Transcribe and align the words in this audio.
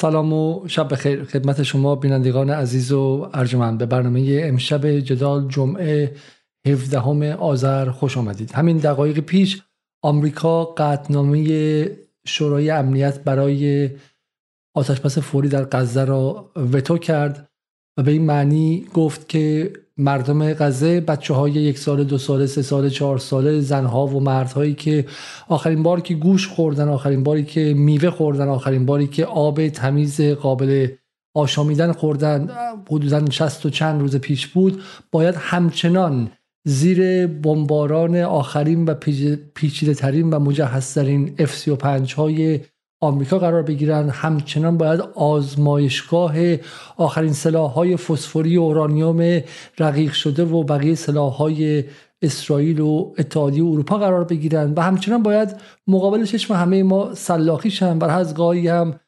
سلام 0.00 0.32
و 0.32 0.68
شب 0.68 0.92
بخیر. 0.92 1.24
خدمت 1.24 1.62
شما 1.62 1.94
بینندگان 1.96 2.50
عزیز 2.50 2.92
و 2.92 3.30
ارجمند. 3.34 3.78
به 3.78 3.86
برنامه 3.86 4.40
امشب 4.44 4.90
جدال 4.90 5.48
جمعه 5.48 6.14
17 6.66 7.34
آذر 7.34 7.90
خوش 7.90 8.16
آمدید. 8.16 8.52
همین 8.52 8.76
دقایق 8.76 9.18
پیش 9.18 9.62
آمریکا 10.02 10.64
قطنامه 10.64 11.90
شورای 12.26 12.70
امنیت 12.70 13.24
برای 13.24 13.90
آتشبس 14.74 15.18
فوری 15.18 15.48
در 15.48 15.64
غزه 15.72 16.04
را 16.04 16.50
وتو 16.72 16.98
کرد 16.98 17.50
و 17.96 18.02
به 18.02 18.10
این 18.10 18.24
معنی 18.24 18.86
گفت 18.94 19.28
که 19.28 19.72
مردم 20.00 20.52
غزه 20.52 21.00
بچه 21.00 21.34
های 21.34 21.52
یک 21.52 21.78
سال 21.78 22.04
دو 22.04 22.18
ساله 22.18 22.46
سه 22.46 22.62
ساله 22.62 22.90
چهار 22.90 23.18
ساله 23.18 23.60
زنها 23.60 24.06
و 24.06 24.20
مردهایی 24.20 24.74
که 24.74 25.06
آخرین 25.48 25.82
باری 25.82 26.02
که 26.02 26.14
گوش 26.14 26.48
خوردن 26.48 26.88
آخرین 26.88 27.22
باری 27.22 27.44
که 27.44 27.74
میوه 27.74 28.10
خوردن 28.10 28.48
آخرین 28.48 28.86
باری 28.86 29.06
که 29.06 29.24
آب 29.26 29.68
تمیز 29.68 30.20
قابل 30.20 30.88
آشامیدن 31.34 31.92
خوردن 31.92 32.48
حدودا 32.90 33.30
60 33.30 33.66
و 33.66 33.70
چند 33.70 34.00
روز 34.00 34.16
پیش 34.16 34.46
بود 34.46 34.82
باید 35.12 35.34
همچنان 35.38 36.30
زیر 36.64 37.26
بمباران 37.26 38.16
آخرین 38.16 38.84
و 38.84 38.94
پیچیده 39.54 39.94
ترین 39.94 40.30
و 40.30 40.38
مجهزترین 40.38 41.36
F-35 41.36 42.12
های 42.12 42.60
آمریکا 43.02 43.38
قرار 43.38 43.62
بگیرن. 43.62 44.08
همچنان 44.08 44.78
باید 44.78 45.00
آزمایشگاه 45.14 46.34
آخرین 46.96 47.34
های 47.54 47.96
فسفوری 47.96 48.56
و 48.56 48.62
اورانیوم 48.62 49.40
رقیق 49.78 50.12
شده 50.12 50.44
و 50.44 50.62
بقیه 50.62 50.96
های 51.16 51.84
اسرائیل 52.22 52.80
و 52.80 53.12
اتحادیه 53.18 53.64
اروپا 53.64 53.98
قرار 53.98 54.24
بگیرن 54.24 54.72
و 54.76 54.82
همچنان 54.82 55.22
باید 55.22 55.56
مقابل 55.86 56.24
چشم 56.24 56.54
همه 56.54 56.82
ما 56.82 57.14
سلاخی 57.14 57.70
شن. 57.70 57.98
بر 57.98 58.10
از 58.18 58.34
گاهی 58.34 58.68
هم 58.68 59.00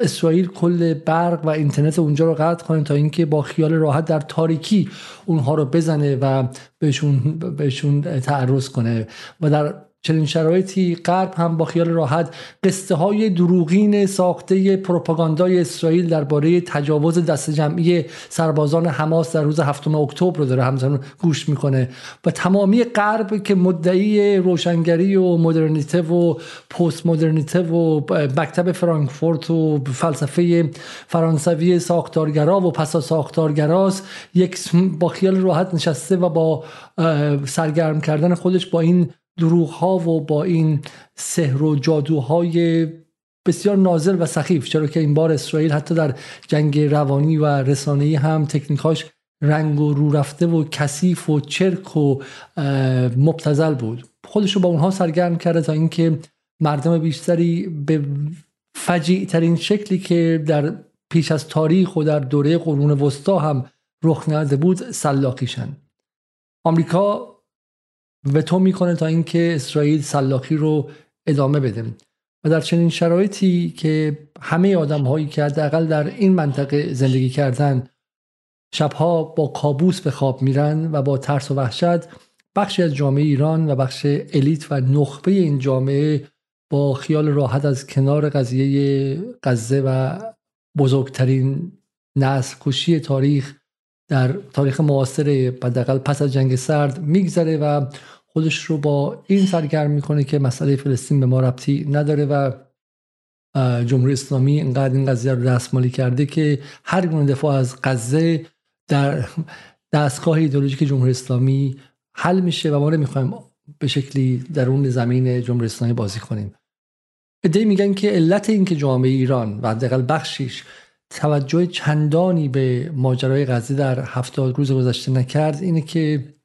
اسرائیل 0.00 0.46
کل 0.46 0.94
برق 0.94 1.44
و 1.44 1.48
اینترنت 1.48 1.98
اونجا 1.98 2.24
رو 2.24 2.34
قطع 2.34 2.66
کنه 2.66 2.82
تا 2.82 2.94
اینکه 2.94 3.26
با 3.26 3.42
خیال 3.42 3.72
راحت 3.72 4.04
در 4.04 4.20
تاریکی 4.20 4.88
اونها 5.26 5.54
رو 5.54 5.64
بزنه 5.64 6.16
و 6.16 6.48
بهشون 6.78 7.38
بهشون 7.38 8.00
تعرض 8.00 8.68
کنه 8.68 9.06
و 9.40 9.50
در 9.50 9.74
چنین 10.06 10.26
شرایطی 10.26 10.94
غرب 10.94 11.34
هم 11.36 11.56
با 11.56 11.64
خیال 11.64 11.88
راحت 11.88 12.34
قصه 12.64 12.94
های 12.94 13.30
دروغین 13.30 14.06
ساخته 14.06 14.76
پروپاگاندای 14.76 15.60
اسرائیل 15.60 16.08
درباره 16.08 16.60
تجاوز 16.60 17.24
دست 17.24 17.50
جمعی 17.50 18.04
سربازان 18.28 18.86
حماس 18.86 19.36
در 19.36 19.42
روز 19.42 19.60
هفتم 19.60 19.94
اکتبر 19.94 20.38
رو 20.38 20.44
داره 20.44 20.64
همزمان 20.64 21.00
گوش 21.18 21.48
می‌کنه. 21.48 21.88
و 22.26 22.30
تمامی 22.30 22.84
غرب 22.84 23.42
که 23.42 23.54
مدعی 23.54 24.36
روشنگری 24.36 25.16
و 25.16 25.36
مدرنیته 25.36 26.02
و 26.02 26.34
پست 26.70 27.06
مدرنیته 27.06 27.60
و 27.60 28.00
مکتب 28.36 28.72
فرانکفورت 28.72 29.50
و 29.50 29.78
فلسفه 29.84 30.70
فرانسوی 31.06 31.78
ساختارگرا 31.78 32.60
و 32.60 32.70
پسا 32.70 33.00
ساختارگراست 33.00 34.06
یک 34.34 34.58
با 34.98 35.08
خیال 35.08 35.36
راحت 35.36 35.74
نشسته 35.74 36.16
و 36.16 36.28
با 36.28 36.64
سرگرم 37.46 38.00
کردن 38.00 38.34
خودش 38.34 38.66
با 38.66 38.80
این 38.80 39.10
دروغ 39.38 39.70
ها 39.70 39.98
و 39.98 40.20
با 40.20 40.44
این 40.44 40.80
سحر 41.14 41.62
و 41.62 41.76
جادوهای 41.76 42.88
بسیار 43.46 43.76
نازل 43.76 44.22
و 44.22 44.26
سخیف 44.26 44.68
چرا 44.68 44.86
که 44.86 45.00
این 45.00 45.14
بار 45.14 45.32
اسرائیل 45.32 45.72
حتی 45.72 45.94
در 45.94 46.14
جنگ 46.48 46.78
روانی 46.78 47.36
و 47.36 47.46
رسانه‌ای 47.46 48.14
هم 48.14 48.44
تکنیکاش 48.44 49.04
رنگ 49.42 49.80
و 49.80 49.94
رو 49.94 50.12
رفته 50.12 50.46
و 50.46 50.64
کثیف 50.64 51.30
و 51.30 51.40
چرک 51.40 51.96
و 51.96 52.22
مبتزل 53.16 53.74
بود. 53.74 54.06
خودش 54.24 54.52
رو 54.52 54.60
با 54.60 54.68
اونها 54.68 54.90
سرگرم 54.90 55.38
کرده 55.38 55.60
تا 55.60 55.72
اینکه 55.72 56.18
مردم 56.60 56.98
بیشتری 56.98 57.66
به 57.86 58.04
فجیع 58.74 59.26
ترین 59.26 59.56
شکلی 59.56 59.98
که 59.98 60.44
در 60.46 60.74
پیش 61.10 61.32
از 61.32 61.48
تاریخ 61.48 61.96
و 61.96 62.02
در 62.02 62.18
دوره 62.18 62.58
قرون 62.58 62.90
وسطا 62.90 63.38
هم 63.38 63.66
رخ 64.04 64.28
نده 64.28 64.56
بود 64.56 64.90
سلاخیشن 64.90 65.68
آمریکا 66.64 67.35
وتو 68.34 68.58
می‌کنه 68.58 68.94
تا 68.94 69.06
اینکه 69.06 69.52
اسرائیل 69.54 70.02
سلاخی 70.02 70.56
رو 70.56 70.90
ادامه 71.26 71.60
بده. 71.60 71.84
و 72.44 72.50
در 72.50 72.60
چنین 72.60 72.88
شرایطی 72.88 73.74
که 73.76 74.18
همه 74.40 74.76
آدم 74.76 75.02
هایی 75.02 75.26
که 75.26 75.44
حداقل 75.44 75.86
در 75.86 76.06
این 76.06 76.32
منطقه 76.32 76.94
زندگی 76.94 77.28
کردن 77.28 77.88
شبها 78.74 79.22
با 79.22 79.46
کابوس 79.46 80.00
به 80.00 80.10
خواب 80.10 80.42
میرن 80.42 80.92
و 80.92 81.02
با 81.02 81.18
ترس 81.18 81.50
و 81.50 81.54
وحشت 81.54 82.08
بخشی 82.56 82.82
از 82.82 82.94
جامعه 82.94 83.24
ایران 83.24 83.70
و 83.70 83.76
بخش 83.76 84.06
الیت 84.06 84.72
و 84.72 84.80
نخبه 84.80 85.30
این 85.30 85.58
جامعه 85.58 86.26
با 86.70 86.94
خیال 86.94 87.28
راحت 87.28 87.64
از 87.64 87.86
کنار 87.86 88.28
قضیه 88.28 89.18
غزه 89.42 89.80
و 89.80 90.18
بزرگترین 90.78 91.72
نسل 92.16 92.56
کشی 92.60 93.00
تاریخ 93.00 93.54
در 94.08 94.32
تاریخ 94.32 94.80
معاصر 94.80 95.52
حداقل 95.62 95.98
پس 95.98 96.22
از 96.22 96.32
جنگ 96.32 96.56
سرد 96.56 97.02
میگذره 97.02 97.56
و 97.56 97.86
خودش 98.36 98.64
رو 98.64 98.78
با 98.78 99.24
این 99.26 99.46
سرگرم 99.46 99.90
می‌کنه 99.90 100.24
که 100.24 100.38
مسئله 100.38 100.76
فلسطین 100.76 101.20
به 101.20 101.26
ما 101.26 101.40
ربطی 101.40 101.86
نداره 101.90 102.24
و 102.24 102.52
جمهوری 103.84 104.12
اسلامی 104.12 104.60
اینقدر 104.60 104.94
این 104.94 105.06
قضیه 105.06 105.34
رو 105.34 105.44
دستمالی 105.44 105.90
کرده 105.90 106.26
که 106.26 106.58
هر 106.84 107.06
گونه 107.06 107.26
دفاع 107.32 107.54
از 107.54 107.76
غزه 107.84 108.46
در 108.88 109.28
دستگاه 109.92 110.38
ایدولوژیک 110.38 110.88
جمهوری 110.88 111.10
اسلامی 111.10 111.76
حل 112.14 112.40
میشه 112.40 112.70
و 112.70 112.78
ما 112.78 112.90
نمی‌خوایم 112.90 113.34
به 113.78 113.86
شکلی 113.86 114.38
در 114.54 114.68
اون 114.68 114.90
زمین 114.90 115.42
جمهوری 115.42 115.66
اسلامی 115.66 115.94
بازی 115.94 116.20
کنیم. 116.20 116.54
ادعی 117.44 117.64
میگن 117.64 117.94
که 117.94 118.10
علت 118.10 118.50
این 118.50 118.64
که 118.64 118.76
جامعه 118.76 119.10
ایران 119.10 119.60
و 119.60 119.70
حداقل 119.70 120.02
بخشیش 120.08 120.64
توجه 121.10 121.66
چندانی 121.66 122.48
به 122.48 122.92
ماجرای 122.94 123.46
غزه 123.46 123.74
در 123.74 124.00
هفتاد 124.00 124.58
روز 124.58 124.72
گذشته 124.72 125.12
نکرد 125.12 125.62
اینه 125.62 125.80
که 125.80 126.35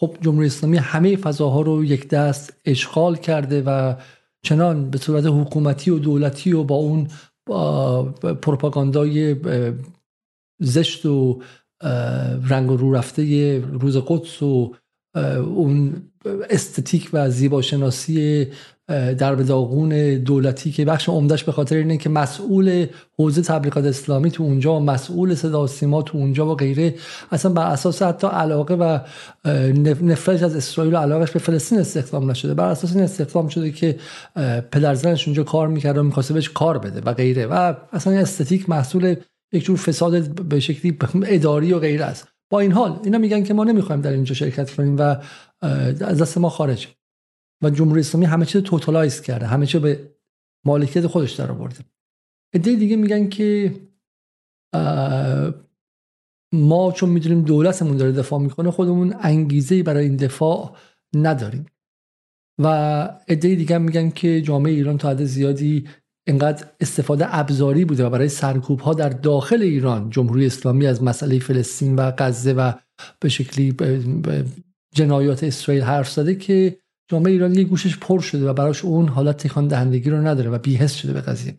خب 0.00 0.16
جمهوری 0.20 0.46
اسلامی 0.46 0.76
همه 0.76 1.16
فضاها 1.16 1.60
رو 1.60 1.84
یک 1.84 2.08
دست 2.08 2.52
اشغال 2.64 3.16
کرده 3.16 3.62
و 3.62 3.94
چنان 4.42 4.90
به 4.90 4.98
صورت 4.98 5.26
حکومتی 5.26 5.90
و 5.90 5.98
دولتی 5.98 6.52
و 6.52 6.64
با 6.64 6.74
اون 6.74 7.08
پروپاگاندای 8.42 9.36
زشت 10.60 11.06
و 11.06 11.42
رنگ 12.48 12.70
رو 12.70 12.94
رفته 12.94 13.58
روز 13.58 13.96
قدس 13.96 14.42
و 14.42 14.74
اون 15.54 16.02
استتیک 16.50 17.10
و 17.12 17.30
زیباشناسی 17.30 18.46
در 18.88 19.34
داغون 19.34 20.14
دولتی 20.14 20.72
که 20.72 20.84
بخش 20.84 21.08
عمدهش 21.08 21.44
به 21.44 21.52
خاطر 21.52 21.76
اینه 21.76 21.96
که 21.96 22.08
مسئول 22.08 22.86
حوزه 23.18 23.42
تبلیغات 23.42 23.84
اسلامی 23.84 24.30
تو 24.30 24.42
اونجا 24.42 24.74
و 24.74 24.80
مسئول 24.80 25.34
صدا 25.34 25.66
سیما 25.66 26.02
تو 26.02 26.18
اونجا 26.18 26.46
و 26.46 26.54
غیره 26.54 26.94
اصلا 27.32 27.52
بر 27.52 27.70
اساس 27.70 28.02
حتی 28.02 28.26
علاقه 28.26 28.74
و 28.74 28.98
نفرت 30.02 30.42
از 30.42 30.56
اسرائیل 30.56 30.94
و 30.94 30.96
علاقش 30.96 31.30
به 31.30 31.38
فلسطین 31.38 31.78
استخدام 31.78 32.30
نشده. 32.30 32.54
بر 32.54 32.68
اساس 32.68 32.94
این 32.94 33.04
استخدام 33.04 33.48
شده 33.48 33.70
که 33.70 33.96
پدرزنش 34.72 35.28
اونجا 35.28 35.42
کار 35.42 35.68
می‌کرد 35.68 35.98
و 35.98 36.02
می‌خواسته 36.02 36.34
بهش 36.34 36.48
کار 36.48 36.78
بده 36.78 37.00
و 37.00 37.14
غیره 37.14 37.46
و 37.46 37.74
اصلا 37.92 38.12
استتیک 38.12 38.68
محصول 38.68 39.16
یک 39.52 39.64
جور 39.64 39.76
فساد 39.76 40.42
به 40.48 40.60
شکلی 40.60 40.98
اداری 41.26 41.72
و 41.72 41.78
غیره 41.78 42.04
است. 42.04 42.28
با 42.50 42.60
این 42.60 42.72
حال 42.72 42.98
اینا 43.04 43.18
میگن 43.18 43.42
که 43.42 43.54
ما 43.54 43.64
نمی‌خوایم 43.64 44.00
در 44.00 44.12
اینجا 44.12 44.34
شرکت 44.34 44.70
کنیم 44.70 44.96
و 44.98 45.16
از 46.00 46.22
دست 46.22 46.38
ما 46.38 46.48
خارج. 46.48 46.88
و 47.62 47.70
جمهوری 47.70 48.00
اسلامی 48.00 48.26
همه 48.26 48.44
چیز 48.44 48.62
توتالایز 48.62 49.20
کرده 49.20 49.46
همه 49.46 49.66
چیز 49.66 49.80
به 49.80 50.14
مالکیت 50.66 51.06
خودش 51.06 51.32
در 51.32 51.50
آورده. 51.50 51.80
ایده 52.54 52.74
دیگه 52.74 52.96
میگن 52.96 53.28
که 53.28 53.74
ما 56.52 56.92
چون 56.92 57.08
می‌دونیم 57.08 57.42
دولتمون 57.42 57.96
داره 57.96 58.12
دفاع 58.12 58.40
می‌کنه 58.40 58.70
خودمون 58.70 59.14
انگیزه 59.20 59.82
برای 59.82 60.04
این 60.04 60.16
دفاع 60.16 60.76
نداریم. 61.16 61.66
و 62.62 62.66
ایده 63.28 63.54
دیگه 63.54 63.78
میگن 63.78 64.10
که 64.10 64.42
جامعه 64.42 64.72
ایران 64.72 64.98
تا 64.98 65.10
حد 65.10 65.24
زیادی 65.24 65.88
اینقدر 66.26 66.66
استفاده 66.80 67.36
ابزاری 67.36 67.84
بوده 67.84 68.06
و 68.06 68.10
برای 68.10 68.28
سرکوب 68.28 68.80
ها 68.80 68.94
در 68.94 69.08
داخل 69.08 69.62
ایران 69.62 70.10
جمهوری 70.10 70.46
اسلامی 70.46 70.86
از 70.86 71.02
مسئله 71.02 71.38
فلسطین 71.38 71.96
و 71.96 72.12
غزه 72.18 72.52
و 72.52 72.72
به 73.20 73.28
شکلی 73.28 73.76
جنایات 74.94 75.44
اسرائیل 75.44 75.82
حرف 75.82 76.10
زده 76.10 76.34
که 76.34 76.78
جامعه 77.08 77.32
ایران 77.32 77.54
یه 77.54 77.64
گوشش 77.64 77.98
پر 77.98 78.20
شده 78.20 78.50
و 78.50 78.52
براش 78.52 78.84
اون 78.84 79.08
حالت 79.08 79.36
تکان 79.36 79.68
دهندگی 79.68 80.10
رو 80.10 80.26
نداره 80.26 80.50
و 80.50 80.58
بیهست 80.58 80.96
شده 80.96 81.12
به 81.12 81.20
قضیه. 81.20 81.58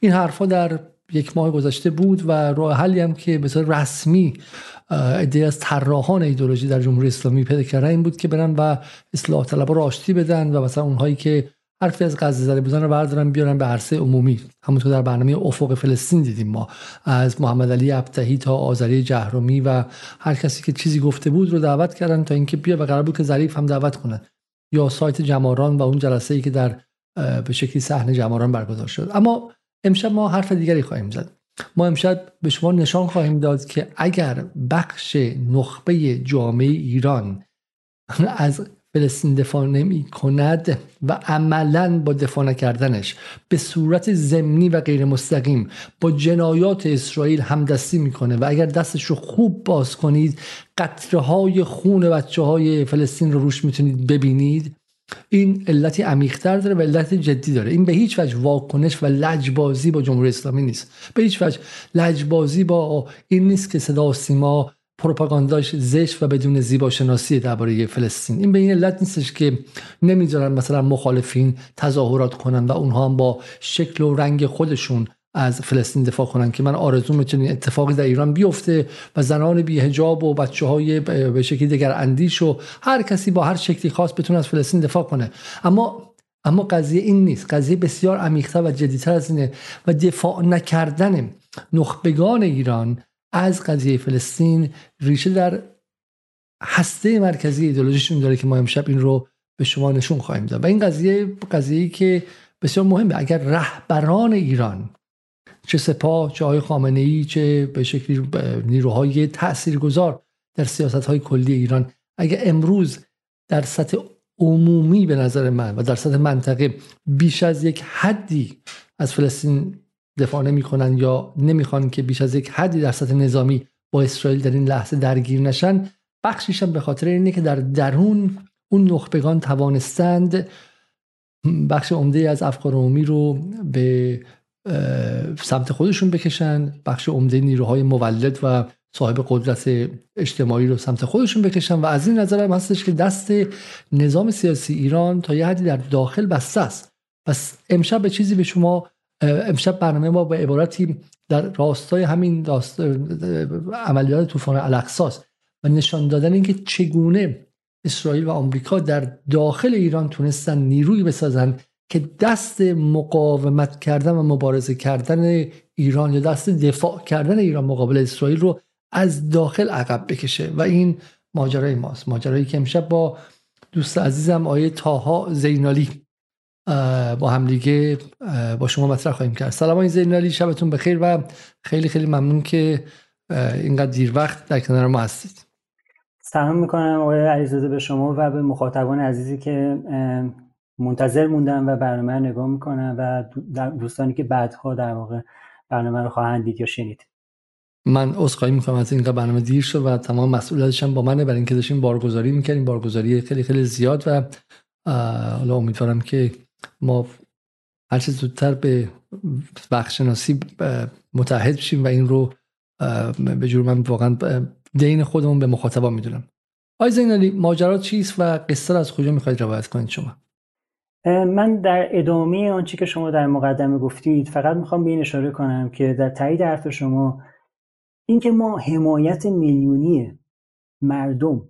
این 0.00 0.12
حرفها 0.12 0.46
در 0.46 0.78
یک 1.12 1.36
ماه 1.36 1.50
گذشته 1.50 1.90
بود 1.90 2.28
و 2.28 2.30
راه 2.30 2.76
حلی 2.76 3.00
هم 3.00 3.14
که 3.14 3.38
به 3.38 3.48
رسمی 3.68 4.34
ایده 4.90 5.46
از 5.46 5.58
طراحان 5.58 6.22
ایدولوژی 6.22 6.68
در 6.68 6.80
جمهوری 6.80 7.08
اسلامی 7.08 7.44
پیدا 7.44 7.62
کردن 7.62 7.88
این 7.88 8.02
بود 8.02 8.16
که 8.16 8.28
برن 8.28 8.54
و 8.54 8.76
اصلاح 9.14 9.44
طلبا 9.44 9.74
رو 9.74 9.82
آشتی 9.82 10.12
بدن 10.12 10.56
و 10.56 10.62
مثلا 10.62 10.84
اونهایی 10.84 11.16
که 11.16 11.50
حرفی 11.82 12.04
از 12.04 12.16
غزه 12.16 12.44
زده 12.44 12.60
بودن 12.60 12.82
رو 12.82 12.88
بردارن 12.88 13.30
بیارن 13.30 13.58
به 13.58 13.64
عرصه 13.64 13.96
عمومی. 13.96 14.40
همونطور 14.62 14.92
در 14.92 15.02
برنامه 15.02 15.36
افق 15.36 15.74
فلسطین 15.74 16.22
دیدیم 16.22 16.48
ما. 16.48 16.68
از 17.04 17.40
محمد 17.40 17.72
علی 17.72 17.92
ابتهی 17.92 18.38
تا 18.38 18.56
آذری 18.56 19.02
جهرومی 19.02 19.60
و 19.60 19.84
هر 20.20 20.34
کسی 20.34 20.62
که 20.62 20.72
چیزی 20.72 21.00
گفته 21.00 21.30
بود 21.30 21.50
رو 21.50 21.58
دعوت 21.58 21.94
کردن 21.94 22.24
تا 22.24 22.34
اینکه 22.34 22.56
بیا 22.56 22.76
و 22.76 22.82
قرار 22.82 23.02
بود 23.02 23.16
که 23.16 23.22
ظریف 23.22 23.56
هم 23.56 23.66
دعوت 23.66 23.96
کنن 23.96 24.20
یا 24.74 24.88
سایت 24.88 25.22
جماران 25.22 25.76
و 25.76 25.82
اون 25.82 25.98
جلسه 25.98 26.34
ای 26.34 26.40
که 26.40 26.50
در 26.50 26.80
به 27.16 27.52
شکلی 27.52 27.80
صحنه 27.80 28.14
جماران 28.14 28.52
برگزار 28.52 28.86
شد. 28.86 29.10
اما 29.14 29.52
امشب 29.84 30.12
ما 30.12 30.28
حرف 30.28 30.52
دیگری 30.52 30.82
خواهیم 30.82 31.10
زد. 31.10 31.30
ما 31.76 31.86
امشب 31.86 32.32
به 32.42 32.50
شما 32.50 32.72
نشان 32.72 33.06
خواهیم 33.06 33.40
داد 33.40 33.64
که 33.64 33.92
اگر 33.96 34.44
بخش 34.70 35.16
نخبه 35.48 36.18
جامعه 36.18 36.68
ایران 36.68 37.44
از 38.36 38.70
فلسطین 38.94 39.34
دفاع 39.34 39.66
نمی 39.66 40.04
کند 40.04 40.78
و 41.02 41.12
عملا 41.12 41.98
با 41.98 42.12
دفاع 42.12 42.44
نکردنش. 42.44 43.14
به 43.48 43.56
صورت 43.56 44.14
ضمنی 44.14 44.68
و 44.68 44.80
غیر 44.80 45.04
مستقیم 45.04 45.68
با 46.00 46.10
جنایات 46.10 46.86
اسرائیل 46.86 47.40
همدستی 47.40 47.98
می‌کنه 47.98 48.36
و 48.36 48.44
اگر 48.48 48.66
دستش 48.66 49.04
رو 49.04 49.16
خوب 49.16 49.64
باز 49.64 49.96
کنید 49.96 50.38
قطره 50.78 51.20
های 51.20 51.64
خون 51.64 52.10
بچه 52.10 52.42
های 52.42 52.84
فلسطین 52.84 53.32
رو 53.32 53.40
روش 53.40 53.64
می‌تونید 53.64 54.06
ببینید. 54.06 54.76
این 55.28 55.64
علتی 55.68 56.02
عمیقتر 56.02 56.58
داره 56.58 56.74
و 56.74 56.80
علت 56.80 57.14
جدی 57.14 57.52
داره. 57.52 57.70
این 57.70 57.84
به 57.84 57.92
هیچ 57.92 58.18
وجه 58.18 58.36
واکنش 58.36 59.02
و 59.02 59.06
لجبازی 59.06 59.90
با 59.90 60.02
جمهوری 60.02 60.28
اسلامی 60.28 60.62
نیست. 60.62 60.90
به 61.14 61.22
هیچ 61.22 61.42
وجه 61.42 61.58
لجبازی 61.94 62.64
با 62.64 63.06
این 63.28 63.48
نیست 63.48 63.70
که 63.70 63.78
صدا 63.78 64.08
و 64.08 64.12
سیما 64.12 64.72
پروپاگانداش 64.98 65.76
زشت 65.76 66.22
و 66.22 66.28
بدون 66.28 66.60
زیبا 66.60 66.90
شناسی 66.90 67.40
درباره 67.40 67.86
فلسطین. 67.86 68.38
این 68.38 68.52
به 68.52 68.58
این 68.58 68.70
علت 68.70 68.96
نیستش 69.00 69.32
که 69.32 69.58
نمی‌ذارن 70.02 70.52
مثلا 70.52 70.82
مخالفین 70.82 71.56
تظاهرات 71.76 72.34
کنن 72.34 72.66
و 72.66 72.72
اونها 72.72 73.04
هم 73.04 73.16
با 73.16 73.40
شکل 73.60 74.04
و 74.04 74.14
رنگ 74.14 74.46
خودشون 74.46 75.06
از 75.34 75.60
فلسطین 75.60 76.02
دفاع 76.02 76.26
کنن 76.26 76.50
که 76.50 76.62
من 76.62 76.74
آرزو 76.74 77.14
می‌تونی 77.14 77.48
اتفاقی 77.48 77.94
در 77.94 78.04
ایران 78.04 78.32
بیفته 78.32 78.86
و 79.16 79.22
زنان 79.22 79.62
بی 79.62 79.80
هجاب 79.80 80.24
و 80.24 80.34
بچه 80.34 80.66
های 80.66 81.00
به 81.00 81.42
شکلی 81.42 81.68
دیگر 81.68 81.92
اندیش 81.92 82.42
و 82.42 82.58
هر 82.82 83.02
کسی 83.02 83.30
با 83.30 83.44
هر 83.44 83.56
شکلی 83.56 83.90
خاص 83.90 84.12
بتونه 84.12 84.38
از 84.38 84.48
فلسطین 84.48 84.80
دفاع 84.80 85.02
کنه. 85.02 85.30
اما 85.64 86.14
اما 86.44 86.62
قضیه 86.62 87.02
این 87.02 87.24
نیست. 87.24 87.54
قضیه 87.54 87.76
بسیار 87.76 88.18
عمیق‌تر 88.18 88.62
و 88.62 88.70
جدیتر 88.70 89.12
از 89.12 89.30
اینه 89.30 89.52
و 89.86 89.92
دفاع 89.92 90.42
نکردن 90.42 91.30
نخبگان 91.72 92.42
ایران 92.42 92.98
از 93.34 93.62
قضیه 93.62 93.96
فلسطین 93.96 94.70
ریشه 95.00 95.30
در 95.30 95.62
هسته 96.62 97.20
مرکزی 97.20 97.66
ایدولوژیشون 97.66 98.20
داره 98.20 98.36
که 98.36 98.46
ما 98.46 98.56
امشب 98.56 98.88
این 98.88 99.00
رو 99.00 99.28
به 99.58 99.64
شما 99.64 99.92
نشون 99.92 100.18
خواهیم 100.18 100.46
داد. 100.46 100.64
و 100.64 100.66
این 100.66 100.78
قضیه 100.78 101.26
قضیه 101.50 101.88
که 101.88 102.22
بسیار 102.62 102.86
مهمه. 102.86 103.14
اگر 103.18 103.38
رهبران 103.38 104.32
ایران 104.32 104.90
چه 105.66 105.78
سپاه 105.78 106.32
چه 106.32 106.44
آقای 106.44 106.60
خامنه 106.60 107.00
ای 107.00 107.24
چه 107.24 107.66
به 107.66 107.82
شکلی 107.82 108.28
نیروهای 108.66 109.26
تاثیرگذار 109.26 110.22
در 110.54 110.64
سیاست 110.64 111.06
های 111.06 111.18
کلی 111.18 111.52
ایران 111.52 111.90
اگر 112.18 112.38
امروز 112.44 112.98
در 113.48 113.62
سطح 113.62 113.96
عمومی 114.38 115.06
به 115.06 115.16
نظر 115.16 115.50
من 115.50 115.76
و 115.76 115.82
در 115.82 115.94
سطح 115.94 116.16
منطقه 116.16 116.74
بیش 117.06 117.42
از 117.42 117.64
یک 117.64 117.82
حدی 117.82 118.62
از 118.98 119.12
فلسطین 119.12 119.83
دفاع 120.18 120.42
نمی‌کنن 120.42 120.98
یا 120.98 121.34
نمی‌خوان 121.36 121.90
که 121.90 122.02
بیش 122.02 122.22
از 122.22 122.34
یک 122.34 122.50
حدی 122.50 122.80
در 122.80 122.92
سطح 122.92 123.14
نظامی 123.14 123.66
با 123.92 124.02
اسرائیل 124.02 124.42
در 124.42 124.50
این 124.50 124.68
لحظه 124.68 124.96
درگیر 124.96 125.40
نشن 125.40 125.88
بخشیش 126.24 126.62
هم 126.62 126.72
به 126.72 126.80
خاطر 126.80 127.06
اینه 127.06 127.32
که 127.32 127.40
در 127.40 127.56
درون 127.56 128.38
اون 128.72 128.90
نخبگان 128.90 129.40
توانستند 129.40 130.48
بخش 131.70 131.92
عمده 131.92 132.30
از 132.30 132.42
افکار 132.42 132.72
عمومی 132.72 133.04
رو 133.04 133.34
به 133.64 134.20
سمت 135.42 135.72
خودشون 135.72 136.10
بکشن 136.10 136.72
بخش 136.86 137.08
عمده 137.08 137.40
نیروهای 137.40 137.82
مولد 137.82 138.38
و 138.42 138.64
صاحب 138.96 139.26
قدرت 139.28 139.90
اجتماعی 140.16 140.66
رو 140.66 140.76
سمت 140.76 141.04
خودشون 141.04 141.42
بکشن 141.42 141.74
و 141.74 141.86
از 141.86 142.08
این 142.08 142.18
نظر 142.18 142.44
هم 142.44 142.52
هستش 142.52 142.84
که 142.84 142.92
دست 142.92 143.32
نظام 143.92 144.30
سیاسی 144.30 144.74
ایران 144.74 145.20
تا 145.20 145.34
یه 145.34 145.46
حدی 145.46 145.64
در 145.64 145.76
داخل 145.76 146.26
بسته 146.26 146.60
است. 146.60 146.92
پس 147.26 147.58
امشب 147.70 148.02
به 148.02 148.10
چیزی 148.10 148.34
به 148.34 148.42
شما 148.42 148.90
امشب 149.24 149.78
برنامه 149.78 150.10
ما 150.10 150.24
به 150.24 150.36
عبارتی 150.36 150.96
در 151.28 151.50
راستای 151.52 152.02
همین 152.02 152.42
داست... 152.42 152.80
عملیات 153.86 154.28
طوفان 154.28 154.56
الاقصاست 154.56 155.24
و 155.64 155.68
نشان 155.68 156.08
دادن 156.08 156.32
اینکه 156.32 156.54
چگونه 156.54 157.46
اسرائیل 157.84 158.24
و 158.24 158.30
آمریکا 158.30 158.78
در 158.78 159.12
داخل 159.30 159.74
ایران 159.74 160.08
تونستن 160.08 160.58
نیروی 160.58 161.02
بسازن 161.02 161.56
که 161.88 162.10
دست 162.20 162.60
مقاومت 162.60 163.80
کردن 163.80 164.12
و 164.12 164.22
مبارزه 164.22 164.74
کردن 164.74 165.44
ایران 165.74 166.12
یا 166.12 166.20
دست 166.20 166.50
دفاع 166.50 167.04
کردن 167.04 167.38
ایران 167.38 167.64
مقابل 167.64 167.96
اسرائیل 167.96 168.40
رو 168.40 168.60
از 168.92 169.30
داخل 169.30 169.68
عقب 169.68 170.04
بکشه. 170.08 170.50
و 170.56 170.62
این 170.62 170.98
ماجرای 171.34 171.74
ماست. 171.74 172.08
ماجرایی 172.08 172.44
که 172.44 172.56
امشب 172.56 172.88
با 172.88 173.18
دوست 173.72 173.98
عزیزم 173.98 174.46
آیه 174.46 174.70
تاها 174.70 175.28
زینالی 175.32 176.03
با 177.18 177.30
همدیگه 177.30 177.98
با 178.58 178.68
شما 178.68 178.86
مطرح 178.86 179.12
خواهیم 179.12 179.34
کرد. 179.34 179.50
سلام 179.50 179.72
آقای 179.72 179.88
زینالی 179.88 180.30
شبتون 180.30 180.70
بخیر 180.70 180.98
و 181.00 181.18
خیلی 181.64 181.88
خیلی 181.88 182.06
ممنون 182.06 182.42
که 182.42 182.84
اینقدر 183.30 183.90
دیر 183.90 184.12
وقت 184.14 184.48
در 184.48 184.60
کنار 184.60 184.86
ما 184.86 185.00
هستید. 185.00 185.46
سلام 186.22 186.56
می‌کنم 186.56 187.00
آقای 187.00 187.26
علیزاده 187.26 187.68
به 187.68 187.78
شما 187.78 188.14
و 188.18 188.30
به 188.30 188.42
مخاطبان 188.42 189.00
عزیزی 189.00 189.38
که 189.38 189.78
منتظر 190.78 191.26
موندن 191.26 191.68
و 191.68 191.76
برنامه 191.76 192.12
رو 192.12 192.20
نگاه 192.20 192.46
می‌کنن 192.46 192.96
و 192.98 193.24
دوستانی 193.70 194.14
که 194.14 194.24
بعدها 194.24 194.74
در 194.74 194.92
واقع 194.92 195.20
برنامه 195.68 196.02
رو 196.02 196.08
خواهند 196.08 196.44
دید 196.44 196.60
یا 196.60 196.66
شنید. 196.66 197.06
من 197.86 198.14
عذرخواهی 198.14 198.54
می‌کنم 198.54 198.74
از 198.74 198.92
اینکه 198.92 199.12
برنامه 199.12 199.40
دیر 199.40 199.62
شد 199.62 199.86
و 199.86 199.96
تمام 199.96 200.30
مسئولیتش 200.30 200.82
هم 200.82 200.94
با 200.94 201.02
منه. 201.02 201.24
برای 201.24 201.36
اینکه 201.36 201.54
داشتیم 201.54 201.80
بارگذاری 201.80 202.32
می‌کنیم 202.32 202.64
بارگذاری 202.64 203.20
خیلی 203.20 203.42
خیلی 203.42 203.64
زیاد 203.64 204.04
و 204.06 204.22
حالا 205.38 205.56
امیدوارم 205.56 206.00
که 206.00 206.32
ما 206.80 207.06
هر 207.90 207.98
چه 207.98 208.12
زودتر 208.12 208.54
به 208.54 208.88
وقتشناسی 209.70 210.40
متحد 211.14 211.56
بشیم 211.56 211.84
و 211.84 211.86
این 211.86 212.08
رو 212.08 212.32
به 213.38 213.48
جور 213.48 213.64
من 213.64 213.80
واقعا 213.80 214.16
دین 214.74 215.04
خودمون 215.04 215.38
به 215.38 215.46
مخاطبا 215.46 215.90
می‌دونم. 215.90 216.24
آی 216.80 216.90
زینالی 216.90 217.30
ماجرا 217.30 217.78
چیست 217.78 218.14
و 218.20 218.38
قصه 218.48 218.74
از 218.74 218.92
کجا 218.92 219.12
می‌خواید 219.12 219.40
روایت 219.40 219.66
کنید 219.66 219.88
شما؟ 219.88 220.16
من 221.06 221.60
در 221.60 221.88
ادامه 221.90 222.50
آنچه 222.50 222.76
که 222.76 222.84
شما 222.84 223.10
در 223.10 223.26
مقدمه 223.26 223.78
گفتید 223.78 224.28
فقط 224.28 224.56
می‌خوام 224.56 224.84
به 224.84 224.90
این 224.90 225.00
اشاره 225.00 225.30
کنم 225.30 225.70
که 225.70 225.94
در 225.94 226.10
تایید 226.10 226.42
حرف 226.42 226.68
شما 226.68 227.22
اینکه 228.08 228.30
ما 228.30 228.58
حمایت 228.58 229.26
میلیونی 229.26 230.18
مردم 230.82 231.48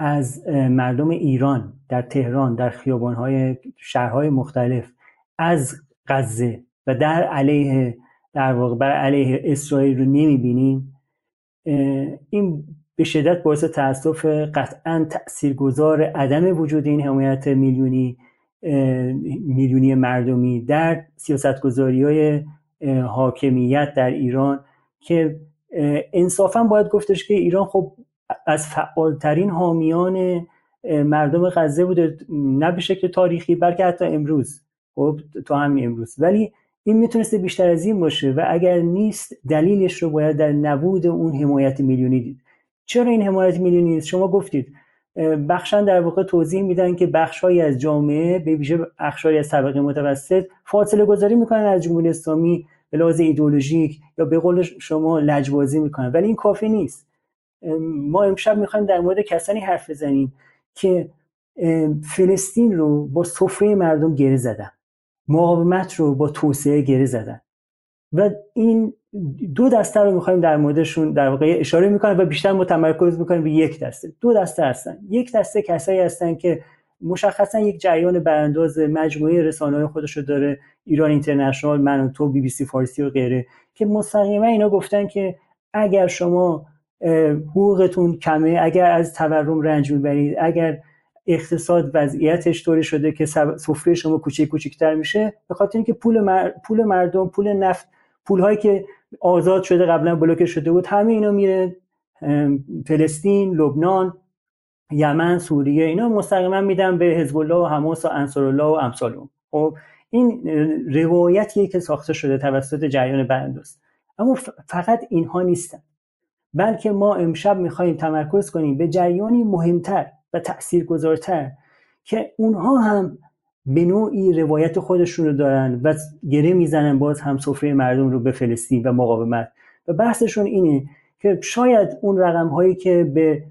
از 0.00 0.48
مردم 0.48 1.08
ایران 1.08 1.77
در 1.88 2.02
تهران 2.02 2.54
در 2.54 2.70
خیابانهای 2.70 3.56
شهرهای 3.76 4.30
مختلف 4.30 4.92
از 5.38 5.74
غزه 6.08 6.62
و 6.86 6.94
در 6.94 7.22
علیه 7.22 7.98
در 8.32 8.52
واقع 8.52 8.74
بر 8.74 8.90
علیه 8.90 9.42
اسرائیل 9.44 9.98
رو 9.98 10.04
نمی‌بینیم. 10.04 10.94
این 12.30 12.64
به 12.96 13.04
شدت 13.04 13.42
باعث 13.42 13.64
تاسف 13.64 14.24
قطعا 14.54 15.06
تاثیرگذار 15.10 16.02
عدم 16.02 16.60
وجود 16.60 16.86
این 16.86 17.00
حمایت 17.00 17.48
میلیونی 17.48 18.18
میلیونی 19.46 19.94
مردمی 19.94 20.60
در 20.60 21.04
سیاستگذاری 21.16 22.02
های 22.02 22.44
حاکمیت 23.02 23.94
در 23.96 24.10
ایران 24.10 24.60
که 25.00 25.40
انصافا 26.12 26.64
باید 26.64 26.88
گفتش 26.88 27.28
که 27.28 27.34
ایران 27.34 27.64
خب 27.64 27.92
از 28.46 28.66
فعالترین 28.66 29.50
حامیان 29.50 30.46
مردم 30.84 31.48
غزه 31.48 31.84
بوده 31.84 32.16
نه 32.28 32.72
به 32.72 32.80
شکل 32.80 33.08
تاریخی 33.08 33.54
بلکه 33.54 33.84
حتی 33.84 34.04
امروز. 34.04 34.60
خب 34.94 35.20
تا 35.46 35.56
همین 35.56 35.86
امروز. 35.86 36.14
ولی 36.18 36.52
این 36.84 36.96
می‌تونسته 36.96 37.38
بیشتر 37.38 37.70
از 37.70 37.84
این 37.84 38.00
باشه 38.00 38.32
و 38.32 38.44
اگر 38.48 38.78
نیست 38.78 39.36
دلیلش 39.48 40.02
رو 40.02 40.10
باید 40.10 40.36
در 40.36 40.52
نبود 40.52 41.06
اون 41.06 41.34
حمایت 41.34 41.80
میلیونی 41.80 42.20
دید. 42.20 42.40
چرا 42.86 43.10
این 43.10 43.22
حمایت 43.22 43.60
میلیونی 43.60 43.94
نیست؟ 43.94 44.06
شما 44.06 44.28
گفتید 44.28 44.74
بخشن 45.48 45.84
در 45.84 46.00
واقع 46.00 46.22
توضیح 46.22 46.62
میدن 46.62 46.94
که 46.94 47.06
بخشهایی 47.06 47.60
از 47.60 47.78
جامعه 47.78 48.38
به 48.38 48.56
ویژه 48.56 48.78
بخشهایی 49.00 49.38
از 49.38 49.48
طبقه 49.48 49.80
متوسط 49.80 50.44
فاصله 50.64 51.04
گذاری 51.04 51.34
می‌کنن 51.34 51.64
از 51.64 51.82
جمهوری 51.82 52.08
اسلامی 52.08 52.66
به 52.90 52.98
لحاظ 52.98 53.20
ایدولوژیک 53.20 54.00
یا 54.18 54.24
به 54.24 54.38
قول 54.38 54.62
شما 54.62 55.18
لجبازی 55.18 55.80
می‌کنن. 55.80 56.12
ولی 56.12 56.26
این 56.26 56.36
کافی 56.36 56.68
نیست. 56.68 57.06
ما 57.90 58.24
امشب 58.24 58.58
می‌خوایم 58.58 58.86
در 58.86 59.00
مورد 59.00 59.20
کسانی 59.20 59.60
حرف 59.60 59.90
بزنیم. 59.90 60.32
که 60.80 61.10
فلسطین 62.16 62.76
رو 62.76 63.06
با 63.06 63.24
سفره 63.24 63.74
مردم 63.74 64.14
گره 64.14 64.36
زدن. 64.36 64.70
مقاومت 65.28 65.94
رو 65.94 66.14
با 66.14 66.28
توسعه 66.28 66.80
گره 66.80 67.06
زدن. 67.06 67.40
و 68.12 68.30
این 68.54 68.92
دو 69.54 69.68
دسته 69.68 70.00
رو 70.00 70.14
می‌خوایم 70.14 70.40
در 70.40 70.56
موردشون 70.56 71.12
در 71.12 71.28
واقع 71.28 71.56
اشاره 71.60 71.88
می‌کنیم 71.88 72.18
و 72.18 72.24
بیشتر 72.24 72.52
متمرکز 72.52 73.18
می‌کنیم 73.18 73.42
به 73.42 73.50
یک 73.50 73.80
دسته. 73.80 74.12
دو 74.20 74.34
دسته 74.34 74.64
هستن. 74.64 74.98
یک 75.10 75.32
دسته 75.32 75.62
کسایی 75.62 76.00
هستن 76.00 76.34
که 76.34 76.64
مشخصا 77.00 77.58
یک 77.58 77.80
جریان 77.80 78.18
برانداز 78.18 78.78
مجموعه 78.78 79.42
رسانه‌های 79.42 79.86
خودش 79.86 80.16
رو 80.16 80.22
داره. 80.22 80.58
ایران 80.84 81.10
اینترنشنال 81.10 81.80
من 81.80 82.00
و 82.00 82.08
تو 82.08 82.28
بی 82.28 82.40
بی 82.40 82.48
سی 82.48 82.64
فارسی 82.64 83.02
و 83.02 83.10
غیره. 83.10 83.46
که 83.74 83.86
مستقیما 83.86 84.46
اینا 84.46 84.70
گفتن 84.70 85.06
که 85.06 85.36
اگر 85.72 86.06
شما 86.06 86.66
حقوقتون 87.50 88.16
کمه. 88.16 88.58
اگر 88.62 88.90
از 88.90 89.14
تورم 89.14 89.60
رنج 89.60 89.92
می‌برید 89.92 90.36
اگر 90.40 90.78
اقتصاد 91.26 91.90
وضعیتش 91.94 92.64
طوری 92.64 92.82
شده 92.82 93.12
که 93.12 93.26
سفره 93.26 93.94
شما 93.94 94.18
کوچیک 94.18 94.48
کوچیکتر 94.48 94.94
میشه 94.94 95.32
به 95.48 95.54
خاطر 95.54 95.78
اینکه 95.78 95.92
پول 95.92 96.48
پول 96.66 96.84
مردم 96.84 97.28
پول 97.28 97.52
نفت 97.52 97.88
پول 98.26 98.40
هایی 98.40 98.56
که 98.56 98.84
آزاد 99.20 99.62
شده 99.62 99.86
قبلا 99.86 100.16
بلوکه 100.16 100.46
شده 100.46 100.72
بود 100.72 100.86
همه 100.86 101.12
اینا 101.12 101.30
میره 101.30 101.76
فلسطین 102.86 103.54
لبنان 103.54 104.16
یمن 104.92 105.38
سوریه 105.38 105.84
اینا 105.84 106.08
مستقیما 106.08 106.60
میدن 106.60 106.98
به 106.98 107.04
حزب 107.04 107.36
الله 107.36 107.54
و 107.54 107.64
حماس 107.64 108.04
و 108.04 108.08
انصارالله 108.08 108.64
و 108.64 108.66
امثال 108.66 109.28
خب 109.50 109.76
این 110.10 110.48
روایتیه 110.94 111.66
که 111.66 111.80
ساخته 111.80 112.12
شده 112.12 112.38
توسط 112.38 112.84
جریان 112.84 113.26
بندوست 113.26 113.80
اما 114.18 114.34
فقط 114.66 115.04
اینها 115.10 115.42
نیستن. 115.42 115.78
بلکه 116.54 116.90
ما 116.92 117.14
امشب 117.14 117.58
می‌خواهیم 117.58 117.96
تمرکز 117.96 118.50
کنیم 118.50 118.76
به 118.76 118.88
جریانی 118.88 119.44
مهمتر 119.44 120.06
و 120.32 120.40
تاثیرگذارتر 120.40 121.50
که 122.04 122.32
اونها 122.36 122.78
هم 122.78 123.18
به 123.66 123.84
نوعی 123.84 124.32
روایت 124.32 124.80
خودشون 124.80 125.26
رو 125.26 125.32
دارن 125.32 125.80
و 125.82 125.94
گره 126.30 126.52
می‌زنن 126.52 126.98
باز 126.98 127.20
هم 127.20 127.38
سفره 127.38 127.74
مردم 127.74 128.10
رو 128.10 128.20
به 128.20 128.32
فلسطین 128.32 128.82
و 128.82 128.92
مقاومت. 128.92 129.52
و 129.88 129.92
بحثشون 129.92 130.46
اینه 130.46 130.84
که 131.20 131.38
شاید 131.42 131.88
اون 132.00 132.18
رقم 132.18 132.48
هایی 132.48 132.74
که 132.74 133.04
به 133.04 133.42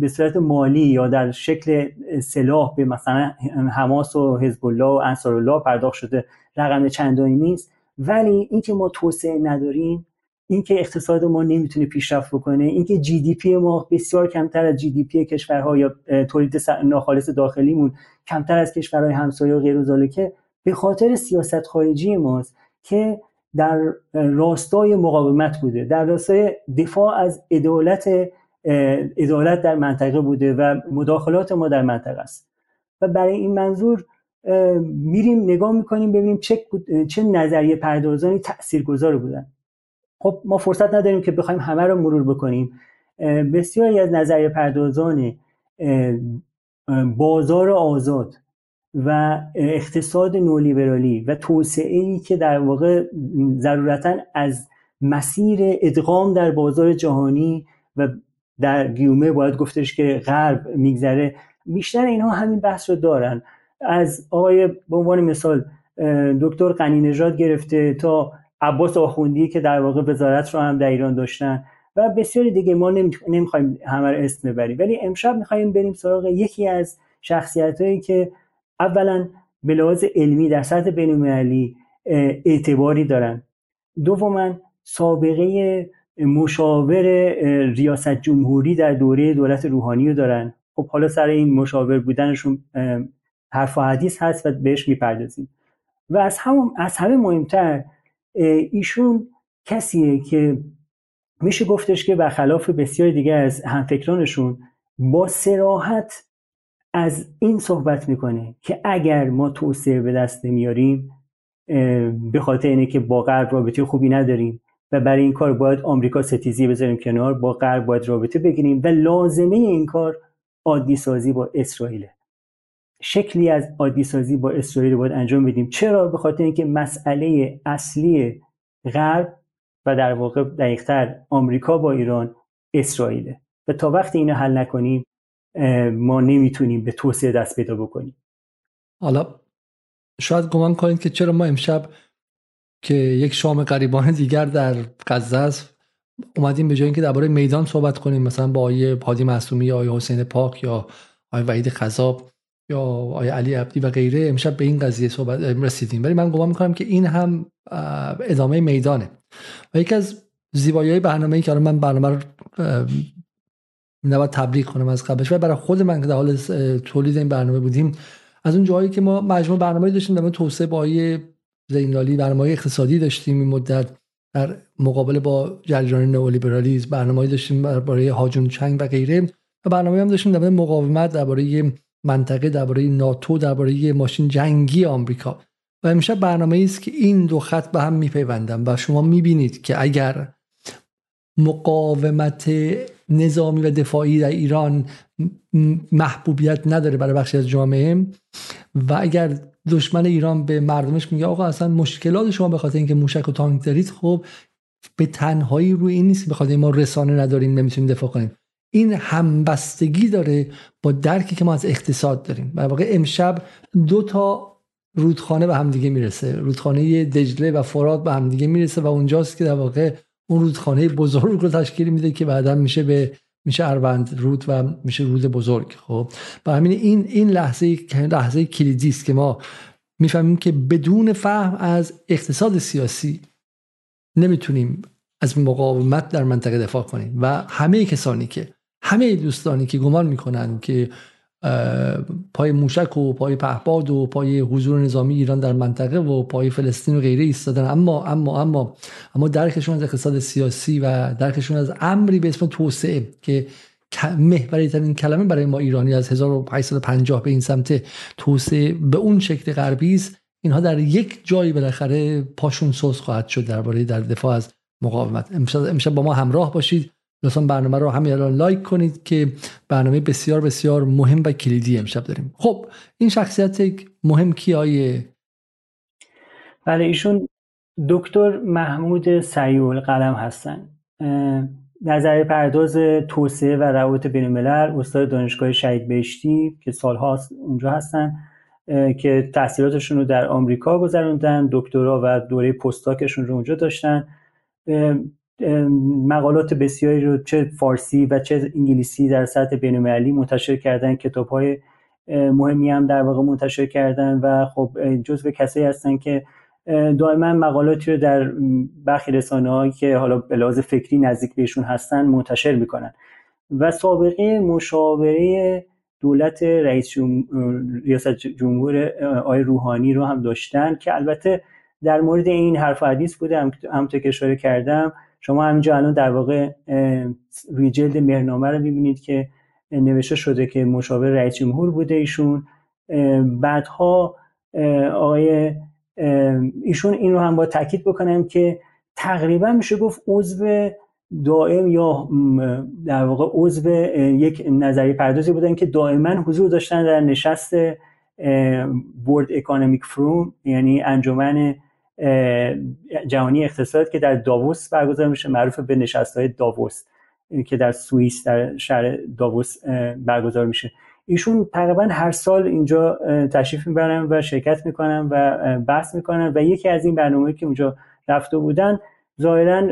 به 0.00 0.08
صورت 0.08 0.36
مالی 0.36 0.80
یا 0.80 1.08
در 1.08 1.30
شکل 1.30 1.88
سلاح 2.20 2.74
به 2.76 2.84
مثلا 2.84 3.32
حماس 3.72 4.16
و 4.16 4.38
حزب 4.38 4.66
الله 4.66 4.84
و 4.84 5.00
انصار 5.04 5.34
الله 5.34 5.60
پرداخت 5.60 5.94
شده 5.94 6.24
رقم 6.56 6.88
چندانی 6.88 7.36
نیست. 7.36 7.72
ولی 7.98 8.48
اینکه 8.50 8.72
ما 8.72 8.88
توسعه 8.88 9.38
نداریم 9.38 10.06
اینکه 10.52 10.80
اقتصاد 10.80 11.24
ما 11.24 11.42
نمی‌تونه 11.42 11.86
پیشرفت 11.86 12.34
بکنه 12.34 12.64
اینکه 12.64 12.98
جی 12.98 13.20
دی 13.20 13.34
پی 13.34 13.56
ما 13.56 13.88
بسیار 13.90 14.28
کمتر 14.28 14.64
از 14.64 14.76
جی 14.76 14.90
دی 14.90 15.04
پی 15.04 15.24
کشورها 15.24 15.76
یا 15.76 15.94
تولید 16.30 16.56
ناخالص 16.84 17.28
داخلیمون 17.28 17.92
کمتر 18.26 18.58
از 18.58 18.72
کشورهای 18.74 19.12
همسایه 19.12 19.54
و 19.54 19.60
غیر 19.60 19.82
به 20.64 20.74
خاطر 20.74 21.14
سیاست 21.14 21.66
خارجی 21.66 22.16
ماست 22.16 22.56
که 22.82 23.20
در 23.56 23.80
راستای 24.12 24.96
مقاومت 24.96 25.60
بوده 25.60 25.84
در 25.84 26.04
راستای 26.04 26.56
دفاع 26.78 27.14
از 27.14 27.42
عدالت 27.50 28.08
عدالت 29.16 29.62
در 29.62 29.74
منطقه 29.74 30.20
بوده 30.20 30.54
و 30.54 30.80
مداخلات 30.92 31.52
ما 31.52 31.68
در 31.68 31.82
منطقه 31.82 32.20
است. 32.20 32.48
و 33.00 33.08
برای 33.08 33.34
این 33.34 33.54
منظور 33.54 34.04
میریم 34.84 35.42
نگاه 35.42 35.72
می‌کنیم 35.72 36.12
ببینیم 36.12 36.38
چه, 36.38 36.66
چه 37.08 37.22
نظریه 37.22 37.76
پردازانی 37.76 38.38
تاثیرگذار 38.38 39.18
بودن. 39.18 39.46
خب 40.22 40.40
ما 40.44 40.58
فرصت 40.58 40.94
نداریم 40.94 41.22
که 41.22 41.32
بخوایم 41.32 41.60
همه 41.60 41.82
رو 41.82 42.00
مرور 42.00 42.22
بکنیم. 42.22 42.72
بسیاری 43.54 44.00
از 44.00 44.12
نظریه 44.12 44.48
پردازان 44.48 45.34
بازار 47.16 47.70
آزاد 47.70 48.34
و 48.94 49.40
اقتصاد 49.54 50.36
نولیبرالی 50.36 51.20
و 51.20 51.34
توسعه 51.34 51.98
ای 51.98 52.18
که 52.18 52.36
در 52.36 52.58
واقع 52.58 53.04
ضرورتا 53.58 54.16
از 54.34 54.68
مسیر 55.00 55.58
ادغام 55.62 56.34
در 56.34 56.50
بازار 56.50 56.92
جهانی 56.92 57.66
و 57.96 58.08
در 58.60 58.88
گیومه 58.88 59.32
باید 59.32 59.56
گفتش 59.56 59.96
که 59.96 60.22
غرب 60.26 60.68
میگذره 60.76 61.34
بیشتر 61.66 62.06
اینها 62.06 62.30
همین 62.30 62.60
بحث 62.60 62.90
رو 62.90 62.96
دارن. 62.96 63.42
از 63.80 64.26
آقای 64.30 64.66
به 64.66 64.96
عنوان 64.96 65.20
مثال 65.20 65.64
دکتر 66.40 66.68
قنی 66.68 67.00
نژاد 67.00 67.36
گرفته 67.36 67.94
تا 67.94 68.32
عباس 68.62 68.96
آخوندی 68.96 69.48
که 69.48 69.60
در 69.60 69.80
واقع 69.80 70.02
وزارت 70.02 70.54
رو 70.54 70.60
هم 70.60 70.78
در 70.78 70.86
ایران 70.86 71.14
داشتن 71.14 71.64
و 71.96 72.08
بسیاری 72.16 72.50
دیگه 72.50 72.74
ما 72.74 72.90
نمی‌خوایم 73.28 73.78
همه 73.86 74.10
رو 74.10 74.24
اسم 74.24 74.48
ببریم. 74.48 74.78
ولی 74.78 75.00
امشب 75.02 75.36
می‌خوایم 75.36 75.72
بریم 75.72 75.92
سراغ 75.92 76.24
یکی 76.24 76.68
از 76.68 76.98
شخصیت 77.20 77.80
هایی 77.80 78.00
که 78.00 78.32
اولا 78.80 79.28
به 79.62 79.74
لحاظ 79.74 80.04
علمی 80.14 80.48
در 80.48 80.62
سطح 80.62 80.90
بینالمللی 80.90 81.76
اعتباری 82.44 83.04
دارن. 83.04 83.42
دوما 84.04 84.60
سابقه 84.82 85.90
مشاور 86.18 87.02
ریاست 87.62 88.14
جمهوری 88.14 88.74
در 88.74 88.92
دوره 88.92 89.34
دولت 89.34 89.64
روحانی 89.64 90.08
رو 90.08 90.14
دارن. 90.14 90.54
خب 90.76 90.86
حالا 90.88 91.08
سر 91.08 91.26
این 91.26 91.54
مشاور 91.54 91.98
بودنشون 91.98 92.58
حرف 93.52 93.78
و 93.78 93.80
حدیث 93.80 94.22
هست 94.22 94.46
و 94.46 94.52
بهش 94.52 94.88
می‌پردازیم. 94.88 95.48
و 96.10 96.18
از, 96.18 96.38
هم، 96.38 96.72
از 96.76 96.96
همه 96.96 97.16
مهمتر 97.16 97.84
ایشون 98.34 99.28
کسیه 99.64 100.20
که 100.20 100.58
میشه 101.40 101.64
گفتش 101.64 102.04
که 102.04 102.16
برخلاف 102.16 102.70
بسیار 102.70 103.10
دیگه 103.10 103.32
از 103.32 103.64
همفکرانشون 103.64 104.58
با 104.98 105.28
سراحت 105.28 106.24
از 106.94 107.26
این 107.38 107.58
صحبت 107.58 108.08
می‌کنه 108.08 108.54
که 108.62 108.80
اگر 108.84 109.30
ما 109.30 109.50
توسعه 109.50 110.00
به 110.00 110.12
دست 110.12 110.44
نمیاریم 110.44 111.10
به 112.32 112.40
خاطر 112.40 112.68
اینه 112.68 112.86
که 112.86 113.00
با 113.00 113.22
غرب 113.22 113.52
رابطه 113.52 113.84
خوبی 113.84 114.08
نداریم 114.08 114.60
و 114.92 115.00
برای 115.00 115.22
این 115.22 115.32
کار 115.32 115.52
باید 115.52 115.80
آمریکا 115.80 116.22
ستیزی 116.22 116.66
بذاریم 116.66 116.96
کنار 116.96 117.34
با 117.34 117.52
غرب 117.52 117.86
باید 117.86 118.08
رابطه 118.08 118.38
بگیریم 118.38 118.80
و 118.84 118.86
لازمه 118.86 119.56
این 119.56 119.86
کار 119.86 120.16
عادی 120.64 120.96
سازی 120.96 121.32
با 121.32 121.50
اسرائیل 121.54 122.06
شکلی 123.02 123.50
از 123.50 123.68
عادی 123.78 124.04
سازی 124.04 124.36
با 124.36 124.50
اسرائیل 124.50 124.96
باید 124.96 125.12
انجام 125.12 125.44
بدیم. 125.44 125.70
چرا؟ 125.70 126.08
به 126.08 126.18
خاطر 126.18 126.44
اینکه 126.44 126.64
مسئله 126.64 127.60
اصلی 127.66 128.42
غرب 128.94 129.38
و 129.86 129.96
در 129.96 130.12
واقع 130.12 130.44
دقیقتر 130.44 131.20
آمریکا 131.30 131.78
با 131.78 131.92
ایران 131.92 132.34
اسرائیله. 132.74 133.40
و 133.68 133.72
تا 133.72 133.90
وقتی 133.90 134.18
اینو 134.18 134.34
حل 134.34 134.58
نکنیم 134.58 135.04
ما 135.92 136.20
نمی‌تونیم 136.20 136.84
به 136.84 136.92
توسعه 136.92 137.32
دست 137.32 137.56
پیدا 137.56 137.76
بکنیم. 137.76 138.16
حالا 139.02 139.40
شاید 140.20 140.48
گمان 140.48 140.74
کنید 140.74 141.00
که 141.00 141.10
چرا 141.10 141.32
ما 141.32 141.44
امشب 141.44 141.90
که 142.82 142.94
یک 142.94 143.34
شام 143.34 143.64
غریبان 143.64 144.10
دیگر 144.20 144.44
در 144.44 144.74
غزه 145.06 145.36
است 145.36 145.76
اومدیم 146.36 146.68
به 146.68 146.74
جای 146.74 146.84
اینکه 146.84 147.00
درباره 147.00 147.28
میدان 147.28 147.66
صحبت 147.66 147.98
کنیم 147.98 148.22
مثلا 148.22 148.48
با 148.48 148.60
آیه 148.60 148.94
پادی 148.94 149.24
معصومی 149.24 149.66
یا 149.66 149.78
آیه 149.78 149.92
حسین 149.92 150.24
پاک 150.24 150.64
یا 150.64 150.86
آیه 151.32 151.44
وحید 151.44 151.68
خذاب 151.68 152.31
یا 152.72 152.80
آیه 153.20 153.32
علی 153.32 153.54
عبدی 153.54 153.80
و 153.80 153.90
غیره 153.90 154.28
امشب 154.28 154.56
به 154.56 154.64
این 154.64 154.78
قضیه 154.78 155.08
صحبت 155.08 155.40
رسیدیم. 155.40 156.02
ولی 156.02 156.14
من 156.14 156.30
گمان 156.30 156.48
می‌کنم 156.48 156.74
که 156.74 156.84
این 156.84 157.06
هم 157.06 157.46
ادامه 158.20 158.60
میدانه. 158.60 159.10
و 159.74 159.78
یکی 159.78 159.94
از 159.94 160.22
زیبایی 160.54 161.00
برنامه 161.00 161.36
ای 161.36 161.42
که 161.42 161.54
من 161.54 161.78
برنامه 161.78 162.08
رو 162.08 162.18
نباید 164.04 164.30
تبلیغ 164.30 164.66
کنم 164.66 164.88
از 164.88 165.04
قبلش 165.04 165.32
و 165.32 165.38
برای 165.38 165.54
خود 165.54 165.82
من 165.82 166.00
که 166.00 166.06
در 166.06 166.14
حال 166.14 166.36
تولید 166.76 167.16
این 167.18 167.28
برنامه 167.28 167.60
بودیم 167.60 167.92
از 168.44 168.54
اون 168.54 168.64
جایی 168.64 168.88
که 168.88 169.00
ما 169.00 169.20
مجموع 169.20 169.58
برنامه 169.58 169.90
داشتیم 169.90 170.16
در 170.16 170.28
توسعه 170.28 170.66
با 170.66 170.86
زینالی 171.70 172.16
برنامه 172.16 172.40
اقتصادی 172.40 172.98
داشتیم 172.98 173.40
این 173.40 173.48
مدت 173.48 173.90
در 174.34 174.56
مقابل 174.78 175.18
با 175.18 175.60
جریان 175.62 176.10
نئولیبرالیسم 176.10 176.90
برنامه 176.90 177.26
داشتیم 177.26 177.62
برای 177.62 178.08
هاجون 178.08 178.48
چنگ 178.48 178.82
و 178.82 178.86
غیره. 178.86 179.20
و 179.66 179.70
برنامه 179.70 180.00
هم 180.00 180.08
داشتیم 180.08 180.32
درباره 180.32 180.50
مقاومت 180.50 181.12
درباره 181.12 181.72
منطقه 182.04 182.50
درباره 182.50 182.82
ناتو 182.82 183.38
درباره 183.38 183.92
ماشین 183.92 184.28
جنگی 184.28 184.84
آمریکا. 184.84 185.40
و 185.84 185.88
امشب 185.88 186.20
برنامه 186.20 186.58
است 186.64 186.82
که 186.82 186.90
این 186.90 187.26
دو 187.26 187.38
خط 187.38 187.72
به 187.72 187.82
هم 187.82 187.92
میپیوندن 187.92 188.62
و 188.66 188.76
شما 188.76 189.02
می‌بینید 189.02 189.62
که 189.62 189.82
اگر 189.82 190.34
مقاومت 191.38 192.50
نظامی 193.08 193.62
و 193.62 193.70
دفاعی 193.70 194.18
در 194.18 194.28
ایران 194.28 194.84
محبوبیت 195.92 196.66
نداره 196.66 196.96
برای 196.96 197.14
بخشی 197.14 197.38
از 197.38 197.48
جامعه 197.48 198.06
و 198.74 198.98
اگر 199.00 199.38
دشمن 199.70 200.06
ایران 200.06 200.46
به 200.46 200.60
مردمش 200.60 201.12
میگه 201.12 201.26
آقا 201.26 201.46
اصلا 201.46 201.68
مشکلات 201.68 202.30
شما 202.30 202.48
به 202.48 202.58
خاطر 202.58 202.78
اینکه 202.78 202.94
موشک 202.94 203.28
و 203.28 203.32
تانک 203.32 203.64
دارید 203.64 203.90
خب 203.90 204.24
به 204.96 205.06
تنهایی 205.06 205.72
روی 205.72 205.94
این 205.94 206.06
نیست 206.06 206.28
به 206.28 206.34
خاطر 206.34 206.56
ما 206.56 206.70
رسانه 206.70 207.12
نداریم 207.12 207.58
نمی‌تونیم 207.58 207.90
دفاع 207.90 208.10
کنیم. 208.10 208.30
این 208.74 208.92
همبستگی 208.92 210.08
داره 210.08 210.50
با 210.82 210.92
درکی 210.92 211.36
که 211.36 211.44
ما 211.44 211.54
از 211.54 211.64
اقتصاد 211.64 212.22
داریم. 212.22 212.52
در 212.56 212.66
واقع 212.66 212.88
امشب 212.88 213.42
دو 213.86 214.02
تا 214.02 214.52
رودخانه 214.96 215.46
به 215.46 215.56
همدیگه 215.56 215.90
می‌رسه. 215.90 216.32
رودخانه 216.32 217.04
دجله 217.04 217.50
و 217.50 217.62
فرات 217.62 218.04
به 218.04 218.12
همدیگه 218.12 218.46
می‌رسه 218.46 218.80
و 218.80 218.86
اونجاست 218.86 219.36
که 219.36 219.44
در 219.44 219.54
واقع 219.54 219.94
اون 220.30 220.40
رودخانه 220.40 220.88
بزرگ 220.88 221.40
رو 221.40 221.48
تشکیل 221.48 221.88
میده 221.88 222.10
که 222.10 222.24
بعدا 222.24 222.54
میشه 222.54 222.82
به 222.82 223.16
میشه 223.44 223.66
اروند 223.66 224.14
رود 224.18 224.44
و 224.48 224.74
میشه 224.84 225.04
رود 225.04 225.26
بزرگ. 225.26 225.72
خب؟ 225.86 226.12
و 226.46 226.52
همین 226.52 226.72
این 226.72 227.04
این 227.08 227.30
لحظه 227.30 227.76
لحظه 227.94 228.44
کلیدی 228.44 228.88
است 228.88 229.04
که 229.04 229.12
ما 229.12 229.38
می‌فهمیم 229.98 230.36
که 230.36 230.52
بدون 230.52 231.12
فهم 231.12 231.56
از 231.56 231.92
اقتصاد 232.08 232.58
سیاسی 232.58 233.20
نمی‌تونیم 234.16 234.82
از 235.20 235.38
مقاومت 235.38 236.08
در 236.08 236.24
منطقه 236.24 236.58
دفاع 236.58 236.82
کنیم. 236.82 237.18
و 237.22 237.44
همه 237.48 237.84
کسانی 237.84 238.26
که 238.26 238.54
همه 238.92 239.16
دوستانی 239.16 239.66
که 239.66 239.78
گمان 239.78 240.06
می‌کنن 240.06 240.58
که 240.58 240.90
پای 242.34 242.52
موشک 242.52 242.96
و 242.96 243.12
پای 243.12 243.36
پهپاد 243.36 243.90
و 243.90 244.06
پای 244.06 244.40
حضور 244.40 244.80
نظامی 244.80 245.14
ایران 245.14 245.40
در 245.40 245.52
منطقه 245.52 245.98
و 245.98 246.22
پای 246.22 246.50
فلسطین 246.50 246.96
و 246.96 247.00
غیره 247.00 247.24
ایستادن. 247.24 247.70
اما 247.70 248.04
اما 248.04 248.40
اما 248.40 248.76
اما 249.14 249.28
درکشون 249.28 249.74
از 249.74 249.82
اقتصاد 249.82 250.18
سیاسی 250.18 250.80
و 250.80 251.14
درکشون 251.14 251.56
از 251.56 251.72
امری 251.80 252.18
به 252.20 252.28
اسم 252.28 252.46
توسعه 252.46 253.08
که 253.22 253.46
محوری 254.18 254.68
ترین 254.68 254.94
کلمه 254.94 255.24
برای 255.24 255.46
ما 255.46 255.58
ایرانی 255.58 255.94
از 255.94 256.12
1850 256.12 257.22
به 257.22 257.30
این 257.30 257.40
سمت 257.40 257.82
توسعه 258.16 258.72
به 258.72 258.98
اون 258.98 259.20
شکل 259.20 259.52
غربی 259.52 259.94
است 259.94 260.16
اینها 260.42 260.60
در 260.60 260.78
یک 260.78 261.20
جایی 261.24 261.52
بالاخره 261.52 262.22
پاشون 262.22 262.72
سوز 262.72 263.00
خواهد 263.00 263.28
شد 263.28 263.44
درباره 263.44 263.84
در 263.84 264.00
دفاع 264.00 264.36
از 264.36 264.48
مقاومت. 264.82 265.28
امشب 265.54 265.94
با 265.94 266.02
ما 266.02 266.14
همراه 266.14 266.52
باشید. 266.52 266.90
لطفا 267.22 267.40
برنامه 267.40 267.78
رو 267.78 267.90
همین 267.90 268.12
الان 268.12 268.34
لایک 268.34 268.62
کنید 268.62 269.02
که 269.02 269.32
برنامه 269.68 270.00
بسیار 270.00 270.40
بسیار 270.40 270.84
مهم 270.84 271.22
و 271.26 271.32
کلیدی 271.32 271.78
امشب 271.78 272.04
داریم. 272.04 272.34
خب 272.38 272.66
این 272.98 273.10
شخصیت 273.10 273.80
مهم 274.04 274.32
کی 274.32 274.54
آیه 274.54 275.08
بله 276.66 276.84
ایشون 276.84 277.28
دکتر 277.88 278.36
محمود 278.40 279.20
سیول 279.20 279.80
قلم 279.80 280.14
هستن 280.14 280.68
نظر 281.84 282.24
پرداز 282.24 282.76
توسعه 283.08 283.56
و 283.56 283.62
روابط 283.62 284.06
بین 284.06 284.24
الملل 284.24 284.80
استاد 284.80 285.08
دانشگاه 285.08 285.52
شهید 285.52 285.88
بهشتی 285.88 286.58
که 286.64 286.72
سالها 286.72 287.18
اونجا 287.38 287.70
هستن 287.70 288.12
که 288.98 289.30
تحصیلاتشون 289.34 289.98
رو 289.98 290.04
در 290.04 290.26
آمریکا 290.26 290.78
گذروندن 290.78 291.48
دکترا 291.52 292.00
و 292.04 292.20
دوره 292.20 292.52
پستاکشون 292.52 293.26
رو 293.26 293.34
اونجا 293.34 293.54
داشتن. 293.54 294.08
مقالات 296.08 296.54
بسیاری 296.54 297.00
رو 297.00 297.18
چه 297.18 297.44
فارسی 297.44 298.06
و 298.06 298.18
چه 298.18 298.52
انگلیسی 298.56 299.08
در 299.08 299.26
سطح 299.26 299.56
بین‌المللی 299.56 300.12
منتشر 300.12 300.56
کردن 300.56 300.96
کتاب 300.96 301.28
های 301.28 301.58
مهمی 302.08 302.70
هم 302.70 302.86
در 302.86 303.02
واقع 303.02 303.22
منتشر 303.22 303.66
کردن 303.66 304.20
و 304.22 304.46
خب 304.46 304.70
جزو 305.04 305.30
کسایی 305.30 305.66
هستن 305.66 305.96
که 305.96 306.22
دائما 306.98 307.32
مقالاتی 307.32 307.92
رو 307.92 307.98
در 307.98 308.32
برخی 308.84 309.12
رسانه 309.12 309.50
هایی 309.50 309.72
که 309.72 309.96
حالا 309.96 310.18
به 310.18 310.36
لحاظ 310.36 310.60
فکری 310.60 310.98
نزدیک 310.98 311.34
بهشون 311.34 311.64
هستن 311.64 312.06
منتشر 312.06 312.54
می‌کنن. 312.54 312.94
و 313.58 313.70
سابقه 313.70 314.40
مشاوره 314.40 315.66
دولت 316.00 316.42
رئیس 316.42 316.94
ریاست 317.84 318.16
جمهور 318.16 319.04
آقای 319.04 319.42
روحانی 319.42 319.94
رو 319.94 320.04
هم 320.04 320.22
داشتن 320.22 320.74
که 320.74 320.94
البته 320.94 321.42
در 321.82 322.00
مورد 322.00 322.28
این 322.28 322.56
حرف 322.56 322.82
حدیث 322.82 323.16
بوده 323.16 323.50
هم 323.72 323.88
که 323.88 324.02
اشاره 324.04 324.36
کردم 324.36 324.92
شما 325.24 325.44
همینجا 325.44 325.76
الان 325.76 325.92
در 325.92 326.10
واقع 326.10 326.50
روی 327.52 327.70
جلد 327.70 327.98
مهرنامه 327.98 328.50
رو 328.50 328.58
می‌بینید 328.58 329.00
که 329.00 329.28
نوشته 329.72 330.14
شده 330.14 330.46
که 330.46 330.64
مشاور 330.64 331.08
رئیس 331.10 331.34
جمهور 331.34 331.70
بوده 331.70 331.94
ایشون. 331.94 332.46
بعدها 333.24 334.16
آقای 334.94 335.54
ایشون 336.64 336.94
این 336.94 337.12
رو 337.12 337.18
هم 337.18 337.36
با 337.36 337.46
تاکید 337.46 337.84
بکنم 337.84 338.24
که 338.24 338.60
تقریبا 338.96 339.52
میشه 339.52 339.76
گفت 339.76 340.02
عضو 340.06 340.70
دائم 341.24 341.66
یا 341.66 342.08
در 342.86 343.04
واقع 343.04 343.30
عضو 343.32 343.70
یک 343.70 344.46
نظری 344.50 344.92
پردازی 344.92 345.32
بودن 345.32 345.54
که 345.54 345.66
دائما 345.66 346.10
حضور 346.10 346.50
داشتن 346.50 346.84
در 346.84 347.00
نشست 347.00 347.52
ورد 349.06 349.26
اکانومیک 349.30 349.84
فروم 349.84 350.34
یعنی 350.44 350.82
انجمن 350.82 351.54
جهانی 353.06 353.44
اقتصاد 353.44 353.90
که 353.90 353.98
در 353.98 354.14
داووس 354.14 354.68
برگزار 354.68 355.08
میشه 355.08 355.28
معروف 355.28 355.60
به 355.60 355.76
نشست 355.76 356.16
های 356.16 356.28
داووس 356.28 356.84
که 357.46 357.56
در 357.56 357.72
سوئیس 357.72 358.26
در 358.26 358.56
شهر 358.56 358.98
داووس 359.18 359.56
برگزار 359.96 360.46
میشه. 360.46 360.72
ایشون 361.06 361.48
تقریبا 361.52 361.88
هر 361.90 362.10
سال 362.10 362.46
اینجا 362.46 362.98
تشریف 363.32 363.66
می‌برن 363.66 364.06
و 364.10 364.22
شرکت 364.22 364.66
می‌کنن 364.66 365.08
و 365.10 365.58
بحث 365.58 365.94
می‌کنن 365.94 366.32
و 366.34 366.42
یکی 366.42 366.68
از 366.68 366.84
این 366.84 366.94
برنامه 366.94 367.32
که 367.32 367.46
اونجا 367.46 367.76
رفته 368.08 368.38
بودن 368.38 368.78
ظاهرا 369.20 369.62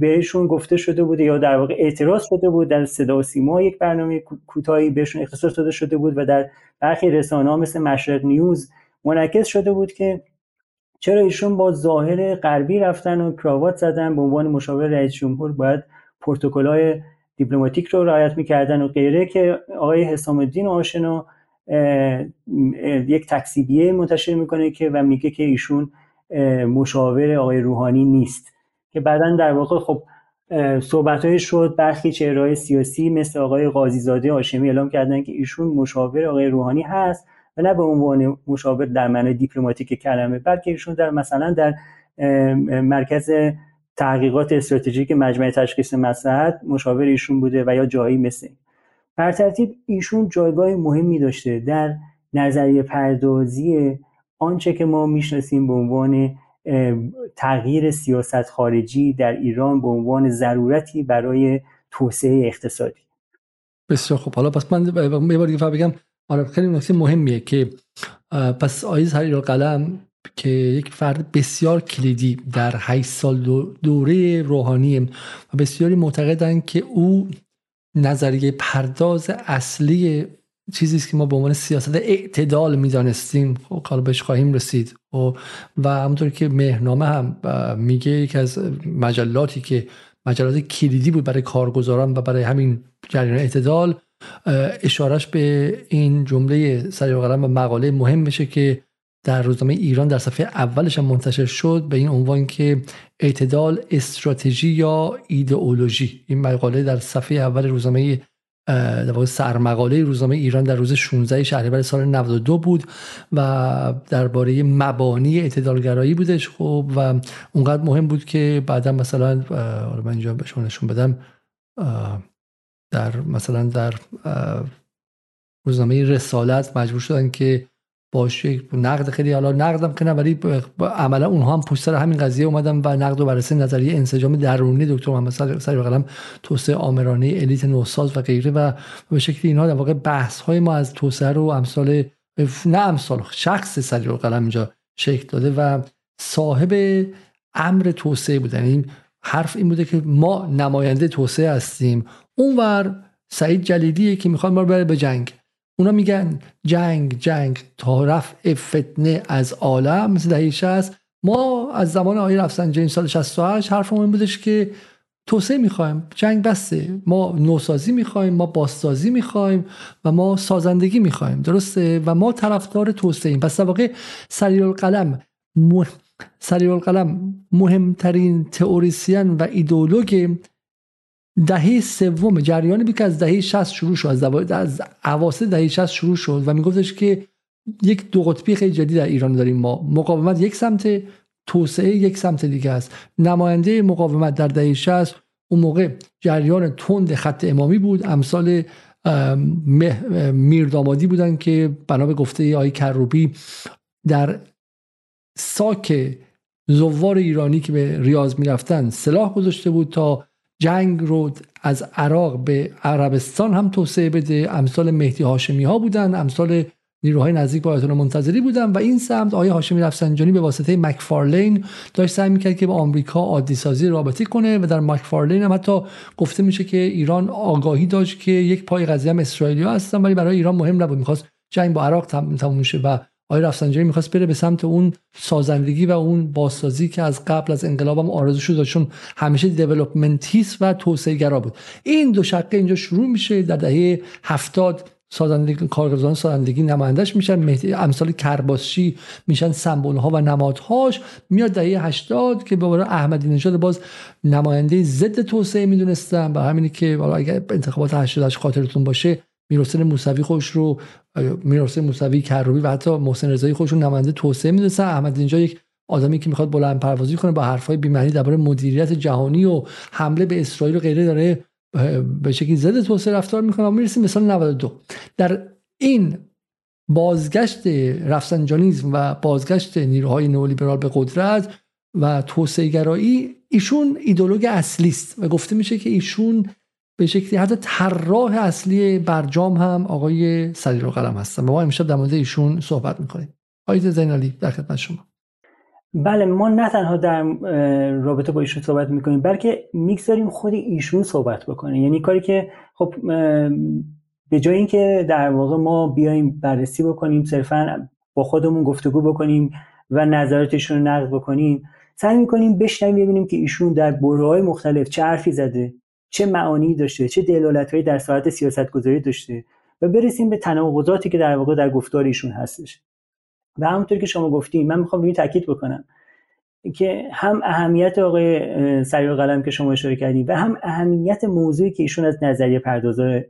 بهشون 0.00 0.46
گفته 0.46 0.76
شده 0.76 1.04
بوده 1.04 1.24
یا 1.24 1.38
در 1.38 1.56
واقع 1.56 1.74
اعتراض 1.78 2.26
شده 2.28 2.50
بود 2.50 2.68
در 2.68 2.84
صدا 2.84 3.18
و 3.18 3.22
سیما 3.22 3.62
یک 3.62 3.78
برنامه 3.78 4.22
کوتاهی 4.46 4.90
بهشون 4.90 5.22
اختصاص 5.22 5.58
داده 5.58 5.70
شده 5.70 5.96
بود 5.96 6.18
و 6.18 6.24
در 6.24 6.50
برخی 6.80 7.10
رسانه 7.10 7.50
ها 7.50 7.56
مثل 7.56 7.80
مشرق 7.80 8.24
نیوز 8.24 8.70
منعکس 9.04 9.46
شده 9.46 9.72
بود 9.72 9.92
که 9.92 10.20
چرا 11.00 11.20
ایشون 11.20 11.56
با 11.56 11.72
ظاهر 11.72 12.34
غربی 12.34 12.78
رفتن 12.78 13.20
و 13.20 13.36
کراوات 13.36 13.76
زدن 13.76 14.16
به 14.16 14.22
عنوان 14.22 14.46
مشاور 14.48 14.86
رئیس 14.86 15.12
جمهور 15.12 15.52
باید 15.52 15.84
پروتکل‌های 16.20 17.00
دیپلماتیک 17.36 17.88
رو 17.88 18.04
رعایت 18.04 18.36
می‌کردن 18.36 18.82
و 18.82 18.88
غیره 18.88 19.26
که 19.26 19.58
آقای 19.78 20.02
حسام 20.02 20.38
الدین 20.38 20.66
آشنا 20.66 21.26
یک 23.06 23.26
تکسیبیه 23.26 23.92
منتشر 23.92 24.34
می‌کنه 24.34 24.70
که 24.70 24.90
و 24.90 25.02
میگه 25.02 25.30
که 25.30 25.42
ایشون 25.42 25.90
مشاور 26.66 27.34
آقای 27.34 27.60
روحانی 27.60 28.04
نیست. 28.04 28.52
که 28.92 29.00
بعدا 29.00 29.36
در 29.36 29.52
واقع 29.52 29.78
خب 29.78 30.02
صحبت 30.80 31.36
شد 31.36 31.74
برخی 31.78 32.12
چهرهای 32.12 32.54
سیاسی 32.54 33.10
مثل 33.10 33.38
آقای 33.38 33.68
قاضیزاده 33.68 34.32
هاشمی 34.32 34.68
اعلام 34.68 34.90
کردن 34.90 35.22
که 35.22 35.32
ایشون 35.32 35.66
مشاور 35.66 36.24
آقای 36.26 36.46
روحانی 36.46 36.82
هست. 36.82 37.26
و 37.58 37.62
نه 37.62 37.74
به 37.74 37.82
عنوان 37.82 38.38
مشاور 38.46 38.86
در 38.86 39.08
معنای 39.08 39.34
دیپلماتیک 39.34 39.94
کلمه 40.02 40.38
بلکه 40.38 40.70
ایشون 40.70 40.94
در 40.94 41.10
مثلا 41.10 41.50
در 41.50 41.74
مرکز 42.80 43.30
تحقیقات 43.96 44.52
استراتژیک 44.52 45.12
مجمع 45.12 45.50
تشخیص 45.50 45.94
مسلحت 45.94 46.60
مشاور 46.66 47.04
ایشون 47.04 47.40
بوده 47.40 47.64
و 47.66 47.74
یا 47.74 47.86
جایی 47.86 48.16
مثل 48.16 48.48
بر 49.16 49.32
ترتیب 49.32 49.74
ایشون 49.86 50.28
جایگاه 50.28 50.74
مهمی 50.74 51.18
داشته 51.18 51.60
در 51.60 51.94
نظریه 52.34 52.82
پردازی 52.82 53.98
آنچه 54.38 54.72
که 54.72 54.84
ما 54.84 55.06
می‌شناسیم 55.06 55.66
به 55.66 55.72
عنوان 55.72 56.38
تغییر 57.36 57.90
سیاست 57.90 58.42
خارجی 58.42 59.12
در 59.12 59.32
ایران 59.32 59.80
به 59.80 59.88
عنوان 59.88 60.30
ضرورتی 60.30 61.02
برای 61.02 61.60
توسعه 61.90 62.46
اقتصادی. 62.46 63.00
بسیار 63.88 64.20
خب 64.20 64.34
حالا 64.34 64.50
پس 64.50 64.72
من 64.72 64.86
یه 65.30 65.38
بار 65.38 65.46
دیگه 65.46 65.70
بگم 65.70 65.92
آره 66.28 66.44
خیلی 66.44 66.66
نکته 66.66 66.94
مهمیه 66.94 67.40
که 67.40 67.70
پس 68.60 68.84
آیز 68.84 69.14
هری 69.14 69.40
قلم 69.40 69.98
که 70.36 70.48
یک 70.48 70.94
فرد 70.94 71.32
بسیار 71.32 71.80
کلیدی 71.80 72.36
در 72.52 72.74
8 72.76 73.08
سال 73.08 73.66
دوره 73.82 74.42
روحانی 74.42 74.98
و 74.98 75.06
بسیاری 75.58 75.94
معتقدند 75.94 76.66
که 76.66 76.78
او 76.78 77.28
نظریه 77.96 78.50
پرداز 78.50 79.30
اصلی 79.30 80.26
چیزی 80.72 80.96
است 80.96 81.08
که 81.08 81.16
ما 81.16 81.26
به 81.26 81.36
عنوان 81.36 81.52
سیاست 81.52 81.94
اعتدال 81.96 82.76
می‌دانستیم. 82.76 83.54
خب 83.68 83.86
حالا 83.86 84.02
بهش 84.02 84.22
خواهیم 84.22 84.52
رسید. 84.52 84.94
و, 85.12 85.16
و 85.76 85.88
همونطور 85.88 86.30
که 86.30 86.48
مهنامه 86.48 87.06
هم 87.06 87.36
میگه 87.78 88.10
یکی 88.10 88.38
از 88.38 88.58
مجلاتی 88.86 89.60
که 89.60 89.88
مجلات 90.26 90.58
کلیدی 90.58 91.10
بود 91.10 91.24
برای 91.24 91.42
کارگزاران 91.42 92.16
و 92.16 92.22
برای 92.22 92.42
همین 92.42 92.84
جریان 93.08 93.38
اعتدال 93.38 93.94
اشارش 94.82 95.26
به 95.26 95.74
این 95.88 96.24
جمله 96.24 96.90
سریع 96.90 97.16
و 97.16 97.36
مقاله 97.36 97.90
مهم 97.90 98.18
میشه 98.18 98.46
که 98.46 98.82
در 99.24 99.42
روزنامه 99.42 99.74
ایران 99.74 100.08
در 100.08 100.18
صفحه 100.18 100.46
اولش 100.46 100.98
هم 100.98 101.04
منتشر 101.04 101.46
شد 101.46 101.86
به 101.88 101.96
این 101.96 102.08
عنوان 102.08 102.46
که 102.46 102.82
اعتدال 103.20 103.80
استراتژی 103.90 104.68
یا 104.68 105.18
ایدئولوژی. 105.28 106.24
این 106.26 106.40
مقاله 106.40 106.82
در 106.82 106.96
صفحه 106.96 107.38
اول 107.38 107.68
روزنامه 107.68 108.20
در 108.66 109.12
واقع 109.12 109.24
سرمقاله 109.24 110.02
روزنامه 110.02 110.36
ایران 110.36 110.64
در 110.64 110.74
روز 110.74 110.92
16 110.92 111.42
شهریور 111.42 111.82
سال 111.82 112.04
92 112.04 112.58
بود 112.58 112.84
و 113.32 113.94
درباره 114.08 114.62
مبانی 114.62 115.40
اعتدالگرایی 115.40 116.14
بودش. 116.14 116.48
خب 116.48 116.92
و 116.96 117.20
اونقدر 117.52 117.82
مهم 117.82 118.06
بود 118.06 118.24
که 118.24 118.62
بعدا 118.66 118.92
مثلا 118.92 119.34
من 120.04 120.08
اینجا 120.08 120.34
به 120.34 120.46
شما 120.46 120.64
نشون 120.64 120.88
بدم 120.88 121.18
در 122.90 123.20
مثلا 123.20 123.64
در 123.64 123.94
روزنامه 125.66 126.04
رسالت 126.04 126.76
مجبور 126.76 127.00
شدن 127.00 127.30
که 127.30 127.66
باش 128.12 128.46
نقد 128.72 129.10
خیلی 129.10 129.32
حالا 129.32 129.52
نقدم 129.52 129.92
که 129.92 130.04
نه 130.04 130.12
ولی 130.12 130.38
عملا 130.80 131.26
اونها 131.26 131.52
هم 131.52 131.60
پشت 131.60 131.84
سر 131.84 131.94
همین 131.94 132.18
قضیه 132.18 132.46
اومدن 132.46 132.76
و 132.84 132.96
نقد 132.96 133.20
و 133.20 133.24
بررسی 133.24 133.54
نظریه 133.54 133.96
انسجام 133.96 134.36
درونی 134.36 134.86
دکتر 134.86 135.10
محمد 135.10 135.58
سری 135.58 135.82
قلم 135.82 136.04
توسعه 136.42 136.76
آمرانه 136.76 137.26
الیت 137.26 137.64
نوساز 137.64 138.16
و 138.16 138.22
غیره 138.22 138.50
و 138.50 138.72
به 139.10 139.18
شکلی 139.18 139.50
اینها 139.50 139.66
در 139.66 139.74
واقع 139.74 139.92
بحث 139.92 140.40
های 140.40 140.60
ما 140.60 140.74
از 140.74 140.92
توسعه 140.92 141.32
رو 141.32 141.42
امثال 141.42 142.04
نه 142.66 142.78
امثال 142.78 143.24
شخص 143.30 143.78
سری 143.78 144.08
قلم 144.08 144.42
اینجا 144.42 144.72
شکل 144.96 145.28
داده 145.28 145.50
و 145.50 145.82
صاحب 146.20 147.04
امر 147.54 147.92
توسعه 147.96 148.38
بودن. 148.38 148.62
این 148.62 148.90
حرف 149.22 149.56
این 149.56 149.68
بوده 149.68 149.84
که 149.84 150.02
ما 150.04 150.46
نماینده 150.46 151.08
توسعه 151.08 151.50
هستیم. 151.50 152.06
اونور 152.38 153.04
سعید 153.30 153.62
جلیدیه 153.62 154.16
که 154.16 154.28
می‌خواد 154.28 154.52
ما 154.52 154.60
رو 154.60 154.66
بره 154.66 154.84
به 154.84 154.96
جنگ. 154.96 155.32
اونا 155.78 155.92
میگن 155.92 156.38
جنگ 156.66 157.18
جنگ 157.18 157.58
تا 157.76 158.04
رفع 158.04 158.54
فتنه 158.54 159.22
از 159.28 159.52
عالم 159.52 160.12
مثل 160.12 160.28
دهه 160.28 160.50
60 160.50 160.96
ما 161.24 161.72
از 161.72 161.92
زمان 161.92 162.18
آقای 162.18 162.36
رفسنجانی 162.36 162.88
سال 162.88 163.06
68 163.06 163.72
حرفمون 163.72 164.02
این 164.02 164.10
بودش 164.10 164.38
که 164.38 164.70
توسعه 165.26 165.58
می‌خوایم. 165.58 166.06
جنگ 166.14 166.42
بسته. 166.42 167.02
ما 167.06 167.36
نوسازی 167.38 167.92
می‌خوایم 167.92 168.34
ما 168.34 168.46
بازسازی 168.46 169.10
می‌خوایم 169.10 169.64
و 170.04 170.12
ما 170.12 170.36
سازندگی 170.36 170.98
می‌خوایم. 170.98 171.42
درسته؟ 171.42 172.02
و 172.06 172.14
ما 172.14 172.32
طرفدار 172.32 172.92
توسعه 172.92 173.32
ایم. 173.32 173.40
پس 173.40 173.60
در 173.60 173.66
واقع 173.66 173.92
سریع 174.28 174.66
القلم 174.66 175.22
سریع 176.40 176.72
القلم 176.72 177.34
مهمترین 177.52 178.44
تئوریسین 178.44 179.30
و 179.30 179.46
ایدولوگ 179.50 180.36
دهه 181.46 181.80
سوم 181.80 182.40
جریانی 182.40 182.84
بود 182.84 182.94
که 182.94 183.04
از 183.04 183.18
دهه 183.18 183.40
60 183.40 183.72
شروع 183.72 183.96
شد 183.96 184.08
از, 184.08 184.22
از 184.50 184.82
اواسط 185.04 185.48
دهه 185.48 185.68
60 185.68 185.86
شروع 185.86 186.16
شد 186.16 186.42
و 186.46 186.54
میگفتش 186.54 186.92
که 186.92 187.24
یک 187.82 188.10
دو 188.10 188.22
قطبی 188.22 188.54
خیلی 188.54 188.72
جدی 188.72 188.94
در 188.94 189.06
ایران 189.06 189.32
داریم 189.32 189.56
ما. 189.56 189.82
مقاومت 189.90 190.40
یک 190.40 190.54
سمت 190.54 191.02
توسعه 191.46 191.96
یک 191.96 192.18
سمت 192.18 192.44
دیگه 192.44 192.70
است. 192.70 192.94
نماینده 193.18 193.82
مقاومت 193.82 194.34
در 194.34 194.48
دهه 194.48 194.74
60 194.74 195.16
اون 195.50 195.60
موقع 195.60 195.88
جریان 196.20 196.74
تند 196.76 197.14
خط 197.14 197.44
امامی 197.48 197.78
بود. 197.78 198.06
امثال 198.06 198.62
میردامادی 200.32 201.06
بودن 201.06 201.36
که 201.36 201.76
بنا 201.88 202.06
به 202.06 202.14
گفته 202.14 202.56
آی 202.56 202.70
کروبی 202.70 203.32
در 204.06 204.40
ساک 205.38 206.18
زوار 206.68 207.16
ایرانی 207.16 207.60
که 207.60 207.72
به 207.72 208.02
ریاض 208.02 208.38
می‌رفتن 208.38 208.90
سلاح 208.90 209.34
گذاشته 209.34 209.70
بود 209.70 209.88
تا 209.88 210.27
جنگ 210.60 211.00
رو 211.00 211.30
از 211.62 211.84
عراق 211.96 212.44
به 212.44 212.70
عربستان 212.84 213.54
هم 213.54 213.68
توسعه 213.68 214.10
بده. 214.10 214.48
امثال 214.50 214.90
مهدی 214.90 215.24
هاشمی 215.24 215.64
ها 215.64 215.78
بودن 215.78 216.14
امثال 216.14 216.64
نیروهای 217.02 217.32
نزدیک 217.32 217.62
با 217.62 217.70
آیت 217.72 217.84
منتظری 217.84 218.40
بودن 218.40 218.72
و 218.72 218.78
این 218.78 218.98
سمت 218.98 219.34
آقای 219.34 219.48
هاشمی 219.48 219.80
رفسنجانی 219.80 220.32
به 220.32 220.40
واسطه 220.40 220.76
مکفارلین 220.76 221.64
داشت 221.94 222.14
سعی 222.14 222.30
می‌کرد 222.30 222.56
که 222.56 222.66
با 222.66 222.74
آمریکا 222.74 223.20
عادی 223.20 223.54
سازی 223.54 223.88
رابطه 223.88 224.24
کنه 224.24 224.58
و 224.58 224.66
در 224.66 224.80
مکفارلین 224.80 225.42
هم 225.42 225.52
حتی 225.52 225.80
گفته 226.16 226.42
میشه 226.42 226.64
که 226.64 226.76
ایران 226.76 227.28
آگاهی 227.28 227.86
داشت 227.86 228.20
که 228.20 228.30
یک 228.30 228.64
پای 228.64 228.86
قضیه 228.86 229.10
هم 229.10 229.18
اسرائیلیا 229.18 229.70
هستن 229.70 230.02
ولی 230.02 230.14
برای 230.14 230.36
ایران 230.36 230.54
مهم 230.54 230.82
نبود. 230.82 230.98
می‌خواست 230.98 231.26
جنگ 231.52 231.72
با 231.72 231.84
عراق 231.84 232.06
تموم 232.06 232.56
میشه 232.56 232.78
و 232.78 232.98
آقای 233.30 233.42
رفسنجانی 233.42 233.86
می‌خواست 233.86 234.10
بره 234.10 234.26
به 234.26 234.34
سمت 234.34 234.64
اون 234.64 234.92
سازندگی 235.16 235.86
و 235.86 235.92
اون 235.92 236.32
بازسازی 236.32 236.88
که 236.88 237.02
از 237.02 237.24
قبل 237.24 237.52
از 237.52 237.64
انقلاب 237.64 237.98
هم 237.98 238.10
آرزوشو 238.10 238.52
داشت 238.52 238.72
چون 238.72 238.86
همیشه 239.16 239.48
دیولپمنتیست 239.48 240.56
و 240.60 240.72
توسعه 240.72 241.14
گرا 241.14 241.40
بود. 241.40 241.54
این 241.82 242.12
دو 242.12 242.22
شقه 242.22 242.56
اینجا 242.56 242.74
شروع 242.74 243.06
میشه 243.06 243.42
در 243.42 243.56
دهه 243.56 244.02
هفتاد 244.24 244.90
سازندگی 245.10 245.68
کارگزاران 245.68 246.14
سازندگی 246.14 246.62
نمایندش 246.62 247.16
میشن 247.16 247.58
امثال 247.76 248.12
کرباسچی 248.12 248.96
میشن 249.26 249.52
سمبل 249.52 249.96
ها 249.96 250.10
و 250.10 250.20
نمادهاش 250.20 251.00
میاد 251.30 251.50
دهه 251.50 251.86
80 251.86 252.44
که 252.44 252.56
دوباره 252.56 252.82
احمدی 252.82 253.28
نژاد 253.28 253.56
باز 253.56 253.80
نماینده 254.24 254.82
ضد 254.82 255.22
توسعه 255.22 255.66
می‌دونستن 255.66 256.32
و 256.32 256.38
همینی 256.40 256.68
که 256.68 256.96
حالا 256.96 257.16
اگر 257.16 257.42
انتخابات 257.50 257.94
88 257.94 258.38
خاطرتون 258.38 258.84
باشه 258.84 259.18
میرحسین 259.50 259.82
موسوی 259.82 260.22
خوش 260.22 260.46
رو 260.50 260.80
میرحسین 261.44 261.84
موسوی 261.84 262.22
کروبی 262.22 262.60
و 262.60 262.70
حتی 262.70 262.96
محسن 262.96 263.30
رضایی 263.30 263.54
خودشون 263.54 263.82
نماینده 263.82 264.12
توسعه 264.12 264.52
می‌دونستن 264.52 264.84
احمدی 264.84 265.24
نژاد 265.24 265.40
یک 265.40 265.60
آدمی 265.90 266.18
که 266.18 266.30
می‌خواد 266.30 266.50
بلند 266.50 266.80
پروازی 266.80 267.16
کنه 267.16 267.32
با 267.32 267.42
حرفای 267.42 267.76
بی‌معنی 267.76 268.10
درباره 268.10 268.36
مدیریت 268.36 268.92
جهانی 268.92 269.44
و 269.44 269.62
حمله 269.92 270.26
به 270.26 270.40
اسرائیل 270.40 270.76
و 270.76 270.80
غیره 270.80 271.06
داره 271.06 271.44
به 272.22 272.32
شکلی 272.32 272.56
ضد 272.56 272.82
توسعه 272.82 273.14
رفتار 273.14 273.42
می‌کنه. 273.42 273.70
می‌رسیم 273.70 274.02
مثال 274.02 274.22
92 274.22 274.80
در 275.16 275.48
این 275.80 276.18
بازگشت 276.90 277.66
رفسنجانیزم 278.06 278.90
و 278.92 279.14
بازگشت 279.14 279.78
نیروهای 279.78 280.28
نئولیبرال 280.28 280.76
به 280.76 280.90
قدرت 280.94 281.54
و 282.00 282.22
توسعه 282.22 282.68
گرایی 282.68 283.34
ایشون 283.48 283.98
ایدولوگ 284.04 284.46
اصلی 284.50 284.88
است 284.88 285.18
و 285.18 285.28
گفته 285.28 285.56
میشه 285.56 285.78
که 285.78 285.90
ایشون 285.90 286.46
به 286.98 287.06
شکلی 287.06 287.38
حتی 287.38 287.56
طراح 287.60 288.36
اصلی 288.38 288.98
برجام 288.98 289.56
هم 289.56 289.86
آقای 289.86 290.54
سریر 290.54 290.86
و 290.86 290.90
قلم 290.90 291.14
هستن. 291.14 291.44
ما 291.44 291.62
امشب 291.62 291.86
در 291.86 291.94
مورد 291.94 292.14
ایشون 292.14 292.60
صحبت 292.60 293.00
می‌کنیم. 293.00 293.34
آقای 293.66 293.80
زینالی 293.80 294.34
در 294.40 294.50
خدمت 294.50 294.76
شما. 294.76 294.98
بله 295.94 296.24
ما 296.24 296.48
نه 296.48 296.68
تنها 296.68 296.96
در 296.96 297.22
رابطه 297.92 298.32
با 298.32 298.40
ایشون 298.40 298.62
صحبت 298.62 298.90
می‌کنیم 298.90 299.20
بلکه 299.20 299.64
می‌گذاریم 299.72 300.30
خود 300.30 300.54
ایشون 300.54 301.02
صحبت 301.02 301.46
بکنه. 301.46 301.80
یعنی 301.80 302.00
کاری 302.00 302.20
که 302.20 302.50
خب 302.74 302.94
به 304.30 304.40
جای 304.40 304.56
اینکه 304.56 305.06
در 305.08 305.30
واقع 305.30 305.56
ما 305.56 305.88
بیایم 305.88 306.40
بررسی 306.40 306.82
بکنیم 306.82 307.24
صرفا 307.24 307.88
با 308.14 308.24
خودمون 308.24 308.64
گفتگو 308.64 309.02
بکنیم 309.02 309.50
و 309.90 310.06
نظراتشون 310.06 310.78
رو 310.78 310.84
نقد 310.84 311.10
بکنیم 311.10 311.62
سعی 311.96 312.16
می‌کنیم 312.16 312.58
بشنویم 312.58 312.96
ببینیم 312.96 313.26
که 313.26 313.36
ایشون 313.36 313.72
در 313.72 313.90
برههای 313.90 314.42
مختلف 314.42 314.88
چه 314.88 315.02
حرفی 315.02 315.32
زده. 315.32 315.74
چه 316.10 316.26
معانی 316.26 316.74
داشته 316.74 317.08
چه 317.08 317.22
دلالتهایی 317.22 317.82
در 317.82 317.98
ساعت 317.98 318.28
سیاست 318.28 318.70
گذاری 318.70 319.00
داشته 319.00 319.44
و 319.82 319.88
برسیم 319.88 320.30
به 320.30 320.36
تناقضاتی 320.36 321.08
که 321.08 321.18
در 321.18 321.36
واقع 321.36 321.54
در 321.54 321.70
گفتار 321.70 322.04
ایشون 322.04 322.30
هستش. 322.30 322.80
و 323.58 323.66
همونطور 323.66 323.98
که 323.98 324.06
شما 324.06 324.30
گفتیم 324.30 324.66
من 324.66 324.80
می‌خوام 324.80 325.02
روی 325.02 325.12
تاکید 325.12 325.46
بکنم 325.46 325.84
که 326.74 327.08
هم 327.12 327.40
اهمیت 327.44 327.98
آقای 327.98 328.84
سریع 328.84 329.14
قلم 329.14 329.42
که 329.42 329.50
شما 329.50 329.72
اشاره 329.72 329.96
کردیم 329.96 330.26
و 330.28 330.36
هم 330.36 330.56
اهمیت 330.62 331.24
موضوعی 331.24 331.70
که 331.70 331.82
ایشون 331.82 332.04
از 332.04 332.18
نظریه 332.22 332.58
پردازان 332.58 333.24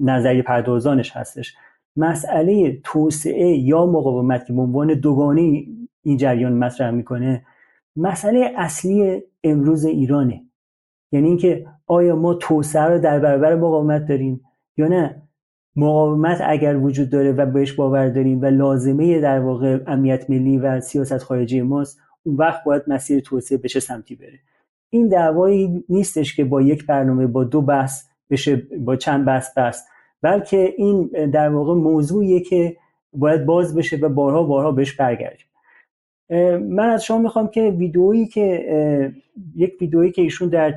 نظریه 0.00 0.42
پردازانش 0.42 1.16
هستش. 1.16 1.54
مسئله 1.96 2.80
توسعه 2.84 3.48
یا 3.48 3.86
مقاومت 3.86 4.46
که 4.46 4.52
به 4.52 4.60
عنوان 4.60 4.94
دوگانه 4.94 5.64
این 6.02 6.16
جریان 6.16 6.52
مطرح 6.52 6.90
می‌کنه 6.90 7.46
مسئله 7.96 8.52
اصلی 8.56 9.22
امروز 9.44 9.84
ایرانه. 9.84 10.45
یعنی 11.16 11.28
اینکه 11.28 11.66
آیا 11.86 12.16
ما 12.16 12.34
توسعه 12.34 12.82
رو 12.82 12.98
در 12.98 13.18
برابر 13.18 13.54
مقاومت 13.54 14.06
داریم 14.06 14.40
یا 14.76 14.88
نه؟ 14.88 15.22
مقاومت 15.76 16.40
اگر 16.44 16.76
وجود 16.76 17.10
داره 17.10 17.32
و 17.32 17.46
بهش 17.46 17.72
باور 17.72 18.08
داریم 18.08 18.42
و 18.42 18.44
لازمه 18.44 19.20
در 19.20 19.40
واقع 19.40 19.78
امنیت 19.86 20.30
ملی 20.30 20.58
و 20.58 20.80
سیاست 20.80 21.18
خارجی 21.18 21.62
ماست 21.62 21.98
اون 22.22 22.36
وقت 22.36 22.64
باید 22.64 22.82
مسیر 22.86 23.20
توسعه 23.20 23.58
بشه 23.58 23.80
سمتی 23.80 24.14
بره. 24.14 24.38
این 24.90 25.08
دعوایی 25.08 25.84
نیستش 25.88 26.36
که 26.36 26.44
با 26.44 26.62
یک 26.62 26.86
برنامه 26.86 27.26
با 27.26 27.44
دو 27.44 27.62
بحث 27.62 28.04
بشه 28.30 28.56
با 28.78 28.96
چند 28.96 29.24
بحث 29.24 29.58
بحث 29.58 29.82
بلکه 30.22 30.74
این 30.76 31.10
در 31.32 31.48
واقع 31.48 31.74
موضوعیه 31.74 32.40
که 32.40 32.76
باید 33.12 33.46
باز 33.46 33.74
بشه 33.74 33.96
و 33.96 34.08
بارها 34.08 34.42
بارها 34.42 34.72
بهش 34.72 34.92
برگردیم 34.92 35.45
من 36.60 36.88
از 36.88 37.04
شما 37.04 37.18
می‌خوام 37.18 37.48
که 37.48 37.74
ویدئویی 37.78 38.26
که 38.26 38.66
یک 39.56 39.72
ویدئویی 39.80 40.12
که 40.12 40.22
ایشون 40.22 40.48
در 40.48 40.74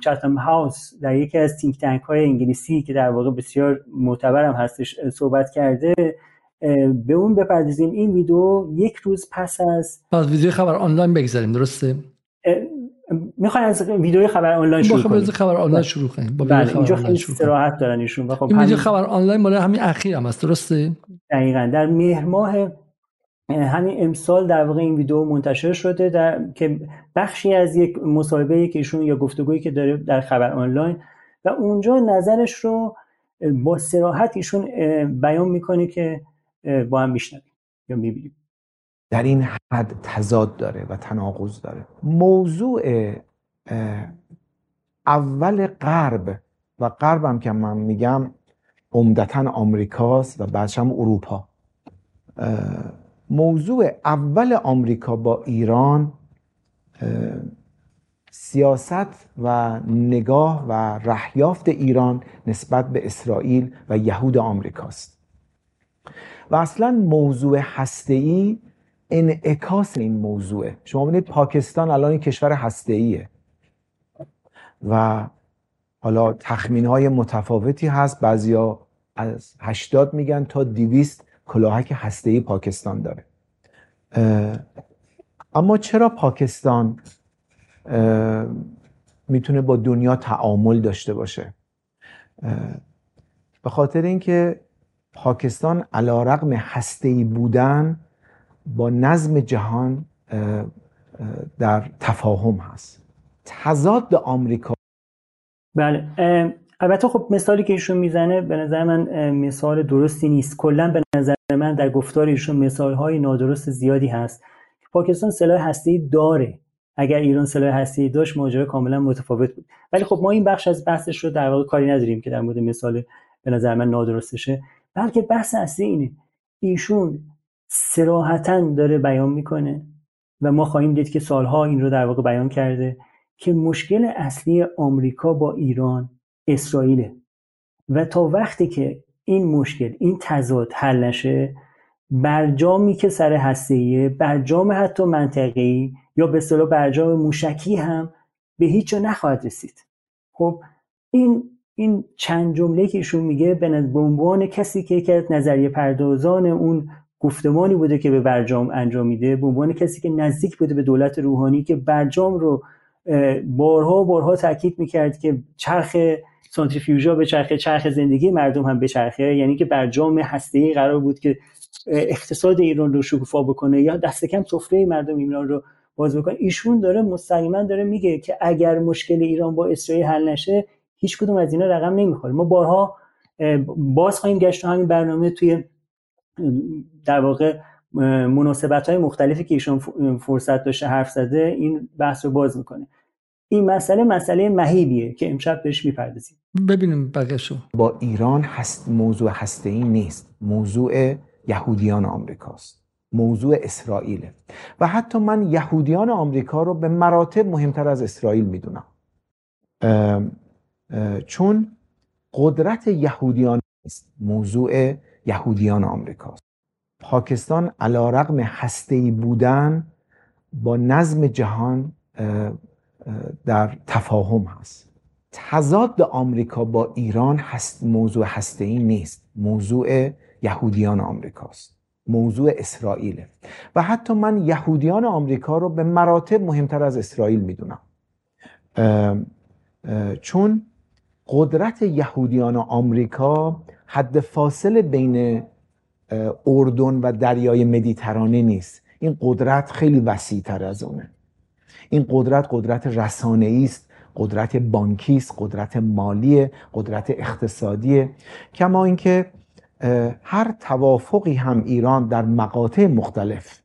چاتم 0.00 0.34
هاوس 0.34 0.92
در 1.02 1.16
یکی 1.16 1.38
از 1.38 1.56
تینک 1.56 1.78
تنک 1.78 2.02
های 2.02 2.24
انگلیسی 2.24 2.82
که 2.82 2.92
در 2.92 3.10
واقع 3.10 3.30
بسیار 3.30 3.80
معتبرم 3.96 4.52
هستش 4.52 5.00
صحبت 5.12 5.50
کرده 5.50 5.94
به 7.06 7.14
اون 7.14 7.34
بپردازیم. 7.34 7.90
این 7.90 8.12
ویدیو 8.12 8.68
یک 8.74 8.96
روز 8.96 9.28
پس 9.32 9.60
از 9.60 10.00
از 10.12 10.30
ویدیو 10.30 10.50
خبر 10.50 10.74
آنلاین 10.74 11.14
بگذاریم 11.14 11.52
درسته؟ 11.52 11.94
می‌خوای 13.38 13.64
از 13.64 13.90
ویدیو 13.90 14.26
خبر 14.26 14.52
آنلاین 14.52 14.82
شروع 14.82 15.02
کنیم. 15.02 15.24
خبر 15.24 15.56
آنلاین 15.56 15.82
شروع 15.82 16.08
کنیم 16.08 16.36
با 16.36 16.44
بله 16.44 16.76
اینجا 16.76 16.96
خیلی 16.96 17.12
استراحت 17.12 17.78
دارن 17.78 18.00
ایشون 18.00 18.34
خب 18.34 18.42
این 18.42 18.58
ویدیو 18.58 18.76
خبر 18.76 19.04
آنلاین 19.04 19.40
مال 19.40 19.54
همین 19.54 19.80
اخیر 19.80 20.16
هم 20.16 20.26
است 20.26 20.42
درسته؟ 20.42 20.92
دقیقا 21.30 21.70
در 21.72 21.86
مهر 21.86 22.24
ماه 22.24 22.68
همین 23.50 24.04
امسال 24.04 24.46
در 24.46 24.64
واقع 24.64 24.80
این 24.80 24.94
ویدیو 24.94 25.24
منتشر 25.24 25.72
شده 25.72 26.08
در 26.08 26.52
که 26.54 26.80
بخشی 27.16 27.54
از 27.54 27.76
یک 27.76 27.98
مصاحبه 27.98 28.68
که 28.68 28.78
ایشون 28.78 29.02
یا 29.02 29.16
گفتگویی 29.16 29.60
که 29.60 29.70
داره 29.70 29.96
در 29.96 30.20
خبر 30.20 30.52
آنلاین 30.52 30.96
و 31.44 31.48
اونجا 31.48 31.98
نظرش 31.98 32.54
رو 32.54 32.96
با 33.52 33.78
سراحت 33.78 34.36
ایشون 34.36 34.64
بیان 35.20 35.48
می‌کنه 35.48 35.86
که 35.86 36.20
با 36.90 37.00
هم 37.00 37.10
میشنویم 37.10 37.44
یا 37.88 37.96
می‌بینیم. 37.96 38.36
در 39.10 39.22
این 39.22 39.46
حد 39.72 39.94
تضاد 40.02 40.56
داره 40.56 40.86
و 40.88 40.96
تناقض 40.96 41.60
داره. 41.60 41.86
موضوع 42.02 42.82
اول 45.06 45.66
غرب 45.66 46.40
و 46.78 46.88
غربم 46.88 47.38
که 47.38 47.52
من 47.52 47.76
میگم 47.76 48.30
عمدتا 48.92 49.50
آمریکاست 49.50 50.40
و 50.40 50.46
بعدش 50.46 50.78
هم 50.78 50.92
اروپا. 50.92 51.48
موضوع 53.30 53.90
اول 54.04 54.52
آمریکا 54.52 55.16
با 55.16 55.42
ایران 55.44 56.12
سیاست 58.30 59.28
و 59.42 59.80
نگاه 59.86 60.66
و 60.68 60.72
رحیافت 61.04 61.68
ایران 61.68 62.22
نسبت 62.46 62.88
به 62.88 63.06
اسرائیل 63.06 63.74
و 63.88 63.98
یهود 63.98 64.38
آمریکاست. 64.38 65.18
و 66.50 66.56
اصلا 66.56 66.90
موضوع 66.90 67.58
هسته‌ای 67.58 68.58
انعکاس 69.10 69.98
این 69.98 70.16
موضوعه. 70.16 70.76
شما 70.84 71.04
ببینید 71.04 71.24
پاکستان 71.24 71.90
الان 71.90 72.10
این 72.10 72.20
کشور 72.20 72.52
هسته‌ایه. 72.52 73.28
و 74.88 75.26
حالا 76.00 76.32
تخمین 76.32 76.86
های 76.86 77.08
متفاوتی 77.08 77.86
هست. 77.86 78.20
بعضیا 78.20 78.80
از 79.16 79.54
80 79.60 80.14
میگن 80.14 80.44
تا 80.44 80.64
200 80.64 81.24
کلاهک 81.46 81.92
هسته‌ای 81.96 82.40
پاکستان 82.40 83.02
داره. 83.02 83.24
اما 85.54 85.78
چرا 85.78 86.08
پاکستان 86.08 87.00
می‌تونه 89.28 89.60
با 89.60 89.76
دنیا 89.76 90.16
تعامل 90.16 90.80
داشته 90.80 91.14
باشه؟ 91.14 91.54
به 93.62 93.70
خاطر 93.70 94.02
اینکه 94.02 94.60
پاکستان 95.12 95.84
علا 95.92 96.22
رقم 96.22 96.52
هسته‌ای 96.52 97.24
بودن 97.24 98.00
با 98.66 98.90
نظم 98.90 99.40
جهان 99.40 100.04
در 101.58 101.90
تفاهم 102.00 102.56
هست. 102.56 103.02
تضاد 103.44 104.14
آمریکا 104.14 104.74
بله 105.74 106.08
البته 106.80 107.08
خب 107.08 107.26
مثالی 107.30 107.64
که 107.64 107.72
ایشون 107.72 107.96
می‌زنه 107.96 108.40
به 108.40 108.56
نظر 108.56 108.84
من 108.84 109.30
مثال 109.30 109.82
درستی 109.82 110.28
نیست. 110.28 110.56
کلا 110.56 110.90
به 110.90 111.02
نظر 111.16 111.34
من 111.52 111.74
در 111.74 111.90
گفتار 111.90 112.26
ایشون 112.26 112.56
مثال 112.56 112.94
های 112.94 113.18
نادرست 113.18 113.70
زیادی 113.70 114.06
هست. 114.06 114.44
پاکستان 114.92 115.30
سلاح 115.30 115.68
هستی 115.68 116.08
داره. 116.08 116.58
اگر 116.96 117.18
ایران 117.18 117.46
سلاح 117.46 117.74
هستی 117.74 118.08
داشت 118.08 118.36
ماجرا 118.36 118.64
کاملا 118.64 119.00
متفاوت 119.00 119.54
بود. 119.54 119.64
ولی 119.92 120.04
خب 120.04 120.20
ما 120.22 120.30
این 120.30 120.44
بخش 120.44 120.68
از 120.68 120.84
بحثش 120.84 121.18
رو 121.18 121.30
در 121.30 121.50
واقع 121.50 121.64
کاری 121.64 121.90
نداریم 121.90 122.20
که 122.20 122.30
در 122.30 122.40
مورد 122.40 122.58
مثال 122.58 123.02
به 123.42 123.50
نظر 123.50 123.74
من 123.74 123.90
نادرستشه. 123.90 124.62
بلکه 124.94 125.22
بحث 125.22 125.54
اصلی 125.54 125.86
اینه. 125.86 126.10
ایشون 126.60 127.18
سراحتا 127.68 128.70
داره 128.70 128.98
بیان 128.98 129.30
می‌کنه 129.30 129.82
و 130.42 130.52
ما 130.52 130.64
خواهیم 130.64 130.94
دید 130.94 131.10
که 131.10 131.20
سالها 131.20 131.64
این 131.64 131.80
رو 131.80 131.90
در 131.90 132.06
واقع 132.06 132.22
بیان 132.22 132.48
کرده 132.48 132.96
که 133.36 133.52
مشکل 133.52 134.10
اصلی 134.16 134.66
آمریکا 134.78 135.34
با 135.34 135.52
ایران 135.52 136.10
اسرائیله. 136.48 137.12
و 137.88 138.04
تا 138.04 138.24
وقتی 138.24 138.66
که 138.66 139.04
این 139.24 139.46
مشکل 139.46 139.92
این 139.98 140.18
تضاد 140.20 140.72
حل 140.74 141.04
نشه 141.04 141.54
برجامی 142.10 142.94
که 142.94 143.08
سر 143.08 143.32
هسته‌ایه 143.32 144.08
برجام 144.08 144.72
حتی 144.72 145.04
منطقی 145.04 145.94
یا 146.16 146.26
به 146.26 146.38
اصطلاح 146.38 146.68
برجام 146.68 147.12
موشکی 147.12 147.76
هم 147.76 148.12
به 148.58 148.66
هیچ 148.66 148.88
جا 148.88 148.98
نخواهد 148.98 149.46
رسید. 149.46 149.74
خب 150.32 150.60
این 151.10 151.42
این 151.74 152.04
چند 152.16 152.54
جمله 152.54 152.86
که 152.86 152.98
ایشون 152.98 153.24
میگه 153.24 153.54
به 153.54 153.98
عنوان 153.98 154.46
کسی 154.46 154.82
که 154.82 154.94
یکی 154.94 155.12
از 155.12 155.24
نظریه 155.30 155.68
پردازان 155.68 156.46
اون 156.46 156.88
گفتمانی 157.20 157.74
بوده 157.74 157.98
که 157.98 158.10
به 158.10 158.20
برجام 158.20 158.70
انجام 158.70 159.06
میده 159.06 159.36
به 159.36 159.46
عنوان 159.46 159.72
کسی 159.72 160.00
که 160.00 160.10
نزدیک 160.10 160.56
بوده 160.56 160.74
به 160.74 160.82
دولت 160.82 161.18
روحانی 161.18 161.62
که 161.62 161.76
برجام 161.76 162.34
رو 162.34 162.62
بارها 163.46 164.04
بارها 164.04 164.36
تاکید 164.36 164.78
می‌کرد 164.78 165.18
که 165.18 165.42
چرخ 165.56 165.96
سانتریفیوژا 166.54 167.14
به 167.14 167.26
چرخ 167.26 167.52
چرخ 167.52 167.88
زندگی 167.88 168.30
مردم 168.30 168.62
هم 168.62 168.78
به 168.78 168.88
چرخه 168.88 169.34
یعنی 169.36 169.56
که 169.56 169.64
برجام 169.64 170.18
هسته 170.18 170.74
قرار 170.74 171.00
بود 171.00 171.18
که 171.18 171.38
اقتصاد 171.86 172.60
ایران 172.60 172.92
رو 172.92 173.02
شکوفا 173.02 173.42
بکنه 173.42 173.82
یا 173.82 173.96
دست 173.96 174.24
کم 174.24 174.42
سفره 174.42 174.86
مردم 174.86 175.16
ایران 175.16 175.48
رو 175.48 175.62
باز 175.96 176.16
بکنه. 176.16 176.34
ایشون 176.38 176.80
داره 176.80 177.02
مستقیما 177.02 177.62
داره 177.62 177.84
میگه 177.84 178.18
که 178.18 178.36
اگر 178.40 178.78
مشکل 178.78 179.22
ایران 179.22 179.54
با 179.54 179.66
اسرائیل 179.66 180.04
حل 180.04 180.28
نشه 180.28 180.66
هیچ 180.96 181.18
کدوم 181.18 181.36
از 181.36 181.52
اینا 181.52 181.66
رقم 181.66 181.94
نمی‌خوره. 181.94 182.32
ما 182.32 182.44
بارها 182.44 182.96
باز 183.76 184.20
خواهیم 184.20 184.38
گشت 184.38 184.64
همین 184.64 184.86
برنامه 184.86 185.30
توی 185.30 185.64
در 187.04 187.20
واقع 187.20 187.58
مناسبت 188.26 188.88
های 188.88 188.98
مختلفی 188.98 189.44
که 189.44 189.54
ایشون 189.54 189.78
فرصت 190.18 190.64
داشته 190.64 190.86
حرف 190.86 191.10
زده 191.10 191.54
این 191.58 191.88
بحث 191.98 192.24
رو 192.24 192.30
باز 192.30 192.58
می‌کنه. 192.58 192.86
این 193.54 193.70
مسئله 193.70 194.04
مسئله 194.04 194.48
مهیبیه 194.48 195.14
که 195.14 195.30
امشب 195.30 195.62
بهش 195.62 195.86
می‌پردازیم. 195.86 196.36
ببینیم 196.68 197.10
بقیه‌شو. 197.10 197.56
با 197.74 197.96
ایران 198.00 198.42
هست 198.42 198.88
موضوع 198.88 199.30
هسته 199.34 199.70
ای 199.70 199.84
نیست. 199.84 200.36
موضوع 200.40 201.14
یهودیان 201.48 202.04
آمریکاست. 202.04 202.84
موضوع 203.12 203.56
اسرائیله. 203.62 204.34
و 204.80 204.86
حتی 204.86 205.18
من 205.18 205.42
یهودیان 205.42 206.10
آمریکا 206.10 206.62
رو 206.62 206.74
به 206.74 206.88
مراتب 206.88 207.46
مهمتر 207.46 207.88
از 207.88 208.02
اسرائیل 208.02 208.44
می‌دونم. 208.44 208.84
چون 211.26 211.76
قدرت 212.32 212.88
یهودیان 212.88 213.60
نیست. 213.84 214.12
موضوع 214.20 214.94
یهودیان 215.26 215.84
آمریکاست. 215.84 216.42
پاکستان 217.00 217.70
علا 217.80 218.10
رقم 218.10 218.40
هسته‌ای 218.40 219.10
بودن 219.10 219.86
با 220.52 220.76
نظم 220.76 221.26
جهان 221.26 221.92
در 223.46 223.78
تفاهم 223.86 224.44
هست. 224.44 224.88
تضاد 225.32 226.02
آمریکا 226.02 226.64
با 226.64 226.92
ایران 226.94 227.36
هست 227.36 227.84
موضوع 227.84 228.24
هسته‌ای 228.26 228.78
نیست. 228.78 229.24
موضوع 229.36 230.10
یهودیان 230.42 231.00
آمریکاست. 231.00 231.74
موضوع 232.06 232.52
اسرائیله. 232.56 233.28
و 233.76 233.82
حتی 233.82 234.14
من 234.14 234.46
یهودیان 234.46 235.04
آمریکا 235.04 235.58
رو 235.58 235.68
به 235.68 235.82
مراتب 235.82 236.42
مهمتر 236.42 236.82
از 236.82 236.96
اسرائیل 236.96 237.40
می‌دونم. 237.40 237.78
چون 240.20 240.62
قدرت 241.26 241.82
یهودیان 241.82 242.56
آمریکا 242.56 243.62
حد 243.86 244.20
فاصله 244.20 244.82
بین 244.82 245.42
اردن 246.46 246.94
و 246.94 247.12
دریای 247.12 247.64
مدیترانه 247.64 248.42
نیست. 248.42 248.82
این 248.98 249.16
قدرت 249.20 249.70
خیلی 249.70 250.00
وسیع 250.00 250.42
تر 250.42 250.64
از 250.64 250.82
اونه. 250.82 251.10
این 251.94 252.06
قدرت 252.10 252.46
قدرت 252.50 252.86
رسانه 252.86 253.60
است 253.64 253.90
قدرت 254.16 254.56
بانکی 254.56 255.16
است 255.16 255.34
قدرت 255.38 255.76
مالی 255.76 256.48
قدرت 256.74 257.10
اقتصادی 257.10 258.08
کما 258.54 258.84
اینکه 258.84 259.26
هر 260.22 260.54
توافقی 260.60 261.34
هم 261.34 261.62
ایران 261.64 262.08
در 262.08 262.24
مقاطع 262.24 262.86
مختلف 262.86 263.58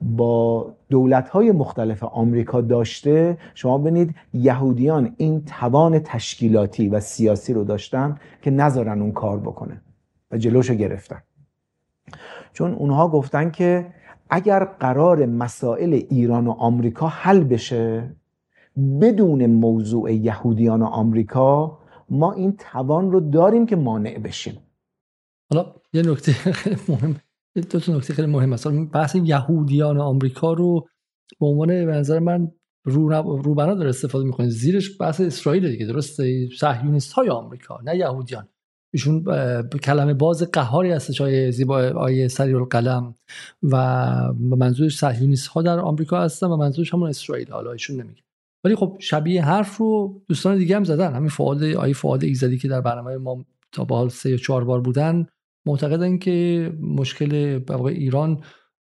با 0.00 0.66
دولت 0.90 1.28
های 1.28 1.52
مختلف 1.52 2.04
آمریکا 2.04 2.60
داشته 2.60 3.38
شما 3.54 3.78
ببینید 3.78 4.14
یهودیان 4.34 5.14
این 5.16 5.44
توان 5.44 5.98
تشکیلاتی 5.98 6.88
و 6.88 7.00
سیاسی 7.00 7.52
رو 7.52 7.64
داشتن 7.64 8.16
که 8.42 8.50
نذارن 8.50 9.02
اون 9.02 9.12
کار 9.12 9.38
بکنه 9.38 9.80
و 10.30 10.38
جلوشو 10.38 10.74
گرفتن. 10.74 11.22
چون 12.52 12.74
اونها 12.74 13.08
گفتن 13.08 13.50
که 13.50 13.86
اگر 14.30 14.64
قرار 14.64 15.26
مسائل 15.26 15.92
ایران 15.92 16.46
و 16.46 16.50
آمریکا 16.50 17.06
حل 17.06 17.44
بشه 17.44 18.16
بدون 19.00 19.46
موضوع 19.46 20.12
یهودیان 20.12 20.82
و 20.82 20.84
آمریکا 20.84 21.78
ما 22.10 22.32
این 22.32 22.56
توان 22.56 23.12
رو 23.12 23.20
داریم 23.20 23.66
که 23.66 23.76
مانع 23.76 24.18
بشیم. 24.18 24.58
حالا 25.50 25.74
یه 25.92 26.02
نکته 26.02 26.32
خیلی 26.32 26.76
مهم 26.88 27.16
دو 27.54 27.80
تا 27.80 27.96
نکته 27.96 28.14
خیلی 28.14 28.28
مهم 28.28 28.52
است 28.52 28.68
بحث 28.68 29.14
یهودیان 29.14 30.00
آمریکا 30.00 30.52
رو 30.52 30.88
به 31.40 31.46
عنوان 31.46 31.68
به 31.68 31.92
نظر 31.92 32.18
من 32.18 32.52
رو 32.84 33.08
روبنا 33.42 33.74
داره 33.74 33.88
استفاده 33.88 34.24
می‌کنه. 34.24 34.48
زیرش 34.48 35.00
بحث 35.00 35.20
اسرائیل 35.20 35.70
دیگه 35.70 35.86
درسته؟ 35.86 36.48
صهیونیست 36.58 37.12
های 37.12 37.28
آمریکا 37.28 37.80
نه 37.84 37.96
یهودیان. 37.96 38.48
ایشون 38.96 39.24
کلمه 39.82 40.14
باز 40.14 40.42
قهاری 40.42 40.90
هستش 40.90 41.20
آیه 41.20 41.50
زیبا 41.50 41.78
آیه 41.78 42.28
سریع 42.28 42.56
القلم 42.56 43.14
و 43.62 43.76
منظورش 44.34 44.98
صهیونیست 44.98 45.46
ها 45.46 45.62
در 45.62 45.78
آمریکا 45.78 46.20
هستن 46.20 46.46
و 46.46 46.56
منظورش 46.56 46.94
همون 46.94 47.08
اسرائیل 47.08 47.50
حالا 47.50 47.72
ایشون 47.72 48.00
نمیگه. 48.00 48.22
ولی 48.64 48.74
خب 48.74 48.96
شبیه 49.00 49.44
حرف 49.44 49.76
رو 49.76 50.20
دوستان 50.28 50.58
دیگه 50.58 50.76
هم 50.76 50.84
زدن. 50.84 51.14
همین 51.14 51.28
فعال 51.28 51.74
آیه 51.74 51.94
فعال 51.94 52.24
ایزدی 52.24 52.58
که 52.58 52.68
در 52.68 52.80
برنامه 52.80 53.16
ما 53.16 53.44
تا 53.72 53.84
به 53.84 53.94
حال 53.94 54.08
سه 54.08 54.30
یا 54.30 54.36
چهار 54.36 54.64
بار 54.64 54.80
بودن 54.80 55.26
معتقدن 55.66 56.18
که 56.18 56.72
مشکل 56.80 57.60
ایران 57.86 58.40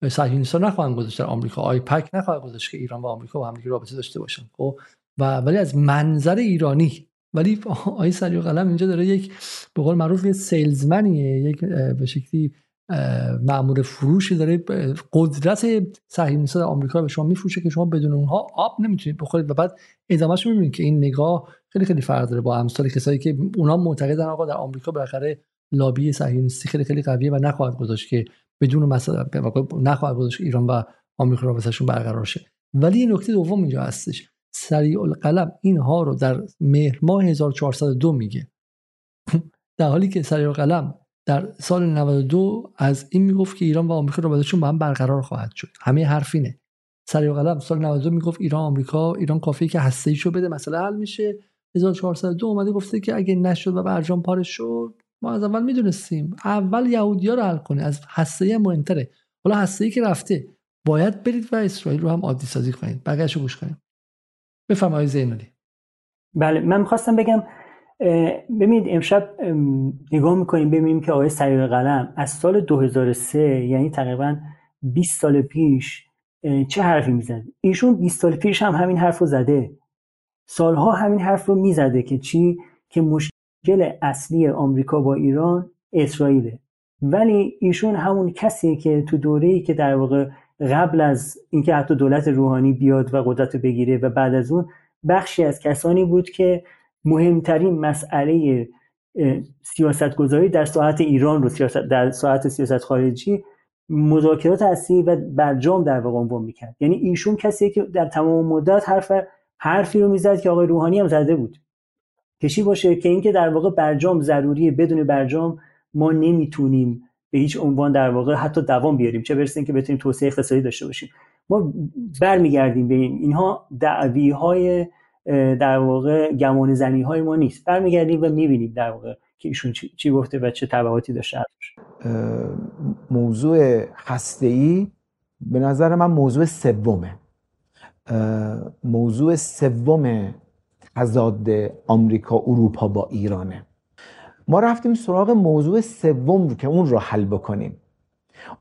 صهیونیست‌ها 0.09 0.59
نخواهند 0.59 0.95
گذاشت 0.95 1.19
در 1.19 1.25
آمریکا. 1.25 1.61
آیپک 1.61 2.09
نخواهد 2.13 2.41
گذاشت 2.41 2.71
که 2.71 2.77
ایران 2.77 3.01
و 3.01 3.07
آمریکا 3.07 3.39
با 3.39 3.47
هم 3.47 3.53
رابطه 3.65 3.95
داشته 3.95 4.19
باشن 4.19 4.43
خب؟ 4.57 4.79
و 5.19 5.37
ولی 5.37 5.57
از 5.57 5.75
منظر 5.75 6.35
ایرانی 6.35 7.07
ولی 7.33 7.59
آی 7.97 8.11
سریع 8.11 8.39
قلم 8.39 8.67
اینجا 8.67 8.87
داره 8.87 9.05
یک 9.05 9.31
به 9.75 9.83
قول 9.83 9.95
معروف 9.95 10.25
یه 10.25 10.31
سیلزمنیه 10.31 11.41
یک 11.41 11.59
به 11.99 12.05
شکلی 12.05 12.53
معمور 13.43 13.81
فروشی 13.81 14.35
داره 14.35 14.63
قدرت 15.13 15.65
صهیونیست‌ها 16.07 16.59
در 16.59 16.65
آمریکا 16.65 17.01
به 17.01 17.07
شما 17.07 17.25
میفروشه 17.25 17.61
که 17.61 17.69
شما 17.69 17.85
بدون 17.85 18.13
اونها 18.13 18.47
آب 18.55 18.71
نمی‌تونید 18.79 19.19
بخورید. 19.19 19.49
و 19.49 19.53
بعد 19.53 19.71
ادامهش 20.09 20.47
می‌بینید 20.47 20.75
که 20.75 20.83
این 20.83 20.97
نگاه 20.97 21.47
خیلی 21.69 21.85
خیلی 21.85 22.01
فرق 22.01 22.29
داره 22.29 22.41
با 22.41 22.57
امثال 22.57 22.89
کسایی 22.89 23.19
که 23.19 23.37
اونا 23.57 23.77
معتقدن 23.77 24.25
آقا 24.25 24.45
در 24.45 24.53
آمریکا 24.53 24.91
بالاخره 24.91 25.39
لابی 25.71 26.11
صهیونیستی 26.11 26.69
خیلی 26.69 26.83
خیلی 26.83 27.01
قویه 27.01 27.31
و 27.31 27.35
نخواهد 27.35 27.77
گذاشت 27.77 28.09
که 28.09 28.25
بدون 28.61 28.85
مثلا 28.85 29.25
نخواهد 29.81 30.15
گذاشت 30.15 30.41
ایران 30.41 30.65
و 30.65 30.81
آمریکا 31.17 31.47
رابطهشون 31.47 31.87
برقرار 31.87 32.25
شه. 32.25 32.41
ولی 32.73 32.99
این 32.99 33.13
نکته 33.13 33.33
دوم 33.33 33.59
اینجا 33.59 33.81
هستش. 33.81 34.29
سریع 34.55 35.01
القلم 35.01 35.51
اینها 35.61 36.03
رو 36.03 36.15
در 36.15 36.41
مهر 36.59 36.99
ماه 37.01 37.23
1402 37.23 38.11
میگه. 38.11 38.47
در 39.79 39.89
حالی 39.89 40.09
که 40.09 40.21
سریع 40.21 40.47
القلم 40.47 40.95
در 41.25 41.51
سال 41.51 41.89
92 41.89 42.73
از 42.77 43.07
این 43.11 43.23
می‌گفت 43.23 43.57
که 43.57 43.65
ایران 43.65 43.87
و 43.87 43.91
آمریکا 43.91 44.21
رابطهشون 44.21 44.59
با 44.59 44.67
هم 44.67 44.77
برقرار 44.77 45.21
خواهد 45.21 45.51
شد. 45.55 45.67
همه 45.81 46.05
حرفینه 46.05 46.59
سریع 47.09 47.33
القلم 47.33 47.59
سال 47.59 47.79
92 47.79 48.09
می‌گفت 48.09 48.41
ایران 48.41 48.61
آمریکا 48.61 49.13
ایران 49.13 49.39
کافیه 49.39 49.67
که 49.67 49.79
هسته 49.79 50.09
ایشو 50.11 50.31
بده 50.31 50.47
مسئله 50.47 50.79
حل 50.79 50.95
میشه. 50.95 51.35
1402 51.75 52.47
اومده 52.47 52.71
گفته 52.71 52.99
که 52.99 53.15
اگه 53.15 53.35
نشد 53.35 53.75
و 53.75 53.83
برجام 53.83 54.21
پاره 54.21 54.43
شد 54.43 55.01
ما 55.21 55.31
از 55.31 55.43
اول 55.43 55.63
می‌دونستیم. 55.63 56.35
اول 56.45 56.85
یهودی 56.85 57.27
ها 57.27 57.33
رو 57.33 57.41
حل 57.41 57.57
کنه. 57.57 57.83
از 57.83 58.01
هسته 58.07 58.57
مهمتره. 58.57 59.09
حالا 59.43 59.57
هسته 59.57 59.89
که 59.89 60.01
رفته 60.01 60.47
باید 60.87 61.23
برید 61.23 61.53
و 61.53 61.55
اسرائیل 61.55 62.01
رو 62.01 62.09
هم 62.09 62.19
عادی 62.19 62.45
سازی 62.45 62.71
کنید. 62.71 63.03
بقیه‌شو 63.03 63.39
گوش 63.39 63.57
کنید. 63.57 63.77
بفرمایید 64.69 65.09
زینالی. 65.09 65.47
بله 66.35 66.59
من 66.59 66.79
می‌خواستم 66.79 67.15
بگم 67.15 67.43
ببینید 68.59 68.83
امشب 68.87 69.29
نگاه 70.11 70.35
می‌کنیم 70.35 70.69
ببینیم 70.69 71.01
که 71.01 71.11
آقای 71.11 71.29
سریع 71.29 71.67
قلم 71.67 72.13
از 72.17 72.29
سال 72.29 72.61
2003 72.61 73.65
یعنی 73.65 73.89
تقریبا 73.89 74.37
20 74.81 75.21
سال 75.21 75.41
پیش 75.41 76.07
چه 76.67 76.81
حرفی 76.81 77.11
می‌زد؟ 77.11 77.43
ایشون 77.61 77.95
20 77.95 78.21
سال 78.21 78.35
پیش 78.35 78.61
هم 78.61 78.75
همین 78.75 78.97
حرف 78.97 79.19
رو 79.19 79.27
زده. 79.27 79.71
سالها 80.45 80.91
همین 80.91 81.19
حرف 81.19 81.45
رو 81.45 81.55
می‌زده 81.55 82.03
که 82.03 82.17
چی؟ 82.17 82.57
که 82.89 83.01
مشکل 83.01 83.91
اصلی 84.01 84.47
آمریکا 84.47 85.01
با 85.01 85.13
ایران 85.13 85.71
اسرائیله. 85.93 86.59
ولی 87.01 87.57
ایشون 87.59 87.95
همون 87.95 88.31
کسیه 88.31 88.75
که 88.75 89.01
تو 89.01 89.17
دوره‌ای 89.17 89.61
که 89.61 89.73
در 89.73 89.95
واقع 89.95 90.29
قبل 90.71 91.01
از 91.01 91.37
اینکه 91.49 91.75
حتی 91.75 91.95
دولت 91.95 92.27
روحانی 92.27 92.73
بیاد 92.73 93.13
و 93.13 93.23
قدرت 93.23 93.55
بگیره 93.55 93.97
و 93.97 94.09
بعد 94.09 94.33
از 94.33 94.51
اون 94.51 94.65
بخشی 95.07 95.43
از 95.43 95.59
کسانی 95.59 96.05
بود 96.05 96.29
که 96.29 96.63
مهمترین 97.05 97.79
مسئله 97.79 98.67
سیاست 99.61 100.15
گذاری 100.15 100.49
در 100.49 100.65
ساعت 100.65 101.01
ایران 101.01 101.43
رو 101.43 101.49
سیاست 101.49 101.77
در 101.77 102.11
ساعت 102.11 102.47
سیاست 102.47 102.77
خارجی 102.77 103.43
مذاکرات 103.89 104.61
اصلی 104.61 105.01
و 105.01 105.15
برجام 105.15 105.83
در 105.83 105.99
واقع 105.99 106.17
عنوان 106.17 106.41
می‌کرد. 106.41 106.75
یعنی 106.79 106.95
ایشون 106.95 107.35
کسیه 107.35 107.69
که 107.69 107.81
در 107.81 108.05
تمام 108.05 108.45
مدت 108.45 108.89
حرف 108.89 109.11
حرفی 109.57 110.01
رو 110.01 110.09
می‌زد 110.09 110.41
که 110.41 110.49
آقای 110.49 110.67
روحانی 110.67 110.99
هم 110.99 111.07
زده 111.07 111.35
بود. 111.35 111.57
کشی 112.41 112.63
باشه؟ 112.63 112.95
که 112.95 113.09
اینکه 113.09 113.31
در 113.31 113.49
واقع 113.49 113.69
برجام 113.69 114.21
ضروریه 114.21 114.71
بدون 114.71 115.03
برجام 115.03 115.59
ما 115.93 116.11
نمی‌تونیم 116.11 117.03
به 117.33 117.39
هیچ 117.39 117.57
عنوان 117.57 117.91
در 117.91 118.09
واقع 118.09 118.33
حتی 118.33 118.61
دوام 118.61 118.97
بیاریم. 118.97 119.21
چه 119.21 119.35
برسه 119.35 119.63
که 119.63 119.73
بتونیم 119.73 119.99
توسعه 119.99 120.27
اقتصادی 120.27 120.61
داشته 120.61 120.85
باشیم. 120.85 121.09
ما 121.49 121.73
برمیگردیم 122.21 122.87
به 122.87 122.95
این. 122.95 123.17
اینها 123.21 123.67
دعوی 123.79 124.29
های 124.29 124.87
در 125.59 125.77
واقع 125.77 126.33
گمان 126.33 126.73
زنی 126.73 127.01
های 127.01 127.21
ما 127.21 127.35
نیست. 127.35 127.65
برمیگردیم 127.65 128.21
و 128.23 128.29
می‌بینیم 128.29 128.73
در 128.75 128.91
واقع 128.91 129.13
که 129.37 129.49
ایشون 129.49 129.71
چی, 129.71 130.11
گفته 130.11 130.39
و 130.39 130.51
چه 130.51 130.67
تبعاتی 130.67 131.13
داشته. 131.13 131.37
موضوع 133.11 133.85
هسته 133.95 134.45
ای 134.45 134.87
به 135.41 135.59
نظر 135.59 135.95
من 135.95 136.11
موضوع 136.11 136.45
سومه. 136.45 137.15
موضوع 138.83 139.35
سوم 139.35 140.35
تضاد 140.95 141.49
آمریکا 141.87 142.35
اروپا 142.35 142.87
با 142.87 143.07
ایرانه. 143.11 143.65
ما 144.47 144.59
رفتیم 144.59 144.93
سراغ 144.93 145.29
موضوع 145.29 145.81
سوم 145.81 146.47
رو 146.47 146.55
که 146.55 146.67
اون 146.67 146.85
رو 146.85 146.99
حل 146.99 147.25
بکنیم. 147.25 147.77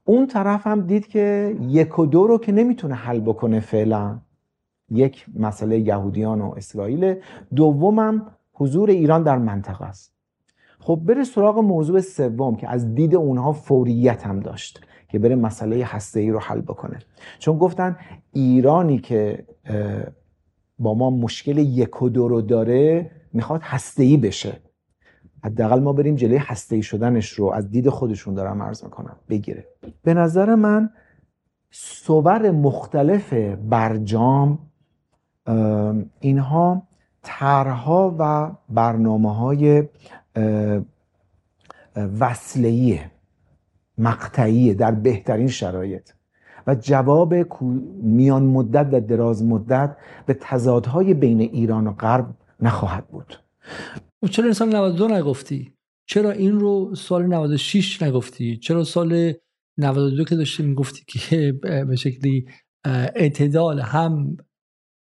اون 0.05 0.27
طرف 0.27 0.67
هم 0.67 0.81
دید 0.81 1.07
که 1.07 1.57
یک 1.61 1.99
و 1.99 2.07
دو 2.07 2.27
رو 2.27 2.39
که 2.39 2.53
نمی‌تونه 2.53 2.95
حل 2.95 3.21
بکنه 3.21 3.61
فعلا. 3.61 4.19
یک 4.91 5.27
مسئله 5.37 5.79
یهودیان 5.79 6.41
و 6.41 6.55
اسرائیل. 6.57 7.15
دومم 7.57 8.27
حضور 8.53 8.91
ایران 8.91 9.23
در 9.23 9.39
منطقه 9.39 9.85
است. 9.85 10.13
خب 10.79 11.01
بره 11.05 11.25
سراغ 11.25 11.59
موضوع 11.59 12.01
سوم 12.01 12.57
که 12.57 12.69
از 12.69 12.95
دید 12.95 13.15
اونها 13.15 13.53
فوریت 13.53 14.27
هم 14.27 14.41
داشت 14.41 14.81
که 15.09 15.19
بره 15.19 15.37
مسئله 15.37 15.85
هسته 15.85 16.21
ای 16.21 16.31
رو 16.31 16.39
حل 16.39 16.61
بکنه. 16.61 16.99
چون 17.39 17.59
گفتن 17.59 17.97
ایرانی 18.33 18.99
که 18.99 19.47
با 20.79 20.95
ما 20.95 21.11
مشکل 21.11 21.59
یک 21.59 22.03
و 22.03 22.09
دو 22.09 22.29
رو 22.29 22.41
داره 22.41 23.11
می‌خواد 23.33 23.61
هسته 23.63 24.03
ای 24.03 24.17
بشه. 24.17 24.61
حداقل 25.45 25.81
ما 25.81 25.93
بریم 25.93 26.17
جلوی 26.17 26.37
هسته 26.37 26.81
شدنش 26.81 27.31
رو 27.31 27.53
از 27.53 27.71
دید 27.71 27.89
خودشون 27.89 28.35
دارم 28.35 28.63
عرض 28.63 28.85
می‌کنم. 28.85 29.17
بگیره. 29.29 29.67
به 30.03 30.15
نظر 30.15 30.55
من 30.55 30.91
صور 31.71 32.51
مختلف 32.51 33.33
برجام 33.69 34.59
اینها 36.21 36.83
طرها 37.23 38.17
و 38.19 38.53
برنامه 38.69 39.35
های 39.35 39.89
وصلهیه 42.21 43.11
مقطعیه 43.99 44.75
در 44.75 44.91
بهترین 44.91 45.49
شرایط. 45.49 46.11
و 46.67 46.75
جواب 46.75 47.35
میان 48.03 48.43
مدت 48.43 48.89
و 48.93 49.01
دراز 49.01 49.45
مدت 49.45 49.97
به 50.27 50.35
تضادهای 50.35 51.15
بین 51.15 51.41
ایران 51.41 51.87
و 51.87 51.93
غرب 51.93 52.27
نخواهد 52.61 53.07
بود. 53.07 53.39
چرا 54.31 54.45
این 54.45 54.55
سال 54.55 54.69
92 54.69 55.09
نگفتی؟ 55.09 55.73
چرا 56.09 56.31
این 56.31 56.61
رو 56.61 56.95
سال 56.95 57.27
96 57.27 58.03
نگفتی؟ 58.03 58.57
چرا 58.57 58.85
سال 58.85 59.33
92 59.79 60.25
که 60.25 60.37
داشتی 60.37 60.63
می‌گفتی 60.63 61.05
که 61.07 61.53
به 61.89 61.97
شکلی 61.97 62.47
اعتدال 63.15 63.81
هم 63.81 64.37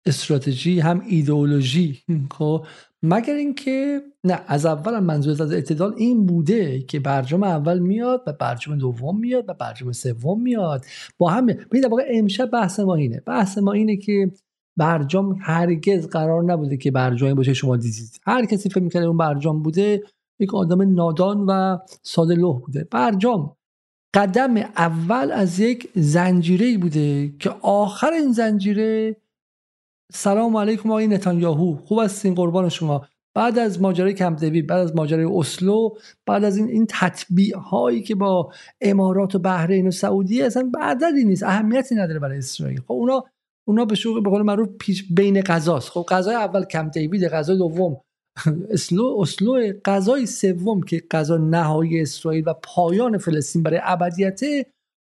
استراتژی 0.06 0.80
هم 0.80 1.02
ایدئولوژی. 1.08 2.04
خب 2.38 2.66
مگر 3.04 3.34
اینکه 3.34 4.02
نه 4.24 4.42
از 4.48 4.66
اول 4.66 5.00
منظور 5.00 5.44
از 5.44 5.54
اعتدال 5.54 5.94
این 5.98 6.26
بوده 6.26 6.80
که 6.80 7.00
برجام 7.00 7.44
اول 7.44 7.80
میاد 7.80 8.24
و 8.28 8.34
برجام 8.34 8.78
دوم 8.78 9.20
میاد 9.20 9.46
و 9.48 9.54
برجام 9.54 9.92
سوم 9.92 10.42
میاد. 10.42 10.86
با 11.18 11.30
هم 11.30 11.46
ببینید 11.46 11.86
واقع 11.92 12.04
امشب 12.10 12.50
بحث 12.50 12.80
ما 12.80 12.96
اینه. 12.96 13.20
بحث 13.20 13.58
ما 13.58 13.74
اینه 13.74 13.98
که 13.98 14.32
برجام 14.78 15.38
هرگز 15.42 16.08
قرار 16.08 16.44
نبوده 16.44 16.78
که 16.78 16.92
برجامی 16.92 17.34
باشه 17.34 17.54
شما 17.54 17.78
دیدید. 17.78 18.20
هر 18.24 18.46
کسی 18.46 18.70
فکر 18.70 18.84
می‌کنه 18.84 19.06
اون 19.06 19.18
برجام 19.18 19.64
بوده 19.64 20.04
یک 20.40 20.56
آدم 20.56 20.94
نادان 20.94 21.46
و 21.48 21.78
ساده 22.04 22.36
لوح 22.36 22.60
بوده. 22.60 22.88
برجام 22.92 23.56
قدم 24.14 24.58
اول 24.58 25.32
از 25.32 25.60
یک 25.60 25.90
زنجیره 25.96 26.78
بوده 26.78 27.34
که 27.40 27.50
آخر 27.62 28.12
این 28.12 28.32
زنجیره 28.32 29.16
سلام 30.14 30.58
علیکم 30.58 30.92
آقای 30.92 31.08
نتانیاهو 31.08 31.76
خوب 31.76 32.00
هستین 32.00 32.36
قربان 32.36 32.70
شما. 32.70 33.06
بعد 33.36 33.60
از 33.60 33.82
ماجرای 33.82 34.14
کمپ 34.14 34.40
بعد 34.40 34.80
از 34.80 34.96
ماجرای 34.96 35.26
اسلو 35.26 35.90
بعد 36.26 36.44
از 36.44 36.58
این 36.58 36.68
این 36.68 36.86
تطبیع 36.90 37.58
هایی 37.58 38.02
که 38.02 38.16
با 38.16 38.52
امارات 38.82 39.36
و 39.36 39.40
بحرین 39.40 39.88
و 39.88 39.92
سعودی 39.92 40.42
اصلا 40.42 40.72
عددی 40.82 41.26
نیست 41.26 41.44
اهمیتی 41.44 41.96
نداره 41.96 42.20
برای 42.20 42.38
اسرائیل. 42.38 42.82
خب 42.82 42.92
اونا 42.92 43.24
اونا 43.68 43.86
به 43.86 43.96
شغل 43.96 44.22
به 44.22 44.30
قول 44.30 44.42
معروف 44.42 44.70
پیش 44.80 45.14
بین 45.14 45.42
غذاست. 45.42 45.90
خب 45.90 46.06
غذای 46.10 46.36
اول 46.36 46.66
کم 46.66 46.90
دیوید 46.90 47.24
غذای 47.24 47.58
دوم. 47.58 48.02
اسلو 48.70 49.18
اسلو 49.20 49.74
غذای 49.86 50.26
سوم 50.26 50.82
که 50.82 51.04
غذا 51.12 51.38
نهایی 51.38 52.02
اسرائیل 52.02 52.44
و 52.48 52.54
پایان 52.64 53.18
فلسطین 53.18 53.64
برای 53.64 53.80
ابدیت 53.84 54.42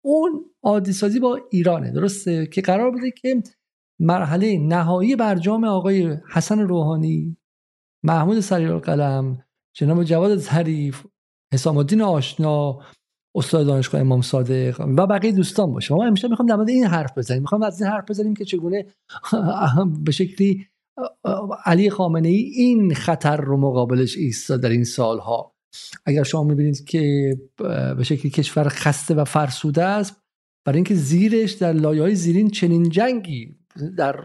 اون 0.04 0.44
عادی 0.62 0.92
سازی 0.92 1.20
با 1.20 1.40
ایرانه. 1.50 1.92
درسته؟ 1.92 2.46
که 2.46 2.60
قرار 2.60 2.90
بوده 2.90 3.10
که 3.10 3.42
مرحله 4.00 4.58
نهایی 4.58 5.16
برجام 5.16 5.64
آقای 5.64 6.16
حسن 6.32 6.60
روحانی 6.60 7.36
محمود 8.04 8.40
سریال 8.40 8.78
قلم 8.78 9.44
جناب 9.76 10.04
جواد 10.04 10.36
ظریف 10.36 11.06
حسام 11.52 11.76
الدین 11.76 12.02
آشنا 12.02 12.80
استاد 13.34 13.66
دانشگاه 13.66 14.00
امام 14.00 14.22
صادق 14.22 14.80
و 14.80 15.06
بقیه 15.06 15.32
دوستان 15.32 15.72
باشه. 15.72 15.94
ما 15.94 16.04
امشب 16.04 16.28
می‌خوام 16.28 16.48
در 16.48 16.56
مورد 16.56 16.68
این 16.68 16.84
حرف 16.84 17.18
بزنیم. 17.18 17.40
می‌خوام 17.40 17.62
از 17.62 17.82
این 17.82 17.90
حرف 17.90 18.10
بزنیم 18.10 18.34
که 18.34 18.44
چگونه 18.44 18.86
به 20.04 20.12
شکلی 20.12 20.66
علی 21.64 21.90
خامنه 21.90 22.28
ای 22.28 22.52
این 22.56 22.94
خطر 22.94 23.36
رو 23.36 23.56
مقابلش 23.56 24.16
ایستاد 24.16 24.60
در 24.60 24.68
این 24.68 24.84
سالها. 24.84 25.54
اگر 26.06 26.22
شما 26.22 26.44
می‌بینید 26.44 26.84
که 26.84 27.34
به 27.96 28.02
شکلی 28.02 28.30
کشور 28.30 28.68
خسته 28.68 29.14
و 29.14 29.24
فرسوده 29.24 29.84
است 29.84 30.16
برای 30.66 30.76
اینکه 30.76 30.94
زیرش 30.94 31.52
در 31.52 31.72
لایه 31.72 32.02
های 32.02 32.14
زیرین 32.14 32.50
چنین 32.50 32.88
جنگی 32.88 33.56
در 33.96 34.24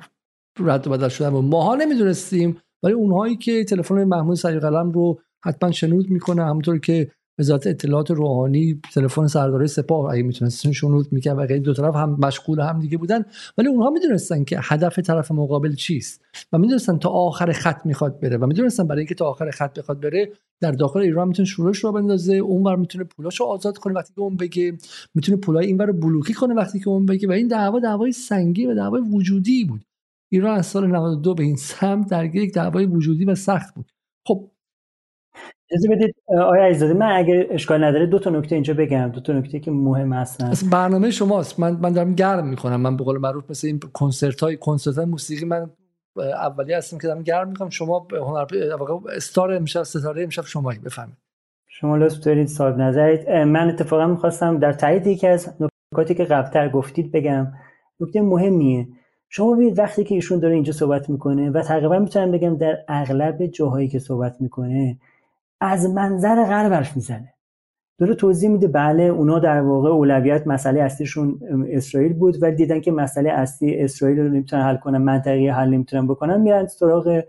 رد 0.59 0.87
و 0.87 0.89
بدل 0.89 1.09
شدن 1.09 1.33
و 1.33 1.41
ماها 1.41 1.75
نمی‌دونستیم 1.75 2.57
ولی 2.83 2.93
اونهایی 2.93 3.35
که 3.35 3.63
تلفن 3.63 4.03
محمود 4.03 4.35
سری 4.35 4.59
رو 4.59 5.19
حتما 5.45 5.71
شنود 5.71 6.09
می‌کنه 6.09 6.45
همونطور 6.45 6.79
که 6.79 7.11
وزارت 7.39 7.67
اطلاعات 7.67 8.11
روحانی 8.11 8.81
تلفن 8.93 9.27
سردار 9.27 9.67
سپاه 9.67 10.13
اگه 10.13 10.23
می‌تونستن 10.23 10.71
شنود 10.71 11.07
می‌کرد 11.11 11.51
و 11.51 11.59
دو 11.59 11.73
طرف 11.73 11.95
هم 11.95 12.17
مشغول 12.19 12.59
هم 12.59 12.79
دیگه 12.79 12.97
بودن. 12.97 13.25
ولی 13.57 13.67
اونها 13.67 13.89
می‌دونستن 13.89 14.43
که 14.43 14.59
هدف 14.61 14.99
طرف 14.99 15.31
مقابل 15.31 15.75
چیست 15.75 16.21
و 16.53 16.57
می‌دونستن 16.57 16.97
تا 16.97 17.09
آخر 17.09 17.51
خط 17.51 17.85
می‌خواد 17.85 18.19
بره 18.19 18.37
و 18.37 18.45
می‌دونستن 18.45 18.87
برای 18.87 18.99
اینکه 18.99 19.15
تا 19.15 19.25
آخر 19.25 19.51
خط 19.51 19.79
بخواد 19.79 19.99
بره 19.99 20.31
در 20.61 20.71
داخل 20.71 20.99
ایران 20.99 21.27
می‌تونه 21.27 21.47
شورش 21.47 21.77
رو 21.77 21.91
بندازه 21.91 22.35
اونور 22.35 22.75
می‌تونه 22.75 23.03
پولاشو 23.03 23.43
آزاد 23.43 23.77
کنه 23.77 23.93
وقتی 23.93 24.13
که 24.13 24.21
اون 24.21 24.37
بگه 24.37 24.77
می‌تونه 25.15 25.37
پولای 25.37 25.65
اینور 25.65 25.85
رو 25.85 25.93
بلوکی 25.93 26.33
کنه 26.33 26.53
وقتی 26.53 26.79
که 26.79 26.89
اون 26.89 27.05
بگه 27.05 27.27
و 27.27 27.31
این 27.31 27.47
دعوا 27.47 27.79
دعوای 27.79 28.11
سنگی 28.11 28.65
و 28.65 28.75
دعوای 28.75 29.01
وجودی 29.01 29.65
بود. 29.65 29.81
ایران 30.31 30.57
از 30.57 30.65
سال 30.65 30.87
92 30.87 31.33
به 31.33 31.43
این 31.43 31.55
سمت 31.55 32.09
درگیر 32.09 32.41
یک 32.41 32.53
دعوای 32.53 32.85
وجودی 32.85 33.25
و 33.25 33.35
سخت 33.35 33.75
بود. 33.75 33.91
خب 34.27 34.51
اجازه 35.71 35.89
بدید 35.89 36.15
آیا 36.29 36.63
عزیزاده 36.63 36.93
من 36.93 37.11
اگر 37.11 37.45
اشکال 37.49 37.83
نداره 37.83 38.05
دو 38.05 38.19
تا 38.19 38.29
نکته 38.29 38.55
اینجا 38.55 38.73
بگم. 38.73 39.11
دو 39.13 39.19
تا 39.19 39.33
نکته 39.33 39.59
که 39.59 39.71
مهم 39.71 40.13
هستن. 40.13 40.45
اصلا 40.45 40.69
برنامه 40.69 41.11
شماست. 41.11 41.59
من 41.59 41.77
من 41.81 41.93
دارم 41.93 42.13
گرم 42.13 42.47
می‌کنم. 42.47 42.81
من 42.81 42.97
به 42.97 43.03
قول 43.03 43.17
معروف 43.17 43.49
مثل 43.49 43.67
این 43.67 43.79
کنسرت 43.93 44.41
های 44.41 44.57
کنسرت 44.57 44.95
های 44.95 45.05
موسیقی 45.05 45.45
من 45.45 45.69
اولی 46.17 46.73
هستم 46.73 46.97
که 46.97 47.07
دارم 47.07 47.23
گرم 47.23 47.47
می‌کنم. 47.47 47.69
شما 47.69 47.99
به 47.99 48.19
هنر 48.19 48.45
استار 49.15 49.53
امشب 49.53 49.83
ستاره 49.83 50.23
امشب 50.23 50.45
شمایی 50.45 50.79
بفهمید 50.79 51.17
شما 51.67 51.97
لطف 51.97 52.19
دارید 52.19 52.47
صاحب 52.47 52.77
نظرید. 52.77 53.29
من 53.29 53.69
اتفاقا 53.69 54.07
می‌خواستم 54.07 54.59
در 54.59 54.73
تایید 54.73 55.07
یکی 55.07 55.27
از 55.27 55.53
نکاتی 55.93 56.15
که 56.15 56.23
قبلتر 56.23 56.69
گفتید 56.69 57.11
بگم. 57.11 57.47
نکته 57.99 58.21
مهمیه. 58.21 58.87
شما 59.29 59.53
ببینید 59.53 59.79
وقتی 59.79 60.03
که 60.03 60.15
ایشون 60.15 60.39
داره 60.39 60.53
اینجا 60.53 60.73
صحبت 60.73 61.09
می‌کنه 61.09 61.49
و 61.49 61.61
تقریبا 61.61 61.99
می‌تونم 61.99 62.31
بگم 62.31 62.57
در 62.57 62.77
اغلب 62.87 63.45
جاهایی 63.45 63.87
که 63.87 63.99
صحبت 63.99 64.35
می‌کنه 64.39 64.97
از 65.61 65.89
منظر 65.89 66.43
غرب 66.43 66.73
حرف 66.73 66.95
می‌زنه. 66.95 67.33
داره 67.97 68.15
توضیح 68.15 68.49
میده 68.49 68.67
بله 68.67 69.03
اونا 69.03 69.39
در 69.39 69.61
واقع 69.61 69.89
اولویت 69.89 70.47
مسئله 70.47 70.81
اصلیشون 70.81 71.39
اسرائیل 71.69 72.13
بود 72.13 72.43
ولی 72.43 72.55
دیدن 72.55 72.81
که 72.81 72.91
مسئله 72.91 73.29
اصلی 73.29 73.79
اسرائیل 73.79 74.19
رو 74.19 74.29
نمی‌تونن 74.29 74.63
حل 74.63 74.77
کنن 74.77 74.97
منطقی 74.97 75.47
حل 75.47 75.69
نمی‌تونن 75.69 76.07
بکنن 76.07 76.41
میرن 76.41 76.67
سراغ 76.67 77.23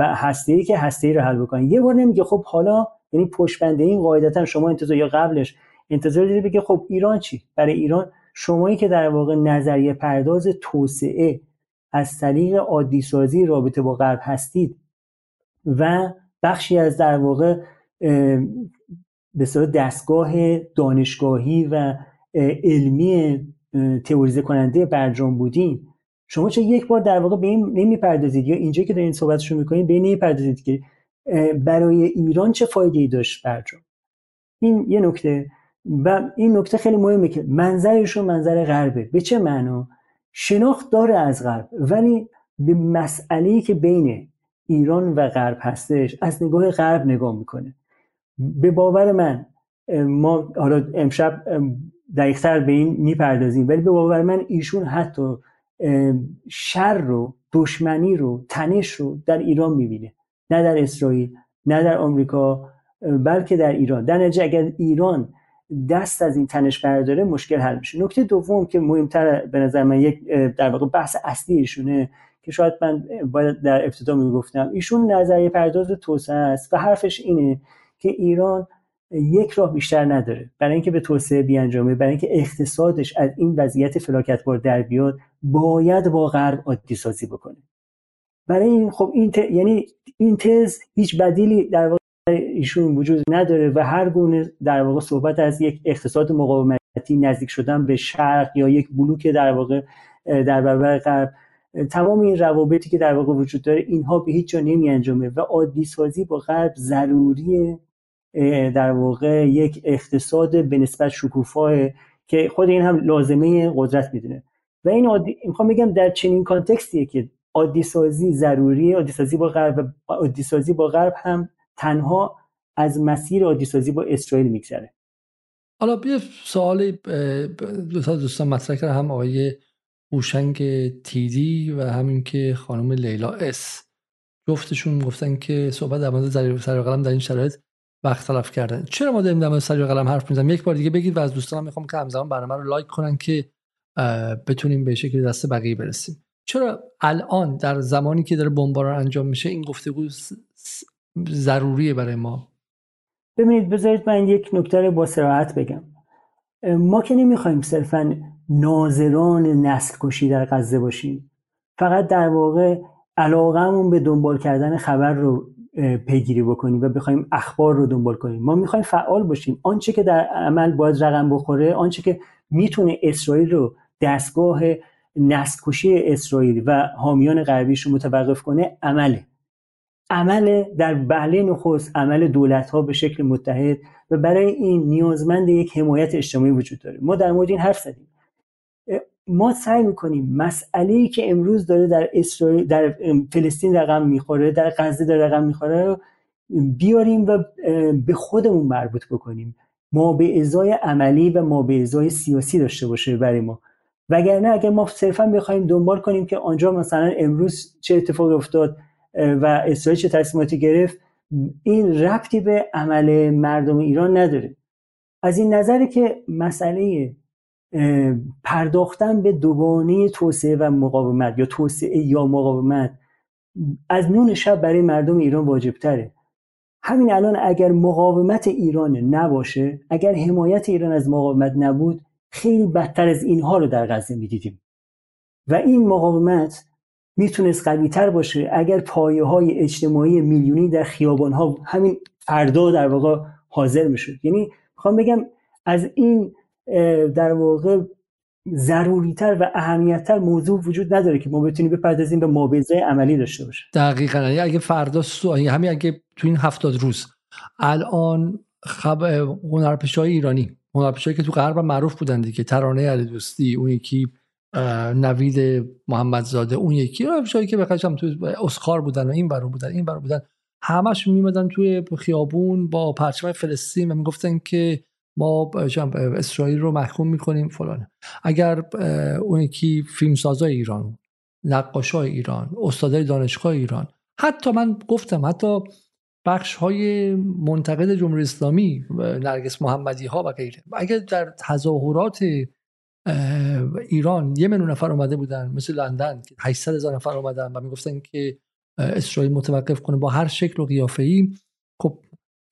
هسته 0.00 0.52
ای 0.52 0.64
که 0.64 0.78
هسته 0.78 1.06
ای 1.06 1.14
رو 1.14 1.20
حل 1.20 1.42
بکنن. 1.42 1.62
یه 1.62 1.80
بار 1.80 1.94
نمیگه 1.94 2.24
خب 2.24 2.44
حالا 2.44 2.86
یعنی 3.12 3.26
پشت 3.26 3.62
بنده 3.62 3.84
این 3.84 4.02
قاعدتا 4.02 4.44
شما 4.44 4.68
انتظار 4.68 4.96
یا 4.96 5.08
قبلش 5.08 5.56
انتظار 5.90 6.26
دارید 6.26 6.44
بگه 6.44 6.60
خب 6.60 6.86
ایران 6.88 7.18
چی؟ 7.18 7.42
برای 7.56 7.72
ایران 7.72 8.12
شمایی 8.34 8.76
که 8.76 8.88
در 8.88 9.08
واقع 9.08 9.34
نظریه 9.34 9.94
پرداز 9.94 10.48
توسعه 10.62 11.40
از 11.92 12.18
طریق 12.18 12.54
عادی 12.54 13.02
سازی 13.02 13.46
رابطه 13.46 13.82
با 13.82 13.94
غرب 13.94 14.20
هستید 14.22 14.76
و 15.66 16.08
بخشی 16.42 16.78
از 16.78 16.96
در 16.96 17.18
واقع 17.18 17.60
به 19.34 19.46
دستگاه 19.74 20.58
دانشگاهی 20.58 21.64
و 21.64 21.94
علمی 22.64 23.46
تئوریزه 24.04 24.42
کننده 24.42 24.86
برجام 24.86 25.38
بودین. 25.38 25.86
شما 26.28 26.50
چه 26.50 26.62
یک 26.62 26.86
بار 26.86 27.00
در 27.00 27.18
واقع 27.18 27.36
به 27.36 27.46
این 27.46 27.70
نمی‌پردازید 27.74 28.46
یا 28.46 28.56
اینجا 28.56 28.82
که 28.82 28.94
دارین 28.94 29.12
صحبتشو 29.12 29.56
می‌کنید 29.56 29.86
به 29.86 29.92
این 29.92 30.02
نمی‌پردازید 30.02 30.62
که 30.62 30.80
برای 31.64 32.04
ایران 32.04 32.52
چه 32.52 32.66
فایده 32.66 32.98
ای 32.98 33.08
داشت 33.08 33.46
برجام؟ 33.46 33.80
این 34.60 34.86
یه 34.88 35.00
نکته. 35.00 35.50
و 35.84 36.30
این 36.36 36.56
نکته 36.56 36.78
خیلی 36.78 36.96
مهمه 36.96 37.28
که 37.28 37.44
منظرشون 37.48 38.24
منظر 38.24 38.64
غربه. 38.64 39.04
به 39.12 39.20
چه 39.20 39.38
معنا؟ 39.38 39.88
شناخت 40.32 40.90
داره 40.90 41.18
از 41.18 41.44
غرب 41.44 41.68
ولی 41.72 42.28
به 42.58 42.74
مسئله 42.74 43.60
که 43.60 43.74
بین 43.74 44.28
ایران 44.66 45.14
و 45.14 45.28
غرب 45.28 45.58
هستش. 45.60 46.16
از 46.22 46.42
نگاه 46.42 46.70
غرب 46.70 47.06
نگاه 47.06 47.36
می‌کنه. 47.36 47.74
به 48.38 48.70
باور 48.70 49.12
من 49.12 49.46
ما 50.06 50.52
حالا 50.56 50.84
امشب 50.94 51.42
دقیقتر 52.16 52.60
به 52.60 52.72
این 52.72 52.96
می‌پردازیم 52.98 53.68
ولی 53.68 53.80
به 53.80 53.90
باور 53.90 54.22
من 54.22 54.44
ایشون 54.48 54.84
حتی 54.84 55.34
شر 56.48 56.98
رو 56.98 57.34
دشمنی 57.52 58.16
رو 58.16 58.44
تنش 58.48 58.90
رو 58.90 59.18
در 59.26 59.38
ایران 59.38 59.72
می‌بینه. 59.72 60.12
نه 60.50 60.62
در 60.62 60.82
اسرائیل 60.82 61.34
نه 61.66 61.82
در 61.82 61.98
آمریکا 61.98 62.68
بلکه 63.00 63.56
در 63.56 63.72
ایران. 63.72 64.04
در 64.04 64.18
نتیجه 64.18 64.44
اگر 64.44 64.72
ایران 64.76 65.28
دست 65.90 66.22
از 66.22 66.36
این 66.36 66.46
تنش 66.46 66.84
برداره 66.84 67.24
مشکل 67.24 67.56
حل 67.56 67.78
میشه. 67.78 68.02
نکته 68.02 68.24
دوم 68.24 68.66
که 68.66 68.80
مهمتر 68.80 69.46
به 69.46 69.58
نظر 69.58 69.82
من 69.82 70.00
یک 70.00 70.28
در 70.58 70.70
واقع 70.70 70.86
بحث 70.86 71.16
اصلی 71.24 71.56
ایشونه 71.56 72.10
که 72.46 72.52
شاید 72.52 72.72
من 72.82 73.04
باید 73.32 73.62
در 73.62 73.84
ابتدا 73.84 74.14
می‌گفتم 74.14 74.70
ایشون 74.74 75.12
نظریه 75.12 75.48
پرداز 75.48 75.90
توسعه 75.90 76.36
است 76.36 76.72
و 76.72 76.76
حرفش 76.76 77.20
اینه 77.20 77.60
که 77.98 78.08
ایران 78.08 78.66
یک 79.10 79.50
راه 79.50 79.72
بیشتر 79.72 80.14
نداره. 80.14 80.50
برای 80.58 80.72
اینکه 80.72 80.90
به 80.90 81.00
توسعه 81.00 81.42
بیانجامه 81.42 81.94
برای 81.94 82.10
اینکه 82.10 82.28
اقتصادش 82.30 83.16
از 83.16 83.30
این 83.36 83.54
وضعیت 83.56 83.98
فلاکتبار 83.98 84.58
در 84.58 84.82
بیاد 84.82 85.18
باید 85.42 86.08
با 86.08 86.26
غرب 86.26 86.62
عادی 86.66 86.94
سازی 86.94 87.26
بکنه. 87.26 87.56
برای 88.46 88.68
این 88.68 88.90
خب 88.90 89.10
این 89.14 89.32
یعنی 89.50 89.86
این 90.16 90.36
تز 90.36 90.78
هیچ 90.94 91.20
بدیلی 91.20 91.68
در 91.68 91.88
واقع 91.88 91.98
ایشون 92.54 92.96
وجود 92.96 93.22
نداره 93.30 93.70
و 93.70 93.78
هر 93.78 94.10
گونه 94.10 94.52
در 94.64 94.82
واقع 94.82 95.00
صحبت 95.00 95.38
از 95.38 95.60
یک 95.60 95.80
اقتصاد 95.84 96.32
مقاومتی 96.32 97.16
نزدیک 97.20 97.50
شدن 97.50 97.86
به 97.86 97.96
شرق 97.96 98.56
یا 98.56 98.68
یک 98.68 98.88
بلوک 98.92 99.26
در 99.26 99.52
واقع 99.52 99.82
در 100.26 100.60
برابر 100.60 100.98
غرب 100.98 101.32
تمام 101.90 102.20
این 102.20 102.38
روابطی 102.38 102.90
که 102.90 102.98
در 102.98 103.14
واقع 103.14 103.32
وجود 103.32 103.62
داره 103.62 103.80
اینها 103.88 104.18
به 104.18 104.32
هیچ 104.32 104.48
جا 104.48 104.60
نمی 104.60 104.90
انجامه 104.90 105.28
و 105.28 105.40
عادی 105.40 105.84
سازی 105.84 106.24
با 106.24 106.38
غرب 106.38 106.74
ضروری 106.76 107.78
در 108.74 108.90
واقع 108.90 109.48
یک 109.48 109.80
اقتصاد 109.84 110.64
به 110.64 110.78
نسبت 110.78 111.08
شکوفاه 111.08 111.76
که 112.26 112.48
خود 112.54 112.68
این 112.68 112.82
هم 112.82 112.96
لازمه 113.04 113.72
قدرت 113.76 114.10
می‌دونه. 114.14 114.42
و 114.84 114.88
این 114.88 115.06
عادی 115.06 115.36
می‌خوام 115.44 115.68
بگم 115.68 115.92
در 115.92 116.10
چنین 116.10 116.44
کانتکستیه 116.44 117.06
که 117.06 117.28
عادی 117.54 117.82
سازی 117.82 118.32
ضروریه 118.32 118.96
عادی 118.96 119.12
سازی 119.12 119.36
با 119.36 119.48
غرب 119.48 119.94
عادی 120.08 120.42
سازی 120.42 120.72
با 120.72 120.88
غرب 120.88 121.14
هم 121.16 121.48
تنها 121.76 122.36
از 122.76 123.00
مسیر 123.00 123.44
عادی 123.44 123.64
سازی 123.64 123.92
با 123.92 124.02
اسرائیل 124.02 124.46
میگذره. 124.46 124.92
حالا 125.80 126.00
یه 126.04 126.18
سوال 126.44 126.90
دو 127.90 128.02
تا 128.02 128.16
دوستان 128.16 128.48
مطرح 128.48 128.98
هم 128.98 129.10
آقای 129.10 129.52
هوشنگ 130.12 130.56
تیدی 131.02 131.72
و 131.72 131.82
همین 131.82 132.22
که 132.22 132.54
خانم 132.54 132.92
لیلا 132.92 133.30
اس. 133.30 133.82
جفتشون 134.48 134.98
گفتن 134.98 135.36
که 135.36 135.70
صحبت 135.70 136.00
در 136.00 136.10
مورد 136.10 136.58
سر 136.58 136.82
قلم 136.82 137.02
در 137.02 137.10
این 137.10 137.18
شرایط 137.18 137.54
وقت 138.04 138.26
تلف 138.26 138.50
کردن. 138.50 138.84
چرا 138.84 139.12
ما 139.12 139.22
داریم 139.22 139.40
در 139.40 139.48
مورد 139.48 139.60
سر 139.60 139.84
قلم 139.84 140.08
حرف 140.08 140.30
می‌زنیم؟ 140.30 140.50
یک 140.50 140.62
بار 140.62 140.74
دیگه 140.74 140.90
بگید 140.90 141.16
و 141.16 141.20
از 141.20 141.34
دوستانم 141.34 141.64
می‌خوام 141.64 141.86
که 141.86 141.96
همزمان 141.96 142.28
برنامه 142.28 142.54
رو 142.54 142.62
لایک 142.62 142.86
کنن 142.86 143.16
که 143.16 143.50
بتونیم 144.46 144.84
به 144.84 144.94
شکل 144.94 145.28
دست 145.28 145.50
بقیه 145.50 145.74
برسیم. 145.74 146.24
چرا 146.44 146.82
الان 147.00 147.56
در 147.56 147.80
زمانی 147.80 148.22
که 148.22 148.36
داره 148.36 148.48
بمباران 148.48 149.00
انجام 149.00 149.26
میشه 149.26 149.48
این 149.48 149.62
گفتگو 149.62 150.08
ضروریه 151.28 151.94
برای 151.94 152.14
ما؟ 152.14 152.52
ببینید 153.38 153.68
بذارید 153.68 154.02
من 154.06 154.28
یک 154.28 154.48
نکته 154.52 154.90
با 154.90 155.06
سراحت 155.06 155.54
بگم. 155.54 155.84
ما 156.62 157.02
که 157.02 157.14
نمی‌خوایم 157.14 157.60
صرفا 157.60 158.16
ناظران 158.48 159.46
نسل 159.46 159.96
کشی 160.00 160.28
در 160.28 160.44
غزه 160.44 160.78
باشیم. 160.78 161.30
فقط 161.78 162.06
در 162.06 162.28
واقع 162.28 162.80
علاقهمون 163.16 163.90
به 163.90 164.00
دنبال 164.00 164.38
کردن 164.38 164.76
خبر 164.76 165.12
رو 165.12 165.46
پیگیری 166.06 166.42
بکنیم 166.42 166.82
و 166.82 166.88
بخوایم 166.88 167.26
اخبار 167.32 167.74
رو 167.74 167.86
دنبال 167.86 168.14
کنیم. 168.14 168.42
ما 168.42 168.54
می‌خوایم 168.54 168.82
فعال 168.82 169.22
باشیم. 169.22 169.58
آنچه 169.62 169.92
که 169.92 170.02
در 170.02 170.20
عمل 170.20 170.72
باید 170.72 171.04
رقم 171.04 171.30
بخوره 171.30 171.74
آنچه 171.74 172.02
که 172.02 172.20
می‌تونه 172.50 172.98
اسرائیل 173.02 173.50
رو 173.50 173.74
دستگاه 174.00 174.60
نسل 175.16 175.72
اسرائیل 176.04 176.62
و 176.66 176.88
حامیان 176.96 177.44
غربیش 177.44 177.80
رو 177.80 177.92
متوقف 177.92 178.42
کنه 178.42 178.76
عمله 178.82 179.26
عمل 180.10 180.64
در 180.78 180.94
بهله 180.94 181.42
نخست 181.42 181.96
عمل 181.96 182.28
دولت 182.28 182.70
ها 182.70 182.82
به 182.82 182.92
شکل 182.92 183.22
متحد 183.22 183.78
و 184.10 184.16
برای 184.16 184.46
این 184.46 184.82
نیازمند 184.82 185.48
یک 185.48 185.78
حمایت 185.78 186.14
اجتماعی 186.14 186.50
وجود 186.50 186.78
داره. 186.78 186.98
ما 187.02 187.16
در 187.16 187.32
مورد 187.32 187.50
این 187.50 187.58
حرف 187.58 187.78
زدیم. 187.78 188.08
ما 189.28 189.52
سعی 189.52 189.82
می‌کنیم 189.82 190.36
مسئله 190.36 190.92
ای 190.92 191.08
که 191.08 191.30
امروز 191.30 191.66
داره 191.66 191.86
در 191.86 192.08
اسرائیل 192.12 192.66
در 192.66 192.96
فلسطین 193.32 193.76
رقم 193.76 194.06
می‌خوره 194.06 194.50
در 194.50 194.72
غزه 194.78 195.04
داره 195.04 195.26
رقم 195.26 195.44
می‌خوره 195.44 195.84
رو 195.84 195.98
بیاریم 196.78 197.26
و 197.26 197.38
به 198.06 198.14
خودمون 198.14 198.66
مربوط 198.66 199.04
بکنیم. 199.10 199.56
ما 199.92 200.12
به 200.12 200.40
ازای 200.40 200.70
عملی 200.82 201.30
و 201.30 201.42
ما 201.44 201.62
به 201.62 201.82
ازای 201.82 202.10
سیاسی 202.10 202.58
داشته 202.58 202.86
باشه 202.86 203.16
برای 203.16 203.40
ما. 203.40 203.60
وگرنه 204.08 204.48
اگر 204.48 204.70
ما 204.70 204.86
صرفا 204.86 205.26
بخوایم 205.26 205.66
دنبال 205.66 206.00
کنیم 206.00 206.26
که 206.26 206.38
آنجا 206.38 206.72
مثلا 206.72 207.12
امروز 207.18 207.76
چه 207.80 207.94
اتفاقی 207.94 208.34
افتاد 208.34 208.76
و 209.14 209.46
اسرائیل 209.66 210.00
چه 210.00 210.08
تصمیماتی 210.08 210.58
گرفت 210.58 210.98
این 211.62 212.02
ربطی 212.02 212.40
به 212.40 212.66
عمل 212.74 213.30
مردم 213.30 213.78
ایران 213.78 214.16
نداره. 214.16 214.56
از 215.22 215.38
این 215.38 215.54
نظر 215.54 215.86
که 215.86 216.22
مسئله 216.28 217.12
پرداختن 218.44 219.22
به 219.22 219.32
دوگانه 219.32 220.08
توسعه 220.08 220.56
و 220.56 220.70
مقاومت 220.70 221.38
یا 221.38 221.46
توسعه 221.46 221.98
یا 221.98 222.26
مقاومت 222.26 222.98
از 223.88 224.10
نون 224.10 224.34
شب 224.34 224.60
برای 224.60 224.82
مردم 224.82 225.18
ایران 225.18 225.44
واجب 225.44 225.72
تره 225.72 226.12
همین 226.82 227.12
الان 227.12 227.36
اگر 227.42 227.72
مقاومت 227.72 228.48
ایران 228.48 228.96
نباشه 228.96 229.80
اگر 229.90 230.14
حمایت 230.14 230.68
ایران 230.68 230.92
از 230.92 231.08
مقاومت 231.08 231.52
نبود 231.56 232.00
خیلی 232.30 232.66
بدتر 232.66 233.08
از 233.08 233.22
اینها 233.22 233.58
رو 233.58 233.66
در 233.66 233.86
غزه 233.86 234.14
می‌دیدیم. 234.14 234.60
و 235.48 235.54
این 235.54 235.88
مقاومت 235.88 236.64
می‌تونست 237.16 237.68
قوی 237.68 237.88
تر 237.88 238.10
باشه 238.10 238.50
اگر 238.52 238.80
پایه 238.80 239.24
های 239.24 239.58
اجتماعی 239.58 240.20
میلیونی 240.20 240.68
در 240.68 240.82
خیابان 240.82 241.32
ها 241.32 241.58
همین 241.64 241.96
فردا 242.18 242.70
در 242.70 242.88
واقع 242.88 243.24
حاضر 243.48 243.88
می‌شد. 243.88 244.12
یعنی 244.22 244.50
می‌خوام 244.76 244.96
بگم 244.96 245.26
از 245.66 245.90
این 245.94 246.32
در 247.14 247.32
واقع 247.32 247.80
ضروریتر 248.54 249.36
و 249.40 249.50
اهمیتتر 249.54 250.18
موضوع 250.18 250.60
وجود 250.60 250.94
نداره 250.94 251.18
که 251.18 251.30
ما 251.30 251.40
بتونیم 251.40 251.72
بپردازیم 251.72 252.20
به 252.20 252.26
مابزه 252.26 252.74
عملی 252.90 253.16
داشته 253.16 253.44
باشه 253.44 253.64
دقیقا. 253.74 254.18
یعنی 254.18 254.40
اگه 254.40 254.58
فردا 254.58 255.02
سو... 255.02 255.28
یعنی 255.28 255.48
همین 255.48 255.70
اگه 255.70 256.02
تو 256.16 256.26
این 256.26 256.36
هفتاد 256.36 256.76
روز 256.76 257.06
الان 257.58 258.38
خب 258.62 259.02
های 259.96 260.12
ایرانی 260.12 260.56
هنرپیشهایی 260.74 261.16
که 261.16 261.22
تو 261.22 261.32
غرب 261.32 261.58
معروف 261.58 261.94
بودن 261.94 262.20
دیگه 262.20 262.44
ترانه 262.44 262.88
علی 262.88 263.04
دوستی 263.04 263.54
اون 263.54 263.68
یکی 263.68 264.06
نوید 264.94 265.66
محمدزاده 265.88 266.56
اون 266.56 266.72
یکی 266.72 267.04
هنرپیشهایی 267.04 267.46
که 267.46 267.56
بخشم 267.56 267.96
تو 267.96 268.06
اسکار 268.42 268.80
بودن 268.80 269.06
و 269.06 269.10
این 269.10 269.28
برو 269.28 269.48
بودن 269.48 269.68
این 269.68 269.84
برو 269.84 270.00
بودن 270.00 270.20
همش 270.62 271.06
میمدن 271.06 271.48
توی 271.48 271.82
خیابون 271.98 272.68
با 272.68 272.92
پرچم 272.92 273.32
فلسطین 273.32 273.90
و 273.90 273.94
می‌گفتن 273.94 274.38
که 274.38 274.84
ما 275.16 275.50
اسرائیل 276.14 276.58
رو 276.58 276.72
محکوم 276.72 277.08
می‌کنیم 277.08 277.48
فلان. 277.48 277.86
اگر 278.22 278.62
اون 279.22 279.40
یکی 279.40 279.82
فیلمسازای 279.82 280.52
ایران 280.52 280.98
نقاشای 281.44 282.10
ایران 282.10 282.56
استادای 282.62 283.04
دانشگاه 283.04 283.52
ایران 283.52 283.88
حتی 284.20 284.50
من 284.50 284.78
گفتم 284.88 285.26
حتی 285.26 285.58
بخش 286.26 286.54
های 286.54 287.14
منتقد 287.14 287.94
جمهوری 287.94 288.22
اسلامی 288.22 288.84
نرگس 288.98 289.62
محمدی 289.62 290.06
ها 290.06 290.22
و 290.22 290.32
غیره. 290.32 290.62
اگر 290.72 290.98
در 290.98 291.34
تظاهرات 291.38 292.18
ایران 293.88 294.34
یه 294.36 294.48
منو 294.48 294.66
نفر 294.66 294.90
اومده 294.90 295.16
بودن 295.16 295.50
مثل 295.54 295.74
لندن 295.74 296.22
800 296.38 296.74
هزار 296.74 296.94
نفر 296.94 297.16
اومدن 297.16 297.52
و 297.52 297.60
می‌گفتن 297.60 298.00
که 298.00 298.38
اسرائیل 298.78 299.32
متوقف 299.32 299.80
کنه 299.80 299.96
با 299.96 300.08
هر 300.08 300.26
شکل 300.26 300.62
و 300.62 300.66
قیافه 300.66 301.02
ای 301.02 301.28
خب 301.82 301.98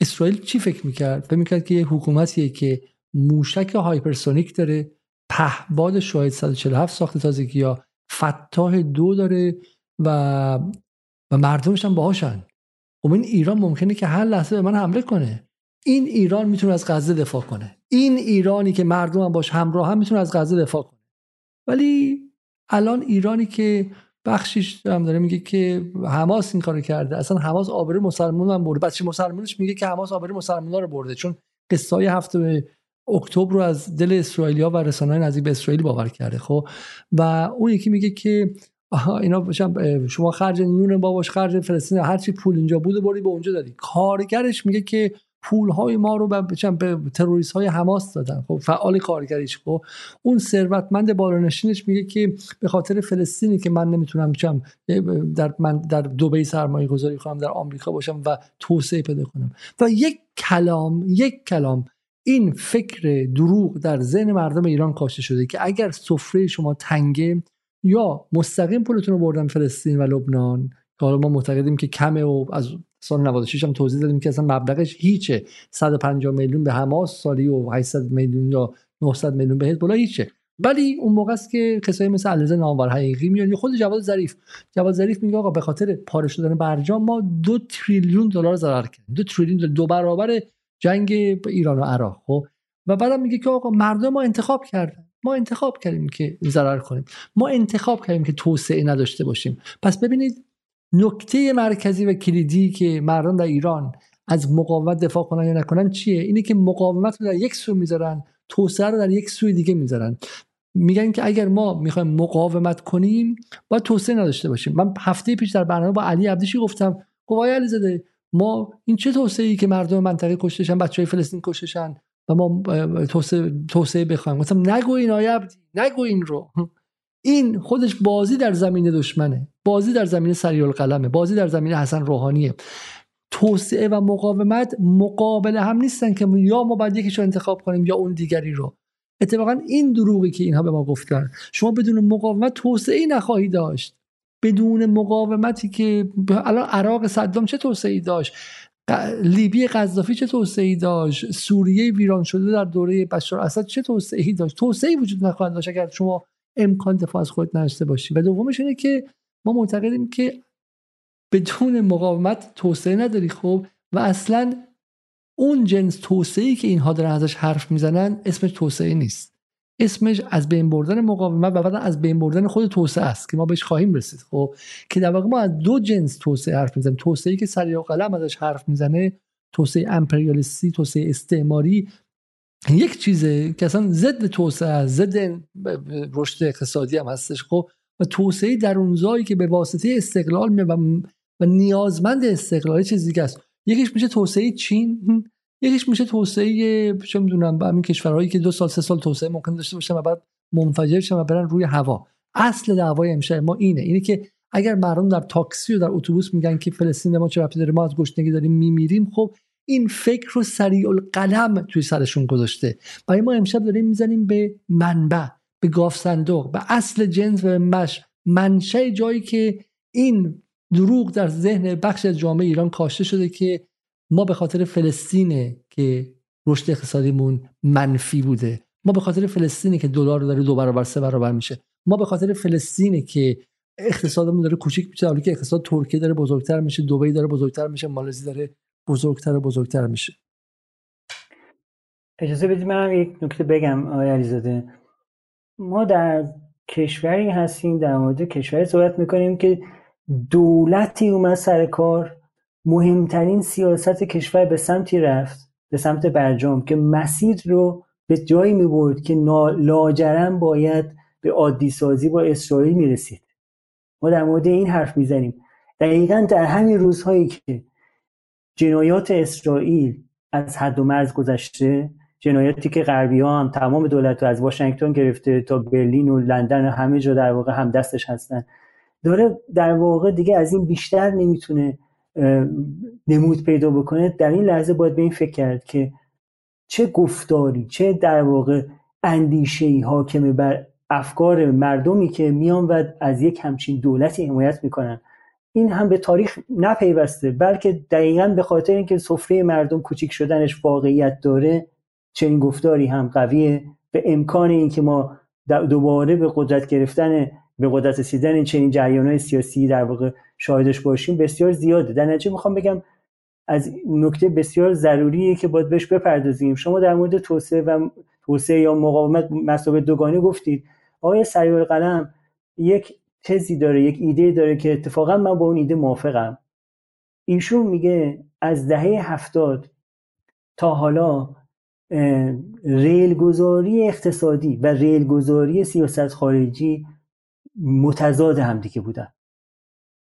اسرائیل 0.01 0.41
چی 0.41 0.59
فکر 0.59 0.87
می‌کرد؟ 0.87 1.25
فکر 1.25 1.37
می‌کرد 1.37 1.65
که 1.65 1.75
یه 1.75 1.87
حکومتیه 1.87 2.49
که 2.49 2.83
موشک 3.15 3.75
هایپرسونیک 3.75 4.57
داره 4.57 4.91
پهباد 5.31 6.01
شاید 6.01 6.33
147 6.33 6.95
ساخت 6.95 7.19
تازگی 7.19 7.59
یا 7.59 7.85
فتاح 8.13 8.83
دو 8.83 9.15
داره 9.15 9.57
و 9.99 10.09
و 11.33 11.39
مردمش 11.39 11.85
هم 11.85 11.95
باهاشن. 11.95 12.47
خب 13.03 13.13
این 13.13 13.25
ایران 13.25 13.59
ممکنه 13.59 13.95
که 13.95 14.07
هر 14.07 14.25
لحظه 14.25 14.57
به 14.57 14.63
من 14.63 14.75
حمله 14.75 15.03
کنه. 15.03 15.49
این 15.87 16.07
ایران 16.07 16.49
می‌تونه 16.49 16.73
از 16.73 16.85
غزه 16.87 17.15
دفاع 17.15 17.43
کنه. 17.43 17.79
این 17.89 18.17
ایرانی 18.17 18.73
که 18.73 18.85
مردم 18.85 19.21
هم 19.21 19.33
باش 19.33 19.51
همراه 19.51 19.89
هم 19.89 19.99
می‌تونه 19.99 20.21
از 20.21 20.33
غزه 20.37 20.57
دفاع 20.57 20.83
کنه. 20.83 21.01
ولی 21.67 22.21
الان 22.69 23.03
ایرانی 23.03 23.47
که 23.47 23.91
بخشیش 24.25 24.87
هم 24.87 25.05
داره 25.05 25.19
میگه 25.19 25.39
که 25.39 25.91
حماس 26.05 26.55
این 26.55 26.63
کارو 26.63 26.81
کرده. 26.81 27.17
اصلا 27.17 27.39
حماس 27.39 27.69
آبرو 27.69 28.01
مسلمان 28.01 28.51
هم 28.51 28.65
برده. 28.65 28.87
بچه 28.87 29.05
مسلمانش 29.05 29.61
میگه 29.61 29.75
که 29.75 29.87
حماس 29.87 30.13
آبرو 30.13 30.37
مسلمان 30.37 30.83
رو 30.83 30.89
برده 30.89 31.15
چون 31.15 31.37
قصه 31.71 31.97
های 31.97 32.07
هفته 32.07 32.65
اکتبر 33.09 33.53
رو 33.53 33.61
از 33.61 33.97
دل 33.97 34.13
اسرائیلیا 34.13 34.71
و 34.71 34.77
رسانه‌های 34.77 35.21
نزدیک 35.21 35.45
به 35.45 35.51
اسرائیل 35.51 35.83
باور 35.83 36.09
کرده 36.09 36.39
خب؟ 36.39 36.69
و 37.13 37.23
اون 37.59 37.73
یکی 37.73 37.91
میگه 37.91 38.11
که 38.11 38.55
اینا 39.23 39.53
شما 40.09 40.31
خرج 40.31 40.63
نون 40.63 41.01
باباش 41.01 41.31
خرج 41.31 41.61
فلسطین 41.61 41.99
هرچی 41.99 42.33
پول 42.33 42.57
اینجا 42.57 42.79
بوده 42.79 43.01
بردی 43.01 43.21
به 43.21 43.29
اونجا 43.29 43.53
دادی. 43.53 43.75
کارگرش 43.77 44.67
میگه 44.67 44.81
که 44.81 45.13
پول 45.45 45.71
های 45.71 45.97
ما 45.97 46.17
رو 46.17 46.29
به 46.29 47.01
تروریست 47.15 47.53
های 47.53 47.67
حماس 47.67 48.15
دادن. 48.15 48.45
خب 48.49 48.59
فعال 48.59 48.99
کارگریش 48.99 49.59
خب 49.59 49.83
اون 50.23 50.39
ثروتمند 50.39 51.17
بالانشینش 51.17 51.89
میگه 51.89 52.05
که 52.05 52.35
به 52.61 52.69
خاطر 52.69 53.01
فلسطینی 53.01 53.59
که 53.59 53.71
من 53.71 53.91
نمی‌تونم 53.91 54.33
چم 54.33 54.63
در 55.37 55.55
من 55.59 55.79
در 55.79 56.03
دبی 56.03 56.45
سرمایه 56.45 56.87
گذاری 56.87 57.17
کنم 57.17 57.39
در 57.39 57.49
آمریکا 57.49 57.93
باشم 57.93 58.23
و 58.27 58.39
توسعه 58.59 59.03
پیدا 59.03 59.25
کنم. 59.25 59.53
و 59.81 59.89
یک 59.91 60.21
کلام 60.37 61.05
یک 61.09 61.45
کلام 61.47 61.85
این 62.27 62.53
فکر 62.53 63.27
دروغ 63.37 63.79
در 63.79 64.01
ذهن 64.01 64.33
مردم 64.33 64.65
ایران 64.65 64.93
کاشته 64.93 65.23
شده 65.23 65.47
که 65.47 65.59
اگر 65.61 65.91
سفره 65.91 66.47
شما 66.47 66.75
تنگه 66.75 67.43
یا 67.83 68.27
مستقیم 68.33 68.85
پولتون 68.85 69.15
رو 69.15 69.21
بردن 69.21 69.47
فلسطین 69.47 69.99
و 69.99 70.03
لبنان 70.03 70.69
که 70.69 71.07
حالا 71.07 71.19
ما 71.19 71.29
معتقدیم 71.29 71.77
که 71.77 71.87
کمه 71.87 72.23
و 72.23 72.47
از 72.53 72.69
سال 73.05 73.21
96 73.21 73.65
هم 73.65 73.73
توضیح 73.73 74.01
دادیم 74.01 74.21
که 74.21 74.29
اصلا 74.29 74.45
مبلغش 74.45 74.97
هیچه. 74.99 75.45
150 75.71 76.35
میلیون 76.35 76.65
به 76.65 76.73
حماس 76.73 77.23
سالی 77.23 77.49
و 77.49 77.71
800 77.71 78.11
میلیون 78.11 78.53
یا 78.53 78.75
900 79.03 79.35
میلیون 79.35 79.59
به 79.59 79.67
حزب 79.67 79.91
هیچه. 79.91 80.31
ولی 80.59 80.97
اون 81.01 81.13
موقع 81.13 81.33
است 81.33 81.51
که 81.51 81.81
کسایی 81.87 82.11
مثل 82.11 82.29
علیرضا 82.29 82.57
نامور 82.57 82.89
حقیقی 82.89 83.29
میان. 83.29 83.55
خود 83.55 83.77
جواد 83.77 84.03
ظریف. 84.03 84.37
جواد 84.77 84.95
ظریف 84.95 85.23
میگه 85.23 85.37
آقا 85.37 85.51
به 85.51 85.61
خاطر 85.61 85.95
پاره 86.07 86.29
شدن 86.29 86.55
برجام 86.55 87.05
ما 87.05 87.21
دو 87.43 87.59
تریلیون 87.59 88.29
دلار 88.29 88.57
ضرر 88.57 88.83
کردیم. 88.83 89.15
دو 89.15 89.25
تریلیون 89.25 89.73
دو 89.73 89.87
برابر 89.87 90.41
جنگ 90.79 91.13
ایران 91.47 91.79
و 91.79 91.85
عراق 91.85 92.23
خب. 92.27 92.47
و 92.87 92.97
بعدم 92.97 93.23
میگه 93.23 93.39
که 93.39 93.51
آقا 93.51 93.71
مردم 93.71 94.09
ما 94.09 94.23
انتخاب 94.23 94.65
کردن. 94.65 95.05
ما 95.25 95.35
انتخاب 95.35 95.79
کردیم 95.79 96.09
که 96.09 96.39
ضرر 96.45 96.79
کنیم. 96.79 97.05
ما 97.37 97.49
انتخاب 97.49 98.07
کردیم 98.07 98.25
که 98.25 98.33
توسعه 98.33 98.85
نداشته 98.85 99.25
باشیم. 99.25 99.59
پس 99.83 99.99
ببینید 99.99 100.45
نکته 100.95 101.53
مرکزی 101.53 102.07
و 102.07 102.13
کلیدی 102.13 102.71
که 102.71 103.01
مردم 103.01 103.37
در 103.37 103.45
ایران 103.45 103.93
از 104.29 104.53
مقاومت 104.53 105.05
دفاع 105.05 105.25
کنن 105.25 105.47
یا 105.47 105.53
نکنن 105.53 105.91
چیه؟ 105.91 106.23
اینه 106.23 106.43
که 106.43 106.55
مقاومت 106.55 107.21
رو 107.21 107.27
در 107.27 107.35
یک 107.35 107.55
سو 107.55 107.75
می‌ذارن 107.75 108.23
توسعه 108.49 108.87
رو 108.87 108.99
در 108.99 109.11
یک 109.11 109.31
سوی 109.31 109.53
دیگه 109.53 109.75
می‌ذارن. 109.75 110.17
میگن 110.75 111.13
که 111.13 111.27
اگر 111.27 111.49
ما 111.49 111.81
می‌خوایم 111.81 112.09
مقاومت 112.09 112.81
کنیم 112.81 113.37
باید 113.69 113.83
توسعه 113.83 114.17
نداشته 114.17 114.49
باشیم. 114.49 114.75
من 114.77 114.95
هفته 114.99 115.37
پیش 115.37 115.51
در 115.51 115.65
برنامه 115.65 115.93
با 115.93 116.03
علی 116.03 116.27
عبدیشی 116.27 116.59
گفتم 116.59 116.99
خب 117.29 117.41
علی 117.43 117.53
علیزاده 117.53 118.05
ما 118.33 118.73
این 118.85 118.97
چه 118.97 119.13
توسعه 119.13 119.47
ای 119.47 119.57
که 119.57 119.67
مردم 119.67 120.01
منطقه 120.01 120.37
کشتشن 120.41 120.79
بچه 120.79 121.03
های 121.03 121.07
فلسطین 121.07 121.41
کشتشن 121.45 121.95
و 122.29 122.35
ما 122.35 122.63
توسعه, 123.07 123.53
توسعه 123.69 124.05
بخوایم؟ 124.05 124.39
مثلا 124.39 124.77
نگو 124.77 124.93
این 124.93 125.11
آیه 125.11 125.39
نگو 125.75 126.03
این 126.03 126.23
رو. 126.23 126.51
این 127.25 127.59
خودش 127.59 127.95
بازی 127.95 128.37
در 128.37 128.53
زمین 128.53 128.91
دشمنه. 128.91 129.49
بازی 129.65 129.93
در 129.93 130.05
زمین 130.05 130.33
سریال 130.33 130.71
قلمه 130.71 131.09
بازی 131.09 131.35
در 131.35 131.49
زمین 131.49 131.73
حسن 131.73 132.07
روحانیه. 132.07 132.55
توسعه 133.31 133.89
و 133.89 134.01
مقاومت 134.01 134.75
مقابل 134.81 135.57
هم 135.57 135.77
نیستن 135.77 136.15
که 136.15 136.29
یا 136.37 136.65
ما 136.65 136.75
باید 136.75 136.97
یکیش 136.97 137.19
رو 137.19 137.25
انتخاب 137.25 137.63
کنیم 137.63 137.87
یا 137.87 137.95
اون 137.95 138.15
دیگری 138.15 138.53
رو. 138.53 138.77
اتفاقا 139.21 139.57
این 139.67 139.93
دروغی 139.93 140.31
که 140.31 140.45
اینها 140.45 140.63
به 140.63 140.71
ما 140.71 140.85
گفتن. 140.85 141.31
شما 141.53 141.71
بدون 141.71 142.05
مقاومت 142.05 142.55
توسعه 142.55 143.07
نخواهی 143.07 143.49
داشت. 143.49 143.95
بدون 144.45 144.87
مقاومتی 144.87 145.69
که 145.69 146.09
الان 146.29 146.69
عراق 146.69 147.07
صدام 147.07 147.45
چه 147.45 147.59
توسعه 147.59 148.01
داشت؟ 148.01 148.33
لیبی 149.23 149.67
قذافی 149.67 150.15
چه 150.15 150.27
توسعه 150.27 150.77
داشت؟ 150.77 151.31
سوریه 151.31 151.93
ویران 151.93 152.23
شده 152.23 152.53
در 152.53 152.65
دوره 152.65 153.05
بشار 153.05 153.41
اسد 153.41 153.67
چه 153.67 153.83
توسعه 153.83 154.33
داشت؟ 154.33 154.57
توسعه 154.57 154.97
وجود 154.97 155.25
نخواهد 155.25 155.55
داشت 155.55 155.69
اگر 155.69 155.89
شما 155.89 156.25
امکان 156.57 156.97
دفاع 156.97 157.21
از 157.21 157.31
خود 157.31 157.57
نداشته 157.57 157.85
باشی 157.85 158.15
و 158.15 158.23
دومش 158.23 158.61
اینه 158.61 158.75
که 158.75 159.05
ما 159.45 159.53
معتقدیم 159.53 160.09
که 160.09 160.43
بدون 161.33 161.81
مقاومت 161.81 162.53
توسعه 162.55 162.97
نداری 162.97 163.29
خب؟ 163.29 163.67
و 163.93 163.99
اصلا 163.99 164.65
اون 165.39 165.65
جنس 165.65 165.97
توسعه 166.03 166.55
که 166.55 166.69
اینها 166.69 166.93
دارن 166.93 167.11
ازش 167.11 167.35
حرف 167.35 167.71
می‌زنن 167.71 168.21
اسمش 168.25 168.53
توسعه 168.53 168.95
نیست. 168.95 169.35
اسمش 169.81 170.23
از 170.31 170.49
بین 170.49 170.71
بردن 170.71 171.01
مقاومت 171.01 171.53
و 171.57 171.63
بعد 171.63 171.75
از 171.75 172.01
بین 172.01 172.19
بردن 172.19 172.47
خود 172.47 172.67
توسعه 172.67 173.05
است 173.05 173.29
که 173.29 173.37
ما 173.37 173.45
بهش 173.45 173.63
خواهیم 173.63 173.95
رسید 173.95 174.21
خب؟ 174.21 174.55
که 174.91 175.01
در 175.01 175.11
واقع 175.11 175.27
ما 175.27 175.39
از 175.39 175.59
دو 175.59 175.81
جنس 175.81 176.19
توسعه 176.19 176.57
حرف 176.57 176.77
می‌زنیم. 176.77 176.97
توسعه 176.97 177.37
که 177.37 177.47
سریع 177.47 177.79
و 177.79 177.83
قلم 177.83 178.15
ازش 178.15 178.37
حرف 178.37 178.69
می‌زنه 178.69 179.13
توسعه 179.53 179.85
امپریالیستی 179.89 180.71
توسعه 180.71 181.11
استعماری 181.11 181.89
یک 182.71 182.99
چیزه 182.99 183.53
که 183.53 183.67
اصلا 183.67 183.87
ضد 183.91 184.27
توسعه 184.27 184.87
ضد 184.87 185.41
رشد 186.15 186.45
اقتصادی 186.45 186.97
هم 186.97 187.09
هستش 187.09 187.43
خب؟ 187.43 187.69
و 188.01 188.05
توسعه 188.05 188.57
درونزایی 188.57 189.25
که 189.25 189.37
به 189.37 189.47
واسطه 189.47 189.95
استقلال 189.97 190.49
می 190.49 190.63
و, 190.63 191.47
نیازمند 191.47 192.25
استقلال 192.25 192.83
چیزی 192.83 193.07
دیگه 193.07 193.23
است. 193.23 193.41
یکیش 193.67 193.95
میشه 193.95 194.09
توسعه 194.09 194.53
چین 194.53 195.25
یکیش 195.63 195.89
میشه 195.89 196.05
توسعه 196.05 196.99
چه 196.99 197.19
می‌دونم 197.19 197.63
همین 197.63 197.83
کشورهایی 197.83 198.29
که 198.29 198.39
دو 198.39 198.53
سال 198.53 198.69
سه 198.69 198.83
سال 198.83 199.01
توسعه 199.01 199.29
ممکن 199.29 199.55
داشته 199.55 199.77
باشن 199.77 199.95
و 199.95 200.03
بعد 200.03 200.23
منفجر 200.53 201.01
شن 201.01 201.15
و 201.15 201.25
برن 201.25 201.49
روی 201.49 201.65
هوا. 201.65 202.07
اصل 202.35 202.77
دعوای 202.77 203.13
امشب 203.13 203.35
ما 203.35 203.55
اینه 203.55 203.81
اینه 203.81 204.01
که 204.01 204.29
اگر 204.53 204.75
مردم 204.75 205.09
در 205.09 205.21
تاکسی 205.21 205.75
و 205.75 205.79
در 205.79 205.91
اتوبوس 205.91 206.35
میگن 206.35 206.59
که 206.59 206.71
فلسطین 206.71 207.19
ما 207.19 207.29
چه 207.29 207.43
ربطی 207.43 207.59
داره 207.59 207.73
ما 207.73 207.85
از 207.85 207.97
گشنگی 207.97 208.31
داریم 208.31 208.53
میمیریم 208.53 209.11
خب 209.15 209.35
این 209.69 209.89
فکر 209.89 210.29
رو 210.33 210.43
سریع 210.43 210.89
القلم 210.89 211.67
توی 211.69 211.83
سرشون 211.83 212.27
گذاشته. 212.27 212.79
برای 213.07 213.21
ما 213.21 213.33
امشب 213.33 213.65
داریم 213.65 213.87
می‌زنیم 213.87 214.27
به 214.27 214.55
منبع 214.69 215.27
به 215.63 215.69
گاف 215.69 215.97
صندوق 215.97 216.53
به 216.53 216.73
اصل 216.73 217.07
جنس 217.07 217.45
و 217.45 217.59
مش. 217.59 218.01
منشه 218.27 218.91
جایی 218.91 219.21
که 219.21 219.65
این 219.95 220.43
دروغ 220.75 221.11
در 221.11 221.29
ذهن 221.29 221.75
بخش 221.75 222.07
از 222.07 222.19
جامعه 222.19 222.47
ایران 222.47 222.71
کاشته 222.71 223.05
شده 223.05 223.29
که 223.29 223.67
ما 224.11 224.25
به 224.25 224.35
خاطر 224.35 224.65
فلسطینه 224.65 225.57
که 225.71 226.15
رشد 226.47 226.71
اقتصادیمون 226.71 227.49
منفی 227.63 228.23
بوده. 228.23 228.61
ما 228.85 228.93
به 228.93 229.01
خاطر 229.01 229.27
فلسطینه 229.27 229.79
که 229.79 229.89
دلار 229.89 230.21
داره 230.21 230.43
دو 230.43 230.55
برابر 230.55 230.85
سه 230.85 231.01
برابر 231.01 231.33
میشه. 231.33 231.61
ما 231.87 231.97
به 231.97 232.05
خاطر 232.05 232.33
فلسطینه 232.33 233.03
که 233.03 233.39
اقتصادمون 233.79 234.41
داره 234.41 234.57
کوچیک 234.57 234.89
میشه 234.91 235.07
حالی 235.07 235.21
که 235.23 235.31
اقتصاد 235.31 235.63
ترکیه 235.65 236.01
داره 236.01 236.15
بزرگتر 236.15 236.61
میشه 236.61 236.83
دبی 236.83 237.13
داره 237.13 237.27
بزرگتر 237.27 237.67
میشه 237.67 237.87
مالزی 237.87 238.25
داره 238.25 238.51
بزرگتر 238.89 239.37
و 239.37 239.41
بزرگتر 239.41 239.87
میشه. 239.87 240.13
اجازه 242.19 242.49
بدید 242.49 242.67
من 242.67 242.93
یک 242.93 243.17
نکته 243.23 243.45
بگم 243.45 243.87
آقای 243.93 244.11
علیزاده. 244.11 244.65
ما 245.59 245.85
در 245.85 246.25
کشوری 246.69 247.31
هستیم 247.31 247.79
در 247.79 247.99
مورد 247.99 248.23
کشوری 248.23 248.65
صحبت 248.65 248.99
می‌کنیم 248.99 249.37
که 249.37 249.63
دولتی 250.31 251.09
اومد 251.09 251.35
سر 251.35 251.67
کار 251.67 252.17
مهمترین 252.65 253.43
سیاست 253.43 254.03
کشور 254.03 254.45
به 254.45 254.57
سمتی 254.57 255.01
رفت 255.01 255.39
به 255.71 255.77
سمت 255.77 256.07
برجام 256.07 256.65
که 256.65 256.77
مسیر 256.77 257.43
رو 257.45 257.85
به 258.07 258.17
جایی 258.17 258.55
می 258.55 259.03
که 259.03 259.15
لاجرم 259.57 260.39
باید 260.39 260.85
به 261.21 261.33
عادی 261.33 261.71
سازی 261.71 262.09
با 262.09 262.23
اسرائیل 262.23 262.75
می‌رسید. 262.75 263.23
ما 264.03 264.11
در 264.11 264.25
مورد 264.25 264.47
این 264.47 264.67
حرف 264.67 264.97
می‌زنیم. 264.97 265.35
دقیقا 265.81 266.27
در 266.31 266.45
همین 266.45 266.79
روزهایی 266.79 267.27
که 267.27 267.65
جنایات 268.57 269.11
اسرائیل 269.11 270.03
از 270.33 270.57
حد 270.57 270.79
و 270.79 270.85
مرز 270.85 271.13
گذشته 271.13 271.91
جنایاتی 272.21 272.69
که 272.69 272.83
غربی 272.83 273.21
ها 273.21 273.41
هم 273.41 273.51
تمام 273.51 273.89
دولت 273.89 274.23
رو 274.23 274.29
از 274.29 274.41
واشنگتن 274.41 274.93
گرفته 274.93 275.41
تا 275.41 275.59
برلین 275.59 276.09
و 276.09 276.19
لندن 276.19 276.67
و 276.67 276.71
همه 276.71 277.01
جا 277.01 277.15
در 277.15 277.33
واقع 277.33 277.53
هم 277.53 277.71
دستش 277.71 278.11
هستن. 278.11 278.45
داره 279.05 279.39
در 279.55 279.73
واقع 279.73 280.11
دیگه 280.11 280.39
از 280.39 280.53
این 280.53 280.65
بیشتر 280.65 281.11
نمی‌تونه 281.11 281.79
نمود 283.09 283.45
پیدا 283.45 283.71
بکنه. 283.71 284.15
در 284.19 284.29
این 284.29 284.45
لحظه 284.45 284.75
باید 284.75 284.97
به 284.97 285.03
این 285.03 285.11
فکر 285.11 285.31
کرد 285.31 285.65
که 285.65 285.93
چه 286.69 286.87
گفتاری 286.87 287.67
چه 287.67 287.93
در 287.93 288.23
واقع 288.23 288.63
اندیشه 289.03 289.67
ای 289.67 289.81
حاکمه 289.81 290.33
بر 290.33 290.67
افکار 290.91 291.51
مردمی 291.51 292.09
که 292.09 292.31
میان 292.31 292.65
و 292.65 292.85
از 293.01 293.23
یک 293.23 293.41
همچین 293.43 293.81
دولتی 293.81 294.27
حمایت 294.27 294.65
می‌کنن. 294.65 295.01
این 295.57 295.73
هم 295.73 295.89
به 295.89 295.99
تاریخ 295.99 296.39
نپیوسته 296.51 297.31
بلکه 297.31 297.81
دقیقا 297.91 298.29
به 298.29 298.43
خاطر 298.43 298.73
اینکه 298.73 298.99
سفره 298.99 299.43
مردم 299.43 299.81
کوچیک 299.81 300.13
شدنش 300.13 300.65
واقعیت 300.65 301.21
داره 301.21 301.67
چنین 302.13 302.39
گفتاری 302.39 302.87
هم 302.87 303.09
قویه. 303.09 303.65
به 303.91 304.03
امکان 304.07 304.51
اینکه 304.51 304.83
ما 304.83 305.17
دوباره 305.49 306.17
به 306.17 306.33
قدرت 306.35 306.67
گرفتن 306.67 307.31
به 307.59 307.69
قدرت 307.73 307.99
رسیدن 307.99 308.45
چنین 308.45 308.71
جریان 308.71 309.07
های 309.07 309.19
سیاسی 309.19 309.69
در 309.69 309.85
واقع 309.85 310.11
شاهدش 310.39 310.81
باشیم 310.81 311.17
بسیار 311.17 311.53
زیاده. 311.53 311.93
در 311.93 312.05
نتیجه 312.05 312.31
می‌خوام 312.31 312.55
بگم 312.55 312.83
از 313.49 313.71
نکته 313.89 314.29
بسیار 314.29 314.73
ضروریه 314.73 315.35
که 315.35 315.49
باید 315.49 315.69
بهش 315.69 315.87
بپردازیم. 315.87 316.55
شما 316.55 316.81
در 316.81 316.95
مورد 316.95 317.19
توسعه 317.19 317.63
و 317.63 317.89
توسعه 318.23 318.61
یا 318.61 318.75
مقاومت 318.75 319.29
مسابقه 319.31 319.81
دوگانه 319.81 320.21
گفتید. 320.21 320.65
آقای 321.01 321.25
سریع 321.25 321.65
قلم 321.65 322.15
یک 322.57 322.95
تزی 323.25 323.59
داره 323.59 323.83
یک 323.83 323.97
ایده 324.01 324.33
داره 324.33 324.57
که 324.57 324.73
اتفاقا 324.73 325.17
من 325.17 325.35
با 325.35 325.47
اون 325.47 325.57
ایده 325.57 325.75
موافقم. 325.75 326.39
ایشون 327.25 327.67
میگه 327.67 328.25
از 328.41 328.69
دهه 328.69 329.13
هفتاد 329.13 329.71
تا 330.57 330.75
حالا 330.75 331.37
ریلگذاری 332.65 333.89
اقتصادی 333.89 334.57
و 334.57 334.67
ریلگذاری 334.67 335.65
سیاست 335.65 336.09
خارجی 336.09 336.87
متضاد 337.63 338.39
همدیگه 338.39 338.81
بودن. 338.81 339.09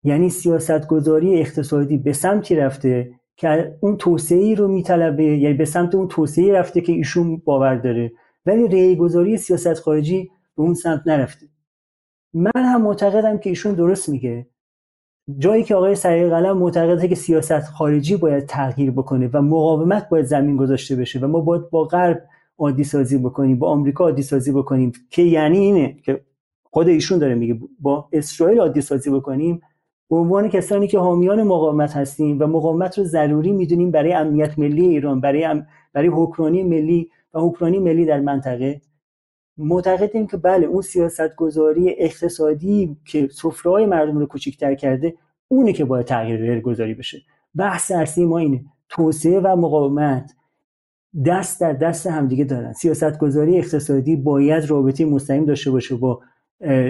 یعنی 0.03 0.31
سیاست 0.31 0.87
گذاری 0.87 1.41
اقتصادی 1.41 1.99
به 1.99 2.13
سمتی 2.13 2.57
رفته 2.57 3.15
که 3.37 3.77
اون 3.81 3.97
توسعه 3.97 4.55
رو 4.55 4.69
میطلبه 4.69 5.25
یعنی 5.25 5.55
به 5.55 5.65
سمت 5.65 5.95
اون 5.95 6.09
توسعه 6.09 6.53
رفته 6.53 6.81
که 6.81 6.93
ایشون 6.93 7.37
باور 7.37 7.75
داره. 7.75 8.13
ولی 8.47 8.69
ریلگذاری 8.69 9.37
سیاست 9.37 9.75
خارجی 9.75 10.31
به 10.57 10.63
اون 10.63 10.75
سمت 10.75 11.03
نرفته. 11.07 11.47
من 12.35 12.51
هم 12.57 12.83
معتقدم 12.83 13.39
که 13.39 13.51
ایشون 13.51 13.75
درست 13.75 14.09
میگه. 14.09 14.47
جایی 15.39 15.65
که 15.65 15.75
آقای 15.75 15.95
سریع 15.95 16.29
قلم 16.29 16.59
معتقده 16.59 17.09
که 17.09 17.15
سیاست 17.15 17.61
خارجی 17.65 18.17
باید 18.17 18.47
تغییر 18.47 18.91
بکنه 18.91 19.31
و 19.33 19.43
مقاومت 19.43 20.09
باید 20.09 20.25
زمین 20.25 20.57
گذاشته 20.57 20.97
بشه 20.97 21.19
و 21.19 21.27
ما 21.27 21.41
باید 21.41 21.71
با 21.71 21.85
غرب 21.85 22.23
عادی 22.59 22.85
سازی 22.85 23.19
بکنیم 23.19 23.59
با 23.59 23.71
آمریکا 23.71 24.05
عادی 24.05 24.23
سازی 24.23 24.53
بکنیم 24.53 24.93
که 25.11 25.23
یعنی 25.23 25.59
اینه 25.59 25.97
که 26.05 26.21
خود 26.65 26.89
ایشون 26.89 27.19
داره 27.19 27.35
میگه 27.35 27.59
با 27.81 28.09
اسرائیل 28.13 28.61
عادی 28.61 28.81
سازی 28.81 29.11
بکنیم 29.11 29.61
به 30.11 30.17
عنوان 30.17 30.49
کسانی 30.49 30.89
که 30.89 30.99
حامیان 30.99 31.43
مقاومت 31.43 31.97
هستیم 31.97 32.41
و 32.41 32.47
مقاومت 32.47 32.99
رو 32.99 33.05
ضروری 33.05 33.53
می‌دونیم 33.53 33.91
برای 33.91 34.13
امنیت 34.13 34.59
ملی 34.59 34.87
ایران 34.87 35.21
برای 35.21 35.63
برای 35.93 36.09
حکمرانی 36.09 36.63
ملی 36.63 37.11
و 37.35 37.41
حکمرانی 37.41 37.79
ملی 37.79 38.05
در 38.05 38.21
منطقه. 38.21 38.81
معتقدیم 39.59 40.27
که 40.27 40.37
بله 40.37 40.67
اون 40.67 40.83
سیاست 40.83 41.37
گذاری 41.37 41.95
اقتصادی 41.99 42.97
که 43.05 43.29
سفره 43.33 43.87
مردم 43.87 44.19
رو 44.19 44.27
کوچکتر 44.27 44.75
کرده 44.75 45.15
اونه 45.49 45.73
که 45.73 45.85
باید 45.85 46.07
تغییر 46.07 46.61
گذاری 46.61 46.95
بشه. 46.95 47.23
بحث 47.55 47.91
اصلی 47.91 48.25
ما 48.25 48.39
اینه. 48.39 48.65
توسعه 48.89 49.41
و 49.41 49.57
مقاومت 49.57 50.35
دست 51.27 51.61
در 51.61 51.73
دست 51.73 52.07
همدیگه 52.07 52.45
دارن. 52.45 52.73
سیاست 52.73 53.19
گذاری 53.19 53.59
اقتصادی 53.59 54.17
باید 54.17 54.71
رابطه 54.71 55.05
مستقیم 55.05 55.45
داشته 55.45 55.71
باشه 55.71 55.95
با 55.97 56.21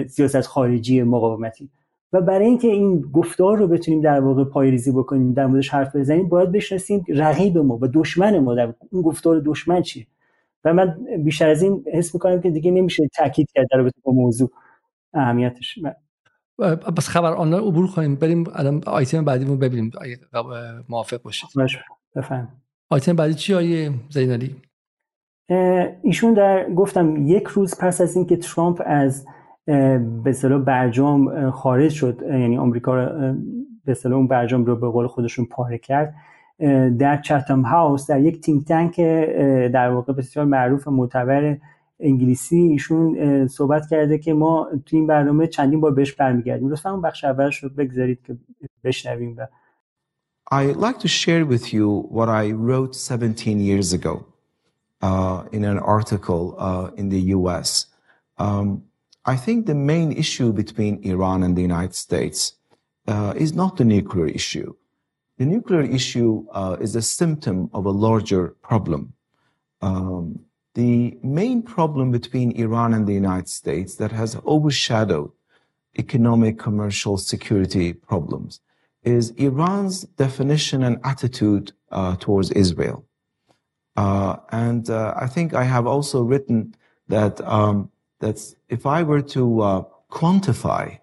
سیاست 0.07 0.41
خارجی 0.41 1.03
مقاومتی. 1.03 1.69
و 2.13 2.21
برای 2.21 2.45
اینکه 2.45 2.67
این 2.67 3.01
گفتار 3.01 3.57
رو 3.57 3.67
بتونیم 3.67 4.01
در 4.01 4.19
واقع 4.19 4.43
پایریزی 4.43 4.91
بکنیم 4.91 5.33
در 5.33 5.45
موردش 5.45 5.69
حرف 5.69 5.95
بزنیم 5.95 6.29
باید 6.29 6.51
بشناسیم 6.51 7.05
رقیب 7.07 7.57
ما 7.57 7.79
و 7.81 7.87
دشمن 7.93 8.39
ما 8.39 8.55
در 8.55 8.73
اون 8.91 9.01
گفتار 9.01 9.41
دشمن 9.45 9.81
چیه؟ 9.81 10.07
و 10.65 10.73
من 10.73 10.97
بیشتر 11.23 11.49
از 11.49 11.61
این 11.63 11.85
حس 11.93 12.13
می‌کنم 12.13 12.41
که 12.41 12.49
دیگه 12.49 12.71
نمیشه 12.71 13.07
تاکید 13.15 13.51
کرد 13.55 13.67
در 13.71 13.77
رابطه 13.77 14.01
با 14.03 14.11
موضوع 14.11 14.51
اهمیتش. 15.13 15.79
بس 16.97 17.09
خبر 17.09 17.33
آن 17.33 17.53
عبور 17.53 17.87
کنیم 17.91 18.15
بریم 18.15 18.43
الان 18.53 18.81
آیتم 18.87 19.25
بعدی 19.25 19.45
رو 19.45 19.57
ببینیم 19.57 19.91
موافق 20.89 21.21
باشید. 21.21 21.49
بفهم 22.15 22.47
آیتم 22.89 23.15
بعدی 23.15 23.33
چی 23.33 23.53
آیه 23.53 23.91
زینالی 24.09 24.55
ایشون 26.01 26.33
در 26.33 26.73
گفتم 26.73 27.27
یک 27.27 27.43
روز 27.43 27.77
پس 27.79 28.01
از 28.01 28.15
اینکه 28.15 28.37
ترامپ 28.37 28.81
از 28.85 29.25
به 29.65 30.23
اصطلاح 30.25 30.61
برجام 30.61 31.51
خارج 31.51 31.91
شد 31.91 32.21
یعنی 32.21 32.57
آمریکا 32.57 32.95
به 33.85 33.91
اصطلاح 33.91 34.17
اون 34.17 34.27
برجام 34.27 34.65
رو 34.65 34.75
به 34.75 34.89
قول 34.89 35.07
خودشون 35.07 35.45
پاره 35.45 35.77
کرد 35.77 36.15
در 36.99 37.21
چتم 37.21 37.61
هاوس 37.61 38.07
در 38.07 38.19
یک 38.19 38.41
تینک 38.41 38.65
تنک 38.65 38.99
در 39.71 39.89
واقع 39.89 40.13
بسیار 40.13 40.45
معروف 40.45 40.87
معتبر 40.87 41.57
انگلیسی 41.99 42.57
ایشون 42.57 43.47
صحبت 43.47 43.87
کرده 43.89 44.17
که 44.17 44.33
ما 44.33 44.69
تو 44.85 44.95
این 44.95 45.07
برنامه 45.07 45.47
چندین 45.47 45.81
بار 45.81 45.91
بهش 45.91 46.13
برمیگردیم 46.13 46.69
لطفا 46.69 46.91
اون 46.91 47.01
بخش 47.01 47.23
اولش 47.23 47.63
رو 47.63 47.69
بگذارید 47.69 48.19
که 48.23 48.37
بشنویم 48.83 49.35
و 49.37 49.47
I'd 50.51 50.75
like 50.75 50.99
to 50.99 51.07
share 51.07 51.43
with 51.43 51.73
you 51.73 51.87
what 52.17 52.29
I 52.29 52.51
wrote 52.51 52.95
17 52.95 53.59
years 53.59 53.93
ago 53.93 54.27
uh, 55.01 55.43
in 55.51 55.63
an 55.63 55.79
article 55.79 56.55
uh, 56.59 56.91
in 56.95 57.09
the 57.09 57.21
US. 57.37 57.87
Um, 58.37 58.83
I 59.25 59.35
think 59.35 59.65
the 59.65 59.73
main 59.73 60.11
issue 60.11 60.53
between 60.53 60.99
Iran 61.03 61.41
and 61.41 61.55
the 61.57 61.63
United 61.63 61.95
States 61.95 62.53
uh, 63.07 63.33
is 63.35 63.53
not 63.53 63.77
the 63.77 63.85
nuclear 63.85 64.27
issue. 64.27 64.75
The 65.37 65.45
nuclear 65.45 65.81
issue 65.81 66.45
uh, 66.51 66.77
is 66.79 66.95
a 66.95 67.01
symptom 67.01 67.69
of 67.73 67.85
a 67.85 67.91
larger 67.91 68.55
problem. 68.61 69.13
Um, 69.81 70.39
the 70.75 71.17
main 71.23 71.61
problem 71.61 72.11
between 72.11 72.51
Iran 72.51 72.93
and 72.93 73.05
the 73.05 73.13
United 73.13 73.49
States 73.49 73.95
that 73.95 74.11
has 74.11 74.37
overshadowed 74.45 75.31
economic, 75.97 76.57
commercial, 76.57 77.17
security 77.17 77.93
problems 77.93 78.61
is 79.03 79.31
Iran's 79.31 80.03
definition 80.17 80.83
and 80.83 80.99
attitude 81.03 81.71
uh, 81.91 82.15
towards 82.17 82.51
Israel. 82.51 83.05
Uh, 83.95 84.37
and 84.51 84.89
uh, 84.89 85.13
I 85.15 85.27
think 85.27 85.53
I 85.53 85.63
have 85.63 85.87
also 85.87 86.23
written 86.23 86.75
that 87.07 87.39
um, 87.41 87.91
if 88.69 88.85
I 88.85 89.03
were 89.03 89.21
to 89.21 89.61
uh, 89.61 89.83
quantify 90.11 90.99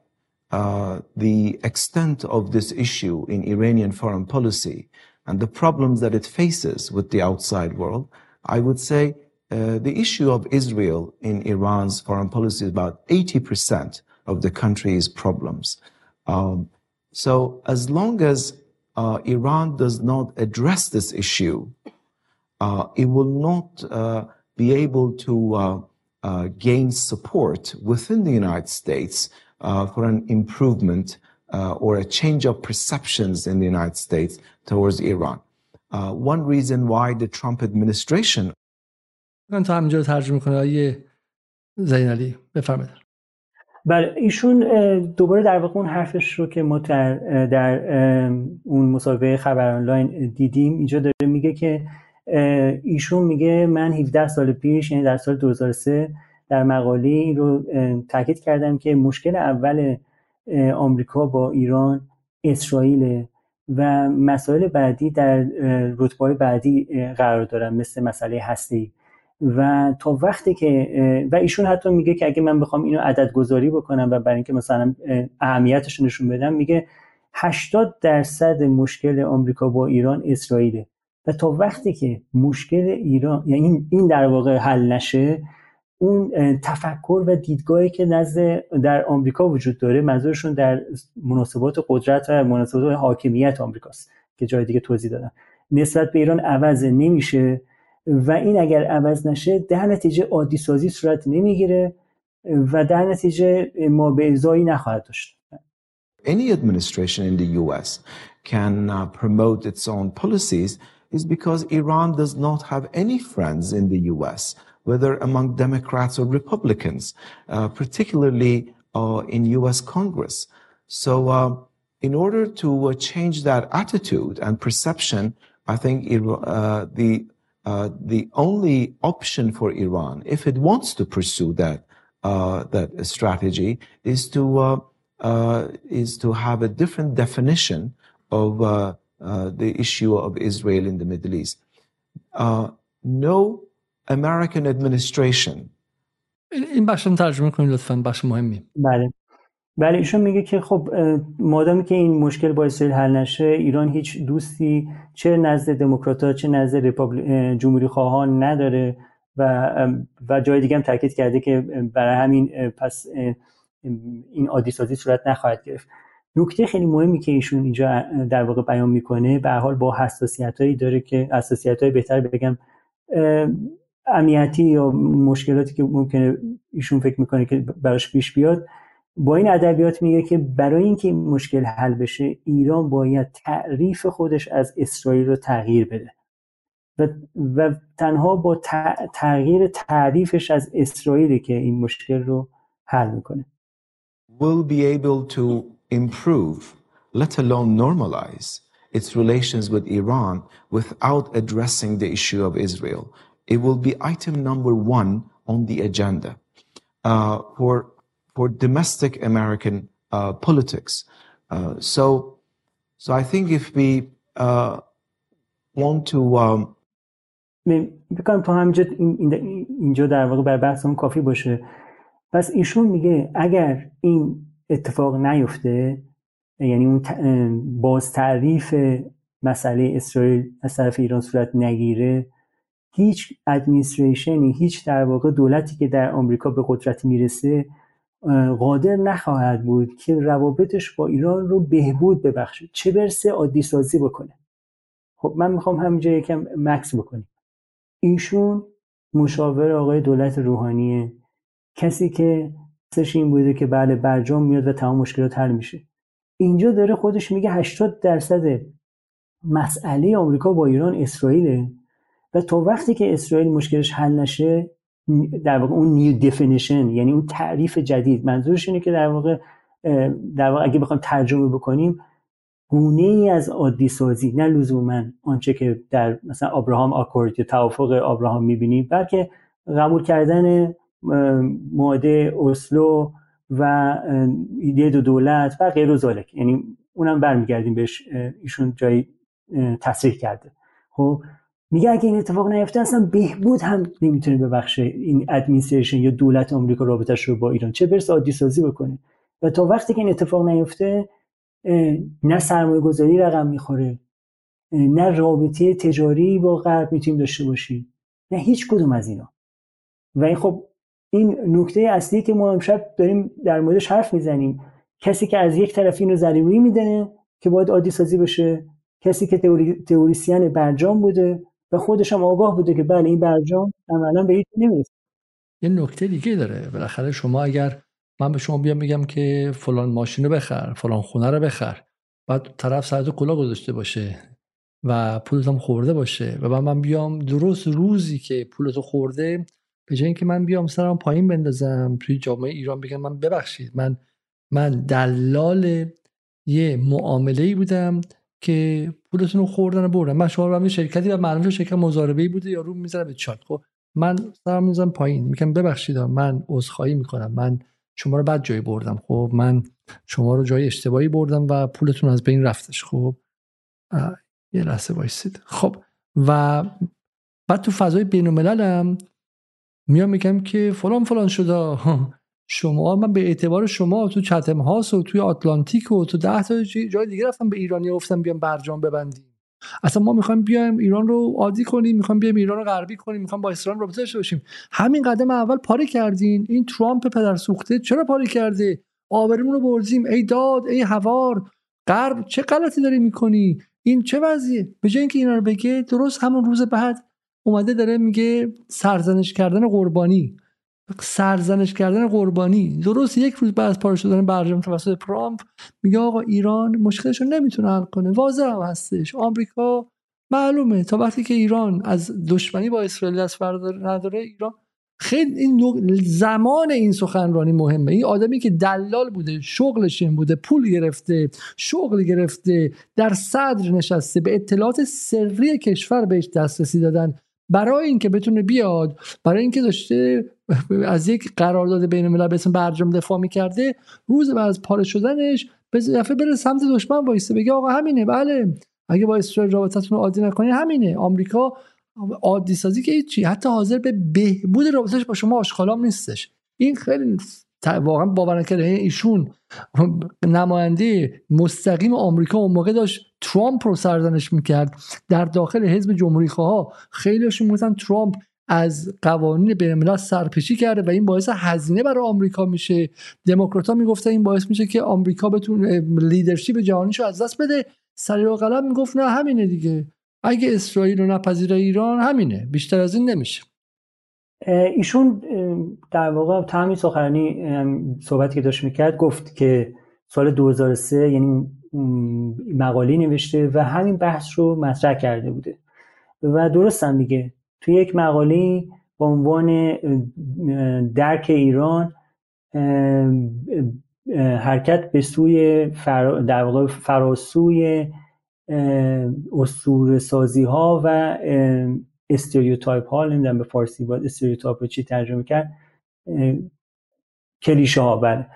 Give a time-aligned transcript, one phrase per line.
[0.52, 4.88] uh, the extent of this issue in Iranian foreign policy
[5.26, 8.08] and the problems that it faces with the outside world,
[8.44, 9.14] I would say
[9.50, 15.08] uh, the issue of Israel in Iran's foreign policy is about 80% of the country's
[15.08, 15.78] problems.
[16.26, 16.68] Um,
[17.12, 18.54] so as long as
[18.96, 21.70] uh, Iran does not address this issue,
[22.60, 24.26] uh, it will not uh,
[24.56, 25.54] be able to
[26.22, 29.30] uh, gain support within the United States
[29.62, 31.18] uh, for an improvement
[31.52, 35.40] uh, or a change of perceptions in the United States towards Iran.
[35.90, 38.52] Uh, one reason why the Trump administration
[39.50, 41.04] من تا همینجا ترجمه کنه آیه
[41.76, 42.90] زینالی بفرمایید
[43.86, 44.60] بله ایشون
[45.16, 47.80] دوباره در واقع اون حرفش رو که ما در, در
[48.64, 51.86] اون مسابقه خبر آنلاین دیدیم اینجا داره میگه که
[52.84, 56.14] ایشون میگه من 17 سال پیش یعنی در سال 2003
[56.52, 57.62] در مقاله این رو
[58.08, 59.96] تاکید کردم که مشکل اول
[60.74, 62.00] آمریکا با ایران
[62.44, 63.24] اسرائیل
[63.76, 65.46] و مسائل بعدی در
[65.98, 66.84] رتبه بعدی
[67.16, 68.92] قرار دارن مثل مسئله هستی.
[69.40, 73.70] و تا وقتی که و ایشون حتی میگه که اگه من بخوام اینو عدد گذاری
[73.70, 74.94] بکنم و برای اینکه مثلا
[75.40, 76.86] اهمیتش نشون بدم میگه
[77.34, 80.86] 80 درصد مشکل آمریکا با ایران اسرائیله.
[81.26, 85.42] و تا وقتی که مشکل ایران یعنی این در واقع حل نشه
[86.02, 86.32] اون
[86.62, 90.80] تفکر و دیدگاهی که نزد در آمریکا وجود داره منظورشون در
[91.24, 95.32] مناسبات قدرت و مناسبات حاکمیت آمریکاست که جای دیگه توضیح دادم.
[95.70, 97.60] نسبت به ایران عوض نمیشه
[98.06, 101.94] و این اگر عوض نشه در نتیجه عادی سازی صورت نمی‌گیره
[102.44, 105.38] و در نتیجه ما به ازایی نخواهد داشت.
[106.24, 107.98] Any administration in the US
[108.44, 110.78] can uh, promote its own policies
[111.16, 114.54] is because Iran does not have any friends in the US,
[114.84, 117.14] whether among Democrats or Republicans,
[117.48, 120.46] uh, particularly uh, in US Congress.
[120.86, 121.56] So, uh,
[122.02, 125.34] in order to uh, change that attitude and perception,
[125.66, 127.26] I think uh, the
[127.64, 131.86] the only option for Iran, if it wants to pursue that
[132.22, 134.82] that strategy, is to
[135.88, 137.94] is to have a different definition
[138.32, 141.58] of the issue of Israel in the Middle East.
[143.04, 143.62] no
[144.10, 145.58] American administration.
[146.74, 148.62] این بخش ترجمه کنید لطفا بخش مهمی.
[148.76, 149.12] بله.
[149.76, 150.88] بله ایشون میگه که خب
[151.38, 156.48] مادامی که این مشکل با اسرائیل حل نشه ایران هیچ دوستی چه نزد دموکرات چه
[156.48, 157.54] نزد ریپابل...
[157.56, 158.96] جمهوری خواهان نداره
[159.36, 159.72] و
[160.28, 161.60] و جای دیگه هم تاکید کرده که
[161.94, 163.06] برای همین پس
[164.32, 165.88] این عادی سازی صورت نخواهد گرفت.
[166.36, 170.76] نکته خیلی مهمی که ایشون اینجا در واقع بیان می‌کنه به حال با حساسیت هایی
[170.76, 172.58] داره که حساسیت های بهتر بگم
[174.06, 176.36] امنیتی یا مشکلاتی که ممکنه
[176.72, 178.66] ایشون فکر می‌کنه که براش پیش بیاد
[179.16, 184.48] با این ادبیات میگه که برای اینکه این مشکل حل بشه ایران باید تعریف خودش
[184.48, 186.10] از اسرائیل رو تغییر بده.
[186.98, 187.08] و,
[187.56, 188.60] و تنها با
[189.14, 192.48] تغییر تعریفش از اسرائیل که این مشکل رو
[192.84, 193.44] حل می‌کنه.
[194.40, 196.62] Will be able to improve
[197.14, 198.60] let alone normalize
[198.92, 203.02] its relations with Iran without addressing the issue of Israel.
[203.46, 206.38] It will be item number one on the agenda
[207.04, 207.92] uh, for
[208.34, 211.04] for domestic American uh, politics.
[211.50, 212.38] Uh, so,
[212.98, 214.80] so I think if we uh,
[215.74, 216.76] want to um,
[218.18, 218.84] بکنم تا همینجا
[219.80, 221.64] اینجا در واقع بر بحثمون کافی باشه
[222.32, 226.02] پس ایشون میگه اگر این اتفاق نیفته
[226.58, 228.74] یعنی اون باز تعریف
[229.42, 232.26] مسئله اسرائیل از طرف ایران صورت نگیره
[232.94, 237.66] هیچ ادمینستریشنی هیچ در واقع دولتی که در آمریکا به قدرت می‌رسه
[238.58, 242.68] قادر نخواهد بود که روابطش با ایران رو بهبود ببخشه.
[242.72, 244.38] چه برسه عادی سازی بکنه.
[245.16, 247.28] خب من می‌خوام همینجا یکم مکس بکنیم.
[248.00, 248.64] ایشون
[249.14, 251.12] مشاور آقای دولت روحانیه.
[251.76, 252.52] کسی که
[252.94, 255.82] سش این بوده که بله برجام میاد و تمام مشکلات حل میشه.
[256.36, 258.60] اینجا داره خودش میگه 80 درصد
[259.44, 261.70] مسئله آمریکا با ایران اسرائیله.
[262.34, 264.70] و تا وقتی که اسرائیل مشکلش حل نشه
[265.44, 269.38] در واقع اون new definition یعنی اون تعریف جدید منظورش اینه که در واقع
[270.36, 271.98] در واقع اگه بخوام ترجمه بکنیم
[272.68, 277.90] گونه ای از عادی سازی نه لزوما آنچه که در مثلا Abraham Accord یا توافق
[277.90, 279.30] ابراهام می‌بینیم بلکه
[279.66, 280.74] قبول کردن
[281.72, 283.12] ماده اسلو
[283.50, 283.94] و
[284.60, 288.02] ایده دو دولت و غیر و یعنی اونم برمیگردیم بهش
[288.42, 289.08] ایشون جایی
[289.80, 290.52] تصریح کرده.
[290.90, 291.22] خب
[291.72, 296.84] میگه اگه این اتفاق نیفته اصلا بهبود هم نمی‌تونه ببخشه این ادمینستریشن یا دولت آمریکا
[296.84, 298.98] رابطش رو با ایران چه برسه عادی سازی بکنه.
[299.42, 301.08] و تا وقتی که این اتفاق نیفته
[302.22, 303.98] نه سرمایه گذاری رقم می‌خوره
[304.72, 307.94] نه رابطه تجاری با غرب می‌تونیم داشته باشیم
[308.30, 309.28] نه هیچ کدوم از اینا.
[310.14, 310.64] و این خب
[311.10, 314.60] این نکته اصلی که ما امشب داریم در موردش حرف می‌زنیم
[315.00, 318.64] کسی که از یک طرف اینو ضروری میدنه که باید عادی سازی بشه
[319.00, 321.42] کسی که تئوری، تئوریسین برجام بوده
[321.72, 324.92] و خودش هم آگاه بوده که بله این برجام عملا به هیچ نمی‌رسه.
[325.62, 326.70] یه نکته دیگه داره.
[326.70, 327.82] بالاخره شما اگر
[328.20, 331.82] من به شما بیام میگم که فلان ماشین رو بخر فلان خونه رو بخر
[332.28, 334.18] بعد طرف سرت کلا گذاشته باشه
[334.84, 339.46] و پولتم خورده باشه و من بیام درست روزی که پولتو خورده
[339.88, 343.96] به جای اینکه من بیام سرم پایین بندازم توی جامعه ایران بگم من ببخشید من
[344.50, 345.86] من دلال
[346.46, 348.00] یه معامله ای بودم
[348.42, 350.12] که پولتون رو خوردن بردن.
[350.12, 353.62] من شما شرکتی و معلومه شرکت مزاربه بوده یا رو می‌ذاره به چات خب
[353.94, 355.24] من سرم می‌ذارم پایین.
[355.24, 357.32] میگم ببخشید من عذرخواهی می‌کنم.
[357.32, 357.58] من
[357.94, 359.02] شما رو بد جایی بردم.
[359.06, 359.62] خب من
[360.06, 362.84] شما رو جای اشتباهی بردم و پولتون از بین رفتش.
[362.84, 363.16] خب
[364.52, 365.40] یه لحظه وایسید.
[365.44, 365.76] خب
[366.16, 366.62] و
[367.48, 368.98] بعد تو فضای بین هم
[369.88, 371.78] میام میگم که فلان فلان شده.
[372.54, 376.62] شما من به اعتبار شما تو چتم هاست و توی آتلانتیک و تو ده تا
[376.62, 379.24] جای دیگه رفتم به ایرانی گفتم بیام برجام ببندیم.
[379.82, 383.42] اصلا ما می‌خوایم بیایم ایران رو عادی کنیم می‌خوایم بیایم ایران رو غربی کنیم می‌خوایم
[383.42, 384.42] با اسرائیل رابطه داشته باشیم.
[384.72, 386.46] همین قدم اول پاره کردین.
[386.48, 388.80] این ترامپ پدر سوخته چرا پاره کرده؟
[389.10, 390.04] آبرمون رو بردیم.
[390.06, 391.50] ای داد ای هوار
[391.86, 396.24] غرب چه غلطی داری می‌کنی؟ این چه وضعیه؟ به جای اینکه اینا رو بگه درست
[396.24, 397.04] همون روز بعد
[397.46, 400.36] اومده داره میگه سرزنش کردن قربانی.
[401.00, 402.80] سرزنش کردن قربانی.
[402.84, 405.40] درست یک روز بعد از پاره شدن برجام توسط ترامپ
[405.82, 408.10] میگه آقا ایران مشکلش رو نمی‌تونه حل کنه.
[408.10, 409.14] واضح هم هستش.
[409.14, 409.86] آمریکا
[410.30, 410.84] معلومه.
[410.84, 414.52] تا وقتی که ایران از دشمنی با اسرائیل دست نداره ایران
[415.00, 415.74] خیلی این
[416.04, 417.92] زمان این سخنرانی مهمه.
[417.92, 424.20] این آدمی که دلال بوده شغلش این بوده پول گرفته شغل گرفته در صدر نشسته
[424.20, 427.14] به اطلاعات سری کشور بهش دسترسی دادن.
[427.48, 430.24] برای اینکه بتونه بیاد برای اینکه داشته
[430.84, 433.74] از یک قرارداد بین الملل به اسم برجام دفاع می‌کرده
[434.06, 438.54] روز بعد از پاره شدنش به دفعه بره سمت دشمن وایسته بگه آقا همینه بله.
[438.88, 440.96] اگه با اسرائیل رابطتون عادی نکنید همینه.
[440.96, 441.52] آمریکا
[442.22, 446.30] عادی سازی که چی حتی حاضر به بهبود رابطش با شما آشغالام نیستش.
[446.60, 447.16] این خیلی
[447.66, 449.30] واقعا باور نکرده ایشون
[450.26, 454.74] نماینده مستقیم آمریکا اون موقع داشت ترامپ رو سرزنش می‌کرد.
[455.08, 458.14] در داخل حزب جمهوری خواه خیلیشون می‌گفتن ترامپ
[458.52, 462.90] از قوانین بین سرپیچی کرده و این باعث هزینه برای آمریکا میشه.
[463.26, 467.64] دموکرات می‌گفتن این باعث میشه که آمریکا بتونه لیدرشپ جهانیش رو از دست بده.
[467.94, 469.86] سری و قلم می‌گفت نه همینه دیگه.
[470.22, 472.48] اگه اسرائیل رو نپذیره ایران همینه.
[472.50, 473.42] بیشتر از این نمیشه.
[474.76, 475.22] ایشون
[475.90, 477.36] در واقع تمامی سخنرانی
[478.00, 479.72] صحبتی که داشت می‌کرد گفت که
[480.06, 481.46] سال 2003 یعنی
[482.54, 485.58] مقاله نوشته و همین بحث رو مطرح کرده بوده.
[486.22, 487.32] و درست هم میگه
[487.62, 488.64] توی یک مقاله
[488.98, 489.76] با عنوان
[490.82, 491.94] درک ایران
[494.16, 495.66] حرکت به سوی
[496.26, 497.86] در واقع فراسوی
[499.32, 501.18] اسطوره سازی ها و
[502.10, 505.52] stereotype ها نمی‌دونم به فارسی باید stereotype رو چی ترجمه کرد
[507.42, 508.26] کلیشه ها بله.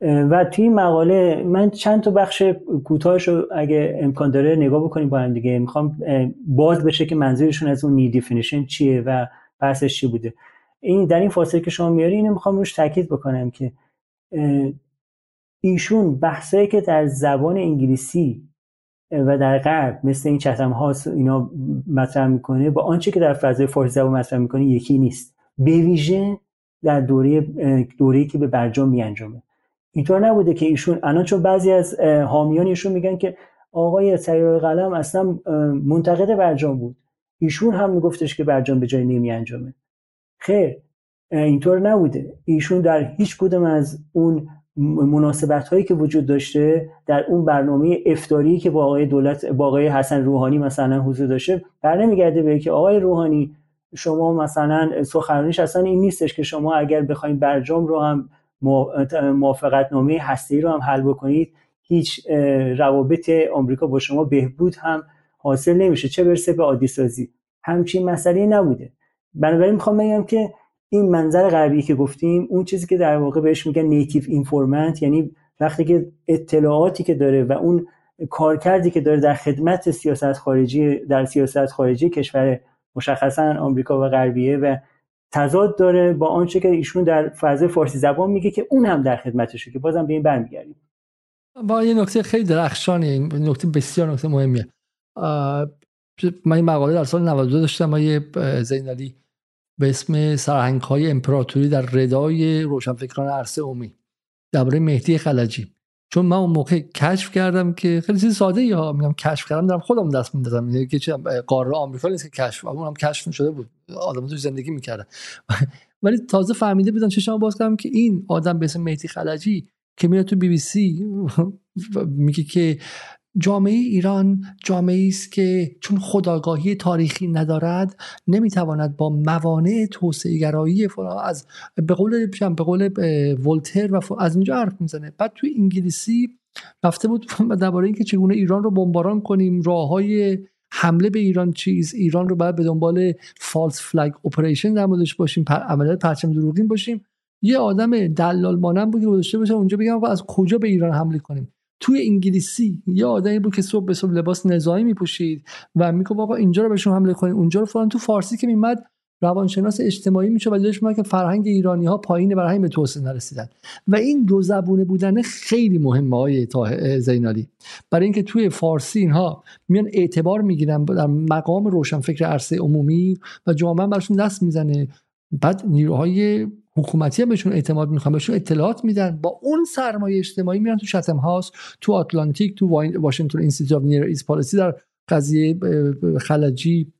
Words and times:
و 0.00 0.44
توی 0.44 0.64
این 0.64 0.74
مقاله 0.74 1.42
من 1.42 1.70
چند 1.70 2.02
تا 2.02 2.10
بخش 2.10 2.42
کوتاهش 2.84 3.28
رو 3.28 3.46
اگه 3.54 3.98
امکان 4.02 4.30
داره 4.30 4.56
نگاه 4.56 4.84
بکنیم 4.84 5.08
با 5.08 5.18
هم 5.18 5.32
دیگه. 5.32 5.58
می‌خوام 5.58 5.96
باز 6.46 6.84
بشه 6.84 7.06
که 7.06 7.14
منظورشون 7.14 7.68
از 7.68 7.84
اون 7.84 7.94
redefinition 7.94 8.64
چیه 8.64 9.00
و 9.00 9.26
بحثش 9.60 10.00
چی 10.00 10.06
بوده. 10.06 10.34
این 10.80 11.04
در 11.06 11.20
این 11.20 11.28
فاصله 11.28 11.60
که 11.60 11.70
شما 11.70 11.90
میاری 11.90 12.14
اینو 12.14 12.32
می‌خوام 12.32 12.56
روش 12.56 12.72
تاکید 12.72 13.08
بکنم 13.08 13.50
که 13.50 13.72
ایشون 15.60 16.16
بحثایی 16.16 16.66
که 16.66 16.80
در 16.80 17.06
زبان 17.06 17.56
انگلیسی 17.56 18.42
و 19.10 19.38
در 19.38 19.58
غرب 19.58 20.00
مثل 20.04 20.28
این 20.28 20.38
Chatham 20.38 20.70
House 20.70 21.06
اینا 21.06 21.50
مطرح 21.86 22.26
می‌کنه 22.26 22.70
با 22.70 22.82
آنچه 22.82 23.10
که 23.10 23.20
در 23.20 23.34
فضای 23.34 23.66
فارسی 23.66 23.94
زبان 23.94 24.12
مطرح 24.12 24.38
می‌کنه 24.38 24.64
یکی 24.64 24.98
نیست. 24.98 25.34
به 25.58 25.70
ویژه 25.70 26.38
در 26.82 27.00
دوره 27.00 27.40
دوره‌ای 27.98 28.26
که 28.26 28.38
به 28.38 28.46
برجام 28.46 28.88
میانجامه. 28.88 29.42
اینطور 29.96 30.20
نبوده 30.20 30.54
که 30.54 30.66
ایشون 30.66 30.98
الان 31.02 31.24
چون 31.24 31.42
بعضی 31.42 31.72
از 31.72 32.00
حامیان 32.00 32.66
ایشون 32.66 32.92
میگن 32.92 33.16
که 33.16 33.36
آقای 33.72 34.16
سیار 34.16 34.58
قلم 34.58 34.92
اصلا 34.92 35.38
منتقد 35.84 36.36
برجام 36.36 36.78
بود. 36.78 36.96
ایشون 37.38 37.74
هم 37.74 37.90
میگفتش 37.90 38.36
که 38.36 38.44
برجام 38.44 38.80
به 38.80 38.86
جای 38.86 39.04
نمی 39.04 39.30
انجامه. 39.30 39.74
خیر 40.38 40.76
اینطور 41.30 41.78
نبوده. 41.80 42.34
ایشون 42.44 42.80
در 42.80 43.04
هیچ 43.04 43.38
کدوم 43.38 43.64
از 43.64 43.98
اون 44.12 44.48
مناسبت 44.76 45.68
هایی 45.68 45.84
که 45.84 45.94
وجود 45.94 46.26
داشته 46.26 46.90
در 47.06 47.24
اون 47.28 47.44
برنامه 47.44 47.98
افتاری 48.06 48.58
که 48.58 48.70
با 48.70 48.84
آقای 48.84 49.06
دولت 49.06 49.46
با 49.46 49.66
آقای 49.66 49.88
حسن 49.88 50.24
روحانی 50.24 50.58
مثلا 50.58 51.02
حضور 51.02 51.26
داشته 51.26 51.64
بر 51.82 52.02
نمیگرده 52.02 52.42
به 52.42 52.58
که 52.58 52.70
آقای 52.70 53.00
روحانی 53.00 53.56
شما 53.94 54.32
مثلا 54.32 55.02
سخنرانیش 55.02 55.60
اصلا 55.60 55.82
این 55.82 56.00
نیستش 56.00 56.34
که 56.34 56.42
شما 56.42 56.74
اگر 56.74 57.02
بخواید 57.02 57.40
برجام 57.40 57.86
رو 57.86 58.00
هم 58.00 58.28
موافقت 58.60 59.92
نامه 59.92 60.18
هستی 60.20 60.60
رو 60.60 60.70
هم 60.70 60.80
حل 60.80 61.02
بکنید. 61.02 61.52
هیچ 61.82 62.26
روابط 62.78 63.30
آمریکا 63.54 63.86
با 63.86 63.98
شما 63.98 64.24
بهبود 64.24 64.76
هم 64.76 65.02
حاصل 65.38 65.76
نمیشه. 65.76 66.08
چه 66.08 66.24
برسه 66.24 66.52
به 66.52 66.62
عادی 66.62 66.86
سازی 66.86 67.30
همچین 67.62 68.10
مسئله 68.10 68.46
نبوده. 68.46 68.92
بنابراین 69.34 69.74
می‌خوام 69.74 69.96
بگم 69.96 70.24
که 70.24 70.52
این 70.88 71.08
منظر 71.08 71.48
غربی 71.48 71.82
که 71.82 71.94
گفتیم 71.94 72.46
اون 72.50 72.64
چیزی 72.64 72.86
که 72.86 72.96
در 72.96 73.16
واقع 73.16 73.40
بهش 73.40 73.66
میگن 73.66 73.82
نیتیو 73.82 74.22
اینفورمنت 74.28 75.02
یعنی 75.02 75.30
وقتی 75.60 75.84
که 75.84 76.12
اطلاعاتی 76.28 77.04
که 77.04 77.14
داره 77.14 77.44
و 77.44 77.52
اون 77.52 77.86
کارکردی 78.30 78.90
که 78.90 79.00
داره 79.00 79.20
در 79.20 79.34
خدمت 79.34 79.90
سیاست 79.90 80.32
خارجی 80.32 80.98
در 80.98 81.24
سیاست 81.24 81.66
خارجی 81.66 82.10
کشور 82.10 82.60
مشخصا 82.96 83.54
آمریکا 83.60 84.00
و 84.00 84.08
غربیه 84.08 84.56
و 84.56 84.76
تضاد 85.32 85.78
داره 85.78 86.12
با 86.12 86.26
آنچه 86.26 86.60
که 86.60 86.68
ایشون 86.68 87.04
در 87.04 87.28
فضای 87.28 87.68
فارسی 87.68 87.98
زبان 87.98 88.30
میگه 88.30 88.50
که 88.50 88.66
اون 88.70 88.86
هم 88.86 89.02
در 89.02 89.16
خدمتشه 89.16 89.70
که 89.70 89.78
بازم 89.78 90.06
به 90.06 90.12
این 90.12 90.22
برمیگردیم. 90.22 90.76
با 91.64 91.84
یه 91.84 91.94
نکته 91.94 92.22
خیلی 92.22 92.44
درخشانی 92.44 93.18
نکته 93.18 93.68
بسیار 93.68 94.10
نکته 94.10 94.28
مهمیه. 94.28 94.68
من 96.44 96.56
این 96.56 96.64
مقاله 96.64 96.94
در 96.94 97.04
سال 97.04 97.22
92 97.22 97.60
داشتم 97.60 97.84
ما 97.84 97.98
یه 97.98 98.20
زینالی 98.62 99.16
به 99.78 99.88
اسم 99.88 100.36
سرهنگ 100.36 100.80
های 100.80 101.10
امپراتوری 101.10 101.68
در 101.68 101.82
ردای 101.82 102.62
روشنفکران 102.62 103.28
عرصه 103.28 103.62
اومی 103.62 103.94
درباره 104.52 104.78
مهدی 104.78 105.18
خلجی. 105.18 105.75
چون 106.10 106.26
من 106.26 106.36
اون 106.36 106.50
موقع 106.50 106.80
کشف 106.80 107.30
کردم 107.30 107.72
که 107.72 108.02
خیلی 108.06 108.20
چیز 108.20 108.36
ساده 108.36 108.62
یا 108.62 108.92
میگم 108.92 109.12
کشف 109.12 109.48
کردم 109.48 109.66
دارم 109.66 109.80
خودم 109.80 110.08
دست 110.10 110.34
میندازم. 110.34 110.68
یعنی 110.68 110.86
که 110.86 111.12
قاره 111.46 111.70
آمریکا 111.76 112.08
نیست 112.08 112.24
که 112.24 112.42
کشف 112.42 112.64
اونم 112.64 112.94
کشف 112.94 113.34
شده 113.34 113.50
بود. 113.50 113.70
آدم 113.96 114.26
تو 114.26 114.36
زندگی 114.36 114.70
می‌کردن. 114.70 115.04
ولی 116.02 116.18
تازه 116.18 116.54
فهمیده 116.54 116.92
بودم 116.92 117.08
چشام 117.08 117.38
باز 117.38 117.58
کردم 117.58 117.76
که 117.76 117.88
این 117.92 118.24
آدم 118.28 118.58
به 118.58 118.64
اسم 118.64 118.82
مهدی 118.82 119.08
خلجی 119.08 119.68
که 119.96 120.08
میاد 120.08 120.24
تو 120.24 120.36
بی 120.36 120.48
بی 120.48 120.58
سی 120.58 121.06
میگه 122.06 122.44
که 122.44 122.78
جامعه 123.38 123.74
ایران 123.74 124.44
جامعه 124.64 125.08
است 125.08 125.32
که 125.32 125.76
چون 125.80 125.98
خداگاهی 125.98 126.74
تاریخی 126.74 127.28
ندارد 127.28 128.00
نمی‌تواند 128.28 128.96
با 128.96 129.10
موانع 129.10 129.86
توسعه 129.90 130.38
گرایی 130.38 130.88
از 131.22 131.46
به 131.74 131.94
قول 131.94 132.26
به 132.26 132.64
قول 132.64 132.90
ولتر 133.46 133.94
و 133.94 134.00
از 134.18 134.34
اینجا 134.34 134.56
حرف 134.56 134.80
می‌زنه. 134.80 135.12
بعد 135.18 135.32
توی 135.34 135.54
انگلیسی 135.58 136.28
رفته 136.84 137.08
بود 137.08 137.26
درباره 137.60 137.86
اینکه 137.86 138.04
چگونه 138.04 138.34
ایران 138.34 138.62
رو 138.62 138.70
بمباران 138.70 139.20
کنیم 139.20 139.62
راه 139.62 139.88
های 139.88 140.38
حمله 140.72 141.10
به 141.10 141.18
ایران 141.18 141.52
چیز 141.52 141.94
ایران 141.94 142.28
رو 142.28 142.36
باید 142.36 142.56
به 142.56 142.64
دنبال 142.64 143.12
فالس 143.40 143.80
فلگ 143.80 144.12
اپریشن 144.24 144.74
در 144.74 144.86
موردش 144.86 145.14
باشیم 145.14 145.44
پر 145.44 145.54
عملیات 145.54 145.98
پرچم 145.98 146.32
دروغین 146.32 146.68
باشیم. 146.68 147.04
یه 147.42 147.58
آدم 147.58 148.08
دلال 148.08 148.56
مانم 148.56 148.90
بود 148.90 149.00
که 149.00 149.06
گذاشته 149.06 149.38
باشه 149.38 149.54
اونجا 149.54 149.76
بگم 149.76 150.04
از 150.04 150.22
کجا 150.22 150.58
به 150.58 150.68
ایران 150.68 150.92
حمله 150.92 151.18
کنیم؟ 151.18 151.52
توی 151.80 152.02
انگلیسی 152.02 152.82
یه 152.86 153.06
آدمی 153.06 153.38
بود 153.38 153.54
که 153.54 153.62
صبح 153.62 153.84
به 153.84 153.94
صبح 153.94 154.12
لباس 154.12 154.46
نظامی 154.46 154.84
میپوشید 154.84 155.44
و 155.76 155.92
می‌گفت 155.92 156.20
آقا 156.20 156.34
اینجا 156.34 156.62
رو 156.62 156.68
بهشون 156.68 156.92
حمله 156.92 157.12
کنید 157.12 157.34
اونجا 157.34 157.60
رو 157.60 157.66
فلان. 157.66 157.88
تو 157.88 157.98
فارسی 157.98 158.36
که 158.36 158.46
میمد 158.46 158.84
روانشناس 159.22 159.80
اجتماعی 159.80 160.30
میشه 160.30 160.50
و 160.50 160.58
دلش 160.58 160.80
که 160.96 161.02
فرهنگ 161.02 161.46
ایرانی 161.46 161.86
ها 161.86 161.98
پایینه 161.98 162.34
برای 162.34 162.48
همین 162.48 162.62
به 162.62 162.68
توسعه 162.68 163.02
نرسیدن. 163.02 163.48
و 163.88 163.96
این 163.96 164.24
دو 164.24 164.42
زبونه 164.42 164.84
بودن 164.84 165.22
خیلی 165.22 165.78
مهمه 165.78 166.16
های 166.16 166.46
زینالی 167.00 167.48
برای 167.90 168.04
اینکه 168.04 168.22
توی 168.22 168.48
فارسی 168.48 168.98
اینها 168.98 169.44
میان 169.68 169.88
اعتبار 169.92 170.42
می‌گیرن 170.42 170.84
در 170.84 171.06
مقام 171.06 171.66
روشنفکر 171.66 172.24
عرصه 172.24 172.56
عمومی 172.56 173.18
و 173.46 173.52
جامعه 173.52 173.86
براشون 173.86 174.16
دست 174.16 174.42
می‌زنه. 174.42 174.88
بعد 175.32 175.62
نیروهای 175.66 176.46
حکومتی 176.76 177.22
هم 177.22 177.28
بهشون 177.28 177.52
اعتماد 177.52 177.90
می‌خوان 177.90 178.12
بهشون 178.12 178.36
اطلاعات 178.36 178.84
میدن. 178.84 179.18
با 179.22 179.38
اون 179.42 179.64
سرمایه 179.64 180.18
اجتماعی 180.18 180.58
میرن 180.58 180.76
تو 180.76 180.86
شتم 180.86 181.16
هاست 181.16 181.52
تو 181.80 181.92
آتلانتیک 181.92 182.58
تو 182.58 182.68
واشنگتن 182.98 183.38
اینستیتوت 183.38 183.82
نیر 183.82 184.02
ایست 184.04 184.26
پالیسی 184.26 184.56
در 184.56 184.74
قضیه 185.08 185.58
خلجی 186.20 186.92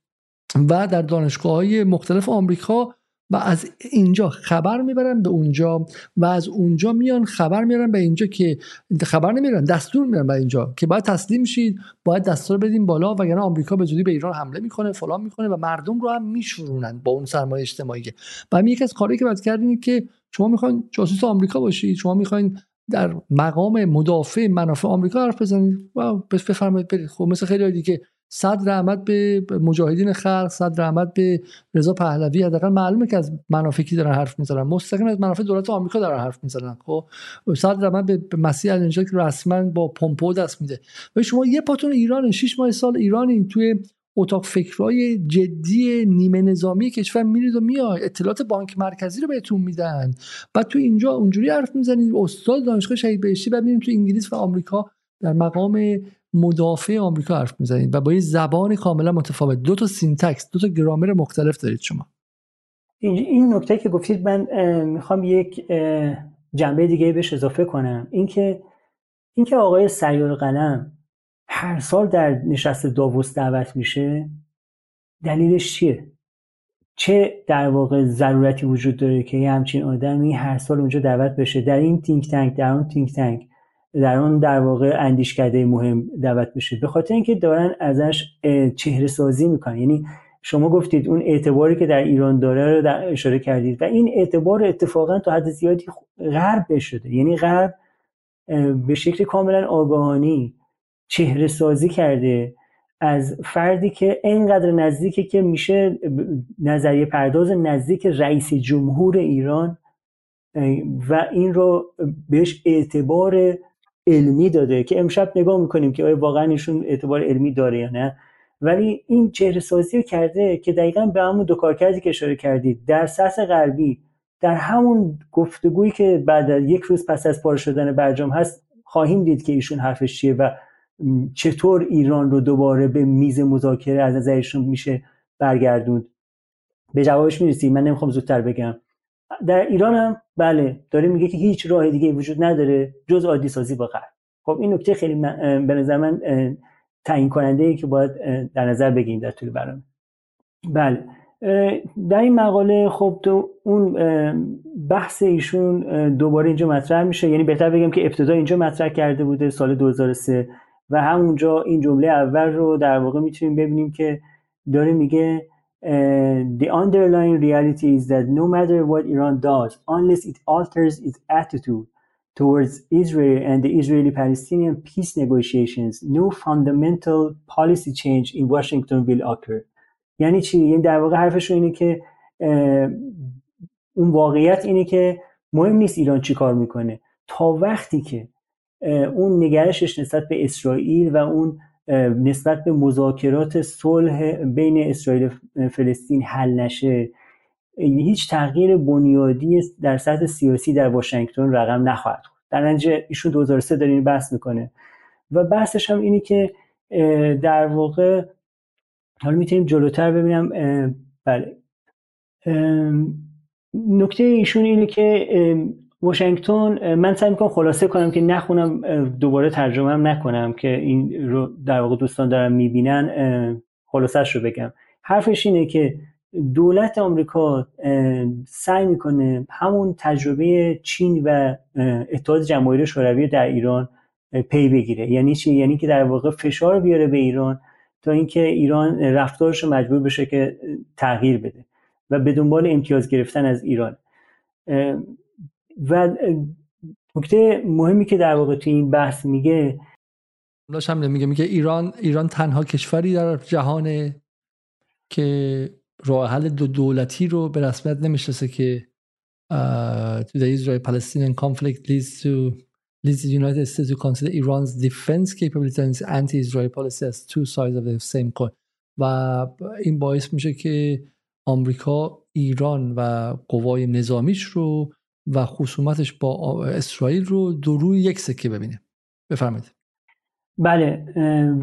و 0.55 0.87
در 0.87 1.03
دانشگاه 1.03 1.53
های 1.53 1.85
مختلف 1.85 2.29
آمریکا 2.29 2.95
و 3.31 3.37
از 3.37 3.71
اینجا 3.91 4.29
خبر 4.29 4.83
می‌برن 4.83 5.23
به 5.23 5.29
اونجا 5.29 5.87
و 6.17 6.25
از 6.25 6.49
اونجا 6.49 6.93
میان 6.93 7.25
خبر 7.25 7.65
میارن 7.65 7.91
به 7.91 7.99
اینجا 7.99 8.27
که 8.27 8.59
خبر 9.03 9.33
نمیرن 9.33 9.65
دستور 9.65 10.07
میرن 10.07 10.27
به 10.27 10.35
اینجا 10.35 10.75
که 10.77 10.87
باید 10.87 11.05
تسلیم 11.05 11.45
شید 11.45 11.79
باید 12.05 12.25
دستور 12.25 12.59
بدیم 12.59 12.87
بالا 12.87 13.15
وگرنه 13.15 13.41
آمریکا 13.41 13.77
به 13.77 13.85
زودی 13.85 14.03
به 14.03 14.11
ایران 14.11 14.35
حمله 14.35 14.61
می‌کنه 14.61 14.93
فلان 14.93 15.21
می‌کنه 15.21 15.49
و 15.49 15.57
مردم 15.57 16.01
رو 16.01 16.11
هم 16.11 16.25
میشورونن 16.25 17.01
با 17.05 17.13
اون 17.13 17.25
سرمایه 17.25 17.63
اجتماعی 17.63 18.03
و 18.53 18.63
یکی 18.63 18.85
از 18.85 18.93
کاری 18.93 19.19
که 19.19 19.25
باید 19.25 19.41
کردین 19.41 19.81
که 19.81 20.09
شما 20.31 20.49
می‌خواین 20.49 20.85
جاسوس 20.91 21.25
آمریکا 21.25 21.61
باشید 21.61 21.97
شما 21.97 22.15
می‌خواین 22.15 22.59
در 22.91 23.15
مقام 23.31 23.85
مدافع 23.85 24.47
منافع 24.47 24.89
آمریکا 24.89 25.25
حرف 25.25 25.43
بزنید. 25.43 25.91
و 25.97 26.15
بفرمایید 26.15 26.89
برید. 26.89 27.07
خب 27.07 27.25
مثل 27.25 27.47
خیلی 27.47 27.73
دیگه 27.73 28.01
صد 28.29 28.59
رحمت 28.67 29.05
به 29.05 29.45
مجاهدین 29.51 30.13
خلق 30.13 30.49
صد 30.49 30.81
رحمت 30.81 31.15
به 31.15 31.41
رضا 31.75 31.93
پهلوی. 31.93 32.43
حداقل 32.43 32.69
معلومه 32.69 33.07
که 33.07 33.17
از 33.17 33.33
منافعی 33.49 33.97
دارن 33.97 34.13
حرف 34.13 34.39
می‌زنن. 34.39 34.63
مستقیم 34.63 35.07
از 35.07 35.21
منافع 35.21 35.43
دولت 35.43 35.71
آمریکا 35.71 36.01
دارن 36.01 36.19
حرف 36.19 36.39
می‌زنن 36.43 36.77
خب؟ 36.85 37.05
صد 37.57 37.85
رحمت 37.85 38.05
به 38.05 38.37
مسیح 38.37 38.73
علینژاد 38.73 39.05
که 39.05 39.11
رسما 39.13 39.63
با 39.63 39.89
پمپئو 39.89 40.33
دست 40.33 40.63
میده. 40.63 40.81
و 41.17 41.23
شما 41.23 41.47
یه 41.47 41.61
پاتون 41.61 41.93
ایران 41.93 42.31
6 42.31 42.59
ماه 42.59 42.71
سال 42.71 42.97
ایرانی 42.97 43.45
توی 43.45 43.75
اتاق 44.17 44.45
فکرای 44.45 45.19
جدی 45.27 46.05
نیمه 46.07 46.43
نظامی 46.43 46.91
کشور 46.91 47.23
میرید 47.23 47.57
و 47.57 47.61
میای 47.61 48.05
اطلاعات 48.05 48.43
بانک 48.43 48.79
مرکزی 48.79 49.21
رو 49.21 49.29
بهتون 49.29 49.61
میدن. 49.61 50.11
بعد 50.55 50.69
تو 50.69 50.79
اینجا 50.79 51.11
اونجوری 51.11 51.51
حرف 51.51 51.77
می‌زنید. 51.77 52.13
استاد 52.17 52.65
دانشگاه 52.67 52.97
شهید 52.97 53.21
بهشتی 53.21 53.51
بعد 53.51 53.65
میریم 53.65 53.81
تو 53.81 53.91
انگلیس 53.91 54.33
و 54.33 54.37
آمریکا 54.37 54.91
در 55.21 55.33
مقام 55.33 55.99
مدافع 56.35 56.99
آمریکا 56.99 57.39
حرف 57.39 57.61
می‌زنید 57.61 57.95
و 57.95 58.01
با 58.01 58.13
یه 58.13 58.21
زبان 58.21 58.75
کاملا 58.75 59.13
متفاوت. 59.13 59.59
دو 59.59 59.75
تا 59.75 59.87
syntax 59.87 60.51
دو 60.51 60.59
تا 60.59 60.69
گرامر 60.69 61.13
مختلف 61.13 61.59
دارید 61.59 61.81
شما. 61.81 62.07
این 62.99 63.55
نکته 63.55 63.79
که 63.79 63.89
گفتید 63.89 64.29
من 64.29 64.47
می‌خوام 64.85 65.25
یک 65.25 65.67
جنبه 66.55 66.87
دیگه 66.87 67.13
بهش 67.13 67.33
اضافه 67.33 67.65
کنم. 67.65 68.09
اینکه 68.11 68.63
اینکه 69.35 69.57
آقای 69.57 69.89
سیار 69.89 70.35
قلم 70.35 70.93
هر 71.49 71.81
سال 71.81 72.07
در 72.07 72.31
نشست 72.31 72.87
داووس 72.87 73.35
دعوت 73.35 73.77
میشه 73.77 74.31
دلیلش 75.25 75.75
چیه؟ 75.75 76.13
چه 76.97 77.45
در 77.47 77.69
واقع 77.69 78.05
ضرورتی 78.05 78.67
وجود 78.67 78.97
داره 78.97 79.23
که 79.23 79.37
یه 79.37 79.53
همچین 79.53 79.83
آدمی 79.83 80.33
هر 80.33 80.59
سال 80.59 80.81
اونجا 80.81 81.01
دعوت 81.01 81.37
بشه؟ 81.37 81.61
در 81.61 81.77
این 81.77 82.03
تینک 82.03 82.31
تنک 82.31 82.57
در 82.57 82.73
اون 82.73 82.89
تینک 82.89 83.13
تنک 83.13 83.49
در 84.03 84.17
اون 84.17 84.39
در 84.39 84.61
واقع 84.61 84.97
اندیشکده 84.99 85.65
مهم 85.65 86.11
دعوت 86.23 86.55
بشه. 86.55 86.77
به 86.77 86.87
خاطر 86.87 87.15
اینکه 87.15 87.35
دارن 87.35 87.75
ازش 87.81 88.25
چهره 88.77 89.07
سازی 89.07 89.49
می‌کنن. 89.49 89.79
یعنی 89.79 90.07
شما 90.43 90.69
گفتید 90.69 91.09
اون 91.09 91.23
اعتباری 91.23 91.77
که 91.77 91.87
در 91.87 92.05
ایران 92.05 92.39
داره 92.39 92.75
رو 92.77 92.83
در 92.83 93.09
اشاره 93.09 93.39
کردید 93.39 93.83
و 93.83 93.85
این 93.85 94.11
اعتبار 94.15 94.65
اتفاقا 94.65 95.19
تا 95.19 95.33
حد 95.33 95.51
زیادی 95.51 95.85
غرب 96.19 96.79
شده. 96.79 97.15
یعنی 97.15 97.37
غرب 97.37 97.75
به 98.87 98.95
شکل 98.95 99.25
کاملا 99.25 99.67
آگاهانی 99.67 100.55
چهره 101.09 101.47
سازی 101.47 101.89
کرده 101.89 102.55
از 103.01 103.41
فردی 103.45 103.91
که 103.91 104.21
اینقدر 104.25 104.71
نزدیکه 104.71 105.23
که 105.23 105.43
میشه 105.43 105.99
نظریه 106.59 107.05
پرداز 107.05 107.51
نزدیک 107.51 108.07
رئیس 108.07 108.55
جمهور 108.55 109.17
ایران 109.17 109.79
و 111.09 111.27
این 111.33 111.55
رو 111.55 111.85
بهش 112.29 112.63
اعتبار 112.67 113.59
علمی 114.07 114.51
داده 114.51 114.85
که 114.85 115.01
امشب 115.01 115.33
نگاه 115.37 115.61
می‌کنیم 115.61 115.93
که 115.93 116.05
آیا 116.05 116.19
واقعا 116.19 116.51
ایشون 116.51 116.85
اعتبار 116.87 117.25
علمی 117.25 117.53
داره 117.53 117.79
یا 117.79 117.91
نه. 117.91 118.17
ولی 118.61 119.05
این 119.07 119.31
چهره 119.31 119.61
سازی 119.61 119.97
رو 119.97 120.03
کرده 120.03 120.57
که 120.57 120.73
دقیقا 120.73 121.07
به 121.07 121.23
همون 121.23 121.45
دو 121.45 121.55
کارکردی 121.55 122.01
که 122.01 122.11
اشاره 122.11 122.37
کردید 122.37 122.85
در 122.87 123.07
سطح 123.07 123.45
غربی 123.45 124.01
در 124.41 124.55
همون 124.55 125.19
گفتگویی 125.33 125.91
که 125.91 126.23
بعد 126.27 126.63
یک 126.63 126.83
روز 126.83 127.07
پس 127.07 127.27
از 127.27 127.43
پاره 127.43 127.57
شدن 127.57 127.93
برجام 127.93 128.31
هست 128.31 128.63
خواهیم 128.85 129.25
دید 129.25 129.43
که 129.43 129.53
ایشون 129.53 129.79
حرفش 129.79 130.21
چیه 130.21 130.35
و 130.35 130.51
چطور 131.35 131.87
ایران 131.91 132.31
رو 132.31 132.41
دوباره 132.41 132.89
به 132.89 133.05
میز 133.05 133.41
مذاکره 133.41 134.03
از 134.03 134.15
نظرشون 134.15 134.65
میشه 134.65 135.03
برگردوند. 135.39 136.05
به 136.95 137.05
جوابش 137.05 137.43
می‌رسیم 137.43 137.73
من 137.73 137.85
نمی‌خوام 137.85 138.11
زودتر 138.11 138.41
بگم. 138.41 138.75
در 139.47 139.67
ایران 139.67 139.95
هم 139.95 140.17
بله 140.37 140.81
داره 140.91 141.09
میگه 141.09 141.29
که 141.29 141.37
هیچ 141.37 141.71
راه 141.71 141.91
دیگه 141.91 142.13
وجود 142.13 142.45
نداره 142.45 142.95
جز 143.09 143.25
عادی 143.25 143.49
سازی 143.49 143.75
با 143.75 143.87
غرب. 143.87 144.09
خب 144.43 144.59
این 144.61 144.75
نکته 144.75 144.95
خیلی 144.95 145.15
به 145.67 145.75
نظر 145.75 145.97
من 145.97 146.21
تعیین 147.05 147.29
کننده 147.29 147.65
ای 147.65 147.77
که 147.77 147.87
باید 147.87 148.11
در 148.53 148.65
نظر 148.65 148.91
بگیریم 148.91 149.21
در 149.21 149.31
طول 149.31 149.51
برنامه. 149.51 149.83
بله 150.69 151.05
در 152.09 152.21
این 152.21 152.35
مقاله 152.35 152.89
خب 152.89 153.21
تو 153.23 153.51
اون 153.63 153.93
بحث 154.91 155.23
ایشون 155.23 155.81
دوباره 156.17 156.47
اینجا 156.47 156.69
مطرح 156.69 157.05
میشه. 157.05 157.29
یعنی 157.29 157.45
بهتر 157.45 157.71
بگم 157.71 157.91
که 157.91 158.07
ابتدا 158.07 158.33
اینجا 158.33 158.57
مطرح 158.57 158.89
کرده 158.89 159.25
بوده 159.25 159.51
سال 159.51 159.75
2003 159.75 160.49
و 160.91 161.03
همونجا 161.03 161.63
این 161.63 161.81
جمله 161.81 162.09
اول 162.09 162.53
رو 162.53 162.77
در 162.77 162.99
واقع 162.99 163.21
می‌تونیم 163.21 163.57
ببینیم 163.57 163.93
که 163.93 164.21
داره 164.73 164.93
میگه 164.93 165.47
the 165.87 166.69
underlying 166.83 167.39
reality 167.49 167.95
is 167.99 168.09
that 168.09 168.25
no 168.41 168.45
matter 168.57 168.85
what 168.85 169.07
Iran 169.07 169.35
does, 169.41 169.79
unless 169.87 170.23
it 170.31 170.39
alters 170.47 170.95
its 171.09 171.19
attitude 171.29 171.87
towards 172.35 172.73
Israel 172.91 173.41
and 173.51 173.63
the 173.63 173.73
Israeli 173.81 174.11
Palestinian 174.11 174.77
peace 174.89 175.17
negotiations, 175.17 176.03
no 176.03 176.31
fundamental 176.31 177.21
policy 177.47 177.93
change 178.03 178.35
in 178.35 178.45
Washington 178.49 179.07
will 179.07 179.23
occur. 179.33 179.65
یعنی 180.19 180.41
چی؟ 180.41 180.59
یعنی 180.59 180.83
در 180.83 181.01
واقع 181.01 181.17
حرفش 181.17 181.51
اینه 181.51 181.71
که 181.71 182.03
اون 183.95 184.11
واقعیت 184.11 184.65
اینه 184.65 184.85
که 184.85 185.21
مهم 185.53 185.77
نیست 185.77 185.99
ایران 185.99 186.21
چی 186.21 186.35
کار 186.35 186.55
می‌کنه 186.55 187.01
تا 187.27 187.45
وقتی 187.53 188.01
که 188.01 188.29
اون 189.15 189.45
نگرشش 189.45 189.99
نسبت 189.99 190.29
به 190.29 190.45
اسرائیل 190.45 191.13
و 191.13 191.17
اون 191.17 191.59
نسبت 191.89 192.65
به 192.65 192.73
مذاکرات 192.73 193.63
صلح 193.63 194.33
بین 194.33 194.91
اسرائیل 194.91 195.31
و 195.57 195.69
فلسطین 195.69 196.23
حل 196.23 196.51
نشه. 196.51 197.11
هیچ 197.79 198.31
تغییر 198.31 198.77
بنیادی 198.77 199.61
در 199.83 199.99
سطح 199.99 200.27
سیاسی 200.27 200.73
در 200.73 200.89
واشنگتن 200.89 201.53
رقم 201.53 201.89
نخواهد 201.89 202.23
خورد. 202.25 202.37
در 202.51 202.69
نتیجه 202.69 203.07
ایشون 203.09 203.33
2003 203.33 203.77
داره 203.77 203.93
این 203.93 204.05
بحث 204.05 204.33
می‌کنه. 204.33 204.71
و 205.31 205.45
بحثش 205.45 205.91
هم 205.91 206.01
اینی 206.01 206.21
که 206.21 206.53
در 207.43 207.67
واقع 207.67 208.25
حالا 209.23 209.37
می‌تونیم 209.37 209.65
جلوتر 209.65 210.13
ببینم 210.13 210.49
بله. 211.25 211.57
نکته 213.75 214.25
ایشون 214.25 214.65
اینه 214.65 214.87
که 214.87 215.29
واشنگتن 216.07 216.95
من 216.95 217.15
سعی 217.15 217.31
می‌کنم 217.31 217.49
خلاصه 217.49 217.89
کنم 217.89 218.11
که 218.11 218.21
نخونم 218.21 218.81
دوباره 219.09 219.51
ترجمه 219.51 219.93
هم 219.93 220.07
نکنم 220.07 220.53
که 220.53 220.69
این 220.69 221.29
رو 221.29 221.51
در 221.67 221.81
واقع 221.81 221.97
دوستان 221.97 222.29
دارن 222.29 222.53
می‌بینن 222.53 223.63
خلاصش 223.87 224.37
رو 224.37 224.43
بگم. 224.43 224.73
حرفش 225.03 225.47
اینه 225.47 225.67
که 225.67 225.95
دولت 226.55 226.99
آمریکا 226.99 227.67
سعی 228.47 228.87
می‌کنه 228.87 229.47
همون 229.51 229.95
تجربه 229.99 230.81
چین 230.83 231.23
و 231.25 231.55
اتحاد 232.13 232.43
جماهیر 232.43 232.85
شوروی 232.85 233.27
در 233.29 233.47
ایران 233.47 233.89
پی 234.51 234.69
بگیره. 234.69 235.11
یعنی 235.11 235.35
چی؟ 235.35 235.55
یعنی 235.55 235.77
که 235.77 235.87
در 235.87 236.05
واقع 236.05 236.31
فشار 236.31 236.81
بیاره 236.81 237.07
به 237.07 237.17
ایران 237.17 237.61
تا 238.03 238.13
اینکه 238.13 238.43
ایران 238.43 239.01
رفتارش 239.01 239.65
مجبور 239.65 240.01
بشه 240.01 240.27
که 240.27 240.57
تغییر 240.97 241.39
بده 241.39 241.65
و 242.11 242.19
به 242.19 242.33
دنبال 242.33 242.67
امتیاز 242.67 243.09
گرفتن 243.09 243.45
از 243.45 243.65
ایران. 243.65 243.97
و 245.77 246.09
نکته 247.17 247.63
مهمی 247.67 248.05
که 248.05 248.17
در 248.17 248.35
واقع 248.35 248.57
تو 248.57 248.71
این 248.71 248.91
بحث 248.91 249.27
میگه 249.27 249.79
هم 250.89 251.11
میگه 251.11 251.27
میگه 251.27 251.45
ایران 251.45 251.93
ایران 252.01 252.29
تنها 252.29 252.65
کشوری 252.65 253.15
در 253.15 253.37
جهان 253.37 254.15
که 255.11 255.71
راه 256.05 256.31
حل 256.31 256.49
دو 256.49 256.67
دولتی 256.67 257.27
رو 257.29 257.49
به 257.49 257.61
رسمیت 257.61 257.97
نمی‌شناسه 257.97 258.49
که 258.49 258.89
to 260.29 260.39
the 260.39 260.49
Israel-Palestinian 260.57 261.35
conflict 261.35 261.89
leads 261.89 262.23
to 262.23 262.33
leads 263.07 263.23
the 263.23 263.35
United 263.41 263.67
States 263.67 263.91
to 263.91 263.97
consider 263.97 264.31
Iran's 264.43 264.73
defense 264.87 265.29
capability 265.41 265.81
and 265.83 265.95
anti-Israel 266.21 266.71
policy 266.79 267.07
as 267.07 267.17
two 267.33 267.45
sides 267.45 267.77
of 267.77 267.85
the 267.85 268.01
same 268.01 268.33
coin. 268.33 268.51
و 268.99 269.05
این 269.85 269.99
باعث 269.99 270.33
میشه 270.33 270.55
که 270.55 271.05
آمریکا 271.47 272.23
ایران 272.33 272.93
و 272.93 273.01
قوای 273.49 273.87
نظامیش 273.87 274.43
رو 274.43 274.93
و 275.27 275.45
خصومتش 275.47 276.13
با 276.13 276.65
اسرائیل 276.67 277.25
رو 277.25 277.53
دو 277.53 277.77
روی 277.77 278.01
یک 278.01 278.19
سکه 278.19 278.49
ببینه 278.49 278.81
بفرمایید. 279.31 279.73
بله 280.59 281.05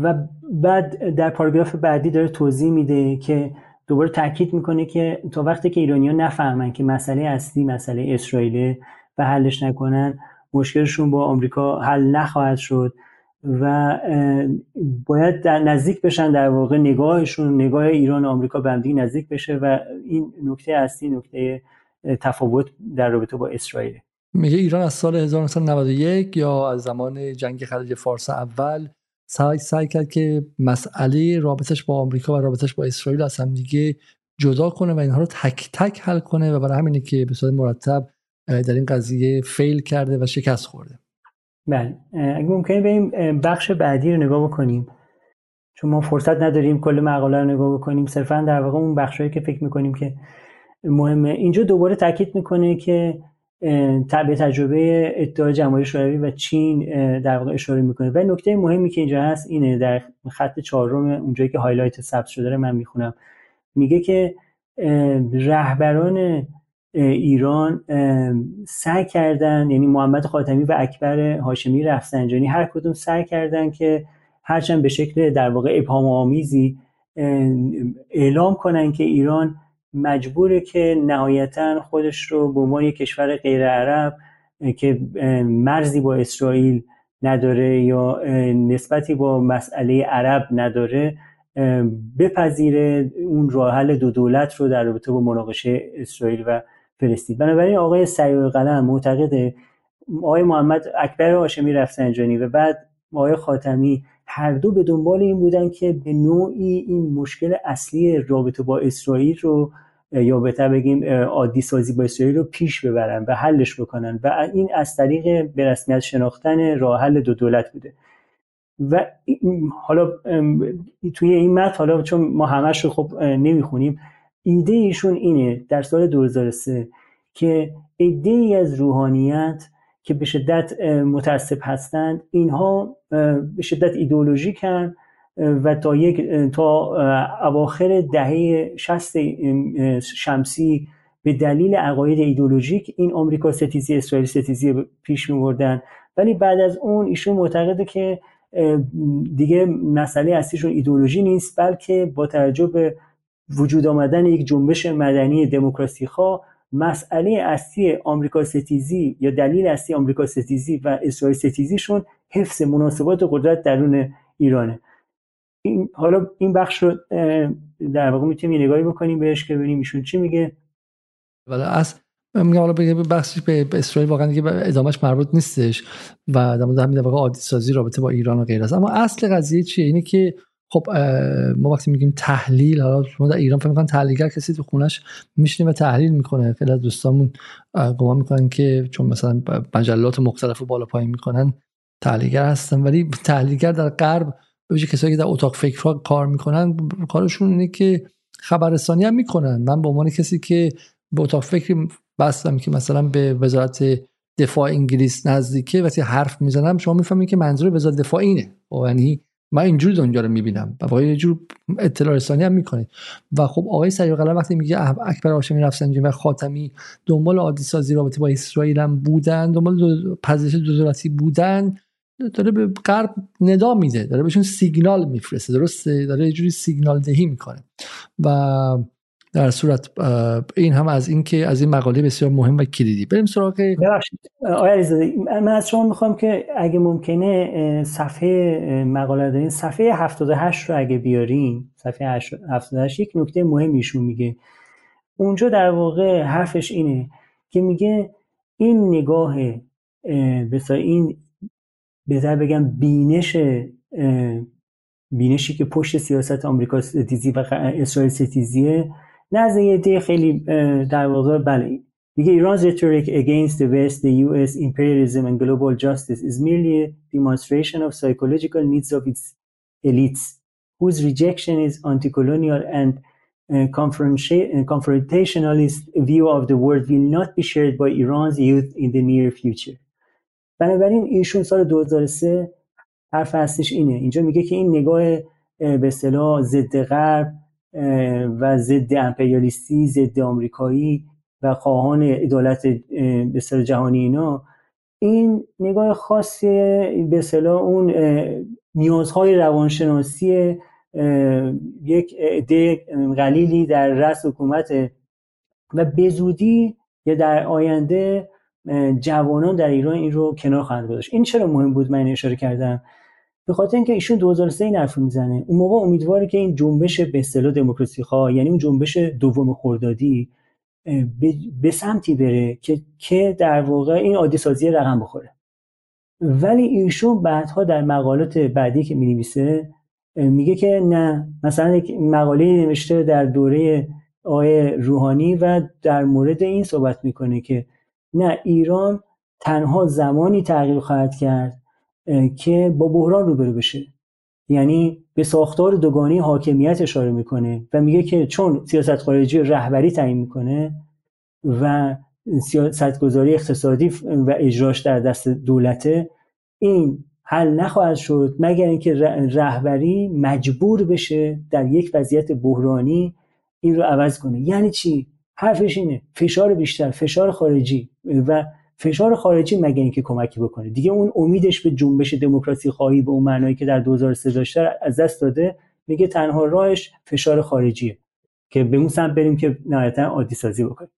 و 0.03 0.13
بعد 0.51 1.15
در 1.15 1.29
پاراگراف 1.29 1.75
بعدی 1.75 2.09
داره 2.09 2.27
توضیح 2.27 2.71
میده 2.71 3.17
که 3.17 3.51
دوباره 3.87 4.09
تاکید 4.09 4.53
می‌کنه 4.53 4.85
که 4.85 5.23
تا 5.31 5.43
وقتی 5.43 5.69
که 5.69 5.81
ایرانیا 5.81 6.11
نفهمن 6.11 6.71
که 6.71 6.83
مسئله 6.83 7.21
اصلی 7.21 7.63
مسئله 7.63 8.13
اسرائیل 8.13 8.75
و 9.17 9.25
حلش 9.25 9.63
نکنن 9.63 10.19
مشکلشون 10.53 11.11
با 11.11 11.25
آمریکا 11.25 11.79
حل 11.79 12.03
نخواهد 12.03 12.57
شد 12.57 12.93
و 13.43 13.99
باید 15.05 15.41
در 15.41 15.59
نزدیک 15.59 16.01
بشن 16.01 16.31
در 16.31 16.49
واقع 16.49 16.77
نگاهشون 16.77 17.55
نگاه 17.55 17.85
ایران 17.85 18.25
و 18.25 18.27
آمریکا 18.27 18.59
به 18.59 18.69
نزدیک 18.69 19.27
بشه 19.27 19.55
و 19.55 19.79
این 20.05 20.33
نکته 20.43 20.73
اصلی 20.73 21.09
نکته 21.09 21.61
تفاوت 22.21 22.65
در 22.95 23.09
رابطه 23.09 23.37
با 23.37 23.47
اسرائیل. 23.47 23.99
میگه 24.33 24.57
ایران 24.57 24.81
از 24.81 24.93
سال 24.93 25.15
1991 25.15 26.37
یا 26.37 26.71
از 26.71 26.81
زمان 26.81 27.33
جنگ 27.33 27.65
خلیج 27.65 27.93
فارس 27.93 28.29
اول 28.29 28.87
سعی 29.29 29.57
سعی 29.57 29.87
کرد 29.87 30.09
که 30.09 30.45
مسئله 30.59 31.39
رابطش 31.39 31.83
با 31.83 32.01
آمریکا 32.01 32.33
و 32.33 32.41
رابطش 32.41 32.73
با 32.73 32.83
اسرائیل 32.83 33.21
از 33.21 33.37
هم 33.37 33.53
دیگه 33.53 33.95
جدا 34.39 34.69
کنه 34.69 34.93
و 34.93 34.99
اینها 34.99 35.19
رو 35.19 35.25
تک 35.25 35.69
تک 35.73 36.01
حل 36.01 36.19
کنه 36.19 36.51
و 36.51 36.59
برای 36.59 36.77
همینه 36.77 36.99
که 36.99 37.25
به 37.25 37.33
صورت 37.33 37.53
مرتب 37.53 38.09
در 38.47 38.73
این 38.73 38.85
قضیه 38.85 39.41
فیل 39.41 39.81
کرده 39.81 40.17
و 40.17 40.25
شکست 40.25 40.65
خورده. 40.65 40.99
بله. 41.67 41.97
اگه 42.13 42.47
ممکنه 42.47 42.81
بریم 42.81 43.39
بخش 43.41 43.71
بعدی 43.71 44.11
رو 44.11 44.23
نگاه 44.23 44.43
بکنیم. 44.43 44.87
چون 45.75 45.89
ما 45.89 46.01
فرصت 46.01 46.41
نداریم 46.41 46.81
کل 46.81 46.99
مقاله 46.99 47.37
رو 47.37 47.45
نگاه 47.45 47.73
بکنیم. 47.73 48.05
صرفا 48.05 48.41
در 48.47 48.61
واقع 48.61 48.77
اون 48.77 48.95
بخشهایی 48.95 49.31
که 49.31 49.39
فکر 49.39 49.63
می‌کنیم 49.63 49.93
که 49.93 50.13
مهمه. 50.83 51.29
اینجا 51.29 51.63
دوباره 51.63 51.95
تاکید 51.95 52.35
می‌کنه 52.35 52.75
که 52.75 53.19
به 54.27 54.35
تجربه 54.39 55.13
اتحاد 55.17 55.51
جماهیر 55.51 55.85
شوروی 55.85 56.17
و 56.17 56.31
چین 56.31 56.79
در 57.19 57.37
واقع 57.37 57.53
اشاره 57.53 57.81
می‌کنه. 57.81 58.09
و 58.09 58.17
نکته 58.17 58.55
مهمی 58.55 58.89
که 58.89 59.01
اینجا 59.01 59.21
هست 59.21 59.49
اینه 59.49 59.77
در 59.77 60.01
خط 60.29 60.59
چهارم 60.59 61.07
اونجایی 61.07 61.49
که 61.49 61.59
هایلایت 61.59 62.01
ثبت 62.01 62.25
شده 62.25 62.57
من 62.57 62.75
می‌خونم. 62.75 63.13
میگه 63.75 63.99
که 63.99 64.35
رهبران 65.33 66.47
ایران 66.93 67.83
سعی 68.67 69.05
کردن 69.05 69.71
یعنی 69.71 69.87
محمد 69.87 70.25
خاتمی 70.25 70.63
و 70.63 70.75
اکبر 70.77 71.37
هاشمی 71.37 71.83
رفسنجانی 71.83 72.47
هر 72.47 72.65
کدوم 72.65 72.93
سعی 72.93 73.23
کردن 73.23 73.71
که 73.71 74.05
هرچند 74.43 74.81
به 74.81 74.89
شکل 74.89 75.29
در 75.29 75.49
واقع 75.49 75.77
ابهام 75.77 76.05
آمیزی 76.05 76.77
اعلام 78.11 78.53
کنن 78.53 78.91
که 78.91 79.03
ایران 79.03 79.55
مجبوره 79.93 80.59
که 80.59 81.01
نهایتا 81.05 81.81
خودش 81.81 82.21
رو 82.21 82.53
به 82.53 82.59
عنوان 82.59 82.91
کشور 82.91 83.35
غیر 83.35 83.69
عرب 83.69 84.17
که 84.77 84.99
مرزی 85.43 86.01
با 86.01 86.15
اسرائیل 86.15 86.83
نداره 87.21 87.81
یا 87.81 88.21
نسبتی 88.53 89.15
با 89.15 89.39
مسئله 89.39 90.03
عرب 90.03 90.47
نداره 90.51 91.17
بپذیره 92.19 93.11
اون 93.27 93.49
راه 93.49 93.73
حل 93.73 93.97
دو 93.97 94.11
دولت 94.11 94.55
رو 94.55 94.67
در 94.67 94.83
رابطه 94.83 95.11
با 95.11 95.19
مناقشه 95.19 95.81
اسرائیل 95.95 96.43
و 96.47 96.61
فلسطین. 96.99 97.37
بنابراین 97.37 97.77
آقای 97.77 98.05
سیار 98.05 98.49
قلم 98.49 98.85
معتقده 98.85 99.55
آقای 100.17 100.43
محمد 100.43 100.83
اکبر 100.99 101.33
هاشمی 101.33 101.73
رفسنجانی 101.73 102.37
و 102.37 102.49
بعد 102.49 102.89
آقای 103.13 103.35
خاتمی 103.35 104.03
هر 104.25 104.53
دو 104.53 104.71
به 104.71 104.83
دنبال 104.83 105.21
این 105.21 105.39
بودن 105.39 105.69
که 105.69 105.93
به 105.93 106.13
نوعی 106.13 106.85
این 106.87 107.13
مشکل 107.13 107.55
اصلی 107.65 108.17
رابطه 108.17 108.63
با 108.63 108.79
اسرائیل 108.79 109.37
رو 109.41 109.71
یا 110.13 110.39
بهتر 110.39 110.69
بگیم 110.69 111.03
عادی 111.13 111.61
سازی 111.61 111.93
با 111.93 112.03
اسرائیل 112.03 112.37
رو 112.37 112.43
پیش 112.43 112.85
ببرن 112.85 113.25
و 113.27 113.35
حلش 113.35 113.79
بکنن. 113.79 114.19
و 114.23 114.49
این 114.53 114.69
از 114.75 114.95
طریق 114.95 115.51
به 115.55 115.65
رسمیت 115.65 115.99
شناختن 115.99 116.79
راه 116.79 117.01
حل 117.01 117.21
دو 117.21 117.33
دولت 117.33 117.71
بوده. 117.73 117.93
و 118.91 119.05
حالا 119.83 120.11
توی 121.13 121.33
این 121.33 121.53
متن 121.53 121.77
حالا 121.77 122.01
چون 122.01 122.21
ما 122.21 122.45
همش 122.45 122.85
رو 122.85 122.89
خب 122.89 123.13
نمی‌خونیم 123.21 123.99
ایده 124.43 124.73
ایشون 124.73 125.13
اینه 125.15 125.65
در 125.69 125.81
سال 125.81 126.07
2003 126.07 126.87
که 127.33 127.73
ایده 127.97 128.29
ای 128.29 128.55
از 128.55 128.73
روحانیت 128.75 129.63
که 130.03 130.13
به 130.13 130.25
شدت 130.25 130.81
متاسب 130.81 131.57
هستند 131.61 132.23
اینها 132.31 132.97
به 133.55 133.61
شدت 133.61 133.95
ایدئولوژیکن 133.95 134.95
و 135.37 135.75
تا 135.75 135.95
یک 135.95 136.21
تا 136.51 136.95
اواخر 137.47 138.01
دهه 138.13 138.71
60 138.77 139.17
شمسی 139.99 140.87
به 141.23 141.33
دلیل 141.33 141.75
عقاید 141.75 142.19
ایدولوژیک 142.19 142.93
این 142.97 143.13
آمریکا 143.13 143.51
ستیزی 143.51 143.95
اسرائیل 143.95 144.25
ستیزی 144.25 144.73
پیش 145.03 145.29
می‌بردن. 145.29 145.81
ولی 146.17 146.33
بعد 146.33 146.59
از 146.59 146.77
اون 146.77 147.05
ایشون 147.07 147.35
معتقده 147.35 147.85
که 147.85 148.19
دیگه 149.35 149.65
مسئله 149.65 150.35
اصلیشون 150.35 150.71
ایدولوژی 150.71 151.23
نیست 151.23 151.59
بلکه 151.59 152.11
با 152.15 152.27
توجه 152.27 152.67
به 152.67 152.95
وجود 153.59 153.87
آمدن 153.87 154.25
یک 154.25 154.45
جنبش 154.47 154.85
مدنی 154.85 155.45
دموکراسی 155.45 156.05
خواه 156.05 156.41
مسئله 156.73 157.31
اصلی 157.31 157.97
آمریکا 158.03 158.43
ستیزی 158.43 159.17
یا 159.19 159.31
دلیل 159.31 159.67
اصلی 159.67 159.95
آمریکا 159.95 160.25
ستیزی 160.25 160.77
و 160.77 160.99
اسرائیل 161.03 161.37
ستیزیشون 161.37 162.05
حفظ 162.29 162.61
مناسبات 162.61 163.23
قدرت 163.31 163.63
درون 163.63 164.13
ایرانه. 164.37 164.79
این 165.65 165.89
حالا 165.93 166.27
این 166.37 166.53
بخش 166.53 166.83
رو 166.83 166.97
در 167.93 168.11
واقع 168.11 168.25
می‌تونیم 168.27 168.61
یه 168.61 168.67
نگاهی 168.67 168.83
بکنیم 168.83 169.19
بهش 169.19 169.45
که 169.45 169.55
ببینیم 169.55 169.77
ایشون 169.77 170.03
چی 170.03 170.17
میگه. 170.17 170.57
ولی 171.47 171.61
از 171.61 171.99
میگم 172.35 172.59
حالا 172.59 172.73
به 172.73 172.93
بخشش 172.93 173.41
به 173.41 173.67
اسرائیل 173.73 174.09
واقعا 174.09 174.27
دیگه 174.27 174.41
ادامش 174.45 175.03
مربوط 175.03 175.27
نیستش 175.33 175.83
و 176.27 176.57
در 176.57 176.65
مورد 176.65 176.79
همین 176.79 176.99
واقع 176.99 177.17
عادی 177.17 177.39
سازی 177.39 177.73
رابطه 177.73 178.01
با 178.01 178.09
ایران 178.09 178.39
و 178.39 178.45
غیره 178.45 178.63
است. 178.63 178.73
اما 178.73 178.89
اصل 178.89 179.35
قضیه 179.35 179.63
چیه؟ 179.63 179.85
اینه 179.85 180.01
که 180.01 180.35
خب 180.71 180.83
ما 181.57 181.69
وقتی 181.69 181.91
میگیم 181.91 182.13
تحلیل 182.17 182.81
حالا 182.81 183.03
شما 183.03 183.27
در 183.27 183.35
ایران 183.35 183.59
فکر 183.59 183.69
می‌کنن 183.69 183.85
تحلیلگر 183.85 184.29
کسی 184.29 184.53
تو 184.53 184.63
خونش 184.63 185.03
میشینه 185.35 185.69
و 185.69 185.73
تحلیل 185.73 186.11
می‌کنه. 186.11 186.53
خیلی 186.53 186.71
از 186.71 186.81
دوستامون 186.81 187.33
گمان 187.99 188.17
می‌کنن 188.17 188.49
که 188.49 188.87
چون 188.91 189.05
مثلا 189.05 189.41
مجلات 189.75 190.19
مختلف 190.19 190.57
رو 190.57 190.65
بالا 190.65 190.85
پایین 190.85 191.09
می‌کنن 191.09 191.53
تحلیلگر 192.03 192.45
هستن. 192.45 192.81
ولی 192.81 193.09
تحلیلگر 193.23 193.71
در 193.71 193.89
غرب 193.89 194.35
به 194.69 194.79
کسایی 194.79 195.13
که 195.13 195.17
در 195.17 195.27
اتاق 195.27 195.55
فکرها 195.55 195.93
کار 195.93 196.27
می‌کنن 196.27 196.77
کارشون 197.09 197.49
اینه 197.49 197.67
که 197.67 198.05
خبررسانی 198.39 199.03
هم 199.03 199.15
می‌کنن. 199.15 199.61
من 199.61 199.81
به 199.81 199.89
عنوان 199.89 200.09
کسی 200.09 200.39
که 200.39 200.69
به 201.11 201.21
اتاق 201.21 201.43
فکری 201.43 201.87
بستم 202.19 202.57
که 202.57 202.71
مثلا 202.71 203.01
به 203.01 203.33
وزارت 203.33 203.83
دفاع 204.37 204.69
انگلیس 204.71 205.27
نزدیکه 205.27 205.81
وقتی 205.81 206.01
حرف 206.01 206.41
می‌زنم 206.41 206.77
شما 206.77 206.93
می‌فهمید 206.93 207.29
که 207.29 207.37
منظور 207.37 207.75
وزارت 207.75 207.95
دفاع 207.95 208.21
اینه. 208.21 208.51
خب، 208.69 208.83
یعنی 208.87 209.21
من 209.51 209.63
اینجوری 209.63 209.95
دنیا 209.95 210.21
رو 210.21 210.29
می‌بینم. 210.29 210.77
و 210.81 210.85
واقعا 210.85 211.05
یه 211.05 211.15
جور 211.15 211.39
اطلاع 211.79 212.15
رسانی 212.15 212.43
هم 212.43 212.51
می‌کنه. 212.51 212.87
و 213.37 213.47
خب 213.47 213.65
آقای 213.67 213.89
سریع 213.89 214.15
قلم 214.15 214.35
وقتی 214.35 214.55
میگه 214.55 214.99
اکبر 215.01 215.31
هاشمی 215.31 215.61
رفسنجانی 215.61 216.07
و 216.07 216.11
خاتمی 216.11 216.71
دنبال 217.05 217.39
عادی 217.39 217.63
سازی 217.63 217.93
رابطه 217.93 218.19
با 218.19 218.27
اسرائیل 218.27 218.79
هم 218.79 218.99
بودن 218.99 219.51
دنبال 219.51 219.77
دو 219.77 220.15
پذیرش 220.23 220.55
دو 220.55 220.77
دولتی 220.77 221.09
بودن 221.09 221.75
داره 222.33 222.51
به 222.51 222.67
غرب 222.85 223.15
ندا 223.41 223.73
میده 223.73 224.03
داره 224.03 224.23
بهشون 224.23 224.43
سیگنال 224.43 225.09
میفرسته 225.09 225.53
درسته؟ 225.53 226.05
داره 226.05 226.25
یه 226.25 226.31
جوری 226.31 226.49
سیگنال 226.49 226.99
دهی 226.99 227.25
می‌کنه. 227.25 227.63
و 228.19 228.29
در 229.33 229.51
صورت 229.51 229.89
این 230.57 230.73
هم 230.73 230.87
از 230.87 231.09
این 231.09 231.23
که 231.23 231.47
از 231.47 231.61
این 231.61 231.69
مقاله 231.69 232.01
بسیار 232.01 232.31
مهم 232.31 232.57
و 232.57 232.63
کلیدی. 232.63 233.05
بریم 233.05 233.25
سراغ 233.25 233.61
آیا 234.41 234.83
من 235.41 235.47
از 235.47 235.69
شما 235.69 235.87
می‌خوام 235.87 236.15
که 236.15 236.45
اگه 236.57 236.79
ممکنه 236.79 237.83
صفحه 237.83 238.83
مقاله 238.87 239.31
دارین 239.31 239.49
صفحه 239.49 239.93
78 239.93 240.69
رو 240.69 240.79
اگه 240.79 240.97
بیارین 240.97 241.69
صفحه 241.75 242.07
78 242.51 242.99
یک 242.99 243.11
نکته 243.15 243.43
مهمیشون 243.43 244.03
میگه. 244.03 244.35
اونجا 245.17 245.49
در 245.49 245.69
واقع 245.69 246.21
حرفش 246.21 246.71
اینه 246.71 247.09
که 247.49 247.61
میگه 247.61 248.09
این 248.57 248.87
نگاه 248.87 249.35
بسا 250.51 250.73
این 250.73 251.17
بهتر 252.07 252.35
بگم 252.35 252.71
بینش 252.79 253.37
بینشی 255.11 255.53
که 255.53 255.65
پشت 255.65 255.97
سیاست 255.97 256.45
آمریکا 256.45 256.81
ستیزی 256.81 257.31
و 257.31 257.45
اسرائیل 257.51 258.11
ستیزیه 258.11 258.91
نزد 259.31 259.57
یه 259.57 259.73
عده 259.73 259.99
خیلی 259.99 260.39
در 260.85 261.07
واقع 261.07 261.37
بله 261.37 261.79
میگه 262.15 262.31
ایران's 262.31 262.61
rhetoric 262.61 263.07
against 263.07 263.57
the 263.57 263.67
West, 263.67 264.03
the 264.03 264.11
US 264.27 264.55
imperialism 264.55 265.25
and 265.25 265.39
global 265.39 265.73
justice 265.75 266.21
is 266.21 266.39
merely 266.39 266.83
a 266.83 266.93
demonstration 267.11 267.81
of 267.81 267.95
psychological 267.95 268.63
needs 268.63 268.91
of 268.91 269.07
its 269.07 269.33
elites 269.83 270.37
whose 270.79 271.03
rejection 271.03 271.59
is 271.67 271.79
anti-colonial 271.83 272.61
and 272.71 272.99
uh, 272.99 273.01
confrontationalist 273.77 275.81
view 275.95 276.29
of 276.29 276.47
the 276.47 276.57
world 276.57 276.89
will 276.89 277.07
not 277.17 277.35
be 277.35 277.41
shared 277.41 277.77
by 277.77 277.89
Iran's 277.89 278.39
youth 278.39 278.73
in 278.75 278.91
the 278.91 279.01
near 279.01 279.31
future. 279.31 279.77
بنابراین 280.59 281.03
ایشون 281.03 281.43
سال 281.43 281.63
2003 281.63 282.53
حرف 283.13 283.35
هستش 283.35 283.71
اینه. 283.71 283.93
اینجا 283.93 284.21
میگه 284.21 284.43
که 284.43 284.55
این 284.55 284.69
نگاه 284.77 285.01
به 285.57 285.87
اصطلاح 285.87 286.41
ضد 286.41 286.83
غرب 286.83 287.33
و 288.39 288.57
ضد 288.57 288.93
امپریالیستی 288.93 289.87
ضد 289.87 290.19
آمریکایی 290.19 291.05
و 291.41 291.53
خواهان 291.53 292.03
عدالت 292.03 292.67
به 293.33 293.63
جهانی 293.63 293.99
اینا 293.99 294.43
این 294.99 295.43
نگاه 295.59 295.93
خاصی 295.93 296.47
به 297.09 297.17
اصطلاح 297.17 297.61
اون 297.61 297.93
نیازهای 298.75 299.35
روانشناسی 299.35 300.57
یک 301.83 302.15
عده 302.19 302.85
قلیلی 303.15 303.65
در 303.65 303.87
رأس 303.87 304.25
حکومت 304.25 304.91
و 305.73 305.85
به 305.85 306.09
زودی 306.09 306.75
یا 307.05 307.15
در 307.15 307.47
آینده 307.47 308.29
جوانان 308.99 309.55
در 309.55 309.67
ایران 309.67 309.95
این 309.95 310.11
رو 310.11 310.35
کنار 310.35 310.63
خواهند 310.63 310.89
گذاشت. 310.89 311.13
این 311.13 311.23
چرا 311.23 311.47
مهم 311.47 311.73
بود 311.73 311.91
من 311.91 312.07
اشاره 312.07 312.35
کردم؟ 312.35 312.81
به 313.47 313.53
خاطر 313.53 313.77
اینکه 313.77 313.93
ایشون 313.93 314.17
2003 314.17 314.65
این 314.65 314.75
حرف 314.75 314.97
می‌زنه. 314.97 315.43
اون 315.47 315.57
موقع 315.57 315.75
امیدواره 315.75 316.27
که 316.27 316.37
این 316.37 316.55
جنبش 316.55 317.01
به 317.01 317.19
اصطلاح 317.19 317.51
دموکراسی 317.53 318.03
خواه 318.03 318.33
یعنی 318.33 318.49
اون 318.49 318.57
جنبش 318.57 318.97
دوم 318.97 319.53
خردادی 319.53 320.29
به 321.61 321.71
سمتی 321.71 322.15
بره 322.15 322.55
که 322.61 322.81
که 322.97 323.35
در 323.39 323.61
واقع 323.61 323.93
این 323.93 324.15
عادی 324.15 324.37
سازی 324.37 324.69
رقم 324.69 324.99
بخوره. 324.99 325.29
ولی 326.21 326.63
ایشون 326.63 327.21
بعدها 327.21 327.63
در 327.63 327.81
مقالات 327.81 328.37
بعدی 328.37 328.83
که 328.83 328.95
می 328.95 329.25
میگه 330.15 330.55
که 330.55 330.81
نه 330.83 331.27
مثلا 331.43 331.75
یک 331.75 331.91
مقاله 331.99 332.45
نوشته 332.45 333.03
در 333.03 333.25
دوره 333.25 333.87
آقای 334.23 334.71
روحانی 334.71 335.35
و 335.35 335.61
در 335.81 336.03
مورد 336.03 336.43
این 336.43 336.63
صحبت 336.63 336.99
می‌کنه 337.03 337.41
که 337.41 337.65
نه 338.13 338.39
ایران 338.43 339.03
تنها 339.39 339.85
زمانی 339.85 340.43
تغییر 340.43 340.79
خواهد 340.79 341.15
کرد 341.15 341.61
که 342.37 342.75
با 342.77 342.87
بحران 342.87 343.25
روبرو 343.25 343.53
بشه. 343.53 343.85
یعنی 344.49 345.03
به 345.13 345.23
ساختار 345.23 345.75
دوگانی 345.75 346.19
حاکمیت 346.19 346.81
اشاره 346.81 347.11
می‌کنه 347.11 347.67
و 347.73 347.81
میگه 347.81 348.03
که 348.03 348.27
چون 348.27 348.65
سیاست 348.65 348.95
خارجی 348.95 349.39
رهبری 349.39 349.91
تعیین 349.91 350.17
می‌کنه 350.17 350.75
و 351.45 351.95
سیاست 352.41 352.99
گذاری 352.99 353.33
اقتصادی 353.33 353.89
و 354.05 354.35
اجراش 354.37 354.79
در 354.79 354.99
دست 354.99 355.27
دولته 355.27 356.09
این 356.59 357.03
حل 357.23 357.49
نخواهد 357.49 357.95
شد 357.95 358.35
مگر 358.39 358.67
اینکه 358.67 358.93
رهبری 359.33 360.07
مجبور 360.07 360.83
بشه 360.83 361.39
در 361.51 361.65
یک 361.65 361.91
وضعیت 361.93 362.31
بحرانی 362.31 363.13
این 363.59 363.75
رو 363.75 363.83
عوض 363.83 364.19
کنه. 364.19 364.41
یعنی 364.41 364.71
چی؟ 364.71 365.07
حرفش 365.35 365.77
اینه 365.77 366.01
فشار 366.15 366.53
بیشتر 366.53 366.91
فشار 366.91 367.31
خارجی 367.31 367.89
و 368.27 368.45
فشار 368.77 369.15
خارجی 369.15 369.57
مگه 369.57 369.81
اینکه 369.81 370.01
کمکی 370.01 370.39
بکنه 370.39 370.69
دیگه 370.69 370.91
اون 370.91 371.11
امیدش 371.15 371.61
به 371.61 371.71
جنبش 371.71 372.13
دموکراسی 372.13 372.71
خواهی 372.71 373.01
به 373.01 373.11
اون 373.11 373.23
معنایی 373.23 373.55
که 373.55 373.65
در 373.65 373.79
2003 373.79 374.31
داشته 374.31 374.69
از 374.81 374.99
دست 374.99 375.21
داده 375.21 375.55
میگه 375.87 376.07
تنها 376.07 376.45
راهش 376.45 376.91
فشار 377.05 377.41
خارجیه 377.41 377.97
که 378.49 378.63
به 378.63 378.77
اون 378.77 378.87
سمت 378.87 379.15
بریم 379.15 379.37
که 379.37 379.57
نهایتا 379.65 380.03
عادی 380.03 380.35
سازی 380.35 380.63
بکنیم 380.63 380.91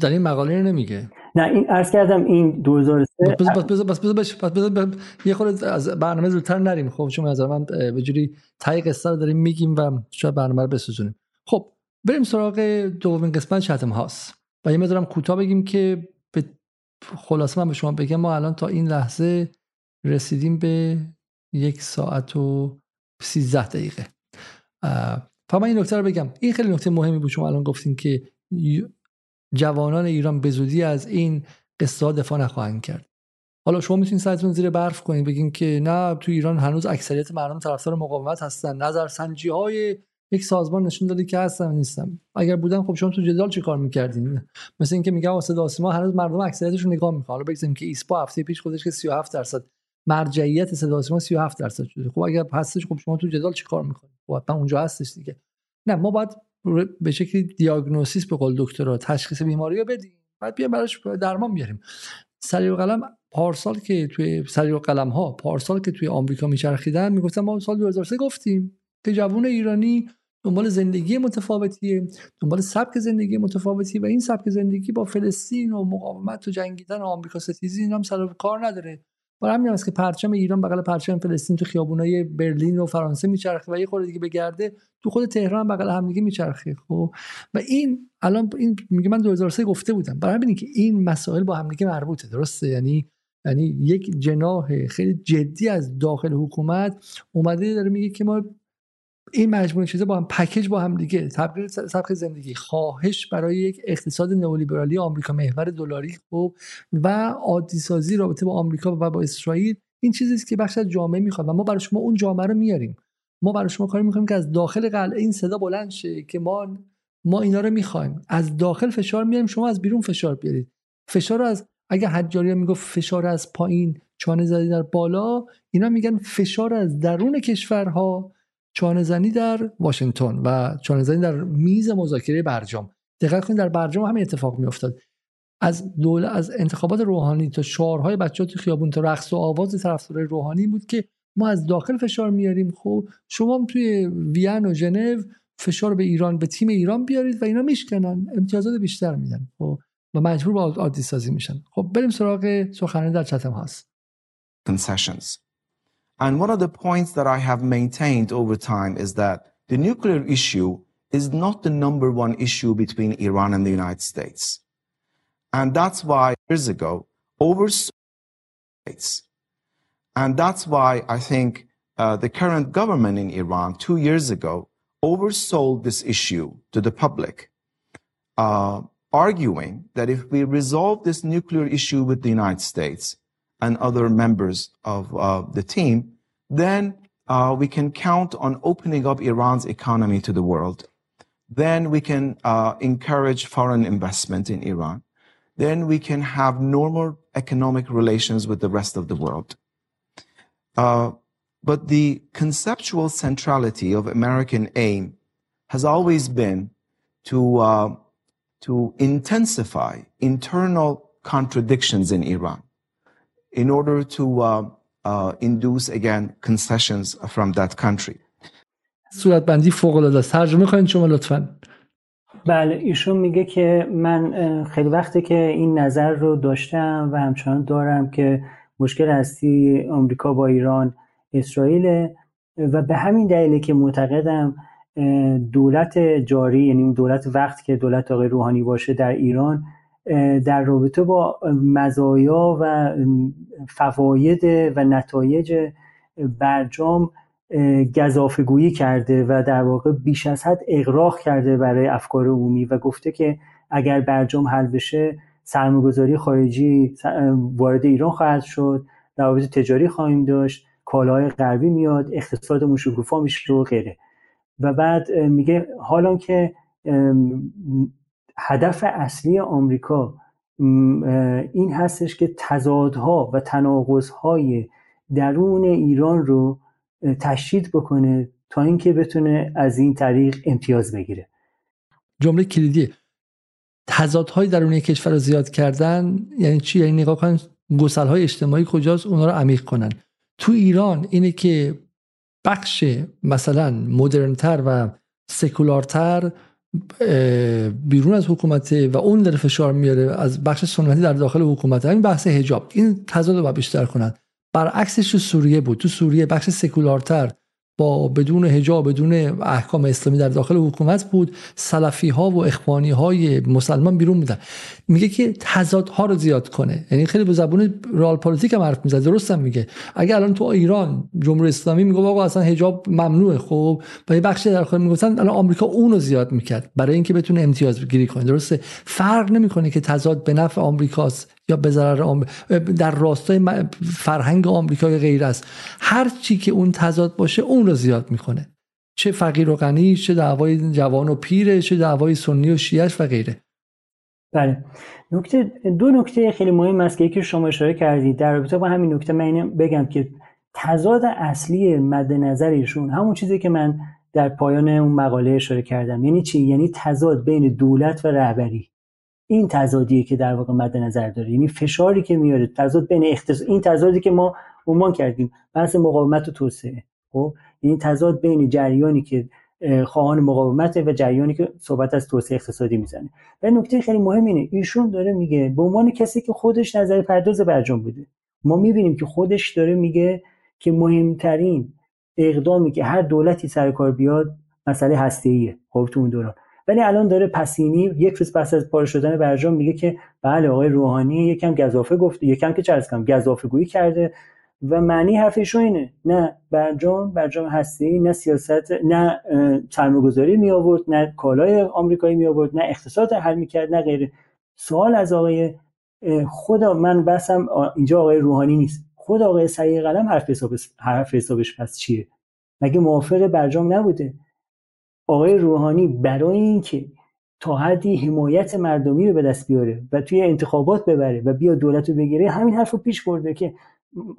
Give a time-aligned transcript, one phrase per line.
[0.00, 4.70] در این مقاله نمیگه نه این عرض کردم این 2003 بس بس بس بس بس
[4.70, 9.10] بس یه خورده از برنامه زودتر نریم خب چون از من به جوری تای قصه
[9.10, 11.14] رو داریم میگیم و شاید برنامه رو بسوزونیم
[11.46, 11.72] خب
[12.06, 12.60] بریم سراغ
[13.00, 14.34] دومین قسمت چتم هاست.
[14.66, 16.44] و یه مدارم کوتاه بگیم که به
[17.16, 19.50] خلاصه من به شما بگم ما الان تا این لحظه
[20.06, 20.98] رسیدیم به
[21.54, 22.78] یک ساعت و
[23.22, 24.06] سیزده دقیقه.
[25.50, 26.28] فقط این نکته رو بگم.
[26.40, 27.30] این خیلی نکته مهمی بود.
[27.30, 28.22] شما الان گفتیم که
[29.54, 31.46] جوانان ایران به زودی از این
[31.80, 33.06] قصه دفاع نخواهند کرد.
[33.66, 35.26] حالا شما می‌تونید سرتون زیر برف کنید.
[35.26, 38.76] بگین که نه تو ایران هنوز اکثریت مردم طرفدار مقاومت هستن.
[38.76, 39.98] نظر سنجی های
[40.32, 42.20] یک سازمان نشون داده که هستن نیستم.
[42.34, 44.40] اگر بودن خب شما تو جدال چه کار می‌کردین؟
[44.80, 47.26] مثل اینکه میگم صدا سیما هنوز مردم اکثریتشون نگاه می‌کنن.
[47.26, 49.64] حالا بگیم که ایسپا هفته پیش خودش که 37 درصد
[50.06, 52.10] مرجعیت صدا سیما 37 درصد شده.
[52.10, 55.36] خب اگر هستش خب شما تو جدال چه کار می‌کنید خب اونجا هستش دیگه.
[55.88, 56.28] نه ما باید
[57.00, 60.12] به شکلی دیاگنوستیس به قول دکترا تشخیص بیماری رو بدیم.
[60.40, 61.80] بعد بیایم براش درمان بیاریم.
[62.42, 63.00] سریع قلم
[63.32, 68.16] پارسال که توی سریع قلم ها پارسال که توی آمریکا میچرخیدن می‌گفتن ما سال 2003
[68.16, 70.08] گفتیم که جوون ایرانی
[70.44, 72.06] دنبال زندگی متفاوتیه
[72.40, 77.04] دنبال سبک زندگی متفاوتی و این سبک زندگی با فلسطین و مقاومت و جنگیدن و
[77.04, 79.04] آمریکا ستیزی اینا هم سر کار نداره.
[79.42, 83.72] برای همین است که پرچم ایران بغل پرچم فلسطین تو خیابونای برلین و فرانسه میچرخه
[83.72, 84.72] و یه خورده دیگه بگرده
[85.02, 87.10] تو خود تهران بغل هم دیگه میچرخه خب؟
[87.54, 90.18] و این الان این میگه من 2003 گفته بودم.
[90.18, 93.10] برای همین که این مسائل با هم دیگه مربوطه درسته؟ یعنی
[93.46, 98.42] یعنی یک جناح خیلی جدی از داخل حکومت اومده داره میگه که ما
[99.32, 102.54] این مجموعه چیزا با هم پکیج با هم دیگه تبدیل سبک زندگی.
[102.54, 106.56] خواهش برای یک اقتصاد نئولیبرالی آمریکا محور دلاری خوب
[106.92, 109.74] و عادی سازی رابطه با آمریکا و با اسرائیل.
[110.02, 112.54] این چیزی است که بخش از جامعه می‌خواد و ما برای شما اون جامعه رو
[112.54, 112.96] میاریم
[113.42, 116.78] ما برای شما کاری می‌کنیم که از داخل قلعه این صدا بلند شه که ما
[117.24, 118.22] ما اینا رو می‌خوایم.
[118.28, 120.68] از داخل فشار میاریم شما از بیرون فشار بیارید.
[121.08, 126.74] فشار از اگه حجاری می‌گفت فشار از پایین چانه زدی در بالا اینا میگن فشار
[126.74, 128.32] از درون کشورها.
[128.72, 132.90] چانه در واشنگتن و چانه در میز مذاکره برجام.
[133.20, 134.98] دقت کنید در برجام همین اتفاق میافتاد.
[135.60, 140.26] از دوله از انتخابات روحانی تا شعارهای بچه تو خیابون تا رقص و آواز طرفدارای
[140.26, 141.04] روحانی بود که
[141.36, 142.70] ما از داخل فشار میاریم.
[142.70, 145.22] خب شما هم توی وین و ژنو
[145.58, 148.26] فشار به ایران به تیم ایران بیارید و اینا میشکنن.
[148.36, 149.48] امتیازات بیشتر میدن.
[149.58, 149.78] خب
[150.14, 151.54] و مجبور به عادی سازی میشن.
[151.72, 153.66] خب بریم سراغ سخنرانی در چتم
[154.68, 155.49] concessions.
[156.20, 160.22] And one of the points that I have maintained over time is that the nuclear
[160.26, 160.80] issue
[161.10, 164.60] is not the number one issue between Iran and the United States.
[165.52, 167.06] And that's why years ago,
[167.40, 169.22] over states.
[170.14, 171.66] And that's why I think
[171.96, 174.68] uh, the current government in Iran two years ago
[175.02, 177.50] oversold this issue to the public,
[178.36, 178.82] uh,
[179.12, 183.16] arguing that if we resolve this nuclear issue with the United States,
[183.60, 186.12] and other members of uh, the team,
[186.48, 186.94] then
[187.28, 190.88] uh, we can count on opening up Iran's economy to the world.
[191.48, 195.02] Then we can uh, encourage foreign investment in Iran.
[195.56, 199.56] Then we can have normal economic relations with the rest of the world.
[200.76, 201.12] Uh,
[201.62, 205.16] but the conceptual centrality of American aim
[205.68, 206.70] has always been
[207.24, 207.94] to, uh,
[208.62, 212.62] to intensify internal contradictions in Iran
[213.52, 214.68] in order to uh,
[215.04, 218.16] uh, induce again concessions from that country.
[219.12, 221.48] صورت بندی فوق العاده است ترجمه کنید شما لطفا
[222.46, 228.10] بله ایشون میگه که من خیلی وقته که این نظر رو داشتم و همچنان دارم
[228.10, 228.42] که
[228.80, 230.94] مشکل هستی آمریکا با ایران
[231.32, 232.08] اسرائیل
[232.56, 234.54] و به همین دلیله که معتقدم
[235.52, 239.64] دولت جاری یعنی دولت وقت که دولت آقای روحانی باشه در ایران
[240.44, 242.94] در رابطه با مزایا و
[243.68, 245.70] فواید و نتایج
[246.38, 247.10] برجام
[247.96, 253.12] گذافگویی کرده و در واقع بیش از حد اقراق کرده برای افکار عمومی و گفته
[253.12, 253.38] که
[253.70, 256.94] اگر برجام حل بشه سرمایه‌گذاری خارجی
[257.56, 263.64] وارد ایران خواهد شد روابط تجاری خواهیم داشت کالاهای غربی میاد اقتصاد شکوفا میشه و
[263.64, 263.96] غیره.
[264.60, 266.54] و بعد میگه حالا که
[268.40, 270.14] هدف اصلی آمریکا
[271.52, 274.68] این هستش که تضادها و تناقضهای
[275.14, 276.58] درون ایران رو
[277.20, 281.28] تشدید بکنه تا اینکه بتونه از این طریق امتیاز بگیره.
[282.20, 282.94] جمله کلیدی
[283.86, 287.36] تضادهای درون کشور رو زیاد کردن یعنی چی؟ یعنی نگاه کن
[287.80, 289.88] گسل های اجتماعی کجاست؟ اونا رو عمیق کنن.
[290.38, 291.78] تو ایران اینه که
[292.44, 292.84] بخش
[293.22, 294.88] مثلا مدرنتر و
[295.30, 296.32] سکولارتر
[297.84, 301.84] بیرون از حکومت و اون در فشار میاره از بخش سنتی در داخل حکومت.
[301.84, 302.70] این بحث حجاب.
[302.74, 304.14] این تضاد رو بیشتر کنن.
[304.54, 305.78] برعکسش تو سوریه بود.
[305.78, 307.32] تو سوریه بخش سکولارتر
[307.80, 309.12] با بدون حجاب بدون
[309.42, 311.36] احکام اسلامی در داخل حکومت بود.
[311.54, 314.38] سلفی ها و اخوانی های مسلمان بیرون بودن
[314.88, 315.34] میگه که
[315.92, 316.86] ها رو زیاد کنه.
[316.90, 319.00] یعنی خیلی به زبون رال پلیتیک هم حرف می‌زنه.
[319.00, 319.66] درست هم میگه.
[319.94, 324.50] اگر الان تو ایران جمهوری اسلامی میگه آقا اصلا حجاب ممنوعه خب؟ و یه بخشی
[324.50, 326.70] در خود می‌گفتن الان آمریکا اون رو زیاد می‌کرد.
[326.76, 328.24] برای اینکه بتونه امتیاز گیری کنه.
[328.24, 332.24] درسته؟ فرق نمی‌کنه که تضاد به نفع آمریکاست یا به ضرر
[332.76, 333.40] در راستای
[333.82, 335.44] فرهنگ آمریکا غیر است.
[335.80, 338.48] هر چی که اون تضاد باشه اون رو زیاد می‌کنه
[338.94, 343.06] چه فقیر و غنی چه دعوای جوان و پیره چه دعوای سنی و شیعش و
[343.06, 343.36] غیره.
[344.32, 344.64] بله.
[345.12, 348.16] نکته دو نکته خیلی مهم است که یکی شما اشاره کردید.
[348.16, 350.08] در رابطه با همین نکته من بگم که
[350.54, 353.78] تضاد اصلی مد نظر ایشون همون چیزی که من
[354.12, 356.04] در پایان اون مقاله اشاره کردم.
[356.04, 358.70] یعنی چی؟ یعنی تضاد بین دولت و رهبری.
[359.26, 361.30] این تضادیه که در واقع مد نظر داره.
[361.30, 363.42] یعنی فشاری که میاره تضاد بین اختص...
[363.42, 364.36] این تضادی که ما
[364.66, 365.30] عنوان کردیم.
[365.54, 366.84] بحث مقاومت و توسعه.
[367.12, 369.28] خب؟ این تضاد بین جریانی که
[369.86, 373.10] خواهان مقاومت و جریانی که صحبت از توسعه اقتصادی می‌زنه.
[373.42, 377.40] و نکته خیلی مهم اینه ایشون داره میگه به عنوان کسی که خودش نظر پرداز
[377.40, 378.06] برجام بوده
[378.44, 380.22] ما می‌بینیم که خودش داره میگه
[380.58, 381.72] که مهمترین
[382.16, 384.34] اقدامی که هر دولتی سر کار بیاد
[384.66, 386.34] مسئله هسته خب تو اون دوران.
[386.68, 390.68] ولی الان داره پسینی یک روز پس از پاره شدن برجام میگه که بله آقای
[390.68, 394.12] روحانی یکم گزافه گفته یکم که چرز کنم گزافه گویی کرده.
[394.68, 395.92] و معنی حرفش اینه.
[396.04, 399.20] نه برجام برجام هستی نه سیاست نه
[399.70, 404.12] سرمایه‌گذاری می آورد نه کالای آمریکایی می آورد نه اقتصاد حل می‌کرد نه غیره.
[404.56, 405.54] سوال از آقای
[406.28, 407.46] خدا من بسم
[407.76, 408.84] اینجا آقای روحانی نیست.
[408.94, 412.06] خود آقای سعی قلم حرف حسابش حرف حسابش پس چیه؟
[412.60, 414.14] مگه موافق برجام نبوده؟
[415.06, 416.84] آقای روحانی برای اینکه
[417.40, 421.88] تا حدی حمایت مردمی رو به دست بیاره و توی انتخابات ببره و بیا دولت
[421.88, 423.54] رو بگیره همین حرف رو پیش برده که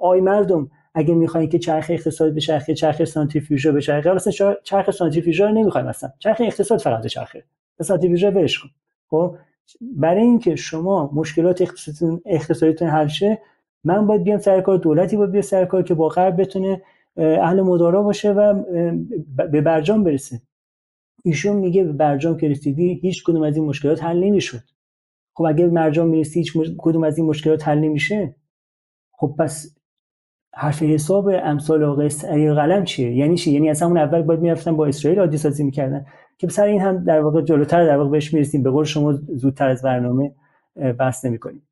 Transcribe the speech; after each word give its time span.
آی 0.00 0.20
مردم 0.20 0.70
اگه 0.94 1.14
می‌خواین 1.14 1.48
که 1.48 1.58
چرخ 1.58 1.86
اقتصاد 1.90 2.34
بچرخه 2.34 2.74
چرخ 2.74 3.04
سانتریفیوژا 3.04 3.72
بچرخه 3.72 4.10
اصلا 4.10 4.54
چرخ 4.62 4.90
سانتریفیوژا 4.90 5.46
رو 5.46 5.52
نمی‌خوایم 5.52 5.86
اصلا 5.86 6.10
چرخ 6.18 6.36
اقتصاد 6.40 6.78
فقط 6.78 7.06
چرخه. 7.06 7.44
سانتریفیوژا 7.82 8.30
برش 8.30 8.58
کن. 8.58 8.68
خب؟ 9.10 9.36
برای 9.80 10.22
اینکه 10.22 10.56
شما 10.56 11.10
مشکلات 11.14 11.62
اقتصادیتون 12.26 12.88
حل 12.88 13.08
شه 13.08 13.38
من 13.84 14.06
باید 14.06 14.24
بیام 14.24 14.38
سر 14.38 14.60
کار 14.60 14.78
دولتی 14.78 15.16
باید 15.16 15.30
بیام 15.30 15.42
سر 15.42 15.64
کار 15.64 15.82
که 15.82 15.94
با 15.94 16.08
غرب 16.08 16.40
بتونه 16.40 16.82
اهل 17.16 17.60
مدارا 17.60 18.02
باشه 18.02 18.32
و 18.32 18.62
به 19.36 19.60
برجام 19.60 20.04
برسه. 20.04 20.42
ایشون 21.24 21.56
میگه 21.56 21.84
به 21.84 21.92
برجام 21.92 22.36
که 22.36 22.48
رسیدی 22.48 22.94
هیچ 22.94 23.24
کدوم 23.24 23.42
از 23.42 23.56
این 23.56 23.66
مشکلات 23.66 24.04
حل 24.04 24.24
نمی‌شد. 24.24 24.60
خب 25.34 25.44
اگه 25.44 25.66
برجام 25.66 26.08
می‌رسی 26.08 26.40
هیچ 26.40 26.52
کدوم 26.78 27.04
از 27.04 27.18
این 27.18 27.26
مشکلات 27.26 27.68
حل 27.68 27.78
نمیشه؟ 27.78 28.34
خب 29.22 29.34
پس 29.38 29.76
حرف 30.54 30.82
حساب 30.82 31.28
امثال 31.28 31.84
آقای 31.84 32.08
سعی 32.08 32.52
قلم 32.52 32.84
چیه؟ 32.84 33.14
یعنی 33.14 33.36
چی؟ 33.36 33.50
یعنی 33.50 33.70
اصلا 33.70 33.88
اون 33.88 33.96
اول 33.96 34.22
باید 34.22 34.40
می‌رفتن 34.40 34.76
با 34.76 34.86
اسرائیل 34.86 35.20
عادی 35.20 35.36
سازی 35.36 35.64
می‌کردن. 35.64 36.06
که 36.38 36.48
سر 36.48 36.64
این 36.64 36.80
هم 36.80 37.04
در 37.04 37.20
واقع 37.20 37.42
جلوتر 37.42 37.84
در 37.84 37.96
واقع 37.96 38.10
بهش 38.10 38.34
می‌رسیم. 38.34 38.62
به 38.62 38.70
قول 38.70 38.84
شما 38.84 39.12
زودتر 39.12 39.68
از 39.68 39.82
برنامه 39.82 40.32
بحث 40.98 41.24
نمی‌کنیم. 41.24 41.62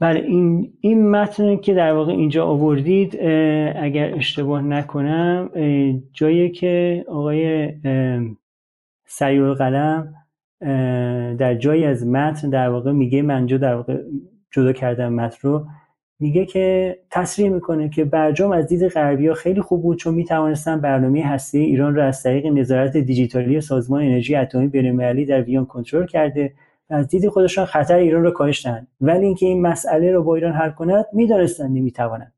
بله 0.00 0.20
این 0.20 0.72
این 0.80 1.10
متن 1.10 1.56
که 1.56 1.74
در 1.74 1.92
واقع 1.92 2.12
اینجا 2.12 2.46
آوردید 2.46 3.16
اگر 3.76 4.14
اشتباه 4.14 4.62
نکنم 4.62 5.50
جایی 6.12 6.50
که 6.50 7.04
آقای 7.08 7.72
سریع 9.06 9.54
قلم 9.54 10.14
در 11.38 11.54
جایی 11.54 11.84
از 11.84 12.06
متن 12.06 12.50
در 12.50 12.68
واقع 12.68 12.92
میگه 12.92 13.22
من 13.22 13.46
در 13.46 13.74
واقع 13.74 13.98
جدا 14.50 14.72
کردم 14.72 15.12
متن 15.12 15.48
رو. 15.48 15.66
میگه 16.22 16.46
که 16.46 16.98
تصریح 17.10 17.50
می‌کنه 17.50 17.88
که 17.88 18.04
برجام 18.04 18.52
از 18.52 18.66
دید 18.66 18.88
غربی 18.88 19.26
ها 19.28 19.34
خیلی 19.34 19.60
خوب 19.60 19.82
بود 19.82 19.98
چون 19.98 20.14
می‌توانستن 20.14 20.80
برنامه 20.80 21.22
هسته 21.26 21.58
ایران 21.58 21.94
را 21.94 22.04
از 22.04 22.22
طریق 22.22 22.46
نظارت 22.46 22.96
دیجیتالی 22.96 23.60
سازمان 23.60 24.02
انرژی 24.02 24.36
اتمی 24.36 24.66
بینالمللی 24.66 25.24
در 25.24 25.42
ویان 25.42 25.66
کنترل 25.66 26.06
کرده 26.06 26.52
و 26.90 26.94
از 26.94 27.08
دید 27.08 27.28
خودشان 27.28 27.64
خطر 27.64 27.96
ایران 27.96 28.22
را 28.22 28.30
کاهش 28.30 28.66
دهند. 28.66 28.88
ولی 29.00 29.26
اینکه 29.26 29.46
این 29.46 29.62
مسئله 29.62 30.12
را 30.12 30.22
با 30.22 30.34
ایران 30.34 30.52
حل 30.52 30.70
کند 30.70 31.06
می‌دانستند 31.12 31.70
نمی‌توانند. 31.76 32.32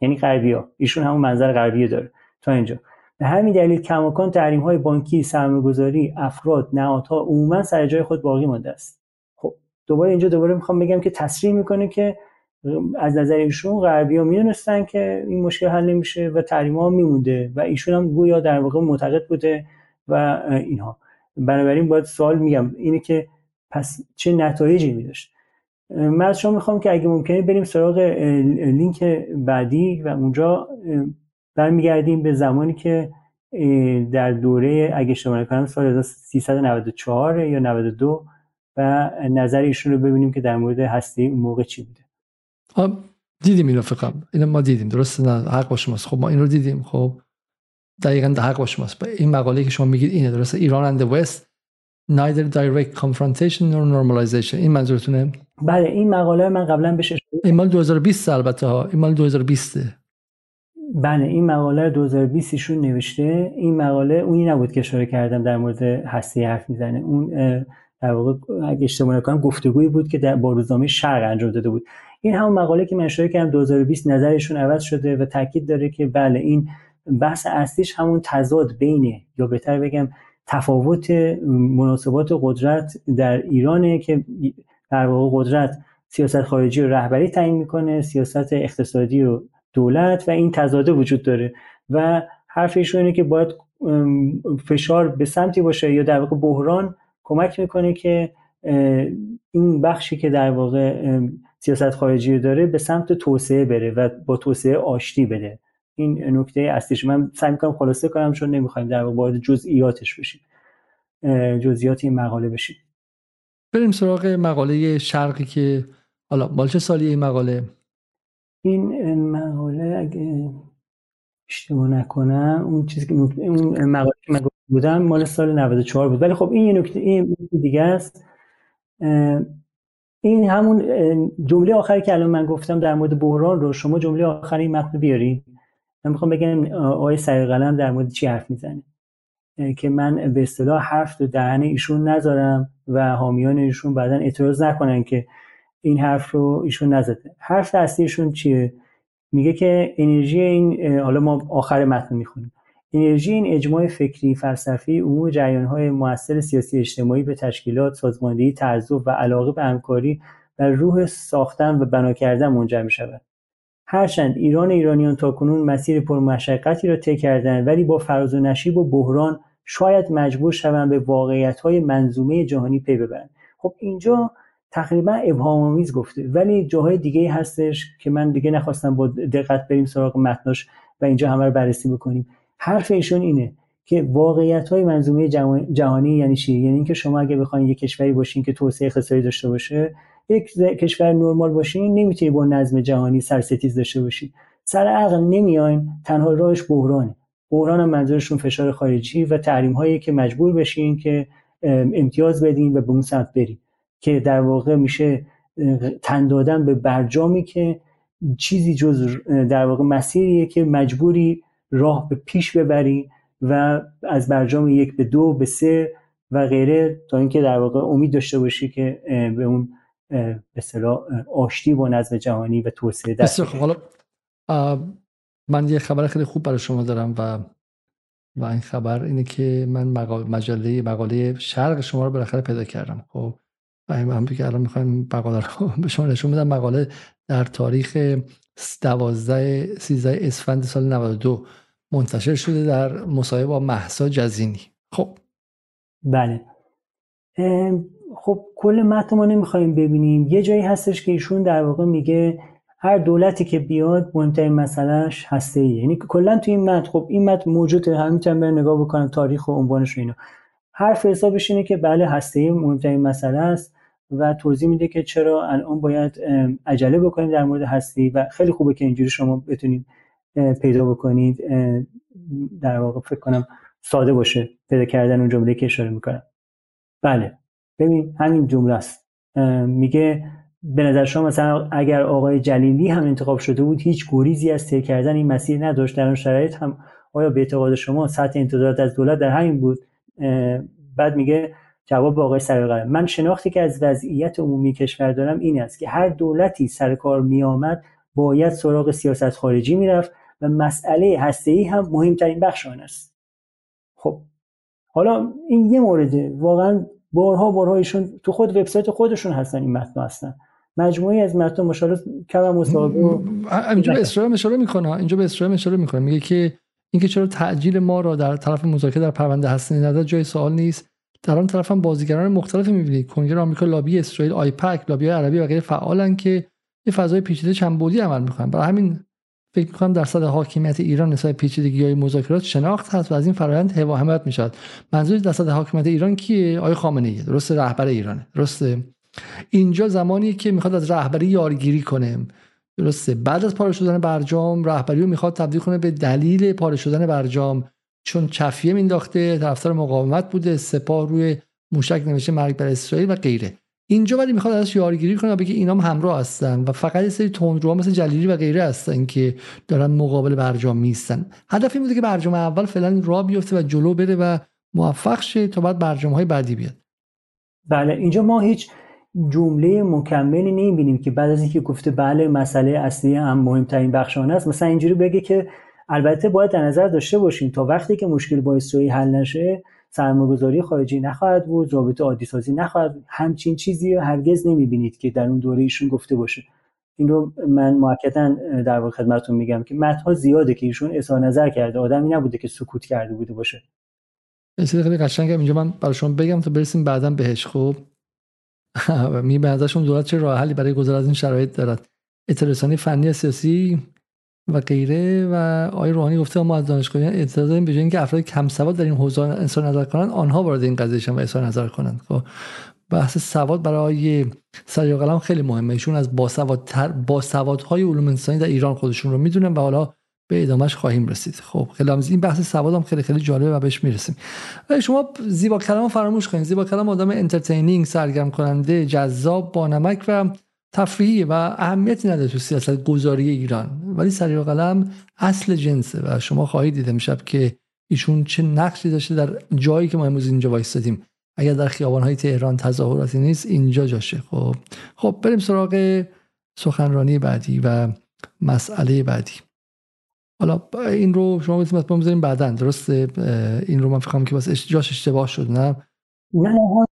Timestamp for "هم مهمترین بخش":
301.64-302.66, 373.14-374.18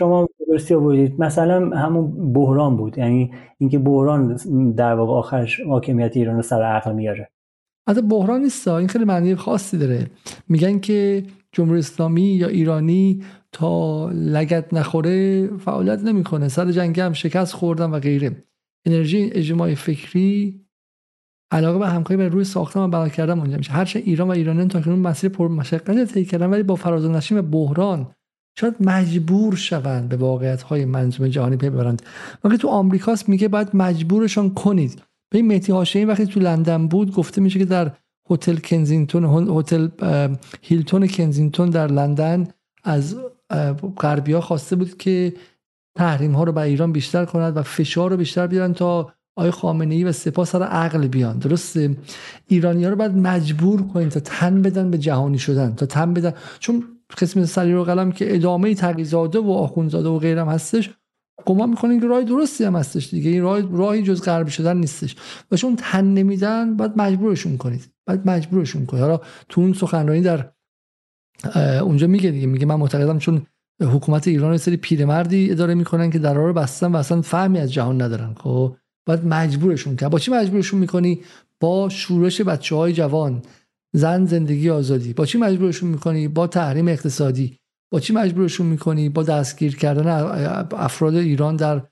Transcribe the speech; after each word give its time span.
شما 0.00 0.28
درستی 0.48 0.74
آوردید. 0.74 1.20
مثلا 1.20 1.76
همون 1.76 2.32
بحران 2.32 2.76
بود. 2.76 2.98
یعنی 2.98 3.32
اینکه 3.58 3.78
بحران 3.78 4.34
در 4.76 4.94
واقع 4.94 5.12
آخرش 5.12 5.60
حاکمیت 5.60 6.16
ایران 6.16 6.36
رو 6.36 6.42
سر 6.42 6.62
عقل 6.62 6.94
میاره 6.94 7.30
حتی 7.88 8.02
بحران 8.02 8.40
نیست 8.40 8.68
این 8.68 8.88
خیلی 8.88 9.04
معنی 9.04 9.34
خاصی 9.34 9.78
داره. 9.78 10.06
میگن 10.48 10.78
که 10.78 11.22
جمهوری 11.52 11.78
اسلامی 11.78 12.22
یا 12.22 12.48
ایرانی 12.48 13.22
تا 13.52 14.08
لگت 14.10 14.74
نخوره 14.74 15.46
فعالیت 15.46 16.04
نمی‌کنه. 16.04 16.48
سر 16.48 16.70
جنگ 16.70 17.00
هم 17.00 17.12
شکست 17.12 17.54
خوردن 17.54 17.90
و 17.90 17.98
غیره. 17.98 18.36
انرژی 18.86 19.30
اجتماعی 19.32 19.74
فکری 19.74 20.60
علاقه 21.52 21.78
به 21.78 21.88
همکاری 21.88 22.18
بر 22.18 22.28
روی 22.28 22.44
ساختن 22.44 22.80
و 22.80 22.88
بنا 22.88 23.08
کردن 23.08 23.34
منجر 23.34 23.56
میشه. 23.56 23.72
هرچه 23.72 23.98
ایران 23.98 24.28
و 24.28 24.30
ایرانیان 24.30 24.68
تا 24.68 24.80
کنون 24.80 24.98
مسیر 24.98 25.30
پر 25.30 25.48
مشقت 25.48 26.04
طی 26.04 26.24
کردن 26.24 26.46
ولی 26.46 26.62
با 26.62 26.74
فراز 26.74 27.04
و 27.04 27.12
نشیم 27.12 27.40
بحران 27.50 28.06
شاید 28.58 28.74
مجبور 28.80 29.56
شوند 29.56 30.08
به 30.08 30.16
واقعیت 30.16 30.62
های 30.62 30.84
منظومه 30.84 31.30
جهانی 31.30 31.56
پی 31.56 31.70
ببرند. 31.70 32.02
وقتی 32.44 32.58
تو 32.58 32.68
آمریکاست 32.68 33.28
میگه 33.28 33.48
باید 33.48 33.68
مجبورشان 33.74 34.54
کنید. 34.54 35.02
به 35.30 35.38
این 35.38 35.46
مهدی 35.46 35.72
هاشمی 35.72 36.04
وقتی 36.04 36.26
تو 36.26 36.40
لندن 36.40 36.88
بود 36.88 37.14
گفته 37.14 37.40
میشه 37.40 37.58
که 37.58 37.64
در 37.64 37.92
هتل 38.30 38.56
کنزینگتون 38.56 39.48
هتل 39.58 39.88
هیلتون 40.62 41.06
کنزینگتون 41.06 41.70
در 41.70 41.86
لندن 41.86 42.48
از 42.84 43.16
غربیا 43.96 44.40
خواسته 44.40 44.76
بود 44.76 44.96
که 44.96 45.32
تحریم 45.96 46.32
ها 46.32 46.44
رو 46.44 46.52
به 46.52 46.60
ایران 46.60 46.92
بیشتر 46.92 47.24
کند 47.24 47.56
و 47.56 47.62
فشار 47.62 48.10
رو 48.10 48.16
بیشتر 48.16 48.46
بیارن 48.46 48.74
تا 48.74 49.12
آقای 49.36 49.50
خامنه 49.50 49.94
ای 49.94 50.04
و 50.04 50.12
سپاه 50.12 50.44
سر 50.44 50.62
عقل 50.62 51.06
بیان. 51.06 51.38
درسته؟ 51.38 51.96
ایرانی 52.46 52.84
ها 52.84 52.90
رو 52.90 52.96
باید 52.96 53.16
مجبور 53.16 53.86
کنید 53.86 54.08
تا 54.08 54.20
تن 54.20 54.62
بدن 54.62 54.90
به 54.90 54.98
جهانی 54.98 55.38
شدن 55.38 55.74
تا 55.74 55.86
تن 55.86 56.14
بدن. 56.14 56.32
چون 56.58 56.84
قسم 57.18 57.44
سری 57.44 57.72
رو 57.72 57.84
قلم 57.84 58.12
که 58.12 58.34
ادامه 58.34 58.74
تقیزاده 58.74 59.38
و 59.38 59.50
آخونزاده 59.50 60.08
و 60.08 60.18
غیرم 60.18 60.48
هستش 60.48 60.90
گمان 61.46 61.70
می‌کنین 61.70 62.00
که 62.00 62.06
راه 62.06 62.24
درستی 62.24 62.64
هم 62.64 62.76
هستش 62.76 63.10
دیگه. 63.10 63.30
این 63.30 63.42
راه 63.42 63.60
راهی 63.76 64.02
جز 64.02 64.22
غربی 64.22 64.50
شدن 64.50 64.76
نیستش. 64.76 65.16
و 65.50 65.56
چون 65.56 65.76
تن 65.76 66.04
نمیدن 66.04 66.76
باید 66.76 66.92
مجبورشون 66.96 67.56
کنید. 67.56 67.88
باید 68.06 68.20
مجبورشون 68.26 68.86
کنید. 68.86 69.02
حالا 69.02 69.20
تو 69.48 69.60
اون 69.60 69.72
سخنرانی 69.72 70.20
در 70.20 70.50
اونجا 71.82 72.06
میگه 72.06 72.30
دیگه. 72.30 72.46
میگه 72.46 72.66
من 72.66 72.74
معتقدم 72.74 73.18
چون 73.18 73.46
حکومت 73.82 74.28
ایران 74.28 74.56
سری 74.56 74.76
پیرمردی 74.76 75.50
اداره 75.50 75.74
می‌کنن 75.74 76.10
که 76.10 76.18
در 76.18 76.34
رو 76.34 76.52
بستن 76.52 76.92
و 76.92 76.96
اصلا 76.96 77.22
فهمی 77.22 77.58
از 77.58 77.72
جهان 77.72 78.02
ندارن. 78.02 78.34
خب؟ 78.34 78.76
باید 79.06 79.24
مجبورشون 79.24 79.96
کرد 79.96 80.10
با 80.10 80.18
چی 80.18 80.30
مجبورشون 80.30 80.80
می‌کنی؟ 80.80 81.20
با 81.60 81.88
شورش 81.88 82.40
بچه 82.40 82.76
های 82.76 82.92
جوان. 82.92 83.42
زن 83.92 84.26
زندگی 84.26 84.70
آزادی. 84.70 85.12
با 85.12 85.26
چی 85.26 85.38
مجبورشون 85.38 85.90
می‌کنی؟ 85.90 86.28
با 86.28 86.46
تحریم 86.46 86.88
اقتصادی. 86.88 87.56
با 87.92 88.00
چی 88.00 88.12
مجبورشون 88.12 88.66
می‌کنی؟ 88.66 89.08
با 89.08 89.22
دستگیر 89.22 89.76
کردن 89.76 90.08
افراد 90.72 91.14
ایران 91.14 91.56
در 91.56 91.82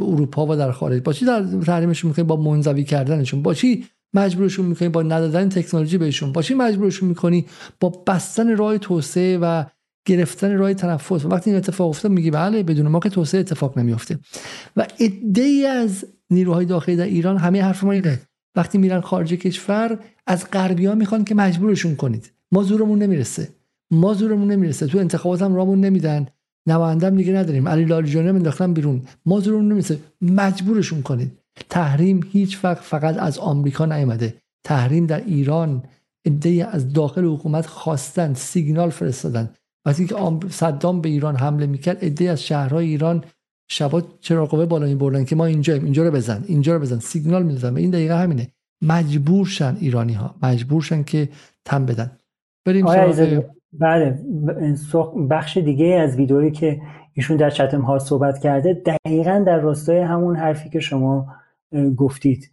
اروپا 0.00 0.46
و 0.46 0.56
در 0.56 0.72
خارج. 0.72 1.02
با 1.02 1.12
چی 1.12 1.24
در 1.24 1.42
تحریمشون 1.66 2.08
می‌کنی؟ 2.08 2.24
با 2.24 2.36
منزوی 2.36 2.84
کردنشون. 2.84 3.42
با 3.42 3.54
چی 3.54 3.84
مجبورشون 4.14 4.66
می‌کنی؟ 4.66 4.88
با 4.88 5.02
ندادن 5.02 5.48
تکنولوژی 5.48 5.98
بهشون. 5.98 6.32
با 6.32 6.42
چی 6.42 6.54
مجبورشون 6.54 7.08
می‌کنی؟ 7.08 7.46
با 7.80 7.88
بستن 8.06 8.56
راه 8.56 8.78
توسعه 8.78 9.38
و 9.38 9.64
گرفتن 10.06 10.58
راه 10.58 10.74
تنفس. 10.74 11.24
وقتی 11.24 11.50
این 11.50 11.56
اتفاق 11.56 11.88
افتاد 11.88 12.10
میگی 12.12 12.30
بله 12.30 12.62
بدون 12.62 12.88
ما 12.88 13.00
که 13.00 13.08
توسعه 13.08 13.40
اتفاق 13.40 13.78
نمیافته. 13.78 14.18
و 14.76 14.86
ای 15.36 15.66
از 15.66 16.04
نیروهای 16.30 16.66
داخلی 16.66 16.96
در 16.96 17.04
ایران 17.04 17.36
همه 17.36 17.62
حرف 17.62 17.84
ما 17.84 17.92
اینه. 17.92 18.20
وقتی 18.56 18.78
میرن 18.78 19.00
خارج 19.00 19.34
کشور 19.34 19.98
از 20.26 20.50
غربی 20.50 20.86
ها 20.86 20.94
می‌خوان 20.94 21.24
که 21.24 21.34
مجبورشون 21.34 21.96
کنید. 21.96 22.30
ما 22.52 22.62
زورمون 22.62 22.98
نمی‌رسه. 22.98 23.48
ما 23.90 24.14
زورمون 24.14 24.50
نمی‌رسه. 24.50 24.86
تو 24.86 24.98
انتخابات 24.98 25.42
هم 25.42 25.54
رامون 25.54 25.80
نمیدن. 25.80 26.26
نمایندم 26.66 27.16
دیگه 27.16 27.32
نداریم. 27.32 27.68
علی 27.68 27.84
لاریجانی 27.84 28.28
هم 28.28 28.36
انداختن 28.36 28.72
بیرون. 28.72 29.02
ما 29.26 29.40
زورمون 29.40 29.68
نمی‌رسه. 29.68 29.98
مجبورشون 30.20 31.02
کنید. 31.02 31.32
تحریم 31.70 32.20
هیچ 32.32 32.64
وقت 32.64 32.82
فقط 32.82 33.18
از 33.18 33.38
آمریکا 33.38 33.86
نیامده. 33.86 34.34
تحریم 34.64 35.06
در 35.06 35.24
ایران. 35.24 35.82
ایده 36.22 36.68
از 36.72 36.92
داخل 36.92 37.24
حکومت 37.24 37.66
خواستن 37.66 38.34
سیگنال 38.34 38.90
فرستادن. 38.90 39.50
وقتی 39.86 40.06
که 40.06 40.16
صدام 40.50 41.00
به 41.00 41.08
ایران 41.08 41.36
حمله 41.36 41.66
می‌کرد 41.66 42.04
ایده 42.04 42.30
از 42.30 42.42
شهرهای 42.42 42.86
ایران 42.86 43.24
شبا 43.76 44.02
چراغ 44.20 44.64
بالا 44.68 44.96
بردن 44.96 45.24
که 45.24 45.36
ما 45.36 45.46
اینجاییم 45.46 45.84
اینجا 45.84 46.04
رو 46.04 46.10
بزن 46.10 46.44
اینجا 46.46 46.74
رو 46.74 46.80
بزن. 46.80 46.98
سیگنال 46.98 47.42
می‌دادن 47.42 47.76
این 47.76 47.90
دقیقه 47.90 48.16
همینه. 48.16 48.48
مجبور 48.82 49.46
شن 49.46 49.76
ایرانی 49.80 50.12
ها 50.12 50.34
مجبور 50.42 50.82
شن 50.82 51.02
که 51.02 51.28
تم 51.64 51.86
بدن. 51.86 52.10
بریم 52.66 52.86
بله 53.72 54.18
بخش 55.30 55.56
دیگه 55.56 55.86
از 55.86 56.16
ویدئویی 56.16 56.50
که 56.50 56.80
ایشون 57.12 57.36
در 57.36 57.50
چتم 57.50 57.80
ها 57.80 57.98
صحبت 57.98 58.38
کرده 58.38 58.82
دقیقا 58.86 59.44
در 59.46 59.58
راستای 59.58 60.00
همون 60.00 60.36
حرفی 60.36 60.68
که 60.68 60.80
شما 60.80 61.26
گفتید. 61.96 62.50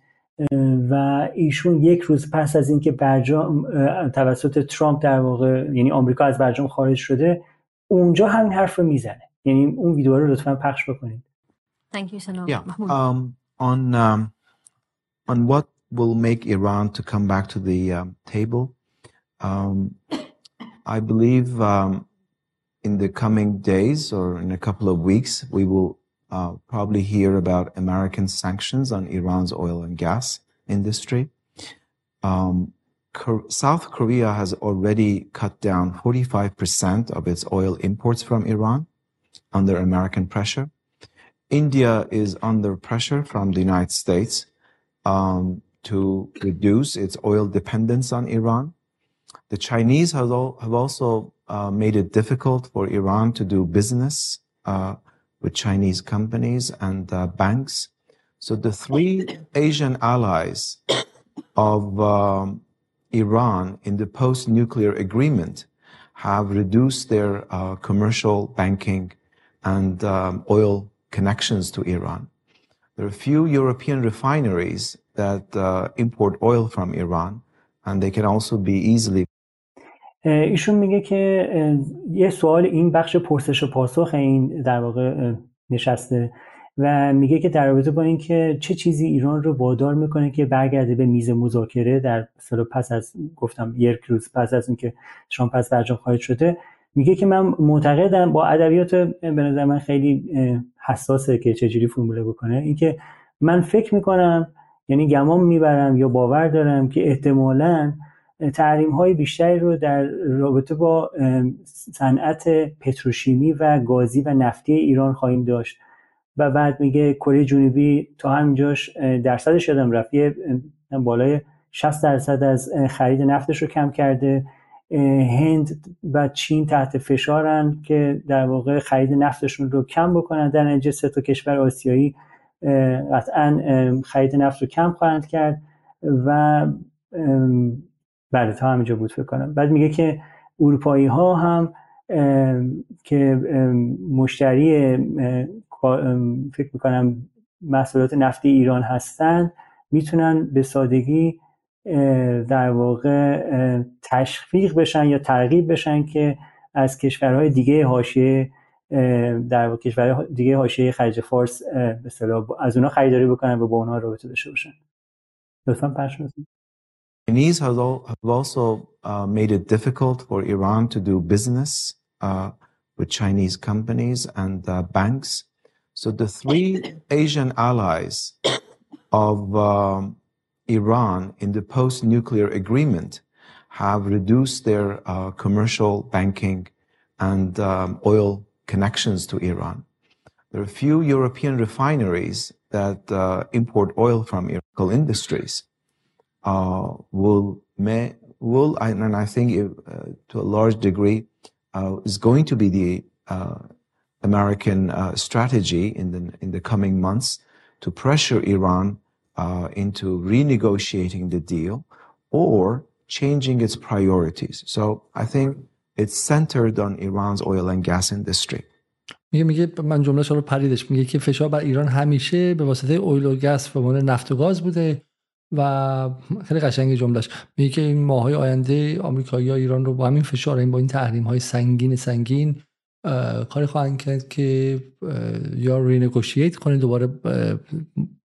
و 0.90 1.28
ایشون 1.34 1.84
یک 1.84 2.02
روز 2.02 2.32
پس 2.32 2.56
از 2.56 2.70
اینکه 2.70 2.92
برجام 2.92 3.68
توسط 4.10 4.66
ترامپ 4.66 5.04
در 5.04 5.20
واقع 5.20 5.66
یعنی 5.74 5.92
آمریکا 5.92 6.26
از 6.26 6.38
برجام 6.38 6.68
خارج 6.68 6.98
شده 6.98 7.42
اونجا 7.88 8.28
همین 8.28 8.54
حرف 8.54 8.76
رو 8.76 8.86
می‌زنه. 8.86 9.31
یعنی 9.45 9.67
اون 9.67 9.93
ویدیو 9.95 10.19
رو 10.19 10.27
لطفا 10.27 10.55
پخش 10.55 10.91
بکنید 10.91 11.23
Thank 11.93 12.13
you, 12.13 12.21
Sanam. 12.21 12.49
Yeah. 12.49 12.63
Um, 12.91 13.37
on 13.59 13.95
um, 13.95 14.21
on 15.29 15.47
what 15.47 15.67
will 15.91 16.15
make 16.15 16.45
Iran 16.47 16.91
to 16.97 17.03
come 17.03 17.27
back 17.27 17.49
to 17.55 17.59
the 17.59 17.93
um, 17.93 18.17
table. 18.27 18.75
Um, 19.41 19.97
I 20.85 21.01
believe 21.01 21.61
um, 21.61 22.07
in 22.83 22.99
the 22.99 23.09
coming 23.09 23.59
days 23.59 24.13
or 24.13 24.41
in 24.41 24.51
a 24.53 24.59
couple 24.59 24.89
of 24.89 24.99
weeks, 25.01 25.47
we 25.51 25.65
will 25.65 25.99
uh, 26.31 26.53
probably 26.69 27.03
hear 27.03 27.37
about 27.37 27.73
American 27.77 28.29
sanctions 28.29 28.93
on 28.93 29.07
Iran's 29.07 29.53
oil 29.53 29.83
and 29.83 29.97
gas 29.97 30.41
industry. 30.69 31.31
Um, 32.23 32.73
South 33.49 33.91
Korea 33.91 34.35
has 34.35 34.53
already 34.55 35.29
cut 35.33 35.61
down 35.61 35.95
45% 35.95 37.11
of 37.11 37.27
its 37.27 37.45
oil 37.51 37.77
imports 37.77 38.23
from 38.23 38.45
Iran 38.45 38.87
under 39.54 39.78
American 39.78 40.28
pressure. 40.28 40.70
India 41.50 42.08
is 42.12 42.38
under 42.42 42.78
pressure 42.78 43.24
from 43.24 43.52
the 43.52 43.60
United 43.60 43.92
States 43.92 44.46
um, 45.06 45.62
to 45.84 46.32
reduce 46.42 46.96
its 46.96 47.18
oil 47.26 47.48
dependence 47.48 48.12
on 48.12 48.28
Iran. 48.28 48.74
The 49.50 49.58
Chinese 49.58 50.14
have, 50.14 50.30
have 50.30 50.74
also 50.74 51.34
uh, 51.48 51.70
made 51.72 51.96
it 51.96 52.14
difficult 52.14 52.70
for 52.72 52.88
Iran 52.88 53.34
to 53.34 53.44
do 53.44 53.66
business 53.66 54.40
uh, 54.66 54.96
with 55.42 55.54
Chinese 55.54 56.00
companies 56.00 56.72
and 56.80 57.12
uh, 57.12 57.28
banks. 57.28 57.90
So 58.40 58.56
the 58.56 58.72
three 58.72 59.40
Asian 59.54 59.98
allies 60.02 60.78
of 61.58 62.00
um, 62.00 62.62
Iran 63.12 63.80
in 63.84 63.98
the 63.98 64.08
post-nuclear 64.08 64.94
agreement 64.94 65.66
have 66.14 66.52
reduced 66.52 67.10
their 67.10 67.46
uh, 67.54 67.76
commercial 67.76 68.48
banking 68.48 69.12
and 69.64 70.04
um, 70.04 70.46
oil 70.50 70.92
connections 71.12 71.72
to 71.72 71.82
Iran. 71.84 72.28
There 72.96 73.06
are 73.06 73.10
a 73.10 73.12
few 73.12 73.46
European 73.46 74.02
refineries 74.02 74.98
that 75.16 75.56
uh, 75.56 75.90
import 75.98 76.38
oil 76.42 76.68
from 76.68 76.94
Iran 76.94 77.42
and 77.86 78.02
they 78.02 78.12
can 78.12 78.26
also 78.26 78.58
be 78.58 78.74
easily 78.74 79.26
ایشون 80.24 80.76
میگه 80.76 81.02
که 81.02 81.50
یه 82.12 82.30
سوال 82.30 82.66
این 82.66 82.92
بخش 82.92 83.16
پرسش 83.16 83.64
و 83.64 83.72
پاسخ 83.72 84.10
این 84.14 84.62
در 84.62 84.80
واقع 84.80 85.34
نشسته 85.70 86.32
و 86.78 87.14
میگه 87.14 87.40
که 87.40 87.50
در 87.50 87.68
رابطه 87.68 87.92
با 87.92 88.02
اینکه 88.02 88.58
چه 88.62 88.74
چیزی 88.74 89.06
ایران 89.06 89.44
رو 89.44 89.54
وادار 89.54 89.94
می‌کنه 89.94 90.32
که 90.32 90.46
برگرده 90.46 90.96
به 90.96 91.06
میز 91.06 91.30
مذاکره 91.30 92.00
در 92.00 92.28
سال 92.38 92.64
پس 92.64 92.92
از 92.92 93.14
گفتم 93.36 93.74
یک 93.78 94.00
روز 94.08 94.30
پس 94.34 94.54
از 94.54 94.70
اینکه 94.70 94.94
شام 95.30 95.50
پس 95.50 95.70
برجام 95.70 95.98
خواهد 95.98 96.20
شده 96.20 96.58
میگه 96.96 97.16
که 97.16 97.26
من 97.26 97.54
معتقدم 97.60 98.32
با 98.32 98.46
ادبیات 98.46 98.96
به 98.96 99.32
نظر 99.32 99.66
من 99.66 99.80
خیلی 99.80 100.32
حساسه 100.86 101.38
که 101.38 101.54
چجوری 101.54 101.88
فرموله 101.88 102.24
بکنه. 102.24 102.58
اینکه 102.58 102.98
من 103.42 103.62
فکر 103.62 103.96
می‌کنم 103.96 104.48
یعنی 104.88 105.08
گمان 105.08 105.42
می‌برم 105.42 105.98
یا 105.98 106.10
باور 106.10 106.48
دارم 106.48 106.90
که 106.90 107.08
احتمالا 107.08 107.94
تحریم 108.54 108.92
های 108.92 109.14
بیشتری 109.14 109.60
رو 109.60 109.78
در 109.78 110.04
رابطه 110.28 110.76
با 110.76 111.12
صنعت 111.94 112.50
پتروشیمی 112.80 113.54
و 113.54 113.80
گازی 113.80 114.22
و 114.22 114.34
نفتی 114.34 114.74
ایران 114.74 115.14
خواهیم 115.14 115.44
داشت. 115.44 115.78
و 116.38 116.52
بعد 116.52 116.80
میگه 116.80 117.14
کره 117.14 117.46
جنوبی 117.46 118.08
تا 118.18 118.30
همینجاش 118.30 118.90
درصدش 119.24 119.68
یادم 119.68 119.92
رفت 119.92 120.14
یه 120.14 120.36
بالای 120.92 121.42
60 121.72 122.04
درصد 122.04 122.44
از 122.44 122.70
خرید 122.90 123.22
نفتش 123.22 123.62
رو 123.62 123.68
کم 123.68 123.92
کرده. 123.92 124.46
هند 124.92 125.96
و 126.14 126.28
چین 126.28 126.66
تحت 126.66 126.98
فشارن 126.98 127.78
که 127.84 128.22
در 128.28 128.46
واقع 128.46 128.80
خرید 128.80 129.14
نفتشون 129.14 129.72
رو 129.72 129.84
کم 129.84 130.14
بکنن. 130.14 130.50
در 130.50 130.64
نتیجه 130.64 130.92
سه 130.92 131.10
تا 131.10 131.22
کشور 131.22 131.58
آسیایی 131.58 132.16
قطعا 133.14 133.62
خرید 134.06 134.36
نفت 134.36 134.62
رو 134.62 134.68
کم 134.68 134.92
خواهند 134.92 135.26
کرد 135.26 135.62
و 136.26 136.68
بله 138.32 138.54
تا 138.54 138.72
همینجا 138.72 138.96
بود 138.96 139.12
فکر 139.12 139.24
کنم. 139.24 139.54
بعد 139.54 139.72
میگه 139.72 139.90
که 139.90 140.22
اروپایی 140.60 141.06
ها 141.06 141.36
هم 141.36 141.74
که 143.04 143.40
مشتری 144.12 144.98
فکر 146.54 146.70
می‌کنم 146.74 147.16
محصولات 147.62 148.14
نفتی 148.14 148.50
ایران 148.50 148.82
هستن 148.82 149.52
می‌تونن 149.92 150.50
به 150.54 150.62
سادگی 150.62 151.40
در 152.50 152.70
واقع 152.70 153.84
تشویق 154.02 154.76
بشن 154.76 155.06
یا 155.06 155.20
ترغیب 155.20 155.72
بشن 155.72 156.04
که 156.06 156.38
از 156.74 156.98
کشورهای 156.98 157.50
دیگه 157.50 157.86
حاشیه 157.86 158.52
در 159.50 159.68
واقع 159.68 159.82
کشورهای 159.82 160.28
دیگه 160.34 160.58
حاشیه 160.58 160.92
خلیج 160.92 161.22
فارس 161.22 161.62
به 162.04 162.46
از 162.60 162.78
اونها 162.78 162.90
خریداری 162.90 163.26
بکنن 163.26 163.60
و 163.60 163.68
با 163.68 163.78
اونها 163.78 163.98
رابطه 163.98 164.28
داشته 164.28 164.50
باشن 164.50 164.74
لطفا 165.68 165.90
پخش 165.90 166.22
Chinese 167.30 167.60
have 167.60 167.80
also 167.80 168.90
uh, 169.04 169.26
made 169.26 169.52
it 169.52 169.68
difficult 169.68 170.24
for 170.28 170.44
Iran 170.44 170.88
to 170.90 171.00
do 171.00 171.20
business 171.22 171.94
uh, 172.20 172.52
with 172.98 173.10
Chinese 173.10 173.56
companies 173.56 174.28
and 174.36 174.68
uh, 174.68 174.82
banks. 174.82 175.46
So 175.94 176.12
the 176.12 176.28
three 176.28 176.82
Asian 177.12 177.54
allies 177.58 178.34
of 179.12 179.56
um, 179.56 180.18
Iran 180.74 181.34
in 181.40 181.52
the 181.52 181.62
post-nuclear 181.62 182.48
agreement 182.48 183.22
have 183.70 184.06
reduced 184.06 184.66
their 184.66 184.88
uh, 185.10 185.32
commercial 185.32 186.04
banking 186.04 186.68
and 187.20 187.60
um, 187.60 188.00
oil 188.06 188.46
connections 188.68 189.26
to 189.28 189.38
Iran. 189.38 189.86
There 190.52 190.62
are 190.62 190.66
few 190.68 191.02
European 191.02 191.58
refineries 191.58 192.52
that 192.72 193.12
uh, 193.12 193.46
import 193.54 193.94
oil 193.98 194.24
from 194.24 194.50
Iraqi 194.50 194.96
industries. 194.96 195.64
Uh, 196.44 196.96
will 197.12 197.62
may, 197.78 198.16
will 198.40 198.76
and 198.78 199.16
I 199.16 199.26
think 199.26 199.52
it, 199.52 199.72
uh, 199.88 200.10
to 200.30 200.40
a 200.40 200.48
large 200.58 200.80
degree 200.80 201.28
uh, 201.74 201.98
is 202.04 202.18
going 202.18 202.46
to 202.46 202.56
be 202.56 202.70
the 202.70 203.04
uh, 203.28 203.60
American 204.24 204.92
strategy 205.16 205.88
in 205.88 206.12
the 206.12 206.34
in 206.42 206.52
the 206.52 206.62
coming 206.62 207.00
months 207.00 207.40
to 207.82 207.90
pressure 207.92 208.42
Iran 208.44 209.00
uh, 209.38 209.68
into 209.76 210.20
renegotiating 210.20 211.30
the 211.32 211.40
deal 211.40 211.86
or 212.32 212.86
changing 213.08 213.62
its 213.62 213.76
priorities. 213.76 214.64
So 214.66 215.04
I 215.16 215.26
think 215.26 215.58
it's 215.98 216.18
centered 216.18 216.80
on 216.80 216.98
Iran's 217.00 217.42
oil 217.42 217.70
and 217.70 217.84
gas 217.84 218.12
industry. 218.12 218.64
میگه 219.32 219.44
میگه 219.44 219.72
من 219.84 220.02
جمله 220.04 220.28
رو 220.28 220.42
پریدش 220.42 220.92
میگه 220.92 221.06
که 221.06 221.20
فشار 221.20 221.50
بر 221.50 221.60
ایران 221.60 221.88
همیشه 221.88 222.54
به 222.54 222.64
واسطه 222.64 222.94
اویل 222.94 223.26
و 223.26 223.36
گس 223.36 223.70
به 223.70 223.80
عنوان 223.80 223.98
نفت 223.98 224.32
و 224.32 224.36
گاز 224.36 224.62
بوده 224.62 225.02
و 225.52 226.10
خیلی 226.46 226.60
قشنگ 226.60 226.96
جملهش 226.96 227.30
میگه 227.58 227.70
که 227.70 227.82
این 227.82 228.04
ماهای 228.04 228.34
آینده 228.34 229.02
آمریکایی 229.02 229.46
یا 229.46 229.56
ایران 229.56 229.86
رو 229.86 229.94
با 229.94 230.08
همین 230.08 230.24
فشار 230.24 230.58
این 230.58 230.72
با 230.72 230.78
این 230.78 230.88
تحریم 230.88 231.24
های 231.24 231.40
سنگین 231.40 231.96
سنگین 231.96 232.62
کاری 233.50 233.66
خواهند 233.66 233.98
کرد 233.98 234.28
که 234.28 234.80
یا 235.56 235.80
رینگوشییت 235.80 236.56
کنه 236.56 236.78
دوباره 236.78 237.10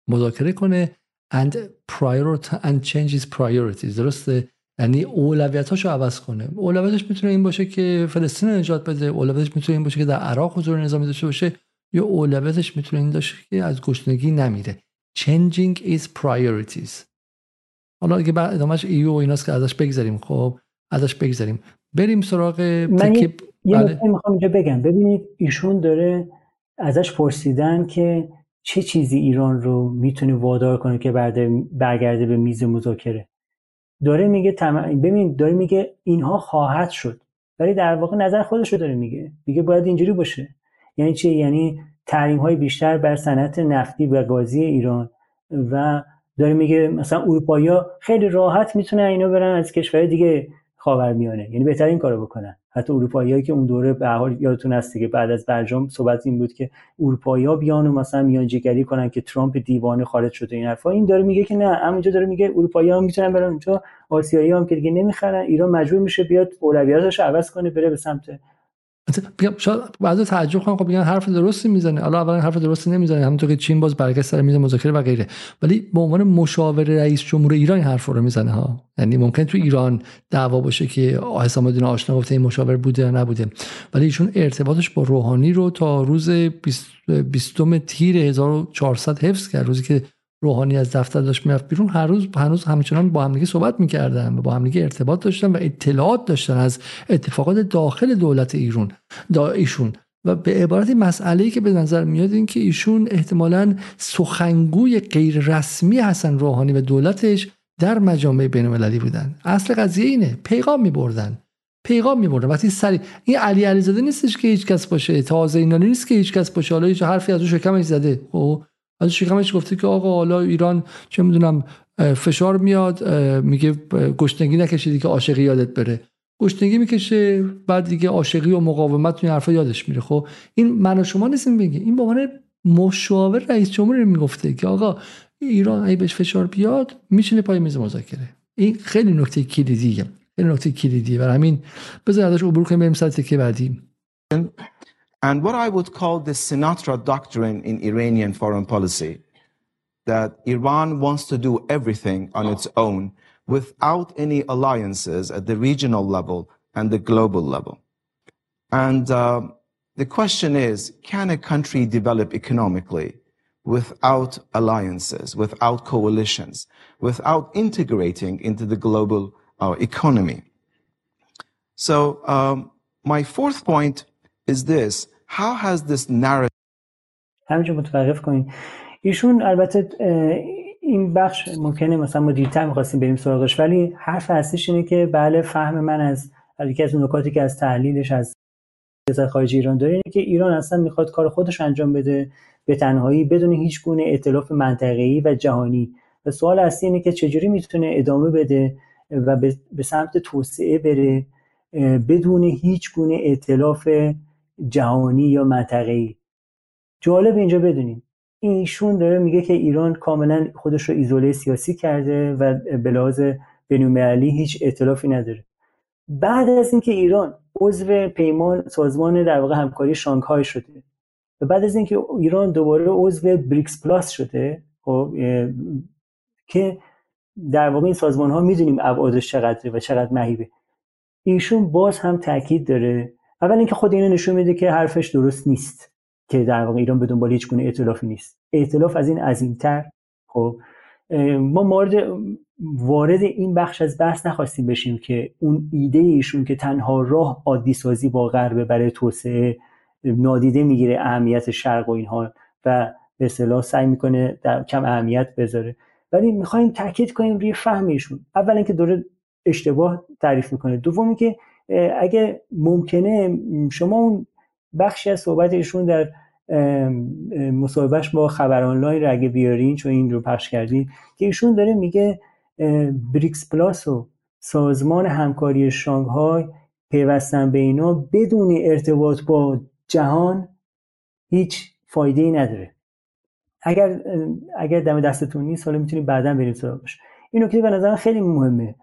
مذاکره 0.08 0.52
کنه 0.52 0.92
and 1.34 1.56
priority 1.92 2.56
and 2.64 2.88
changes 2.88 3.26
priorities. 3.38 3.98
درسته؟ 3.98 4.48
یعنی 4.80 5.04
اولویتاشو 5.04 5.90
عوض 5.90 6.20
کنه. 6.20 6.50
اولویتش 6.56 7.10
می‌تونه 7.10 7.32
این 7.32 7.44
باشه 7.44 7.66
که 7.66 8.08
فلسطین 8.10 8.50
نجات 8.50 8.90
بده. 8.90 9.06
اولویتش 9.06 9.56
می‌تونه 9.56 9.78
این 9.78 9.84
باشه 9.84 10.00
که 10.00 10.06
در 10.06 10.20
عراق 10.20 10.58
حضور 10.58 10.82
نظامی 10.82 11.06
داشته 11.06 11.28
باشه. 11.28 11.52
یا 11.94 12.04
اولویتش 12.04 12.78
می‌تونه 12.78 13.02
این 13.02 13.12
باشه 13.12 13.36
که 13.50 13.64
از 13.64 13.82
گشنگی 13.82 14.32
نمیره. 14.32 14.78
Changing 15.20 15.80
is 15.80 16.02
priorities. 16.22 16.92
حالا 18.02 18.16
اگه 18.16 18.32
بعد 18.32 18.54
ادامهش 18.54 18.86
ایو 18.86 19.12
و 19.12 19.16
ایناست 19.16 19.46
که 19.46 19.52
ازش 19.52 19.76
بگذاریم 19.76 20.18
خب 20.18 20.60
ازش 20.92 21.16
بگذاریم 21.16 21.60
بریم 21.94 22.22
سراغ 22.22 22.62
من 22.62 23.16
یه 23.16 23.34
بله. 23.66 24.00
می‌خوام 24.04 24.22
اینجا 24.30 24.48
بگم. 24.48 24.82
ببینید 24.82 25.22
ایشون 25.38 25.80
داره 25.80 26.28
ازش 26.78 27.14
پرسیدن 27.14 27.86
که 27.86 28.30
چه 28.68 28.82
چیزی 28.82 29.18
ایران 29.20 29.62
رو 29.62 29.90
می‌تونه 29.90 30.36
وادار 30.36 30.78
کنه 30.78 30.98
که 30.98 31.12
برگرده 31.72 32.26
به 32.26 32.38
میز 32.38 32.64
مذاکره؟ 32.64 33.28
داره 34.06 34.28
میگه 34.28 34.52
تم... 34.52 35.02
ببین 35.02 35.36
داره 35.36 35.54
میگه 35.54 35.94
اینها 36.04 36.38
خواهد 36.38 36.90
شد 36.90 37.22
ولی 37.60 37.74
در 37.74 37.96
واقع 37.96 38.18
نظر 38.18 38.44
خودش 38.44 38.74
رو 38.74 38.80
داره 38.80 38.96
میگه. 38.96 39.32
میگه 39.46 39.62
باید 39.62 39.86
اینجوری 39.86 40.12
باشه. 40.12 40.50
یعنی 40.98 41.14
چی؟ 41.14 41.36
یعنی 41.36 41.80
تحریم 42.06 42.38
های 42.38 42.56
بیشتر 42.56 42.98
بر 42.98 43.16
صنعت 43.16 43.60
نفتی 43.60 44.06
و 44.06 44.24
گازی 44.24 44.64
ایران 44.64 45.10
و 45.52 46.04
داره 46.38 46.54
میگه 46.54 46.88
مثلا 46.88 47.22
اروپایی 47.22 47.70
خیلی 48.02 48.30
راحت 48.30 48.76
می‌تونه 48.76 49.04
اینا 49.04 49.28
برن 49.28 49.56
از 49.56 49.72
کشور 49.72 50.06
دیگه. 50.06 50.48
خاورمیانه. 50.86 51.50
یعنی 51.52 51.64
بهتر 51.64 51.86
این 51.86 52.00
کارو 52.00 52.22
بکنن. 52.22 52.56
حتی 52.70 52.94
اروپاییایی 52.94 53.44
که 53.44 53.54
اون 53.54 53.66
دوره 53.66 53.94
به 53.94 54.08
حال 54.08 54.38
یادتون 54.40 54.74
هست 54.74 54.98
که 55.00 55.08
بعد 55.08 55.32
از 55.32 55.46
برجام 55.46 55.88
صحبت 55.88 56.28
این 56.28 56.38
بود 56.38 56.54
که 56.54 56.70
اروپایی‌ها 57.00 57.56
بیان 57.56 57.88
و 57.88 57.92
مثلا 57.92 58.24
میانجیگری 58.24 58.84
کنن 58.84 59.10
که 59.10 59.22
ترامپ 59.22 59.58
دیوانه 59.58 60.06
خارج 60.06 60.32
شده 60.32 60.56
این 60.56 60.66
حرفا. 60.66 60.90
این 60.90 61.06
داره 61.06 61.24
میگه 61.24 61.44
که 61.44 61.56
نه 61.56 61.74
همونجا 61.76 62.12
داره 62.12 62.26
میگه 62.26 62.50
اروپایی‌ها 62.50 63.00
می‌تونن 63.00 63.34
برن 63.34 63.50
اونجا 63.50 63.84
آسیایی 64.10 64.52
هم 64.52 64.66
که 64.66 64.76
دیگه 64.76 64.92
نمی‌خرن. 64.92 65.42
ایران 65.42 65.70
مجبور 65.70 66.00
میشه 66.00 66.24
بیاد 66.24 66.50
اولویتش 66.60 67.20
عوض 67.20 67.52
کنه 67.52 67.70
بره 67.70 67.90
به 67.90 67.96
سمت 67.96 68.22
شاید 69.58 69.80
بعضی 70.00 70.24
تعجب 70.24 70.60
کنن 70.60 70.76
خب 70.76 70.88
میگن 70.88 71.02
حرف 71.02 71.30
درستی 71.30 71.70
می‌زنه. 71.70 72.02
حالا 72.02 72.22
اولا 72.22 72.42
حرف 72.42 72.58
درستی 72.58 72.92
نمی‌زنه 72.92 73.26
همونطور 73.26 73.50
که 73.50 73.58
چین 73.58 73.80
باز 73.80 73.96
برگشت 73.96 74.26
سر 74.26 74.42
میز 74.42 74.56
مذاکره 74.56 74.92
و 74.92 75.02
غیره. 75.02 75.28
ولی 75.62 75.80
به 75.94 76.00
عنوان 76.00 76.24
مشاور 76.24 76.84
رئیس 76.84 77.22
جمهور 77.22 77.54
ایران 77.54 77.78
این 77.78 77.88
حرف 77.88 78.06
رو 78.06 78.22
می‌زنه 78.22 78.52
ها. 78.52 78.82
یعنی 78.98 79.18
ممکن 79.18 79.44
تو 79.44 79.58
ایران 79.58 80.02
دعوا 80.32 80.62
باشه 80.62 80.88
که 80.88 81.20
حسام 81.42 81.66
الدین 81.66 81.84
آشنا 81.84 82.18
گفته 82.18 82.36
این 82.36 82.42
مشاور 82.42 82.78
بوده 82.78 83.02
یا 83.02 83.12
نبوده. 83.12 83.46
ولی 83.94 84.06
ایشون 84.06 84.32
ارتباطش 84.36 84.90
با 84.90 85.04
روحانی 85.04 85.54
رو 85.54 85.70
تا 85.70 86.04
روز 86.04 86.30
20 86.30 86.86
تیر 87.88 88.18
1400 88.18 89.20
حفظ 89.20 89.48
کرد. 89.48 89.68
روزی 89.68 89.84
که 89.84 90.04
روحانی 90.46 90.78
از 90.78 90.96
دفتر 90.96 91.22
داشت 91.22 91.46
می‌رفت 91.46 91.68
بیرون. 91.68 91.90
هر 91.90 92.08
روز 92.08 92.28
هنوز 92.36 92.64
همچنان 92.64 93.10
با 93.10 93.24
همدیگه 93.24 93.46
صحبت 93.46 93.80
می‌کردن 93.80 94.38
و 94.38 94.42
با 94.42 94.52
همدیگه 94.52 94.82
ارتباط 94.82 95.24
داشتن 95.24 95.52
و 95.52 95.58
اطلاعات 95.62 96.26
داشتن 96.26 96.58
از 96.58 96.80
اتفاقات 97.10 97.58
داخل 97.58 98.16
دولت 98.16 98.56
ایران 98.56 98.92
دا 99.34 99.52
ایشون. 99.52 99.94
و 100.26 100.36
به 100.36 100.64
عبارت 100.64 100.90
مسئله 100.90 101.50
که 101.50 101.62
به 101.62 101.74
نظر 101.74 102.04
میاد 102.04 102.34
این 102.34 102.46
که 102.46 102.60
ایشون 102.60 103.08
احتمالا 103.12 103.76
سخنگوی 103.98 105.00
غیر 105.00 105.40
رسمی 105.40 105.98
حسن 106.00 106.40
روحانی 106.40 106.74
و 106.74 106.82
دولتش 106.82 107.48
در 107.82 108.00
مجامع 108.00 108.48
بین 108.48 108.66
المللی 108.66 109.00
بودن. 109.00 109.36
اصل 109.46 109.74
قضیه 109.74 110.06
اینه 110.06 110.38
پیغام 110.44 110.82
میبردن. 110.82 111.38
پیغام 111.88 112.20
میبردن. 112.20 112.48
وقتی 112.48 112.70
سری 112.70 113.00
این 113.24 113.38
علی 113.38 113.64
علیزاده 113.64 114.02
نیستش 114.02 114.38
که 114.38 114.48
هیچ 114.48 114.66
کس 114.66 114.88
باشه 114.88 115.22
تازه 115.22 115.60
اینا 115.60 115.78
نیست 115.78 116.08
که 116.08 116.16
هیچ 116.16 116.34
کس 116.34 116.52
باشه. 116.52 116.76
حالا 116.76 116.88
هیچ 116.88 117.04
حرفی 117.04 117.32
از 117.32 117.42
اون 117.42 117.50
شکمش 117.50 117.86
زده. 117.86 118.22
خب؟ 118.32 118.64
از 119.00 119.12
شکمش 119.12 119.56
گفته 119.56 119.76
که 119.76 119.88
آقا 119.88 120.16
حالا 120.16 120.40
ایران 120.40 120.84
چه 121.10 121.24
می‌دونم 121.24 121.64
فشار 121.98 122.58
میاد 122.58 123.10
میگه 123.44 123.74
گشنگی 124.18 124.58
نکشیدی 124.58 125.00
که 125.00 125.08
عاشقی 125.08 125.44
یادت 125.44 125.74
بره. 125.74 126.02
گشنگی 126.42 126.78
می‌کشه 126.78 127.44
بعد 127.44 127.90
دیگه 127.90 128.10
عاشقی 128.10 128.52
و 128.52 128.60
مقاومت 128.60 129.24
این 129.24 129.34
حرفا 129.34 129.52
یادش 129.52 129.90
میره. 129.90 130.02
خب 130.02 130.28
این 130.56 130.72
من 130.72 131.00
و 131.00 131.04
شما 131.04 131.28
نیستیم 131.28 131.58
بگه 131.58 131.80
این 131.80 131.96
به 131.96 132.02
عنوان 132.02 132.28
مشاور 132.66 133.40
رئیس 133.50 133.72
جمهور 133.72 134.04
می‌گفته 134.04 134.54
که 134.54 134.68
آقا 134.68 134.98
ایران 135.42 135.88
اگه 135.88 135.96
بهش 135.96 136.16
فشار 136.16 136.48
بیاد 136.48 136.96
میشینه 137.10 137.42
پای 137.42 137.60
میز 137.60 137.78
مذاکره. 137.78 138.30
این 138.58 138.78
خیلی 138.84 139.14
نکته 139.14 139.44
کلیدیه 139.44 140.06
خیلی 140.36 140.50
نکته 140.50 140.72
کلیدیه. 140.72 141.20
برای 141.20 141.36
همین 141.36 141.60
بذار 142.08 142.26
ازش 142.26 142.44
عبور 142.44 142.64
کنیم 142.64 142.80
بریم 142.80 142.94
سر 142.94 143.10
که 143.10 143.38
بعدی. 143.38 143.82
And 145.22 145.44
what 145.44 145.56
I 145.56 145.70
would 145.70 145.94
call 145.94 146.20
the 146.20 146.32
Sinatra 146.32 147.04
doctrine 147.04 147.64
in 147.64 147.82
Iranian 147.82 148.34
foreign 148.34 148.66
policy 148.66 149.22
that 150.06 150.40
Iran 150.46 151.00
wants 151.00 151.26
to 151.26 151.38
do 151.38 151.66
everything 151.70 152.32
on 152.34 152.46
its 152.48 152.68
own 152.78 153.12
without 153.48 154.14
any 154.18 154.44
alliances 154.48 155.32
at 155.32 155.46
the 155.46 155.58
regional 155.58 156.06
level 156.06 156.50
and 156.76 156.92
the 156.92 157.00
global 157.00 157.42
level. 157.42 157.80
And 158.72 159.10
uh, 159.10 159.42
the 159.96 160.06
question 160.06 160.56
is 160.56 160.94
can 161.04 161.30
a 161.30 161.38
country 161.38 161.86
develop 161.86 162.34
economically 162.34 163.16
without 163.64 164.38
alliances, 164.54 165.36
without 165.36 165.86
coalitions, 165.86 166.68
without 167.00 167.50
integrating 167.56 168.40
into 168.42 168.66
the 168.66 168.76
global 168.76 169.34
uh, 169.60 169.76
economy? 169.80 170.44
So, 171.76 172.22
um, 172.28 172.72
my 173.04 173.24
fourth 173.24 173.66
point 173.66 174.06
is 174.48 174.66
this? 174.66 175.08
How 175.28 175.54
has 175.56 175.84
this 175.84 176.10
narrative 176.10 176.50
همینجا 177.48 177.74
متوقف 177.74 178.22
کنیم 178.22 178.54
ایشون 179.02 179.42
البته 179.42 179.90
این 180.82 181.14
بخش 181.14 181.50
ممکنه 181.58 181.98
مثلا 181.98 182.22
ما 182.22 182.32
دیرتر 182.32 182.66
می‌خواستیم 182.66 183.00
بریم 183.00 183.16
سراغش 183.16 183.60
ولی 183.60 183.94
حرف 183.98 184.32
اصلیش 184.32 184.70
اینه 184.70 184.84
که 184.84 185.10
بله 185.14 185.42
فهم 185.42 185.80
من 185.80 186.02
از 186.02 186.32
یکی 186.60 186.84
از 186.84 186.96
نکاتی 186.96 187.32
که 187.32 187.42
از 187.42 187.60
تحلیلش 187.60 188.12
از 188.12 188.34
سیاست 189.10 189.28
خارجی 189.28 189.58
ایران 189.58 189.78
داره 189.78 189.92
اینه 189.92 190.12
که 190.14 190.20
ایران 190.20 190.54
اصلا 190.54 190.80
می‌خواد 190.80 191.12
کار 191.12 191.30
خودش 191.30 191.62
انجام 191.62 191.94
بده 191.94 192.32
به 192.66 192.76
تنهایی 192.76 193.24
بدون 193.24 193.54
هیچ 193.54 193.84
گونه 193.84 194.04
ائتلاف 194.04 194.52
منطقه‌ای 194.52 195.22
و 195.26 195.36
جهانی. 195.36 195.92
و 196.26 196.32
سوال 196.32 196.60
اصلی 196.60 196.90
اینه 196.90 197.02
که 197.02 197.12
چجوری 197.12 197.48
می‌تونه 197.48 197.92
ادامه 197.96 198.30
بده 198.30 198.78
و 199.12 199.36
به 199.72 199.84
سمت 199.84 200.18
توسعه 200.18 200.78
بره 200.78 201.26
بدون 201.98 202.44
هیچ 202.44 202.94
گونه 202.94 203.16
ائتلاف 203.24 203.88
جهانی 204.70 205.30
یا 205.30 205.44
منطقه‌ای. 205.44 206.16
جالب 207.02 207.38
اینجا 207.38 207.60
بدونیم 207.60 208.04
ایشون 208.40 208.98
داره 208.98 209.20
میگه 209.20 209.42
که 209.42 209.54
ایران 209.54 209.94
کاملا 209.94 210.52
خودش 210.56 210.90
رو 210.90 210.96
ایزوله 210.96 211.32
سیاسی 211.32 211.74
کرده 211.74 212.34
و 212.34 212.60
به 212.78 212.92
لحاظ 212.92 213.22
بین‌المللی 213.68 214.32
هیچ 214.32 214.58
ائتلافی 214.62 215.08
نداره. 215.08 215.46
بعد 216.08 216.50
از 216.50 216.72
اینکه 216.72 216.92
ایران 216.92 217.34
عضو 217.56 218.08
پیمان 218.08 218.68
سازمان 218.68 219.24
در 219.24 219.40
واقع 219.40 219.56
همکاری 219.56 219.96
شانگهای 219.96 220.44
شده 220.44 220.84
و 221.42 221.46
بعد 221.46 221.64
از 221.64 221.76
اینکه 221.76 222.00
ایران 222.20 222.52
دوباره 222.52 222.86
عضو 222.90 223.38
بریکس 223.38 223.84
پلاس 223.84 224.10
شده 224.10 224.64
خب 224.82 225.14
که 226.48 226.78
در 227.52 227.70
واقع 227.70 227.86
این 227.86 227.94
سازمان 227.94 228.32
ها 228.32 228.42
می‌دونیم 228.42 228.78
ابعادش 228.82 229.32
چقدره 229.32 229.72
و 229.72 229.80
چقدر 229.80 230.14
مهیبه. 230.14 230.50
ایشون 231.24 231.72
باز 231.72 232.00
هم 232.00 232.18
تاکید 232.18 232.68
داره 232.68 233.14
اول 233.42 233.58
اینکه 233.58 233.76
خود 233.76 233.94
اینو 233.94 234.10
نشون 234.10 234.36
میده 234.36 234.54
که 234.54 234.72
حرفش 234.72 235.10
درست 235.10 235.48
نیست 235.48 235.92
که 236.30 236.44
در 236.44 236.66
واقع 236.66 236.80
ایران 236.80 237.00
به 237.00 237.06
دنبال 237.06 237.32
هیچ 237.32 237.48
گونه 237.48 237.64
ائتلافی 237.64 238.08
نیست. 238.08 238.40
ائتلاف 238.54 238.96
از 238.96 239.10
این 239.10 239.20
عظیمتر. 239.20 239.86
خب 240.28 240.60
ما 241.40 241.64
مورد 241.64 241.94
وارد 242.60 243.22
این 243.22 243.54
بخش 243.54 243.82
از 243.82 243.98
بحث 244.00 244.26
نخواستیم 244.26 244.66
بشیم 244.66 244.98
که 244.98 245.32
اون 245.40 245.70
ایده 245.74 246.00
ایشون 246.00 246.46
که 246.46 246.56
تنها 246.56 247.02
راه 247.02 247.44
عادی 247.46 247.74
سازی 247.74 248.10
با 248.10 248.28
غرب 248.28 248.64
برای 248.64 248.92
توسعه 248.92 249.58
نادیده 250.04 250.64
می‌گیره 250.64 251.00
اهمیت 251.00 251.52
شرق 251.52 251.90
و 251.90 251.92
اینها 251.92 252.34
و 252.66 252.94
به 253.18 253.26
اصطلاح 253.26 253.62
سعی 253.62 253.86
می‌کنه 253.86 254.40
در 254.42 254.64
کم 254.64 254.86
اهمیت 254.86 255.36
بذاره. 255.38 255.76
ولی 256.12 256.32
می‌خوایم 256.32 256.72
تاکید 256.72 257.14
کنیم 257.14 257.38
روی 257.38 257.54
فهم 257.54 257.88
ایشون. 257.88 258.26
اولا 258.36 258.64
که 258.64 258.74
داره 258.74 259.06
اشتباه 259.46 260.06
تعریف 260.22 260.52
می‌کنه. 260.52 260.78
دومی 260.78 261.16
که 261.16 261.36
اگه 262.00 262.42
ممکنه 262.52 263.40
شما 263.72 263.98
اون 263.98 264.28
بخشی 264.80 265.10
از 265.10 265.20
صحبت 265.20 265.54
ایشون 265.54 265.86
در 265.86 266.12
مصاحبهش 267.52 268.10
با 268.10 268.28
خبر 268.28 268.64
آنلاین 268.64 269.02
رو 269.04 269.12
اگه 269.12 269.30
بیارین 269.30 269.76
چون 269.76 269.92
این 269.92 270.12
رو 270.12 270.22
پخش 270.22 270.50
کردین 270.50 270.90
که 271.18 271.26
ایشون 271.26 271.56
داره 271.56 271.74
میگه 271.74 272.20
بریکس 273.14 273.50
پلاس 273.50 273.88
و 273.88 274.10
سازمان 274.40 275.06
همکاری 275.06 275.72
شانگهای 275.72 276.46
پیوستن 276.90 277.52
به 277.52 277.60
اینا 277.60 277.94
بدون 277.94 278.58
ارتباط 278.62 279.22
با 279.22 279.62
جهان 279.88 280.48
هیچ 281.30 281.72
فایده 281.88 282.22
ای 282.22 282.32
نداره. 282.32 282.72
اگر 283.62 284.02
اگر 284.58 284.80
دم 284.80 285.02
دستتون 285.02 285.46
نیست 285.46 285.68
حالا 285.68 285.80
می‌تونید 285.80 286.06
بعدا 286.06 286.34
بریم 286.34 286.54
سراغش. 286.54 287.00
این 287.32 287.44
نکته 287.44 287.62
به 287.62 287.70
نظر 287.70 287.96
خیلی 287.96 288.22
مهمه. 288.22 288.76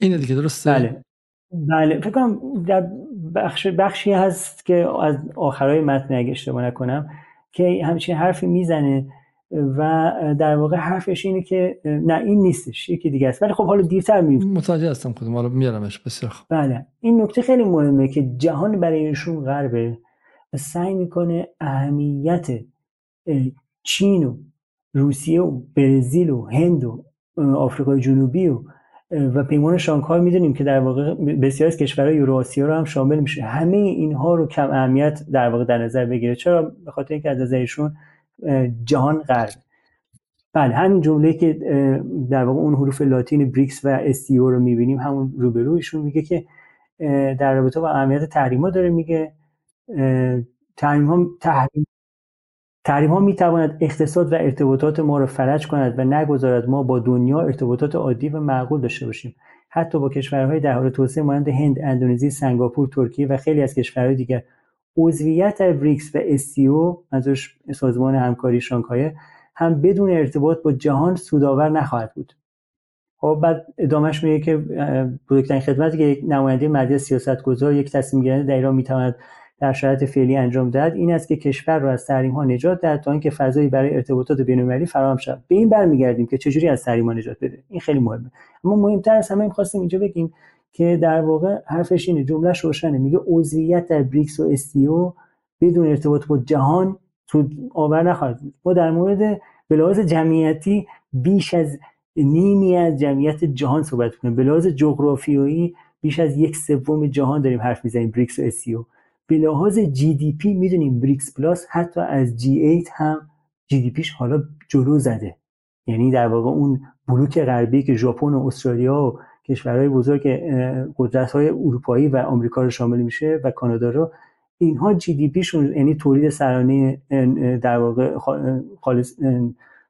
اینه 0.00 0.18
دیگه 0.18 0.34
درسته؟ 0.34 0.70
بله. 0.70 1.04
بله 1.52 2.00
فکر 2.00 2.10
کنم 2.10 2.62
در 2.66 2.88
بخش 3.34 3.66
بخشی 3.66 4.12
هست 4.12 4.66
که 4.66 4.88
از 5.02 5.16
آخرای 5.36 5.80
متن 5.80 6.14
اگه 6.14 6.30
اشتباه 6.30 6.64
نکنم 6.64 7.10
که 7.52 7.80
همچین 7.84 8.16
حرفی 8.16 8.46
می‌زنه 8.46 9.06
و 9.50 10.12
در 10.38 10.56
واقع 10.56 10.76
حرفش 10.76 11.26
اینه 11.26 11.42
که 11.42 11.80
نه 11.84 12.14
این 12.14 12.42
نیستش 12.42 12.88
یکی 12.88 13.10
دیگه 13.10 13.28
است. 13.28 13.42
ولی 13.42 13.52
خب 13.52 13.66
حالا 13.66 13.82
دیرتر 13.82 14.20
میریم. 14.20 14.52
متوجه 14.52 14.90
هستم 14.90 15.12
خودم 15.12 15.34
حالا 15.34 15.48
میارمش. 15.48 15.98
بسیار 15.98 16.32
خوب. 16.32 16.46
بله. 16.50 16.86
این 17.00 17.22
نکته 17.22 17.42
خیلی 17.42 17.64
مهمه 17.64 18.08
که 18.08 18.30
جهان 18.36 18.80
برای 18.80 19.06
ایشون 19.06 19.44
غربه 19.44 19.98
و 20.52 20.56
سعی 20.56 20.94
می‌کنه 20.94 21.48
اهمیت 21.60 22.46
چین 23.82 24.24
و 24.24 24.36
روسیه 24.94 25.42
و 25.42 25.60
برزیل 25.76 26.30
و 26.30 26.46
هند 26.46 26.84
و 26.84 27.04
آفریقای 27.36 28.00
جنوبی 28.00 28.48
و 28.48 28.62
و 29.10 29.44
پیمان 29.44 29.78
شانگهای 29.78 30.20
می‌دونیم 30.20 30.54
که 30.54 30.64
در 30.64 30.80
واقع 30.80 31.14
بسیاری 31.14 31.72
از 31.72 31.78
کشورهای 31.78 32.16
یوراسیا 32.16 32.66
رو 32.66 32.74
هم 32.74 32.84
شامل 32.84 33.20
میشه. 33.20 33.42
همه 33.42 33.76
اینها 33.76 34.34
رو 34.34 34.46
کم 34.46 34.70
اهمیت 34.70 35.20
در 35.32 35.48
واقع 35.48 35.64
در 35.64 35.78
نظر 35.78 36.06
بگیره. 36.06 36.34
چرا؟ 36.34 36.72
به 36.84 36.90
خاطر 36.90 37.14
اینکه 37.14 37.30
از 37.30 37.38
نظرشون 37.38 37.94
جهان 38.84 39.18
غرب. 39.18 39.54
بله 40.52 40.74
همین 40.74 41.00
جمله 41.00 41.32
که 41.32 41.52
در 42.30 42.44
واقع 42.44 42.60
اون 42.60 42.74
حروف 42.74 43.00
لاتین 43.00 43.50
بریکس 43.50 43.84
و 43.84 43.88
استیو 43.88 44.50
رو 44.50 44.60
می‌بینیم 44.60 44.98
همون 44.98 45.34
روبرویشون 45.38 46.02
میگه 46.02 46.22
که 46.22 46.44
در 47.34 47.54
رابطه 47.54 47.80
با 47.80 47.90
اهمیت 47.90 48.24
تحریما 48.24 48.70
داره 48.70 48.90
میگه. 48.90 49.32
تحریم 50.76 51.06
ها 51.06 51.26
تحریم 51.40 51.86
تحریم 52.88 53.10
ها 53.10 53.20
می 53.20 53.34
تواند 53.34 53.78
اقتصاد 53.80 54.32
و 54.32 54.36
ارتباطات 54.36 55.00
ما 55.00 55.18
را 55.18 55.26
فلج 55.26 55.66
کند 55.66 55.98
و 55.98 56.04
نگذارد 56.04 56.68
ما 56.68 56.82
با 56.82 56.98
دنیا 56.98 57.40
ارتباطات 57.40 57.94
عادی 57.94 58.28
و 58.28 58.40
معقول 58.40 58.80
داشته 58.80 59.06
باشیم. 59.06 59.34
حتی 59.68 59.98
با 59.98 60.08
کشورهای 60.08 60.60
در 60.60 60.72
حال 60.72 60.90
توسعه 60.90 61.24
مانند 61.24 61.48
هند، 61.48 61.78
اندونزی، 61.80 62.30
سنگاپور، 62.30 62.88
ترکیه 62.88 63.26
و 63.26 63.36
خیلی 63.36 63.62
از 63.62 63.74
کشورهای 63.74 64.14
دیگر. 64.14 64.42
عضویت 64.96 65.62
بریکس 65.62 66.14
و 66.14 66.18
استیو 66.22 66.96
ازش 67.12 67.54
سازمان 67.74 68.14
همکاری 68.14 68.60
شانگهای 68.60 69.10
هم 69.56 69.80
بدون 69.80 70.10
ارتباط 70.10 70.62
با 70.62 70.72
جهان 70.72 71.16
سودآور 71.16 71.68
نخواهد 71.68 72.14
بود. 72.14 72.32
خب 73.16 73.38
بعد 73.42 73.66
ادامهش 73.78 74.24
میگه 74.24 74.40
که 74.40 74.56
بزرگترین 75.30 75.60
خدمتی 75.60 75.98
که 75.98 76.04
یک 76.04 76.24
نماینده 76.28 76.68
مدی 76.68 76.98
سیاست 76.98 77.42
گذار 77.42 77.72
یک 77.72 77.92
تصمیم 77.92 78.22
گیرنده 78.22 78.42
در 78.42 78.54
ایران 78.54 78.74
می‌تواند 78.74 79.16
در 79.60 79.72
شرایط 79.72 80.04
فعلی 80.04 80.36
انجام 80.36 80.70
دهد 80.70 80.94
این 80.94 81.12
است 81.12 81.28
که 81.28 81.36
کشور 81.36 81.78
را 81.78 81.92
از 81.92 82.06
تحریم 82.06 82.32
ها 82.32 82.44
نجات 82.44 82.80
دهد 82.80 83.00
تا 83.00 83.12
اینکه 83.12 83.30
فضایی 83.30 83.68
برای 83.68 83.94
ارتباطات 83.94 84.40
بین‌المللی 84.40 84.86
فراهم 84.86 85.16
شود. 85.16 85.44
به 85.48 85.54
این 85.54 85.68
برمیگردیم 85.68 86.26
که 86.26 86.38
چجوری 86.38 86.68
از 86.68 86.84
تحریم 86.84 87.06
ها 87.06 87.12
نجات 87.12 87.36
بده. 87.40 87.62
این 87.68 87.80
خیلی 87.80 87.98
مهمه. 87.98 88.30
اما 88.64 88.76
مهمتر 88.76 89.14
از 89.14 89.28
همه 89.28 89.44
می‌خواستیم 89.44 89.80
اینجا 89.80 89.98
بگیم 89.98 90.32
که 90.72 90.98
در 91.02 91.20
واقع 91.20 91.58
حرفش 91.66 92.08
اینه 92.08 92.24
جملهش 92.24 92.58
روشنه. 92.58 92.98
میگه 92.98 93.18
عضویت 93.26 93.86
در 93.86 94.02
بریکس 94.02 94.40
و 94.40 94.48
SCO 94.50 95.12
بدون 95.60 95.86
ارتباط 95.86 96.26
با 96.26 96.38
جهان 96.38 96.96
تو 97.26 97.48
آور 97.74 98.02
نخواهد 98.02 98.40
ما 98.64 98.72
در 98.72 98.90
مورد 98.90 99.40
به 99.68 100.04
جمعیتی 100.04 100.86
بیش 101.12 101.54
از 101.54 101.78
نیمی 102.16 102.76
از 102.76 103.00
جمعیت 103.00 103.44
جهان 103.44 103.82
صحبت 103.82 104.16
کنیم 104.16 104.34
به 104.34 104.72
جغرافیایی 104.72 105.74
بیش 106.00 106.18
از 106.18 106.36
یک 106.36 106.56
سوم 106.56 107.06
جهان 107.06 107.42
داریم 107.42 107.60
حرف 107.60 107.84
می‌زنیم 107.84 108.10
بریکس 108.10 108.38
و 108.38 108.42
SCO 108.42 108.84
به 109.28 109.38
لحاظ 109.38 109.78
GDP 109.78 110.54
می‌دونیم 110.54 111.00
بریکس 111.00 111.34
plus 111.34 111.66
حتی 111.70 112.00
از 112.00 112.36
G 112.36 112.78
8 112.78 112.88
هم 112.92 113.30
جی 113.66 113.82
دی 113.82 113.90
پیش 113.90 114.10
حالا 114.10 114.42
جلو 114.68 114.98
زده. 114.98 115.36
یعنی 115.86 116.10
در 116.10 116.28
واقع 116.28 116.50
اون 116.50 116.80
بلوک 117.08 117.42
غربی 117.44 117.82
که 117.82 117.94
ژاپن 117.94 118.34
و 118.34 118.46
استرالیا 118.46 119.02
و 119.02 119.18
کشورهای 119.44 119.88
بزرگ 119.88 120.22
قدرت 120.96 121.32
های 121.32 121.48
اروپایی 121.48 122.08
و 122.08 122.16
آمریکا 122.16 122.62
رو 122.62 122.70
شامل 122.70 123.02
میشه 123.02 123.40
و 123.44 123.50
کانادا 123.50 123.90
رو 123.90 124.12
اینها 124.58 124.94
جی 124.94 125.14
دی 125.14 125.28
پیشون 125.28 125.76
یعنی 125.76 125.94
تولید 125.94 126.28
سرانه 126.28 127.02
در 127.62 127.78
واقع 127.78 128.18
خالص 128.80 129.12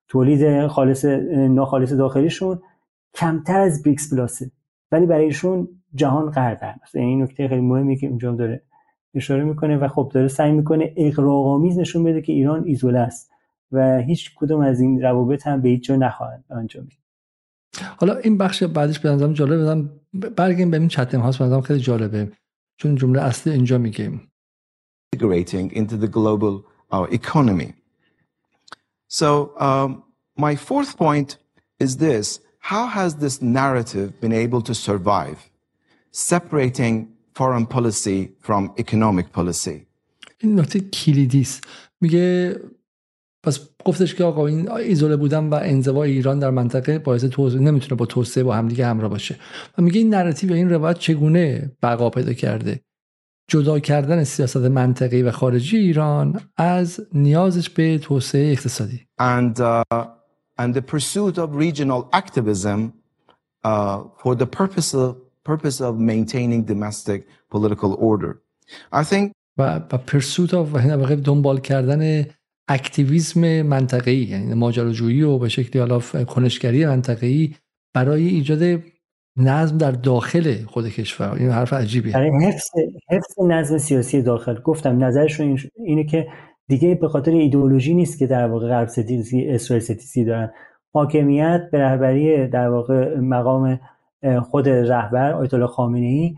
تولید 0.09 0.67
خالص 0.67 1.05
ناخالص 1.05 1.93
داخلیشون 1.93 2.59
کمتر 3.15 3.61
از 3.61 3.83
بریکس 3.83 4.13
پلاسه. 4.13 4.51
ولی 4.93 5.07
برای 5.07 5.25
ایشون 5.25 5.69
جهان 5.95 6.31
قرار 6.31 6.59
یعنی 6.95 7.07
این 7.07 7.23
نکته 7.23 7.49
خیلی 7.49 7.61
مهمی 7.61 7.97
که 7.97 8.07
اونجا 8.07 8.33
داره 8.33 8.63
اشاره 9.15 9.45
می‌کنه 9.45 9.77
و 9.77 9.89
خب 9.89 10.11
داره 10.15 10.29
سعی 10.29 10.53
می‌کنه 10.53 10.93
اقراق‌آمیز 10.97 11.79
نشون 11.79 12.05
بده 12.05 12.23
که 12.23 12.33
ایران 12.33 12.65
ایزوله 12.65 12.99
است 12.99 13.31
و 13.73 13.99
هیچ 13.99 14.35
کدوم 14.37 14.61
از 14.61 14.81
این 14.81 15.03
روابط 15.03 15.47
هم 15.47 15.61
به 15.61 15.69
هیچ 15.69 15.85
جا 15.85 15.97
نخواهند 15.97 16.45
انجام 16.51 16.89
حالا 17.97 18.17
این 18.17 18.39
بخش 18.39 18.63
بعدش 18.63 18.99
به 18.99 19.09
نظرم 19.11 19.33
جالب 19.33 19.63
بدم 19.63 19.91
برگردیم 20.37 20.71
به 20.71 20.79
این 20.79 20.89
چتم 20.89 21.21
هاست. 21.21 21.39
به 21.39 21.61
خیلی 21.61 21.81
جالبه. 21.81 22.33
چون 22.77 22.97
جمله 22.97 23.23
اصلی 23.23 23.53
اینجا 23.53 23.79
میگه 23.79 24.13
integrating 25.17 25.71
into 25.73 25.97
the 25.97 26.09
global 26.09 26.65
uh, 26.93 27.07
economy. 27.11 27.73
So 29.09 29.29
um, 29.59 30.03
my 30.37 30.55
fourth 30.55 30.97
point 30.97 31.39
is 31.81 31.97
this. 31.97 32.41
How 32.61 32.87
has 32.87 33.17
this 33.17 33.41
narrative 33.41 34.21
been 34.21 34.33
able 34.33 34.63
to 34.63 34.75
survive, 34.75 35.39
separating 36.11 36.95
foreign 37.39 37.67
policy 37.77 38.19
from 38.47 38.63
economic 38.83 39.27
policy? 39.39 39.87
این 40.41 40.61
نکته 40.61 40.81
کلیدی 40.81 41.41
است. 41.41 41.65
میگه 42.01 42.57
پس 43.43 43.61
گفتش 43.85 44.15
که 44.15 44.25
آقا 44.25 44.47
این 44.47 44.71
ایزوله 44.71 45.17
بودن 45.17 45.49
و 45.49 45.55
انزوا 45.55 46.03
ایران 46.03 46.39
در 46.39 46.51
منطقه 46.51 46.99
باعث 46.99 47.25
توسعه 47.25 47.61
نمی‌تونه 47.61 47.95
با 47.99 48.07
توسعه 48.07 48.45
با 48.45 48.55
همدیگه 48.55 48.87
همراه 48.87 49.11
باشه. 49.11 49.37
و 49.79 49.83
میگه 49.83 49.99
این 49.99 50.15
نراتیو 50.15 50.53
این 50.53 50.71
روایت 50.71 50.99
چگونه 50.99 51.73
بقا 51.83 52.11
پیدا 52.11 52.33
کرده؟ 52.33 52.81
جدا 53.49 53.79
کردن 53.79 54.25
سیاست 54.25 54.57
منطقی 54.57 55.23
و 55.23 55.31
خارجی 55.31 55.77
ایران 55.77 56.41
از 56.57 57.01
نیازش 57.13 57.71
به 57.71 57.99
توسعه 57.99 58.53
اقتصادی. 58.53 59.01
And 59.21 59.61
uh, 59.61 60.07
and 60.59 60.75
the 60.75 60.83
pursuit 60.83 61.39
of 61.39 61.55
regional 61.55 62.01
activism 62.13 62.93
uh, 63.65 63.99
for 64.23 64.35
the 64.35 64.47
purpose 64.47 64.95
of 64.95 65.28
purpose 65.51 65.79
of 65.89 65.95
maintaining 66.13 66.61
domestic 66.73 67.21
political 67.53 67.93
order. 68.11 68.33
I 68.93 69.05
think 69.11 69.33
و 69.59 69.63
و 69.93 69.99
pursuit 70.07 70.51
of 70.53 70.75
و 70.75 71.17
دنبال 71.17 71.61
کردن 71.61 72.25
اکتیویسم 72.69 73.63
منطقه‌ای 73.63 74.17
یعنی 74.17 74.55
ماجراجویی 74.55 75.23
و 75.23 75.39
به 75.39 75.49
شکلی 75.49 75.81
حالا 75.81 76.01
کنشگری 76.25 76.87
منطقه‌ای 76.87 77.55
برای 77.95 78.29
ایجاد 78.29 78.83
نظم 79.37 79.79
در 79.79 79.91
داخل 79.91 80.65
خود 80.65 80.89
کشور. 80.89 81.33
این 81.33 81.51
حرف 81.51 81.73
عجیبیه. 81.73 82.13
برای 82.13 82.31
حفظ 82.45 82.71
حفظ 83.11 83.39
نظم 83.49 83.79
سیاسی 83.79 84.23
داخل. 84.23 84.61
گفتم 84.61 85.05
نظرشون 85.05 85.59
اینه 85.77 86.05
که 86.05 86.27
دیگه 86.69 86.95
به 86.95 87.09
خاطر 87.09 87.31
ایدئولوژی 87.31 87.95
نیست 87.95 88.19
که 88.19 88.27
در 88.27 88.49
واقع 88.49 88.69
غرب 88.69 88.89
ستیزی 88.89 89.49
اسرائیل 89.49 89.85
ستیزی 89.85 90.25
دارن. 90.25 90.51
حاکمیت 90.95 91.61
به 91.73 91.79
رهبری 91.79 92.49
در 92.49 92.69
واقع 92.69 93.19
مقام 93.19 93.81
خود 94.43 94.69
رهبر 94.69 95.33
آیت 95.33 95.55
الله 95.55 95.67
خامنه 95.67 96.07
ای 96.07 96.35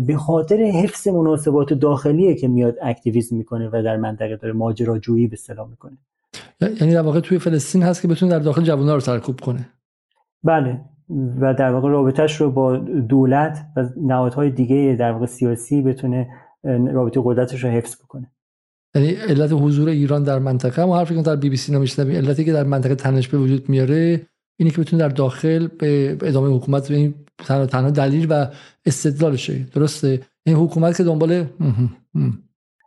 به 0.00 0.16
خاطر 0.16 0.56
حفظ 0.56 1.08
مناسبات 1.08 1.72
داخلیه 1.72 2.34
که 2.34 2.48
میاد 2.48 2.76
اکتیویسم 2.82 3.36
می‌کنه 3.36 3.68
و 3.72 3.82
در 3.84 3.96
منطقه 3.96 4.36
داره 4.36 4.54
ماجراجویی 4.54 5.26
به 5.26 5.34
اصطلاح 5.34 5.68
می‌کنه. 5.68 5.98
یعنی 6.60 6.92
در 6.92 7.02
واقع 7.02 7.20
توی 7.20 7.38
فلسطین 7.38 7.82
هست 7.82 8.02
که 8.02 8.08
بتونه 8.08 8.32
در 8.32 8.38
داخل 8.38 8.62
جوان‌ها 8.62 8.94
رو 8.94 9.00
سرکوب 9.00 9.40
کنه. 9.40 9.68
بله. 10.44 10.80
و 11.40 11.54
در 11.54 11.72
واقع 11.72 11.88
رابطهش 11.88 12.36
رو 12.36 12.50
با 12.50 12.76
دولت 13.08 13.66
و 13.76 13.88
نهادهای 13.96 14.50
دیگه 14.50 14.96
در 14.98 15.12
واقع 15.12 15.26
سیاسی 15.26 15.82
بتونه 15.82 16.28
رابطه 16.92 17.20
قدرتش 17.24 17.64
رو 17.64 17.70
حفظ 17.70 17.96
بکنه. 18.04 18.30
یعنی 18.94 19.08
علت 19.10 19.52
حضور 19.52 19.88
ایران 19.88 20.22
در 20.22 20.38
منطقه 20.38 20.84
ما 20.84 20.98
حرفی 20.98 21.14
که 21.14 21.22
در 21.22 21.36
بی 21.36 21.50
بی 21.50 21.56
سی 21.56 21.72
نمیشنویم 21.72 22.16
علتی 22.16 22.44
که 22.44 22.52
در 22.52 22.64
منطقه 22.64 22.94
تنش 22.94 23.28
به 23.28 23.38
وجود 23.38 23.68
میاره 23.68 24.26
اینی 24.60 24.70
که 24.70 24.80
بتونه 24.80 25.02
در 25.02 25.08
داخل 25.08 25.66
به 25.66 26.18
ادامه 26.22 26.56
حکومت 26.56 26.90
این 26.90 27.14
تنها, 27.48 27.90
دلیل 27.90 28.26
و 28.30 28.46
استدلالشه. 28.86 29.66
درسته؟ 29.74 30.20
این 30.46 30.56
حکومت 30.56 30.96
که 30.96 31.04
دنبال 31.04 31.46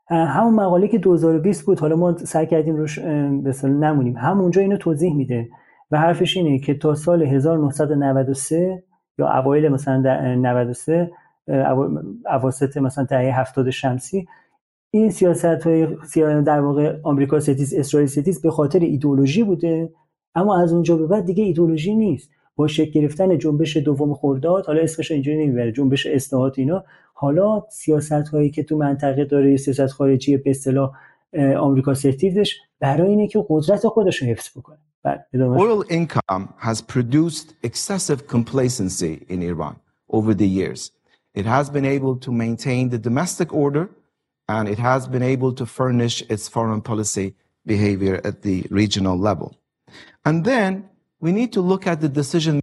همون 0.10 0.54
مقاله 0.54 0.88
که 0.88 0.98
2020 0.98 1.66
بود 1.66 1.80
حالا 1.80 1.96
ما 1.96 2.18
سعی 2.18 2.48
کردیم 2.48 2.76
روش 2.76 3.00
به 3.00 3.54
نمونیم. 3.64 4.18
همونجا 4.18 4.62
اینو 4.62 4.78
توضیح 4.78 5.16
میده 5.16 5.50
و 5.92 5.98
حرفش 5.98 6.38
اینه 6.38 6.60
که 6.60 6.74
تا 6.74 6.96
سال 6.96 7.24
1993 7.24 8.84
یا 9.18 9.40
اوایل 9.40 9.70
مثلا 9.70 10.36
93 10.36 11.12
اواسط 12.26 12.78
مثلا 12.78 13.04
دهه 13.04 13.40
70 13.40 13.70
شمسی 13.70 14.28
این 14.92 15.10
سیاست 15.10 15.46
های 15.46 15.88
در 16.46 16.60
واقع 16.60 17.00
آمریکا 17.04 17.40
ستیز 17.40 17.74
اسرائیل 17.74 18.10
ستیز 18.10 18.42
به 18.42 18.52
خاطر 18.52 18.80
ایدئولوژی 18.80 19.44
بوده 19.44 19.90
اما 20.36 20.62
از 20.62 20.74
اونجا 20.74 20.98
به 20.98 21.08
بعد 21.08 21.26
دیگه 21.26 21.44
ایدئولوژی 21.44 21.96
نیست 21.96 22.30
با 22.56 22.68
شکل 22.68 22.92
گرفتن 22.92 23.38
جنبش 23.38 23.78
دوم 23.78 24.14
خرداد 24.14 24.66
حالا 24.66 24.82
اسمش 24.82 25.12
اینجوری 25.12 25.38
نمی‌بره 25.38 25.72
جنبش 25.72 26.06
اصلاحات 26.06 26.60
اینا 26.60 26.84
حالا 27.14 27.64
سیاست 27.70 28.12
هایی 28.12 28.50
که 28.50 28.64
تو 28.64 28.78
منطقه 28.78 29.26
داره 29.26 29.58
سیاست 29.58 29.88
خارجی 29.88 30.38
به 30.38 30.50
اصطلاح 30.50 30.92
آمریکا 31.58 31.94
ستیزش 31.94 32.56
برای 32.80 33.10
اینه 33.10 33.28
که 33.28 33.46
قدرت 33.50 33.88
خودش 33.88 34.18
رو 34.18 34.28
حفظ 34.28 34.58
بکنه 34.58 34.78
Oil 35.06 35.84
income 35.90 36.54
has 36.60 36.82
produced 36.82 37.56
excessive 37.62 38.26
complacency 38.28 39.26
in 39.28 39.42
Iran 39.42 39.76
over 40.10 40.34
the 40.34 40.48
years. 40.48 40.92
It 41.36 41.46
has 41.46 41.70
been 41.70 41.86
able 41.86 42.16
to 42.26 42.32
maintain 42.32 42.90
the 42.90 42.98
domestic 42.98 43.54
order 43.54 43.90
and 44.48 44.70
it 44.70 44.80
has 44.80 45.08
been 45.08 45.24
able 45.24 45.52
to 45.60 45.66
furnish 45.66 46.22
its 46.30 46.48
foreign 46.48 46.82
policy 46.82 47.36
behavior 47.66 48.22
at 48.24 48.44
the 48.44 48.66
regional 48.70 49.18
level. 49.18 49.58
And 50.28 50.46
then 50.46 50.72
we 51.24 51.32
need 51.32 51.52
to 51.54 51.62
look 51.62 51.88
at 51.88 52.02
the 52.02 52.10
decision 52.22 52.60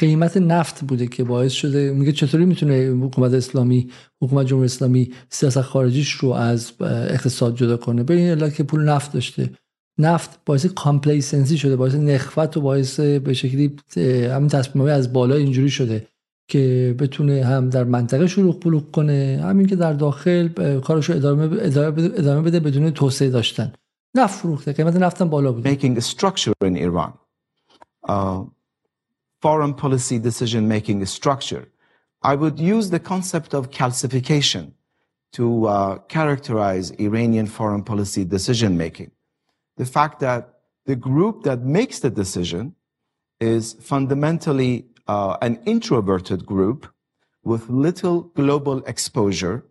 قیمت 0.00 0.36
نفت 0.36 0.84
بوده 0.84 1.06
که 1.06 1.24
باعث 1.24 1.52
شده 1.52 1.92
میگه 1.92 2.12
چطوری 2.12 2.44
می‌تونه 2.44 2.74
حکومت 2.74 3.32
اسلامی 3.32 3.90
حکومت 4.22 4.46
جمهوری 4.46 4.64
اسلامی 4.64 5.10
سیاست 5.30 5.60
خارجیش 5.60 6.10
رو 6.12 6.28
از 6.28 6.72
اقتصاد 6.80 7.56
جدا 7.56 7.76
کنه؟ 7.76 8.02
به 8.02 8.14
این 8.14 8.28
علت 8.28 8.54
که 8.54 8.62
پول 8.62 8.84
نفت 8.84 9.12
داشته. 9.12 9.50
نفت 9.98 10.40
باعث 10.46 10.66
کامپلیسنسی 10.66 11.58
شده 11.58 11.76
باعث 11.76 11.94
نخوت 11.94 12.56
و 12.56 12.60
باعث 12.60 13.00
به 13.00 13.34
شکلی 13.34 13.76
همین 14.30 14.48
تصمیم 14.48 14.84
از 14.84 15.12
بالا 15.12 15.34
اینجوری 15.34 15.70
شده 15.70 16.06
که 16.48 16.94
بتونه 16.98 17.44
هم 17.44 17.70
در 17.70 17.84
منطقه 17.84 18.26
شروع 18.26 18.60
بلوغ 18.60 18.90
کنه 18.90 19.40
همین 19.42 19.66
که 19.66 19.76
در 19.76 19.92
داخل 19.92 20.48
کارش 20.78 21.10
رو 21.10 21.16
ادامه, 21.16 21.48
ادامه 22.16 22.42
بده 22.42 22.60
بدون 22.60 22.90
توسعه 22.90 23.30
داشتن. 23.30 23.72
نفت 24.15 24.39
فروخته 24.39 24.71
قیمت 24.71 24.95
نفتم 24.95 25.29
بالا 25.29 25.51
بود 25.51 25.67
making 25.67 25.97
a 25.97 26.01
structure 26.01 26.53
in 26.63 26.75
Iran 26.75 27.13
uh, 28.09 28.43
foreign 29.41 29.73
policy 29.73 30.19
decision 30.19 30.67
making 30.67 31.05
structure 31.05 31.65
I 32.21 32.35
would 32.35 32.59
use 32.59 32.89
the 32.89 32.99
concept 32.99 33.53
of 33.53 33.69
calcification 33.69 34.65
to 35.33 35.67
uh, 35.67 35.97
characterize 36.15 36.91
Iranian 37.07 37.47
foreign 37.47 37.83
policy 37.83 38.23
decision 38.25 38.77
making 38.77 39.11
the 39.77 39.85
fact 39.85 40.19
that 40.19 40.41
the 40.85 40.95
group 40.95 41.43
that 41.43 41.59
makes 41.61 41.99
the 41.99 42.09
decision 42.09 42.75
is 43.39 43.73
fundamentally 43.73 44.85
uh, 45.07 45.37
an 45.41 45.59
introverted 45.65 46.45
group 46.45 46.87
with 47.43 47.69
little 47.69 48.21
global 48.35 48.83
exposure. 48.85 49.65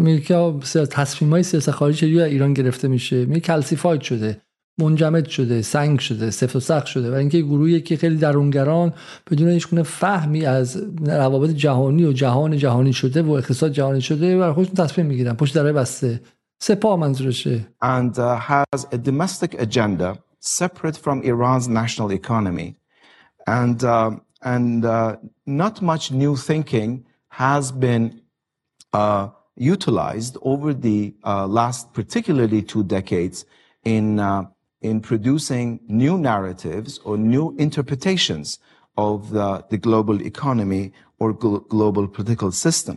میگه 0.00 0.52
تصمیم 0.90 1.30
های 1.30 1.42
سیاست 1.42 1.70
خارجی 1.70 1.98
چجوری 1.98 2.22
ایران 2.22 2.54
گرفته 2.54 2.88
میشه؟ 2.88 3.24
میگه 3.24 3.40
کلسیفاید 3.40 4.00
شده 4.00 4.40
منجمد 4.80 5.26
شده 5.28 5.62
سنگ 5.62 5.98
شده 5.98 6.30
سفت 6.30 6.56
و 6.56 6.60
سخت 6.60 6.86
شده. 6.86 7.10
و 7.10 7.14
اینکه 7.14 7.40
گروهی 7.40 7.80
که 7.80 7.96
خیلی 7.96 8.16
درونگران 8.16 8.92
بدون 9.30 9.48
هیچ 9.48 9.68
گونه 9.68 9.82
فهمی 9.82 10.46
از 10.46 10.82
روابط 11.06 11.50
جهانی 11.50 12.04
و 12.04 12.12
جهان 12.12 12.56
جهانی 12.56 12.92
شده 12.92 13.22
و 13.22 13.30
اقتصاد 13.30 13.72
جهانی 13.72 14.00
شده 14.00 14.38
و 14.38 14.52
خودشون 14.52 14.74
تصمیم 14.74 15.06
می‌گیرن. 15.06 15.32
پشت 15.32 15.54
درای 15.54 15.72
بسته. 15.72 16.20
سپاه 16.60 16.96
منظورشه. 16.96 17.66
And 17.82 18.18
uh, 18.18 18.36
has 18.36 18.86
a 18.92 18.98
domestic 18.98 19.54
agenda 19.54 20.18
separate 20.40 20.96
from 20.96 21.22
Iran's 21.22 21.68
national 21.68 22.10
economy. 22.12 22.76
And 23.46 23.84
uh, 23.84 24.10
and 24.42 24.84
uh, 24.84 25.16
not 25.46 25.82
much 25.82 26.10
new 26.12 26.36
thinking 26.36 27.04
has 27.28 27.72
been 27.72 28.20
uh, 28.92 29.28
utilized 29.58 30.36
over 30.42 30.72
the 30.72 31.14
uh, 31.24 31.46
last 31.46 31.92
particularly 31.92 32.62
two 32.62 32.84
decades 32.84 33.44
in 33.84 34.20
uh, 34.20 34.44
in 34.80 35.00
producing 35.00 35.80
new 35.88 36.16
narratives 36.18 36.98
or 37.04 37.16
new 37.16 37.54
interpretations 37.58 38.58
of 38.96 39.30
the, 39.30 39.64
the 39.70 39.78
global 39.78 40.20
economy 40.22 40.92
or 41.18 41.32
global 41.76 42.06
political 42.06 42.52
system. 42.52 42.96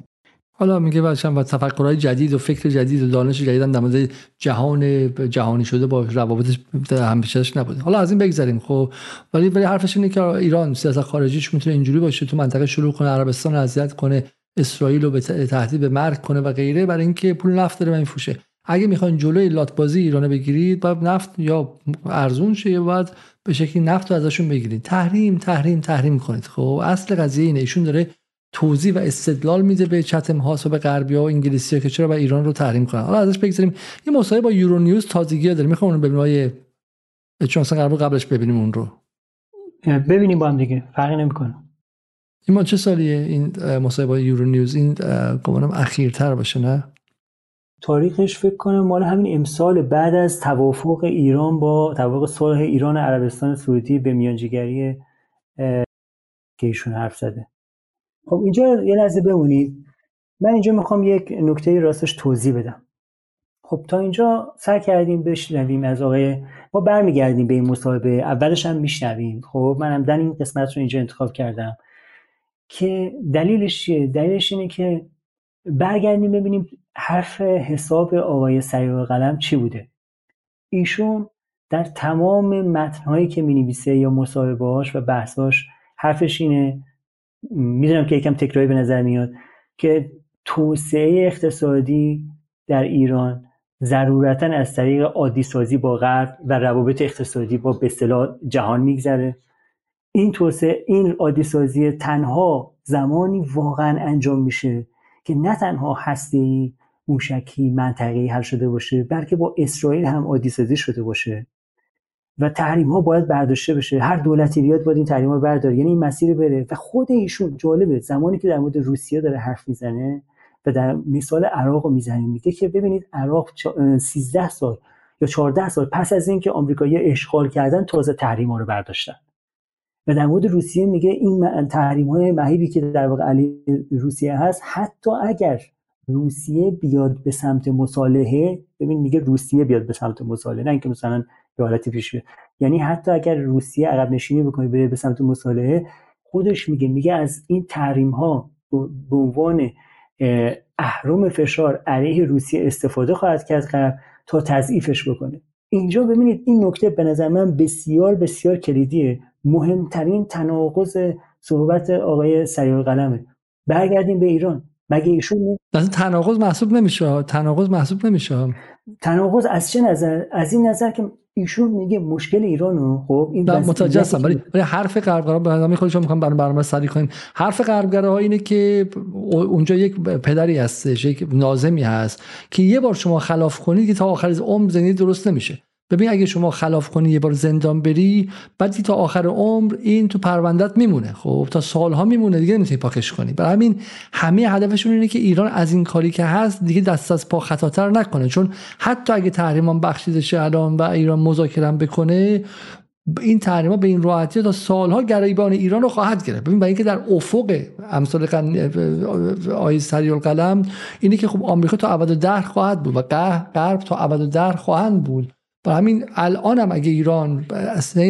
حالا 0.54 0.80
میگه 0.80 1.02
بچم 1.02 1.38
و 1.38 1.44
تفکرهای 1.44 1.98
جدید 1.98 2.34
و 2.34 2.38
فکر 2.38 2.70
جدید 2.70 3.04
و 3.04 3.08
دانش 3.08 3.42
جدید 3.42 3.72
در 3.72 3.80
مورد 3.80 4.12
جهان 4.38 5.14
جهانی 5.30 5.66
شده 5.66 5.88
با 5.88 6.02
روابطش 6.02 6.60
همیشهش 6.92 7.58
نبوده. 7.58 7.82
حالا 7.82 8.00
از 8.00 8.12
این 8.12 8.18
بگذریم 8.18 8.60
خب. 8.60 8.94
ولی 9.34 9.50
ولی 9.50 9.64
حرفش 9.64 9.98
اینه 9.98 10.10
که 10.10 10.24
ایران 10.24 10.74
سیاست 10.74 11.02
خارجیش 11.02 11.54
می‌تونه 11.54 11.74
اینجوری 11.74 12.00
باشه 12.00 12.26
تو 12.26 12.38
منطقه 12.38 12.66
شروع 12.66 12.94
کنه 12.94 13.08
عربستان 13.08 13.56
اذیت 13.56 13.94
کنه. 13.94 14.24
اسرائیل 14.58 15.02
رو 15.02 15.12
به 15.12 15.20
تهدید 15.22 15.80
به 15.80 15.90
مرگ 15.90 16.22
کنه 16.22 16.40
و 16.40 16.54
غیره 16.54 16.86
برای 16.86 17.04
اینکه 17.04 17.34
پول 17.34 17.52
نفت 17.52 17.80
داره 17.80 17.92
و 17.92 17.96
این 17.96 18.06
فوشه 18.06 18.38
اگه 18.66 18.88
می‌خواین 18.88 19.18
جلوی 19.18 19.50
لاتبازی 19.50 20.00
ایران 20.02 20.28
بگیرید 20.28 20.80
باید 20.80 20.98
نفت 21.04 21.40
یا 21.40 21.74
ارزون 22.06 22.54
شه 22.54 22.70
یا 22.70 22.84
باید 22.84 23.10
به 23.44 23.54
شکلی 23.54 23.84
نفت 23.84 24.12
رو 24.12 24.18
ازشون 24.18 24.50
بگیرید. 24.50 24.82
تحریم 24.82 25.38
تحریم 25.38 25.80
تحریم 25.80 26.20
کنید. 26.20 26.46
خب 26.46 26.82
اصل 26.84 27.16
قضیه 27.16 27.46
اینه. 27.46 27.60
ایشون 27.60 27.84
داره 27.84 28.08
توضیح 28.54 28.94
و 28.94 28.98
استدلال 28.98 29.62
میده 29.62 29.86
به 29.86 30.04
چتم 30.04 30.38
هاست 30.38 30.66
و 30.66 30.70
به 30.70 30.78
غربی 30.78 31.16
ها 31.16 31.24
و 31.24 31.26
انگلیسی 31.26 31.76
ها 31.76 31.82
که 31.82 31.90
چرا 31.90 32.08
با 32.08 32.16
ایران 32.16 32.46
رو 32.46 32.54
تحریم 32.54 32.86
کنن. 32.86 33.02
حالا 33.02 33.20
ازش 33.20 33.38
بگذاریم. 33.38 33.74
یه 34.08 34.14
مصاحبه 34.14 34.44
با 34.44 34.52
یورو 34.52 34.80
نیوز 34.80 35.08
تازگی 35.08 35.48
ها 35.48 35.54
داره. 35.54 35.70
می‌خوام 35.70 35.92
اون 35.92 36.02
ببینیم 36.02 36.54
چون 37.50 37.62
اصلا 37.62 37.90
قبلش 37.90 38.26
ببینیم 38.26 38.58
اون 38.58 38.74
رو. 38.74 38.92
ببینیم 39.88 40.40
با 40.40 40.50
هم 40.50 40.58
دیگه. 40.58 40.84
فرقی 40.96 41.16
نمی‌کنه. 41.16 41.56
این 42.48 42.58
ما 42.58 42.64
چه 42.64 42.78
سالیه 42.78 43.18
این 43.18 43.78
مصاحبه 43.78 44.24
یورو 44.24 44.46
نیوز 44.46 44.76
این 44.76 44.94
گمانم 45.44 45.72
اخیرتر 45.72 46.36
باشه 46.36 46.60
نه؟ 46.60 46.84
تاریخش 47.82 48.38
فکر 48.38 48.58
کنم 48.58 48.80
مال 48.80 49.04
همین 49.04 49.36
امسال 49.36 49.82
بعد 49.82 50.16
از 50.16 50.40
توافق 50.40 51.04
ایران 51.04 51.60
با 51.60 51.94
توافق 51.98 52.26
صلح 52.26 52.60
ایران 52.60 52.98
عربستان 52.98 53.56
سعودی 53.56 54.00
به 54.00 54.14
میانجیگری 54.14 54.98
که 56.58 56.68
ایشون 56.68 56.94
حرف 56.94 57.18
زده. 57.18 57.48
خب 58.26 58.42
اینجا 58.44 58.84
یه 58.84 58.96
لحظه 58.96 59.22
بمونید. 59.22 59.86
من 60.40 60.54
اینجا 60.54 60.72
می‌خوام 60.72 61.04
یک 61.04 61.34
نکته 61.42 61.80
راستش 61.80 62.14
توضیح 62.14 62.54
بدم. 62.54 62.82
خب 63.64 63.86
تا 63.88 64.00
اینجا 64.00 64.54
سر 64.60 64.80
کردیم 64.80 65.24
بشنویم 65.24 65.84
از 65.84 66.02
آقای 66.02 66.44
ما 66.74 66.82
برمیگردیم 66.82 67.48
به 67.48 67.54
این 67.54 67.70
مصاحبه 67.70 68.10
اولش 68.10 68.66
هم 68.66 68.76
میشنویم. 68.76 69.42
خب 69.42 69.78
منم 69.80 70.04
در 70.04 70.18
این 70.18 70.34
قسمت 70.34 70.70
رو 70.74 70.80
اینجا 70.80 71.00
انتخاب 71.00 71.34
کردم. 71.34 71.78
که 72.74 73.12
دلیلش 73.34 73.84
چیه؟ 73.84 74.08
دلیلش 74.08 74.52
اینه 74.52 74.68
که 74.68 75.06
برگردیم 75.66 76.32
ببینیم 76.32 76.70
حرف 76.96 77.42
حساب 77.42 78.16
آقای 78.16 78.62
سریع 78.62 79.04
قلم 79.04 79.38
چی 79.38 79.56
بوده. 79.56 79.88
ایشون 80.70 81.30
در 81.70 81.84
تمام 81.84 82.62
متنهایی 82.62 83.28
که 83.28 83.42
می 83.42 83.54
نویسه 83.54 83.96
یا 83.96 84.10
مصاحبهاش 84.10 84.96
و 84.96 85.02
بحثاش 85.02 85.68
حرفش 85.98 86.42
اینه 86.42 86.84
می‌دونم 87.52 88.06
که 88.06 88.16
یکم 88.16 88.34
تکراری 88.34 88.68
به 88.68 88.74
نظر 88.74 89.02
میاد 89.02 89.32
که 89.78 90.12
توسعه 90.46 91.28
اقتصادی 91.28 92.26
در 92.68 92.84
ایران 92.84 93.46
ضرورتا 93.84 94.46
از 94.46 94.76
طریق 94.76 95.04
عادی 95.04 95.44
سازی 95.44 95.78
با 95.78 95.98
غرب 95.98 96.38
و 96.46 96.60
روابط 96.60 97.02
اقتصادی 97.02 97.58
با 97.58 97.74
به 97.74 97.92
جهان 98.48 98.82
میگذره. 98.82 99.36
این 100.12 100.32
توسعه 100.32 100.84
این 100.88 101.12
عادی 101.12 101.92
تنها 101.92 102.74
زمانی 102.84 103.46
واقعا 103.54 104.00
انجام 104.00 104.42
میشه 104.42 104.88
که 105.24 105.36
نه 105.36 105.56
تنها 105.56 105.94
هسته 105.94 106.72
موشکی 107.08 107.70
منطقی 107.70 108.28
حل 108.28 108.42
شده 108.42 108.70
باشه 108.70 109.04
بلکه 109.04 109.36
با 109.36 109.56
اسرائیل 109.58 110.06
هم 110.06 110.28
عادی 110.28 110.50
شده 110.78 111.04
باشه. 111.04 111.48
و 112.40 112.50
تحریم 112.50 112.92
ها 112.92 113.02
باید 113.02 113.28
برداشته 113.28 113.74
بشه. 113.74 114.00
هر 114.00 114.18
دولتی 114.18 114.62
بیاد 114.62 114.84
باید 114.84 114.98
این 114.98 115.06
تحریم 115.06 115.30
ها 115.30 115.40
برداره. 115.40 115.76
یعنی 115.78 115.90
این 115.90 116.00
مسیر 116.00 116.34
بره. 116.34 116.66
و 116.72 116.76
خود 116.76 117.12
ایشون 117.12 117.58
جالبه. 117.58 118.00
زمانی 118.00 118.40
که 118.40 118.48
در 118.48 118.60
مورد 118.60 118.78
روسیه 118.78 119.22
داره 119.22 119.38
حرف 119.38 119.68
می‌زنه 119.68 120.24
و 120.66 120.72
در 120.72 120.96
مثال 120.96 121.46
عراق 121.46 121.88
می‌زنه 121.88 122.28
میگه 122.28 122.52
که 122.52 122.68
ببینید 122.68 123.08
عراق 123.14 123.50
13 123.98 124.50
سال 124.50 124.78
یا 125.22 125.28
14 125.28 125.70
سال 125.70 125.86
پس 125.86 126.14
از 126.14 126.28
اینکه 126.28 126.52
آمریکایی 126.52 126.98
اشغال 126.98 127.50
کردن 127.50 127.86
تازه 127.86 128.14
تحریم 128.14 128.52
ها 128.52 128.58
رو 128.58 128.66
برداشتن. 128.66 129.16
و 130.08 130.16
در 130.16 130.26
مورد 130.26 130.46
روسیه 130.46 130.86
میگه 130.86 131.10
این 131.10 131.68
تحریم 131.68 132.10
های 132.10 132.32
مهیبی 132.32 132.68
که 132.68 132.82
در 132.82 133.08
واقع 133.08 133.24
علی 133.24 133.64
روسیه 133.92 134.38
هست 134.38 134.62
حتی 134.66 135.12
اگر 135.24 135.62
روسیه 136.08 136.72
بیاد 136.72 137.24
به 137.24 137.32
سمت 137.32 137.68
مصالحه 137.68 138.60
ببین 138.80 139.00
میگه 139.00 139.20
روسیه 139.20 139.64
بیاد 139.64 139.88
به 139.88 139.94
سمت 139.94 140.22
مصالحه 140.22 140.64
نه 140.64 140.72
اینکه 140.72 140.90
مثلا 140.90 141.24
به 141.56 141.64
حالتی 141.64 141.92
پیش 141.92 142.12
بیاد. 142.12 142.24
یعنی 142.60 142.78
حتی 142.78 143.12
اگر 143.12 143.36
روسیه 143.36 143.88
عقب 143.88 144.12
نشینی 144.12 144.44
بکنه 144.44 144.68
بره 144.68 144.88
به 144.88 144.96
سمت 144.96 145.22
مصالحه 145.22 145.86
خودش 146.24 146.70
میگه 146.70 146.88
میگه 146.88 147.14
از 147.14 147.44
این 147.48 147.66
تحریم 147.70 148.10
ها 148.12 148.50
به 149.10 149.16
عنوان 149.16 149.70
اهرم 150.80 151.30
فشار 151.30 151.84
علیه 151.88 152.26
روسیه 152.26 152.68
استفاده 152.68 153.14
خواهد 153.14 153.44
کرد 153.44 154.00
تا 154.28 154.42
تضعیفش 154.42 155.10
بکنه. 155.10 155.42
اینجا 155.70 156.04
ببینید 156.04 156.44
این 156.46 156.66
نکته 156.66 156.90
به 156.90 157.04
نظر 157.04 157.28
من 157.28 157.58
بسیار 157.58 158.16
بسیار 158.16 158.58
کلیدیه. 158.58 159.20
مهمترین 159.44 160.26
تناقض 160.26 160.98
صحبت 161.42 161.90
آقای 161.90 162.46
سریع 162.46 162.82
قلمه. 162.82 163.26
برگردیم 163.68 164.20
به 164.20 164.26
ایران. 164.26 164.64
مگه 164.90 165.12
ایشون 165.12 165.58
تناقض 165.92 166.40
محسوب 166.40 166.74
نمیشه 166.74 167.24
تناقض 167.24 167.70
محسوب 167.70 168.06
نمیشه 168.06 168.54
تناقض 169.02 169.46
از 169.50 169.72
چه 169.72 169.82
نظر 169.82 170.24
از 170.32 170.54
این 170.54 170.68
نظر 170.68 170.92
که 170.92 171.12
ایشون 171.34 171.72
میگه 171.72 172.00
مشکل 172.00 172.44
ایرانو 172.44 173.04
خب 173.08 173.32
این 173.34 173.52
متوجه 173.52 174.18
ولی 174.18 174.62
حرف 174.62 174.98
غربگرا 174.98 175.40
به 175.40 175.50
نظر 175.50 175.76
خودشون 175.76 176.02
می‌خوام 176.02 176.20
برنامه 176.20 176.38
برنامه 176.40 176.64
سری 176.64 176.88
کنیم. 176.88 177.10
حرف 177.36 177.62
غربگرا 177.62 178.18
اینه 178.18 178.38
که 178.38 178.90
اونجا 179.32 179.76
یک 179.76 180.00
پدری 180.00 180.58
هستش 180.58 181.06
یک 181.06 181.28
نازمی 181.34 181.84
هست 181.84 182.24
که 182.52 182.64
یه 182.64 182.80
بار 182.80 182.94
شما 182.94 183.20
خلاف 183.20 183.60
کنید 183.60 183.88
که 183.88 183.94
تا 183.94 184.06
آخر 184.06 184.36
عمر 184.42 184.70
زندگی 184.70 184.94
درست 184.94 185.28
نمیشه. 185.28 185.64
ببین 185.92 186.10
اگه 186.10 186.26
شما 186.26 186.52
خلاف 186.52 186.90
کنی 186.90 187.12
یه 187.12 187.20
بار 187.20 187.34
زندان 187.34 187.82
بری 187.82 188.30
بعدی 188.58 188.82
تا 188.82 188.94
آخر 188.94 189.28
عمر 189.28 189.76
این 189.82 190.08
تو 190.08 190.20
پروندت 190.20 190.78
میمونه. 190.78 191.14
خب 191.14 191.48
تا 191.52 191.62
سالها 191.62 192.06
میمونه 192.06 192.40
دیگه 192.40 192.58
نمی‌تونی 192.58 192.78
پاکش 192.78 193.14
کنی. 193.14 193.34
برای 193.34 193.54
همین 193.54 193.76
همه 194.14 194.42
هدفشون 194.42 194.92
اینه 194.94 195.08
که 195.08 195.20
ایران 195.20 195.48
از 195.48 195.74
این 195.74 195.84
کاری 195.84 196.12
که 196.12 196.26
هست 196.26 196.64
دیگه 196.64 196.82
دست 196.82 197.12
از 197.12 197.30
پا 197.30 197.40
خطاتر 197.40 197.90
نکنه. 197.90 198.28
چون 198.28 198.50
حتی 198.80 199.14
اگه 199.14 199.30
تحریمان 199.30 199.80
بخشیده 199.80 200.22
شه 200.22 200.42
الان 200.42 200.76
و 200.76 200.82
ایران 200.82 201.20
مذاکره 201.20 201.72
بکنه 201.72 202.44
این 203.22 203.40
تحریما 203.40 203.78
به 203.78 203.88
این 203.88 204.02
راحتی 204.02 204.42
تا 204.42 204.52
سالها 204.52 205.04
گریبان 205.04 205.52
ایران 205.52 205.82
رو 205.82 205.90
خواهد 205.90 206.26
گرفت. 206.26 206.44
ببین 206.44 206.60
برای 206.60 206.70
اینکه 206.70 206.84
در 206.84 207.00
افق 207.12 207.62
امثال 207.92 208.28
آی 209.56 209.80
سریال 209.80 210.20
قلم 210.20 210.62
اینه 211.00 211.18
که 211.18 211.28
خب 211.28 211.44
آمریکا 211.44 211.78
تا 211.78 211.88
ابد 211.88 212.14
در 212.14 212.42
خواهد 212.42 212.84
بود 212.84 212.96
و 212.96 213.02
غرب 213.02 213.80
تا 213.80 213.96
ابد 213.96 214.30
در 214.30 214.52
خواهند 214.52 215.04
بود. 215.04 215.34
و 215.66 215.72
همین 215.72 216.06
الان 216.16 216.60
هم 216.60 216.72
اگه 216.72 216.92
ایران 216.92 217.46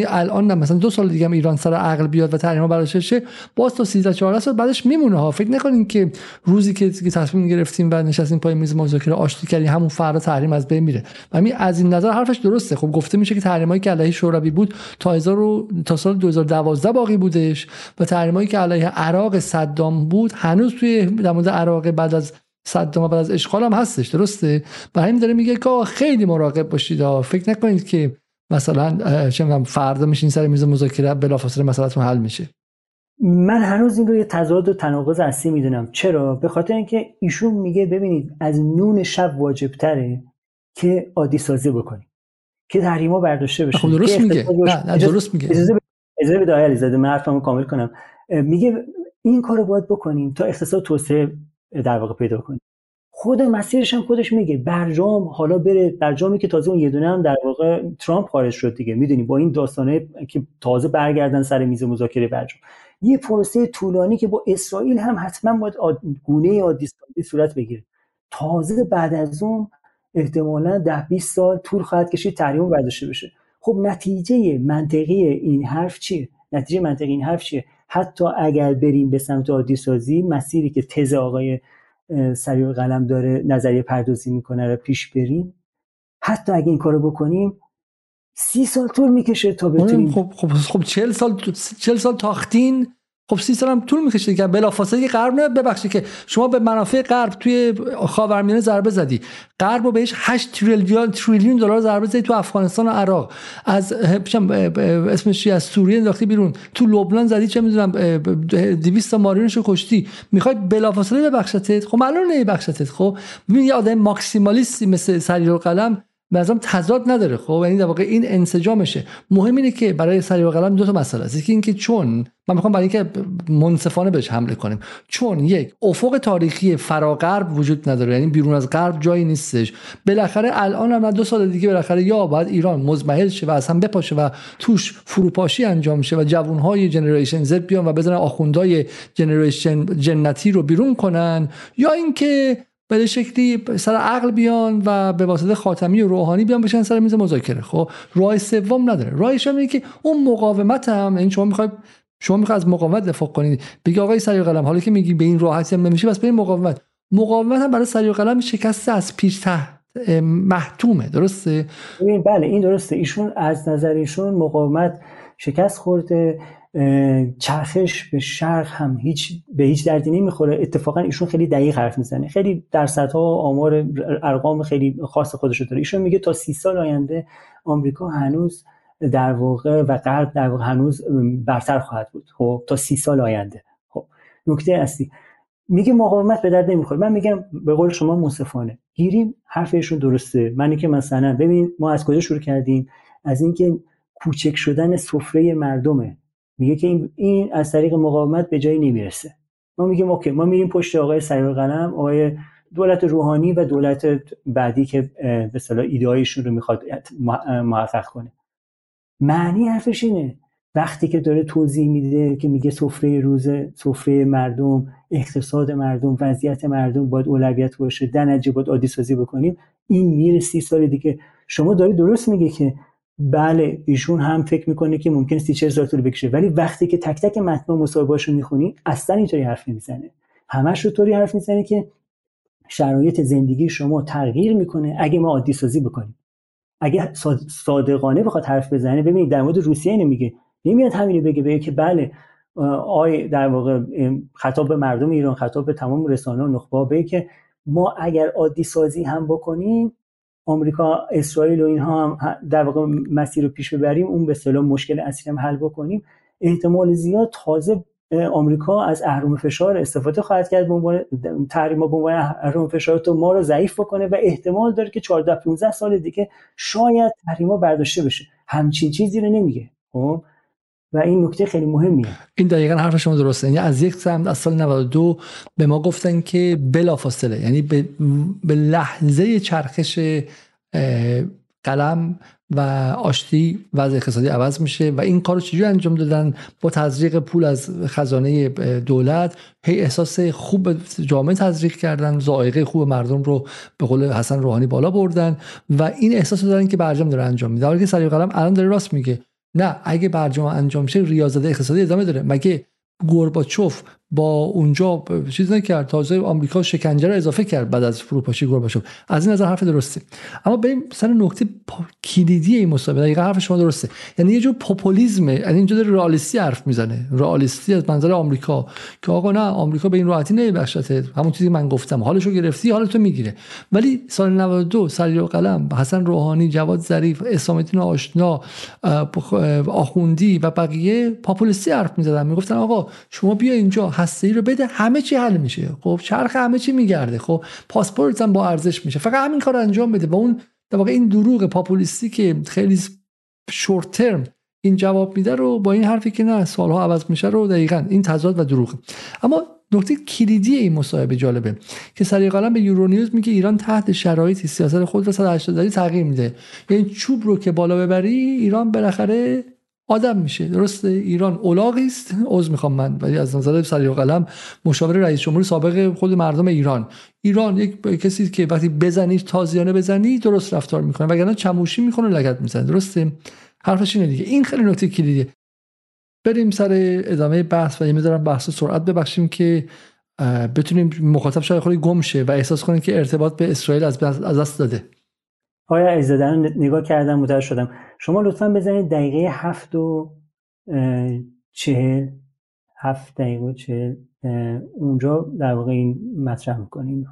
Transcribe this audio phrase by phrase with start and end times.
[0.07, 3.21] الان هم مثلا دو سال دیگه هم ایران سر عقل بیاد و تحریم برداشته شه
[3.55, 5.31] باز تا 13 14 سال بعدش میمونه ها.
[5.31, 6.11] فکر نکنین که
[6.43, 10.67] روزی که تصمیم گرفتیم و نشستیم پای میز مذاکره آشتی کردیم همون فردا تحریم از
[10.67, 11.03] بین میره.
[11.33, 12.75] همین از این نظر حرفش درسته.
[12.75, 17.17] خب گفته میشه که تحریمایی که علیه شوروی بود تا هزار تا سال 2012 باقی
[17.17, 17.67] بودش
[17.99, 22.33] و تحریمایی که علیه عراق صدام بود هنوز توی در مورد عراق بعد از
[22.67, 24.63] صدام بعد از اشغال هم هستش درسته؟
[24.95, 28.15] و همین داره میگه که خیلی مراقب باشید فکر نکنید که
[28.51, 32.49] مثلا چه فردا میشین سر میز مذاکره بلافاصله مسئلهتون حل میشه.
[33.23, 35.91] من هنوز این رو یه تضاد و تناقض اصلی می‌دونم.
[35.91, 40.23] چرا؟ به خاطر اینکه ایشون میگه ببینید از نون شب واجب تره
[40.75, 42.07] که عادی سازی بکنید
[42.69, 43.77] که تحریما برداشته بشه.
[43.77, 44.45] خب درست میگه.
[44.85, 45.49] نه, درست میگه.
[46.21, 47.91] اجازه بده آقای علیزاده من حرفمو کامل کنم.
[48.29, 48.85] میگه
[49.21, 51.31] این کارو باید بکنیم تا اقتصاد توسعه
[51.71, 52.59] در واقع پیدا کنیم
[53.11, 54.57] خود مسیرش هم خودش میگه.
[54.57, 58.75] برجام حالا بره برجامی که تازه اون یه دونه هم در واقع ترامپ خارج شد
[58.75, 58.95] دیگه.
[58.95, 62.59] می‌دونی با این داستانه که تازه برگردن سر میز مذاکره برجام
[63.01, 65.75] یه پروسه طولانی که با اسرائیل هم حتما باید
[66.23, 66.87] گونه عادی
[67.25, 67.83] صورت بگیره.
[68.31, 69.67] تازه بعد از اون
[70.15, 73.31] احتمالا ده 20 سال طول خواهد کشید تحریم برداشته بشه.
[73.59, 79.17] خب نتیجه منطقی این حرف چیه؟ نتیجه منطقی این حرف چیه؟ حتی اگر بریم به
[79.17, 81.59] سمت عادی سازی مسیری که تز آقای
[82.35, 85.53] سریع قلم داره نظریه پردازی می‌کنه رو پیش بریم.
[86.23, 87.59] حتی اگه این کارو بکنیم
[88.35, 91.41] سی سال طول می‌کشه تا بتونیم خب خب خب چل سال
[91.79, 92.87] چل سال تاختین.
[93.31, 95.49] خب سی سال هم طول می‌کشه که بلافاصله غرب نه.
[95.49, 97.73] ببخشید که شما به منافع غرب توی
[98.07, 99.21] خاورمیانه ضربه زدی.
[99.59, 103.31] غرب رو بهش 8 تریلیون تریلیون دلار ضربه زدی تو افغانستان و عراق.
[103.65, 106.53] از اسمش از سوریه انداختی بیرون.
[106.75, 110.07] تو لبنان زدی چه می‌دونم 200 تا مارینش کشتی.
[110.31, 113.17] می‌خوای بلافاصله ببخشتت خب معلومه نه ببخشتت خب؟
[113.49, 117.37] ببین یه آدم ماکسیمالیستی مثل سریع قلم به تضاد نداره.
[117.37, 119.03] خب یعنی در واقع این انسجامشه.
[119.31, 121.35] مهم اینه که برای سریع و قلم دو تا مسئله است.
[121.35, 123.09] یکی اینکه چون من می‌خوام برای اینکه
[123.49, 124.79] منصفانه بهش حمله کنیم.
[125.07, 128.13] چون یک افق تاریخی فراغرب وجود نداره.
[128.13, 129.73] یعنی بیرون از غرب جایی نیستش.
[130.07, 134.15] بالاخره الان هم دو سال دیگه بالاخره یا باید ایران مزمحل شه و اصلا بپاشه
[134.15, 134.29] و
[134.59, 140.63] توش فروپاشی انجام شه و جوانهای جنریشن زد بیان و بزنن آخوندهای جنریشن جنتی رو
[140.63, 141.49] بیرون کنن.
[141.77, 142.57] یا اینکه
[142.91, 147.13] به شکلی سر عقل بیان و به واسطه خاتمی و روحانی بیان بشن سر میز
[147.13, 147.61] مذاکره.
[147.61, 149.09] خب راه سوم نداره.
[149.17, 151.69] راهش اینه که اون مقاومت هم این یعنی شما می‌خوای
[152.19, 155.39] شما می‌خوای از مقاومت دفاع کنید بگی آقای سریع قلم حالا که میگی به این
[155.39, 156.81] راحتی هم نمیشه بس به این مقاومت.
[157.11, 159.69] مقاومت هم برای سریع قلم شکست از پیش تحت
[160.21, 161.09] محتومه.
[161.09, 161.65] درسته؟
[162.25, 162.95] بله این درسته.
[162.95, 164.99] ایشون از نظر ایشون مقاومت
[165.37, 166.39] شکست خورده.
[167.39, 170.61] چرخش به شرق هم هیچ به هیچ دردی نمی‌خوره.
[170.61, 172.27] اتفاقا ایشون خیلی دقیق حرف می‌زنه.
[172.27, 173.85] خیلی درصدها آمار
[174.23, 175.77] ارقام خیلی خاص خودش داره.
[175.77, 177.27] ایشون میگه تا سی سال آینده
[177.65, 178.65] آمریکا هنوز
[179.11, 181.01] در واقع و غرب در واقع هنوز
[181.45, 182.25] برتر خواهد بود.
[182.37, 183.63] خب تا سی سال آینده.
[183.89, 184.05] خب
[184.47, 185.11] نکته اصلی.
[185.69, 186.99] میگه مقاومت به درد نمی‌خوره.
[186.99, 188.77] من میگم به قول شما منصفانه.
[188.93, 190.53] گیریم حرفشون درسته.
[190.55, 192.87] منی که مثلا ببین ما از کجا شروع کردیم؟
[193.23, 193.77] از اینکه
[194.15, 196.17] کوچک شدن سفره مردمه.
[196.61, 199.31] میگه که این, از طریق مقاومت به جایی نمی‌رسه.
[199.77, 202.31] ما میگیم اوکی ما میریم پشت آقای سریع قلم آقای
[202.75, 204.07] دولت روحانی و دولت
[204.45, 206.83] بعدی که به اصطلاح ایدهایشون رو می‌خواد
[207.63, 208.31] محقق کنه.
[209.19, 210.35] معنی حرفش اینه.
[210.75, 217.09] وقتی که داره توضیح میده که میگه سفره روز سفره مردم اقتصاد مردم وضعیت مردم
[217.09, 219.57] باید اولویت باشه در باید عادی سازی بکنیم
[219.87, 221.19] این میره سی سال دیگه.
[221.47, 222.73] شما داری درست میگه که
[223.19, 226.29] بله ایشون هم فکر می‌کنه که ممکن سی چه سال طول بکشه.
[226.29, 230.11] ولی وقتی که تک تک متن مصاحبه‌اش رو می‌خونی اصلا اینطوری حرف نمی‌زنه.
[230.49, 231.87] همش رو طوری حرف می‌زنه که
[232.67, 236.15] شرایط زندگی شما تغییر می‌کنه اگه ما عادی سازی بکنیم.
[236.81, 237.13] اگه
[237.65, 240.33] صادقانه بخواد حرف بزنه ببینید در مورد روسیه اینو میگه.
[240.65, 242.11] نمیاد همینو بگه بگه که بله
[242.87, 243.81] آی در واقع
[244.33, 247.27] خطاب به مردم ایران خطاب به تمام رسانه و نخبه بگه که
[247.65, 249.91] ما اگر عادی سازی هم بکنیم
[250.45, 254.99] آمریکا اسرائیل و اینها هم در واقع مسیر رو پیش ببریم اون به اصطلاح مشکل
[254.99, 256.03] اصلی هم حل بکنیم.
[256.41, 257.83] احتمال زیاد تازه
[258.33, 261.05] آمریکا از اهرم فشار استفاده خواهد کرد به عنوان
[261.49, 265.35] تحریم به عنوان اهرم فشار تو ما رو ضعیف بکنه و احتمال داره که 14
[265.35, 268.25] 15 سال دیگه شاید تحریما برداشته بشه.
[268.47, 270.23] همچین چیزی رو نمیگه خب؟
[270.93, 272.07] و این نکته خیلی مهمیه.
[272.35, 273.47] این دقیقا حرف شما درسته.
[273.47, 275.17] یعنی از یک سمت از سال 92
[275.57, 277.85] به ما گفتن که بلافاصله یعنی به,
[278.43, 279.99] به لحظه چرخش
[281.63, 282.19] قلم
[282.55, 282.59] و
[282.97, 287.43] آشتی وضع اقتصادی عوض میشه و این کار رو چجوری انجام دادن؟ با تزریق پول
[287.43, 288.49] از خزانه
[288.79, 289.35] دولت
[289.65, 293.47] هی احساس خوب جامعه تزریق کردن زائقه خوب مردم رو
[293.77, 295.37] به قول حسن روحانی بالا بردن
[295.69, 297.79] و این احساس رو دارن که برجام داره انجام میده.
[297.79, 299.19] که سریع قلم الان داره راست میگه.
[299.55, 302.21] نه اگه برجام انجام شه ریاضت اقتصادی ادامه داره.
[302.21, 302.65] مگه
[303.07, 305.87] گورباچوف با اونجا چیز نکرد.
[305.87, 308.83] تازه آمریکا شکنجه رو اضافه کرد بعد از فروپاشی گورباچوف.
[309.07, 310.01] از این نظر حرف درسته.
[310.45, 311.45] اما بریم سر نکته
[312.03, 313.89] کلیدی این مصاحبه دقیقا حرف شما درسته.
[314.17, 317.07] یعنی یه جور پوپولیسمه یعنی اینجا داره رئالیستی حرف می‌زنه.
[317.11, 318.65] رئالیستی از منظر آمریکا
[319.01, 322.03] که آقا نه آمریکا به این راحتی نمیبخشته همون چیزی من گفتم.
[322.03, 323.35] حالشو گرفتی حالتو می‌گیره.
[323.71, 328.41] ولی سال 92 سریع قلم حسن روحانی جواد ظریف اسلام آشنا
[329.67, 332.27] آخوندی و بقیه پاپولیستی حرف می‌زدن.
[332.27, 335.69] می‌گفتن آقا شما بیا اینجا هسته ای رو بده همه چی حل میشه.
[335.81, 337.17] خب چرخ همه چی میگرده.
[337.19, 338.99] خب پاسپورت هم با ارزش میشه.
[338.99, 342.79] فقط همین کار انجام بده و اون در واقع این دروغ پاپولیستی که خیلی
[343.51, 344.23] شورت ترم
[344.63, 348.01] این جواب میده رو با این حرفی که نه سالها عوض میشه رو دقیقا این
[348.01, 348.73] تضاد و دروغ
[349.23, 351.55] اما نکته کلیدی این مصاحبه جالبه
[351.95, 356.03] که سریع قلم به یورونیوز میگه ایران تحت شرایطی سیاست خود را 180 درجه تغییر
[356.03, 356.35] میده.
[356.69, 359.43] یعنی چوب رو که بالا ببری ایران بالاخره
[359.87, 360.47] آدم میشه.
[360.47, 362.15] درسته؟ ایران اولاغی است.
[362.25, 362.97] عذر می‌خوام من.
[363.01, 364.27] ولی از نظر سریع قلم
[364.65, 366.87] مشاور رئیس جمهور سابق خود مردم ایران.
[367.21, 371.07] ایران یک کسی که وقتی بزنی تازیانه بزنی درست رفتار می‌کنه.
[371.07, 372.63] وگرنه چموشی می‌کنه لگت می‌زنه.
[372.63, 373.11] درسته؟
[373.63, 374.23] حرفش اینه دیگه.
[374.23, 375.27] این خیلی نکته کلیدیه
[376.25, 379.67] بریم سر ادامه بحث و یه می‌ذارم بحث سرعت ببخشیم که
[380.55, 384.59] بتونیم مخاطب شاید خیلی گم شه و احساس کنیم که ارتباط به اسرائیل از دست
[384.59, 384.83] داده.
[385.71, 387.71] آیا ایزدن نگاه کردم متوجه شدم.
[387.99, 390.15] شما لطفا بزنید دقیقه هفت و
[391.51, 392.07] چهل
[392.79, 393.95] هفت دقیقه و چهل
[394.73, 397.05] اونجا در واقع این مطرح می‌کنیم.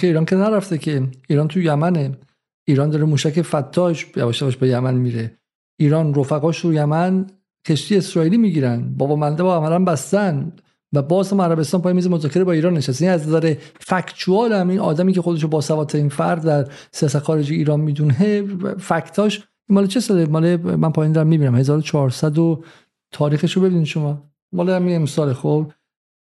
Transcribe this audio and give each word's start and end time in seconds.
که 0.00 0.06
ایران 0.06 0.24
که 0.24 0.36
نرفته 0.36 0.78
که 0.78 1.02
ایران 1.28 1.48
تو 1.48 1.60
یمنه. 1.60 2.18
ایران 2.66 2.90
داره 2.90 3.04
موشک 3.04 3.42
فتاش 3.42 4.12
یواش 4.16 4.42
یواش 4.42 4.56
به 4.56 4.68
یمن 4.68 4.94
میره. 4.94 5.38
ایران 5.78 6.14
رفقاش 6.14 6.58
رو 6.58 6.74
یمن 6.74 7.26
کشتی 7.66 7.96
اسرائیلی 7.96 8.36
می‌گیرن. 8.36 8.94
بابا 8.96 9.16
منده 9.16 9.42
با 9.42 9.56
عملا 9.56 9.84
بستن. 9.84 10.52
و 10.92 11.02
باز 11.02 11.32
هم 11.32 11.40
عربستان 11.40 11.82
پای 11.82 11.92
میز 11.92 12.08
مذاکره 12.08 12.44
با 12.44 12.52
ایران 12.52 12.74
نشسته. 12.74 13.04
این 13.04 13.14
از 13.14 13.28
نظر 13.28 13.54
فکتوال 13.80 14.52
هم 14.52 14.68
این 14.68 14.78
آدمی 14.78 15.12
که 15.12 15.22
خودش 15.22 15.44
با 15.44 15.86
این 15.94 16.08
فرد 16.08 16.44
در 16.44 16.68
سیاست 16.92 17.18
خارجی 17.18 17.54
ایران 17.54 17.80
می‌دونه 17.80 18.42
فکتاش 18.78 19.48
مال 19.68 19.86
چه 19.86 20.00
ساله؟ 20.00 20.26
مال 20.26 20.56
من 20.56 20.92
پایین 20.92 21.12
دارم 21.12 21.26
می‌بینم. 21.26 21.54
1400 21.54 22.38
و 22.38 22.64
تاریخش 23.12 23.52
رو 23.52 23.62
ببینید 23.62 23.84
شما. 23.84 24.22
مال 24.52 24.70
همین 24.70 24.96
امسال 24.96 25.32
خب. 25.32 25.72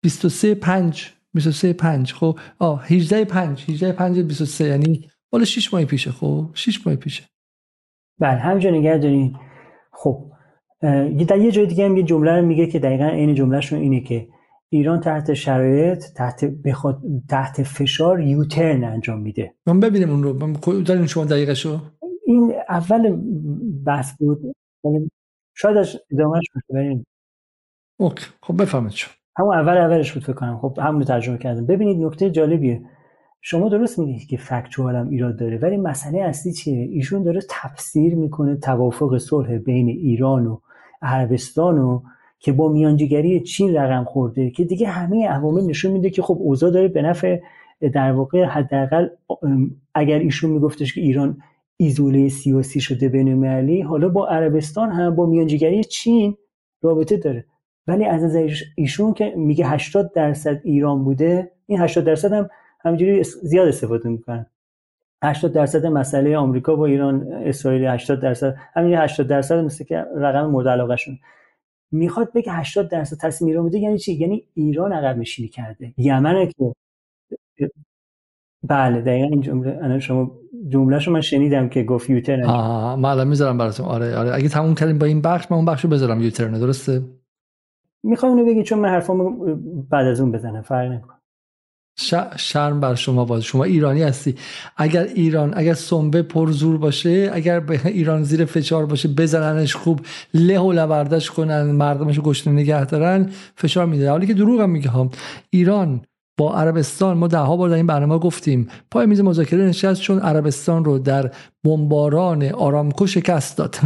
23 0.03 0.55
5 0.55 1.13
23 1.35 1.73
5 1.73 2.13
خب. 2.13 2.39
آه 2.59 2.87
18 2.87 3.25
5 3.25 3.65
18 3.69 3.93
5 3.93 4.21
23 4.21 4.65
یعنی 4.65 5.09
مال 5.33 5.45
6 5.45 5.75
ماه 5.75 5.85
پیشه 5.85 6.11
خب. 6.13 6.51
6 6.55 6.87
ماه 6.87 6.97
پیشه. 6.97 7.25
بله 8.19 8.39
همینجا 8.39 8.71
نگه 8.71 8.99
دارین. 8.99 9.37
خب 9.93 10.31
در 11.29 11.39
یه 11.39 11.51
جای 11.51 11.67
دیگه 11.67 11.85
هم 11.85 11.97
یه 11.97 12.03
جمله 12.03 12.37
رو 12.37 12.47
میگه 12.47 12.67
که 12.67 12.79
دقیقا 12.79 13.07
این 13.07 13.35
جملهشون 13.35 13.79
اینه 13.79 14.01
که 14.01 14.29
ایران 14.69 15.01
تحت 15.01 15.35
شرایط 15.35 16.05
تحت 16.17 16.45
بخواد 16.45 17.03
تحت 17.29 17.63
فشار 17.63 18.21
یوترن 18.21 18.85
انجام 18.85 19.21
میده. 19.21 19.55
من 19.67 19.81
ببینیم 19.81 20.11
اون 20.11 20.23
رو. 20.23 20.33
دارین 20.83 21.07
شما 21.07 21.25
دقیقه 21.25 21.55
شو 21.55 21.79
این 22.27 22.53
اول 22.69 23.21
بحث 23.87 24.13
بود. 24.19 24.55
شاید 25.55 25.77
از 25.77 25.97
ادامهش 26.11 26.45
باشه 26.55 27.05
اوکی. 28.01 28.27
خب 28.43 28.63
بفهمید 28.63 28.93
شو 28.93 29.11
همون 29.39 29.59
اول 29.59 29.77
اولش 29.77 30.13
بود 30.13 30.23
فکر 30.23 30.33
کنم. 30.33 30.59
خب 30.59 30.79
همون 30.83 31.05
ترجمه 31.05 31.39
کردم. 31.39 31.67
ببینید 31.67 32.07
نکته 32.07 32.31
جالبیه. 32.31 32.83
شما 33.41 33.69
درست 33.69 33.99
میگید 33.99 34.29
که 34.29 34.37
فکتوال 34.37 34.97
هم 34.97 35.09
ایراد 35.09 35.39
داره 35.39 35.59
ولی 35.59 35.77
مسئله 35.77 36.21
اصلی 36.21 36.53
چیه؟ 36.53 36.89
ایشون 36.93 37.23
داره 37.23 37.41
تفسیر 37.51 38.15
می‌کنه 38.15 38.57
توافق 38.57 39.19
صلح 39.19 39.59
بین 39.59 39.89
ایران 39.89 40.47
و 40.47 40.59
عربستان 41.03 41.79
و 41.79 42.03
که 42.45 42.53
با 42.53 42.69
میانجیگری 42.69 43.41
چین 43.41 43.77
رقم 43.77 44.05
خورده 44.05 44.51
که 44.51 44.65
دیگه 44.65 44.89
همه 44.89 45.29
عوامل 45.29 45.67
نشون 45.67 45.93
میده 45.93 46.11
که 46.11 46.23
خب 46.23 46.37
اوضاع 46.41 46.71
داره 46.71 46.89
به 46.89 47.03
نفع 47.03 47.41
در 47.93 48.13
واقع 48.13 48.45
حداقل 48.45 49.09
اگر 49.95 50.19
ایشون 50.19 50.51
میگفتش 50.51 50.95
که 50.95 51.01
ایران 51.01 51.39
ایزوله 51.77 52.29
سیاسی 52.29 52.81
شده 52.81 53.09
بین 53.09 53.83
حالا 53.83 54.09
با 54.09 54.29
عربستان 54.29 54.91
هم 54.91 55.15
با 55.15 55.27
میانجیگری 55.27 55.85
چین 55.85 56.37
رابطه 56.83 57.17
داره. 57.17 57.45
ولی 57.87 58.05
از 58.05 58.23
نظر 58.23 58.51
ایشون 58.77 59.15
که 59.15 59.35
میگه 59.37 59.67
80 59.67 60.13
درصد 60.13 60.61
ایران 60.65 61.05
بوده 61.05 61.51
این 61.67 61.81
80 61.81 62.05
درصد 62.05 62.33
هم 62.33 62.51
همینجوری 62.81 63.23
زیاد 63.23 63.69
استفاده 63.69 64.09
می‌کنن. 64.09 64.47
80 65.23 65.53
درصد 65.53 65.87
مسئله 65.87 66.37
آمریکا 66.37 66.77
با 66.77 66.87
ایران 66.87 67.33
اسرائیل 67.33 67.85
80 67.85 68.21
درصد 68.21 68.57
همین 68.75 68.95
80 68.95 69.27
درصد 69.27 69.59
مثل 69.59 69.85
که 69.85 70.05
رقم 70.17 70.47
مورد 70.47 70.69
علاقه 70.69 70.97
شون 70.97 71.19
می‌خواد 71.95 72.33
بگه 72.33 72.53
80 72.53 72.89
درصد 72.89 73.17
تصمیم 73.17 73.49
ایران 73.49 73.63
بوده 73.63 73.79
یعنی 73.79 73.99
چی؟ 73.99 74.13
یعنی 74.13 74.45
ایران 74.55 74.93
عقب 74.93 75.19
نشینی 75.19 75.49
کرده. 75.49 75.95
یمن 75.97 76.51
که 76.57 76.75
بله 78.69 79.01
دقیقا 79.01 79.27
این 79.27 79.41
جمله 79.41 79.79
انا 79.83 79.99
شما 79.99 80.31
جمله 80.69 81.09
من 81.09 81.21
شنیدم 81.21 81.69
که 81.69 81.83
گفت 81.83 82.11
یوترن. 82.11 82.45
آها 82.45 82.97
من 82.97 83.09
الان 83.09 83.29
می‌ذارم 83.29 83.59
براتون. 83.59 83.87
آره 83.87 84.17
آره. 84.17 84.35
اگه 84.35 84.49
تموم 84.49 84.75
کردیم 84.75 84.99
با 84.99 85.07
این 85.07 85.21
بخش 85.21 85.51
من 85.51 85.57
اون 85.57 85.67
بخشو 85.67 85.89
بذارم 85.89 86.21
یوترن 86.21 86.53
درسته؟ 86.53 87.03
می‌خوام 88.03 88.37
اینو 88.37 88.47
بگی؟ 88.51 88.63
چون 88.63 88.79
من 88.79 88.89
حرفامو 88.89 89.55
بعد 89.91 90.07
از 90.07 90.21
اون 90.21 90.33
بزنم 90.33 90.63
فرق 90.63 90.93
نمی‌کنه. 90.93 91.14
شرم 92.37 92.81
بر 92.81 92.95
شما 92.95 93.25
باز. 93.25 93.43
شما 93.43 93.65
ایرانی 93.65 94.03
هستی. 94.03 94.35
اگر 94.77 95.03
ایران 95.03 95.53
اگر 95.57 95.75
سنبه 95.75 96.23
پرزور 96.23 96.79
باشه 96.79 97.31
اگر 97.33 97.61
به 97.61 97.81
ایران 97.87 98.23
زیر 98.23 98.45
فشار 98.45 98.87
باشه 98.87 99.09
بزننش 99.09 99.77
خوب 99.77 100.01
له 100.35 100.59
و 100.59 100.73
لوردش 100.73 101.31
کنن 101.31 101.63
مردمش 101.63 102.21
گشنه 102.21 102.53
نگه 102.53 102.85
دارن 102.85 103.31
فشار 103.57 103.87
میده. 103.87 104.11
حالی 104.11 104.27
که 104.27 104.35
دروغ 104.35 104.61
هم 104.61 104.71
میگه 104.71 104.91
ایران 105.51 106.01
با 106.37 106.55
عربستان 106.55 107.17
ما 107.17 107.27
ده 107.27 107.39
ها 107.39 107.57
بار 107.57 107.69
در 107.69 107.77
این 107.77 107.87
برنامه 107.87 108.19
گفتیم. 108.19 108.69
پای 108.91 109.07
میز 109.07 109.21
مذاکره 109.21 109.65
نشست 109.65 110.01
چون 110.01 110.19
عربستان 110.19 110.85
رو 110.85 110.99
در 110.99 111.31
بمباران 111.65 112.43
آرامکو 112.43 113.07
شکست 113.07 113.59
داد. 113.59 113.77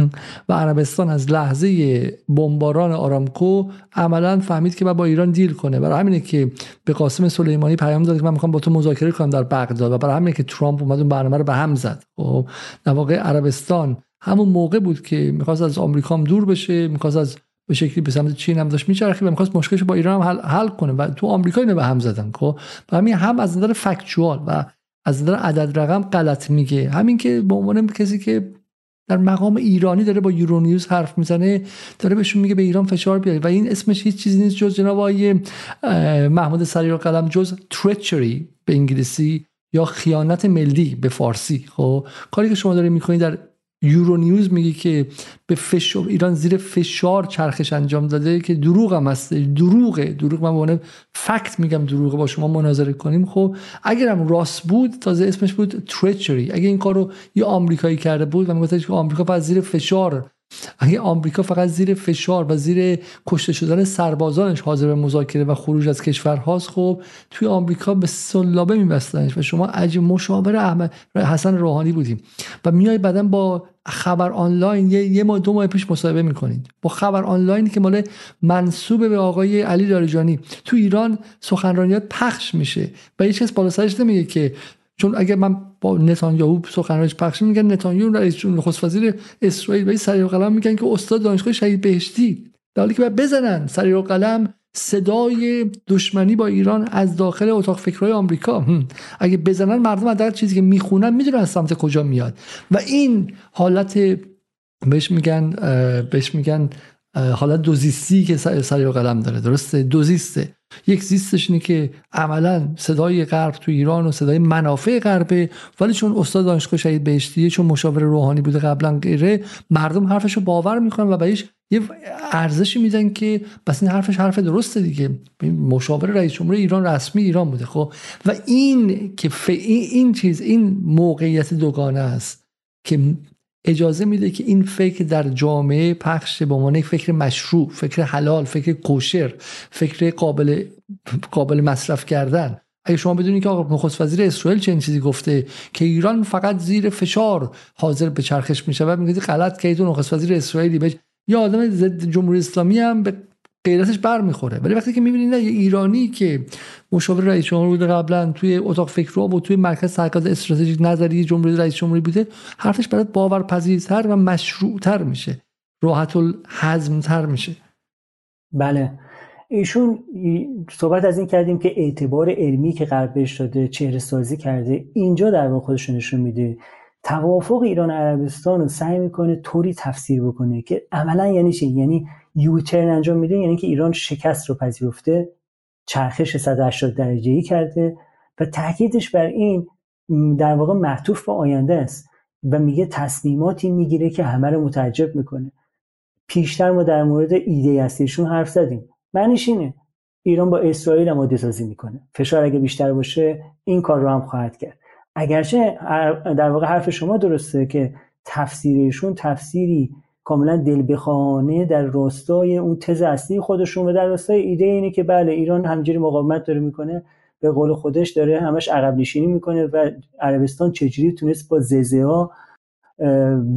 و 0.49 0.53
عربستان 0.53 1.09
از 1.09 1.31
لحظه 1.31 2.17
بمباران 2.29 2.91
آرامکو 2.91 3.69
عملا 3.93 4.39
فهمید 4.39 4.75
که 4.75 4.85
با 4.85 5.05
ایران 5.05 5.31
دیل 5.31 5.53
کنه. 5.53 5.79
برای 5.79 5.99
همینه 5.99 6.19
که 6.19 6.51
به 6.85 6.93
قاسم 6.93 7.27
سلیمانی 7.27 7.75
پیام 7.75 8.03
داد 8.03 8.17
که 8.17 8.23
من 8.23 8.33
می‌خوام 8.33 8.51
با 8.51 8.59
تو 8.59 8.71
مذاکره 8.71 9.11
کنم 9.11 9.29
در 9.29 9.43
بغداد. 9.43 9.91
و 9.91 9.97
برای 9.97 10.15
همینه 10.15 10.31
که 10.31 10.43
ترامپ 10.43 10.81
اومد 10.81 10.99
اون 10.99 11.09
برنامه 11.09 11.37
رو 11.37 11.43
به 11.43 11.53
هم 11.53 11.75
زد. 11.75 12.03
خب 12.17 12.45
در 12.83 12.93
واقع 12.93 13.15
عربستان 13.15 13.97
همون 14.21 14.49
موقع 14.49 14.79
بود 14.79 15.01
که 15.01 15.31
می‌خواست 15.31 15.61
از 15.61 15.77
آمریکا 15.77 16.17
دور 16.17 16.45
بشه 16.45 16.87
می‌خواست 16.87 17.17
از 17.17 17.37
به 17.69 17.75
شکلی 17.75 18.01
به 18.01 18.11
سمت 18.11 18.35
چین 18.35 18.57
هم 18.57 18.69
داشت 18.69 18.89
میچرخید 18.89 19.27
و 19.27 19.31
می‌خواست 19.31 19.55
مشکلش 19.55 19.83
با 19.83 19.95
ایران 19.95 20.21
هم 20.21 20.27
حل, 20.27 20.39
حل 20.39 20.67
کنه. 20.67 20.93
و 20.93 21.07
تو 21.07 21.27
آمریکا 21.27 21.61
اینو 21.61 21.75
به 21.75 21.83
هم 21.83 21.99
زدن 21.99 22.31
خب؟ 22.35 22.59
و 22.91 22.97
همین 22.97 23.13
هم 23.13 23.39
از 23.39 23.57
نظر 23.57 23.73
فکتوال 23.73 24.43
و 24.47 24.65
از 25.05 25.23
نظر 25.23 25.35
عدد 25.35 25.79
رقم 25.79 26.01
غلط 26.01 26.49
میگه. 26.49 26.89
همین 26.89 27.17
که 27.17 27.41
به 27.41 27.55
عنوان 27.55 27.87
کسی 27.87 28.19
که 28.19 28.51
در 29.07 29.17
مقام 29.17 29.55
ایرانی 29.55 30.03
داره 30.03 30.21
با 30.21 30.31
یورونیوز 30.31 30.87
حرف 30.87 31.17
می‌زنه 31.17 31.61
داره 31.99 32.15
بهشون 32.15 32.41
میگه 32.41 32.55
به 32.55 32.61
ایران 32.61 32.85
فشار 32.85 33.19
بیاره 33.19 33.39
و 33.39 33.47
این 33.47 33.71
اسمش 33.71 34.03
هیچ 34.03 34.23
چیزی 34.23 34.43
نیست 34.43 34.55
جز 34.55 34.75
جناب 34.75 34.97
آقای 34.97 35.39
محمود 36.27 36.63
سریر 36.63 36.95
قلم 36.95 37.27
جز 37.27 37.53
تریچری 37.69 38.49
به 38.65 38.73
انگلیسی 38.73 39.45
یا 39.73 39.85
خیانت 39.85 40.45
ملی 40.45 40.95
به 40.95 41.09
فارسی 41.09 41.65
خب؟ 41.75 42.07
کاری 42.31 42.49
که 42.49 42.55
شما 42.55 42.73
دارید 42.73 42.91
می‌کنید 42.91 43.21
در 43.21 43.37
یورو 43.81 44.17
نیوز 44.17 44.53
میگه 44.53 44.71
که 44.71 45.07
به 45.47 45.55
فشار 45.55 46.07
ایران 46.07 46.33
زیر 46.33 46.57
فشار 46.57 47.25
چرخش 47.25 47.73
انجام 47.73 48.07
داده 48.07 48.39
که 48.39 48.55
دروغ 48.55 48.93
هم 48.93 49.07
هست. 49.07 49.33
دروغه. 49.33 50.05
دروغ 50.05 50.43
من 50.43 50.51
بونه 50.51 50.79
فکت 51.15 51.59
میگم 51.59 51.85
دروغه. 51.85 52.17
با 52.17 52.27
شما 52.27 52.47
مناظره 52.47 52.93
کنیم. 52.93 53.25
خب 53.25 53.55
اگرم 53.83 54.27
راست 54.27 54.63
بود 54.63 54.91
تازه 55.01 55.25
اسمش 55.25 55.53
بود 55.53 55.83
تریچری 55.87 56.51
اگه 56.51 56.67
این 56.67 56.77
کارو 56.77 57.11
یه 57.35 57.43
آمریکایی 57.45 57.97
کرده 57.97 58.25
بود 58.25 58.49
و 58.49 58.53
می‌گفت 58.53 58.87
که 58.87 58.93
آمریکا 58.93 59.23
فقط 59.23 59.41
زیر 59.41 59.61
فشار 59.61 60.31
اگه 60.79 60.99
آمریکا 60.99 61.43
فقط 61.43 61.69
زیر 61.69 61.93
فشار 61.93 62.45
و 62.49 62.57
زیر 62.57 62.99
کشته 63.27 63.53
شدن 63.53 63.83
سربازانش 63.83 64.61
حاضر 64.61 64.87
به 64.87 64.95
مذاکره 64.95 65.43
و 65.43 65.55
خروج 65.55 65.87
از 65.87 66.01
کشورهاست 66.01 66.69
خب 66.69 67.01
توی 67.31 67.47
آمریکا 67.47 67.93
به 67.93 68.07
سلابه 68.07 68.75
میبستنش 68.75 69.37
و 69.37 69.41
شما 69.41 69.65
عجیب 69.65 70.03
مشاور 70.03 70.55
احمد 70.55 70.93
حسن 71.15 71.57
روحانی 71.57 71.91
بودیم 71.91 72.21
و 72.65 72.71
میای 72.71 72.97
بعدا 72.97 73.23
با 73.23 73.63
خبر 73.85 74.31
آنلاین 74.31 74.91
یه, 74.91 75.05
یه 75.05 75.23
ماه 75.23 75.39
دو 75.39 75.53
ماه 75.53 75.67
پیش 75.67 75.91
مصاحبه 75.91 76.21
می‌کنید. 76.21 76.67
با 76.81 76.89
خبر 76.89 77.23
آنلاین 77.23 77.69
که 77.69 77.79
مال 77.79 78.01
منصوب 78.41 79.09
به 79.09 79.17
آقای 79.17 79.61
علی 79.61 79.85
لاریجانی 79.85 80.39
تو 80.65 80.75
ایران 80.75 81.19
سخنرانیات 81.39 82.03
پخش 82.09 82.55
میشه 82.55 82.89
و 83.19 83.23
هیچ 83.23 83.43
کس 83.43 83.51
بالا 83.51 83.69
سرش 83.69 83.99
نمیگه 83.99 84.23
که 84.23 84.53
چون 84.99 85.15
اگر 85.17 85.35
من 85.35 85.57
با 85.81 85.97
نتانیاهو 85.97 86.61
سخنرانیش 86.69 87.15
پخش 87.15 87.41
میگن 87.41 87.71
نتانیاهو 87.71 88.13
رئیس 88.13 88.35
جمهور 88.35 88.57
نخست 88.57 88.83
وزیر 88.83 89.13
اسرائیل 89.41 89.89
و 89.89 89.97
سریع 89.97 90.25
قلم 90.25 90.53
میگن 90.53 90.75
که 90.75 90.85
استاد 90.85 91.21
دانشگاه 91.21 91.53
شهید 91.53 91.81
بهشتی. 91.81 92.51
در 92.75 92.81
حالی 92.83 92.93
که 92.93 93.01
باید 93.01 93.15
بزنن 93.15 93.67
سریع 93.67 94.01
قلم 94.01 94.53
صدای 94.75 95.71
دشمنی 95.87 96.35
با 96.35 96.47
ایران 96.47 96.87
از 96.91 97.15
داخل 97.15 97.49
اتاق 97.49 97.79
فکرهای 97.79 98.11
آمریکا. 98.11 98.65
اگه 99.19 99.37
بزنن 99.37 99.75
مردم 99.75 100.07
از 100.07 100.33
چیزی 100.33 100.55
که 100.55 100.61
می‌خونن 100.61 101.13
می‌دونن 101.13 101.39
از 101.39 101.49
سمت 101.49 101.73
کجا 101.73 102.03
میاد. 102.03 102.37
و 102.71 102.77
این 102.77 103.33
حالت 103.51 103.99
بهش 104.89 105.11
میگن 105.11 105.49
بهش 106.11 106.35
میگن 106.35 106.69
حالت 107.19 107.61
دوزیستی 107.61 108.23
که 108.23 108.37
سری 108.37 108.85
و 108.85 108.91
قلم 108.91 109.19
داره 109.19 109.41
درسته؟ 109.41 109.83
دوزیسته 109.83 110.55
یک 110.87 111.03
زیستش 111.03 111.49
اینه 111.49 111.61
که 111.61 111.89
عملا 112.11 112.67
صدای 112.75 113.25
غرب 113.25 113.53
تو 113.53 113.71
ایران 113.71 114.05
و 114.05 114.11
صدای 114.11 114.39
منافع 114.39 114.99
غربه 114.99 115.49
ولی 115.79 115.93
چون 115.93 116.17
استاد 116.17 116.45
دانشگاه 116.45 116.77
شهید 116.77 117.03
بهشتیه 117.03 117.49
چون 117.49 117.65
مشاور 117.65 118.01
روحانی 118.01 118.41
بوده 118.41 118.59
قبلا 118.59 118.99
غیره 118.99 119.43
مردم 119.69 120.07
حرفش 120.07 120.33
رو 120.33 120.41
باور 120.41 120.79
می‌کنن 120.79 121.13
و 121.13 121.17
بهش 121.17 121.45
یه 121.71 121.81
ارزشی 122.31 122.81
میدن 122.81 123.09
که 123.09 123.41
بس 123.67 123.83
این 123.83 123.91
حرفش 123.91 124.17
حرف 124.17 124.39
درسته 124.39 124.81
دیگه. 124.81 125.09
مشاور 125.43 126.09
رئیس 126.09 126.31
جمهور 126.31 126.55
ایران 126.55 126.85
رسمی 126.85 127.21
ایران 127.21 127.51
بوده 127.51 127.65
خب؟ 127.65 127.93
و 128.25 128.35
این 128.45 129.15
که 129.15 129.29
این 129.47 130.13
چیز 130.13 130.41
این 130.41 130.81
موقعیت 130.83 131.53
دوگانه 131.53 131.99
است 131.99 132.43
که 132.83 132.99
اجازه 133.65 134.05
میده 134.05 134.29
که 134.29 134.43
این 134.43 134.63
فکر 134.63 135.03
در 135.03 135.23
جامعه 135.23 135.93
پخش 135.93 136.43
به 136.43 136.55
عنوان 136.55 136.81
فکر 136.81 137.11
مشروع 137.11 137.69
فکر 137.69 138.01
حلال 138.01 138.45
فکر 138.45 138.73
کوشر 138.73 139.33
فکر 139.71 140.11
قابل 140.11 140.63
قابل 141.31 141.61
مصرف 141.61 142.05
کردن. 142.05 142.61
اگه 142.85 142.97
شما 142.97 143.13
بدونید 143.13 143.43
که 143.43 143.49
آقا 143.49 143.75
نخست 143.75 144.01
وزیر 144.01 144.21
اسرائیل 144.21 144.59
چنین 144.59 144.79
چیزی 144.79 144.99
گفته 144.99 145.45
که 145.73 145.85
ایران 145.85 146.23
فقط 146.23 146.57
زیر 146.59 146.89
فشار 146.89 147.55
حاضر 147.75 148.09
به 148.09 148.21
چرخش 148.21 148.67
میشه 148.67 148.85
و 148.85 148.95
میگه 148.95 149.19
غلط 149.19 149.61
که 149.61 149.75
تو 149.75 149.89
نخست 149.89 150.13
وزیر 150.13 150.33
اسرائیلی 150.33 150.79
بج 150.79 150.95
یا 151.27 151.41
آدم 151.41 151.69
ضد 151.69 152.03
جمهوری 152.09 152.39
اسلامی 152.39 152.79
هم 152.79 153.03
به 153.03 153.13
غیرتش 153.65 153.97
بر 153.99 154.21
می‌خوره 154.21 154.59
ولی 154.59 154.73
وقتی 154.73 154.93
که 154.93 155.01
می‌بینید 155.01 155.33
یه 155.33 155.49
ایرانی 155.49 156.07
که 156.07 156.45
مشاور 156.91 157.23
رئیس 157.23 157.45
جمهور 157.45 157.67
بوده 157.67 157.87
قبلا 157.87 158.31
توی 158.31 158.57
اتاق 158.57 158.89
فکر 158.89 159.19
و 159.19 159.39
توی 159.39 159.55
مرکز 159.55 159.95
تحقیقات 159.95 160.25
استراتژیک 160.25 160.77
نظری 160.81 161.23
جمهوری 161.23 161.55
رئیس 161.55 161.75
جمهوری 161.75 162.01
بوده 162.01 162.27
حرفش 162.57 162.87
برات 162.87 163.11
باورپذیرتر 163.11 164.07
و 164.07 164.15
مشروعتر 164.15 165.03
میشه. 165.03 165.41
راحت 165.81 166.13
تر 167.03 167.25
میشه. 167.25 167.55
بله. 168.51 168.99
ایشون 169.47 169.99
صحبت 170.71 171.05
از 171.05 171.17
این 171.17 171.27
کردیم 171.27 171.59
که 171.59 171.73
اعتبار 171.77 172.29
علمی 172.29 172.73
که 172.73 172.85
غرب 172.85 173.13
بهش 173.13 173.41
داده 173.41 173.67
چهره 173.67 173.99
سازی 173.99 174.37
کرده 174.37 174.85
اینجا 174.93 175.31
در 175.31 175.47
واقع 175.47 175.65
خودش 175.65 175.89
نشون 175.89 176.21
میده. 176.21 176.57
توافق 177.03 177.61
ایران 177.61 177.89
و 177.89 177.93
عربستان 177.93 178.59
رو 178.59 178.67
سعی 178.67 178.99
می‌کنه 178.99 179.35
طوری 179.35 179.73
تفسیر 179.73 180.23
بکنه 180.23 180.61
که 180.61 180.87
عملا 180.91 181.27
یعنی 181.27 181.53
چی؟ 181.53 181.67
یعنی 181.67 182.07
یوترن 182.39 182.89
انجام 182.89 183.17
میده 183.17 183.37
یعنی 183.37 183.55
که 183.55 183.67
ایران 183.67 183.91
شکست 183.91 184.49
رو 184.49 184.55
پذیرفته 184.55 185.29
چرخش 185.85 186.37
180 186.37 186.95
درجه 186.95 187.31
ای 187.31 187.41
کرده 187.41 187.97
و 188.39 188.45
تاکیدش 188.45 189.09
بر 189.09 189.25
این 189.25 189.67
در 190.35 190.55
واقع 190.55 190.73
معطوف 190.73 191.25
به 191.25 191.31
آینده 191.31 191.75
است 191.75 192.09
و 192.51 192.59
میگه 192.59 192.85
تصمیماتی 192.85 193.71
می‌گیره 193.71 194.09
که 194.09 194.23
همه 194.23 194.49
رو 194.49 194.65
متعجب 194.65 195.15
می‌کنه. 195.15 195.51
پیشتر 196.27 196.71
ما 196.71 196.83
در 196.83 197.03
مورد 197.03 197.33
ایده 197.33 197.83
اصلیشون 197.83 198.25
حرف 198.25 198.49
زدیم. 198.49 198.89
معنیش 199.13 199.47
اینه 199.47 199.73
ایران 200.23 200.49
با 200.49 200.57
اسرائیل 200.57 201.09
هم 201.09 201.37
سازی 201.37 201.67
می‌کنه. 201.67 202.01
فشار 202.15 202.43
اگه 202.43 202.59
بیشتر 202.59 202.93
باشه 202.93 203.43
این 203.63 203.81
کار 203.81 203.99
رو 203.99 204.09
هم 204.09 204.21
خواهد 204.21 204.57
کرد. 204.57 204.77
اگرچه 205.15 205.77
در 206.37 206.49
واقع 206.49 206.67
حرف 206.67 206.89
شما 206.89 207.17
درسته 207.17 207.65
که 207.65 207.93
تفسیرشون 208.25 209.13
تفسیری 209.17 209.91
کاملا 210.29 210.57
دل 210.57 210.83
بخانه 210.93 211.65
در 211.65 211.81
راستای 211.81 212.57
اون 212.57 212.75
تز 212.75 213.01
اصلی 213.01 213.39
خودشون 213.39 213.85
و 213.85 213.93
در 213.93 214.07
راستای 214.07 214.41
ایده 214.41 214.65
اینه 214.65 214.91
که 214.91 215.03
بله 215.03 215.31
ایران 215.31 215.65
همجوری 215.65 215.97
مقاومت 215.97 216.43
داره 216.43 216.59
می‌کنه 216.59 217.03
به 217.41 217.51
قول 217.51 217.73
خودش 217.73 218.11
داره 218.11 218.39
همش 218.41 218.67
عقب 218.67 218.97
نشینی 218.97 219.27
می‌کنه 219.27 219.65
و 219.65 219.91
عربستان 220.19 220.71
چجوری 220.71 221.11
تونست 221.11 221.49
با 221.49 221.59
ززه 221.59 222.03
ها 222.03 222.31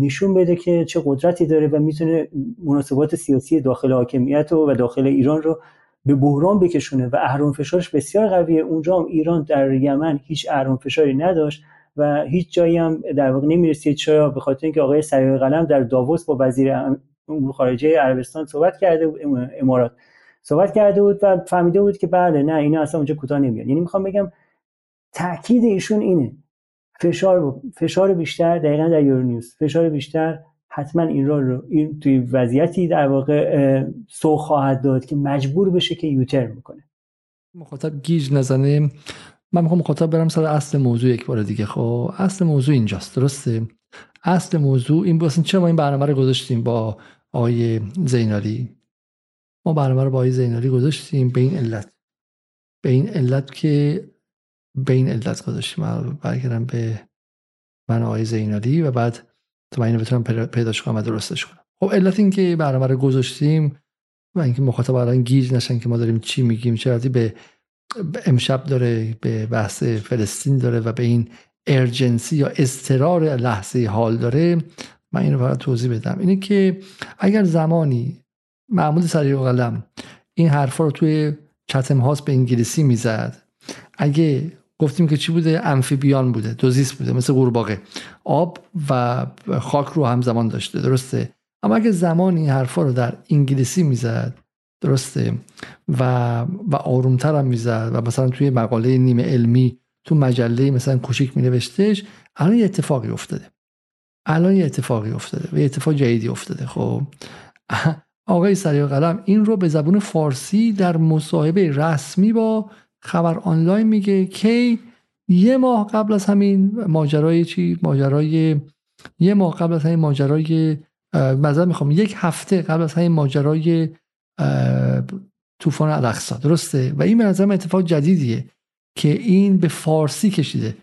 نشون 0.00 0.34
بده 0.34 0.56
که 0.56 0.84
چه 0.84 1.02
قدرتی 1.04 1.46
داره 1.46 1.68
و 1.68 1.78
می‌تونه 1.78 2.28
مناسبات 2.64 3.14
سیاسی 3.16 3.60
داخل 3.60 3.92
حاکمیت 3.92 4.52
و, 4.52 4.74
داخل 4.74 5.06
ایران 5.06 5.42
رو 5.42 5.58
به 6.06 6.14
بحران 6.14 6.58
بکشونه 6.58 7.06
و 7.06 7.16
اهرام 7.16 7.52
فشارش 7.52 7.88
بسیار 7.88 8.28
قویه. 8.28 8.60
اونجا 8.60 8.98
هم 8.98 9.06
ایران 9.06 9.42
در 9.42 9.72
یمن 9.72 10.20
هیچ 10.24 10.46
اهرام 10.50 10.76
فشاری 10.76 11.14
نداشت. 11.14 11.62
و 11.96 12.24
هیچ 12.24 12.52
جایی 12.52 12.76
هم 12.76 13.00
در 13.16 13.32
واقع 13.32 13.46
نمی‌رسید 13.46 13.96
چرا 13.96 14.30
به 14.30 14.40
خاطر 14.40 14.66
اینکه 14.66 14.80
آقای 14.80 15.02
سریع 15.02 15.38
قلم 15.38 15.64
در 15.64 15.80
داووس 15.80 16.24
با 16.24 16.36
وزیر 16.40 16.72
امور 17.28 17.52
خارجه 17.52 17.98
عربستان 17.98 18.46
صحبت 18.46 18.78
کرده 18.78 19.06
بود 19.06 19.20
امارات 19.60 19.92
صحبت 20.42 20.74
کرده 20.74 21.02
بود 21.02 21.18
و 21.22 21.38
فهمیده 21.46 21.80
بود 21.80 21.98
که 21.98 22.06
بله 22.06 22.42
نه 22.42 22.54
اینا 22.54 22.82
اصلا 22.82 22.98
اونجا 22.98 23.14
کوتاه 23.14 23.38
نمیاد 23.38 23.66
یعنی 23.66 23.80
می‌خوام 23.80 24.02
بگم 24.02 24.32
تاکید 25.12 25.64
ایشون 25.64 26.00
اینه. 26.00 26.32
فشار 27.00 27.60
فشار 27.74 28.14
بیشتر 28.14 28.58
دقیقا 28.58 28.88
در 28.88 29.02
یورونیوز 29.02 29.56
فشار 29.58 29.88
بیشتر 29.88 30.38
حتما 30.68 31.02
ایران 31.02 31.48
رو 31.48 31.62
این 31.68 32.00
توی 32.00 32.18
وضعیتی 32.18 32.88
در 32.88 33.08
واقع 33.08 33.84
سو 34.08 34.36
خواهد 34.36 34.82
داد 34.82 35.04
که 35.04 35.16
مجبور 35.16 35.70
بشه 35.70 35.94
که 35.94 36.06
یوتر 36.06 36.46
می‌کنه 36.46 36.82
مخاطب 37.54 38.02
گیج 38.02 38.32
نزنه. 38.32 38.90
من 39.52 39.62
می‌خوام 39.62 39.80
مخاطب 39.80 40.06
برم 40.06 40.28
سر 40.28 40.44
اصل 40.44 40.78
موضوع 40.78 41.10
یک 41.10 41.26
بار 41.26 41.42
دیگه. 41.42 41.66
خب 41.66 42.14
اصل 42.18 42.44
موضوع 42.44 42.74
اینجاست 42.74 43.16
درسته؟ 43.16 43.68
اصل 44.24 44.58
موضوع 44.58 45.04
این 45.04 45.18
بود 45.18 45.42
چرا 45.42 45.60
ما 45.60 45.66
این 45.66 45.76
برنامه 45.76 46.06
رو 46.06 46.14
گذاشتیم 46.14 46.62
با 46.62 46.98
آقای 47.32 47.80
زینالی؟ 48.06 48.76
ما 49.66 49.72
برنامه 49.72 50.04
رو 50.04 50.10
با 50.10 50.18
آقای 50.18 50.30
زینالی 50.30 50.68
گذاشتیم 50.68 51.28
به 51.28 51.40
این 51.40 51.56
علت. 51.56 51.92
به 52.84 52.90
این 52.90 53.08
علت 53.08 53.50
که 53.50 54.04
به 54.74 54.92
این 54.92 55.08
علت 55.08 55.46
گذاشتیم. 55.46 55.84
من 55.84 56.12
برگردم 56.12 56.64
به 56.64 57.08
من 57.88 58.02
آقای 58.02 58.24
زینالی 58.24 58.82
و 58.82 58.90
بعد 58.90 59.28
تو 59.74 59.80
من 59.80 59.86
اینو 59.86 59.98
بتونم 59.98 60.46
پیداش 60.46 60.82
کنم 60.82 60.94
و 60.94 61.02
درستش 61.02 61.46
کنم. 61.46 61.64
خب 61.80 61.92
علت 61.92 62.18
این 62.18 62.30
که 62.30 62.56
برنامه 62.56 62.86
رو 62.86 62.96
گذاشتیم 62.96 63.78
و 64.36 64.40
اینکه 64.40 64.62
مخاطب 64.62 64.94
الان 64.94 65.22
گیج 65.22 65.52
نشن 65.52 65.78
که 65.78 65.88
ما 65.88 65.96
داریم 65.96 66.18
چی 66.18 66.42
میگیم 66.42 66.74
چه 66.74 66.98
به 66.98 67.34
امشب 68.26 68.64
داره 68.64 69.16
به 69.20 69.46
بحث 69.46 69.82
فلسطین 69.82 70.58
داره 70.58 70.80
و 70.80 70.92
به 70.92 71.02
این 71.02 71.28
ارجنسی 71.66 72.36
یا 72.36 72.46
استرار 72.56 73.24
لحظه 73.36 73.86
حال 73.86 74.16
داره. 74.16 74.58
من 75.12 75.22
این 75.22 75.32
رو 75.32 75.38
فقط 75.38 75.58
توضیح 75.58 75.90
بدم. 75.90 76.16
اینه 76.20 76.36
که 76.36 76.78
اگر 77.18 77.44
زمانی 77.44 78.20
محمود 78.68 79.02
سریع 79.02 79.36
قلم 79.36 79.84
این 80.34 80.48
حرفا 80.48 80.84
رو 80.84 80.90
توی 80.90 81.32
چتم 81.66 81.98
هاست 81.98 82.24
به 82.24 82.32
انگلیسی 82.32 82.82
می‌زد 82.82 83.42
اگه 83.98 84.52
گفتیم 84.78 85.08
که 85.08 85.16
چی 85.16 85.32
بوده؟ 85.32 85.66
امفیبیان 85.66 86.32
بوده 86.32 86.54
دوزیس 86.54 86.92
بوده 86.92 87.12
مثل 87.12 87.32
قورباغه. 87.32 87.80
آب 88.24 88.58
و 88.90 89.26
خاک 89.60 89.86
رو 89.86 90.06
همزمان 90.06 90.48
داشته 90.48 90.80
درسته؟ 90.80 91.32
اما 91.62 91.76
اگه 91.76 91.90
زمانی 91.90 92.40
این 92.40 92.50
حرفا 92.50 92.82
رو 92.82 92.92
در 92.92 93.16
انگلیسی 93.30 93.82
می‌زد 93.82 94.34
درسته. 94.82 95.34
و 95.88 96.02
و 96.70 96.76
آرومتر 96.76 97.34
هم 97.34 97.46
می‌زد. 97.46 97.90
و 97.94 98.00
مثلا 98.00 98.28
توی 98.28 98.50
مقاله 98.50 98.98
نیمه 98.98 99.22
علمی 99.22 99.78
تو 100.04 100.14
مجله 100.14 100.70
مثلا 100.70 100.98
کوچیک 100.98 101.36
می 101.36 101.42
نوشتش 101.42 102.04
الان 102.36 102.56
یه 102.56 102.64
اتفاقی 102.64 103.08
افتاده. 103.08 103.44
الان 104.26 104.56
یه 104.56 104.64
اتفاقی 104.64 105.10
افتاده 105.10 105.48
و 105.52 105.58
یه 105.58 105.64
اتفاق 105.64 105.94
جدیدی 105.94 106.28
افتاده. 106.28 106.66
خب 106.66 107.02
آقای 108.26 108.54
سریع 108.54 108.86
قلم 108.86 109.22
این 109.24 109.44
رو 109.44 109.56
به 109.56 109.68
زبون 109.68 109.98
فارسی 109.98 110.72
در 110.72 110.96
مصاحبه 110.96 111.70
رسمی 111.70 112.32
با 112.32 112.70
خبر 113.02 113.38
آنلاین 113.38 113.86
میگه 113.86 114.26
که 114.26 114.78
یه 115.28 115.56
ماه 115.56 115.86
قبل 115.86 116.12
از 116.12 116.24
همین 116.24 116.84
ماجرای 116.86 117.44
چی؟ 117.44 117.78
ماجرای 117.82 118.60
یه 119.18 119.34
ماه 119.34 119.56
قبل 119.56 119.72
از 119.72 119.84
همین 119.84 119.98
ماجرای 119.98 120.78
مثلا 121.14 121.64
می‌خوام. 121.64 121.90
یک 121.90 122.14
هفته 122.16 122.62
قبل 122.62 122.82
از 122.82 122.94
همین 122.94 123.12
ماجرای 123.12 123.88
طوفان 125.62 125.90
الاقصا 125.90 126.36
درسته؟ 126.36 126.92
و 126.96 127.02
این 127.02 127.18
به 127.18 127.24
نظرم 127.24 127.50
اتفاق 127.50 127.82
جدیدیه 127.82 128.44
که 128.96 129.08
این 129.08 129.56
به 129.56 129.68
فارسی 129.68 130.30
کشیده. 130.30 130.76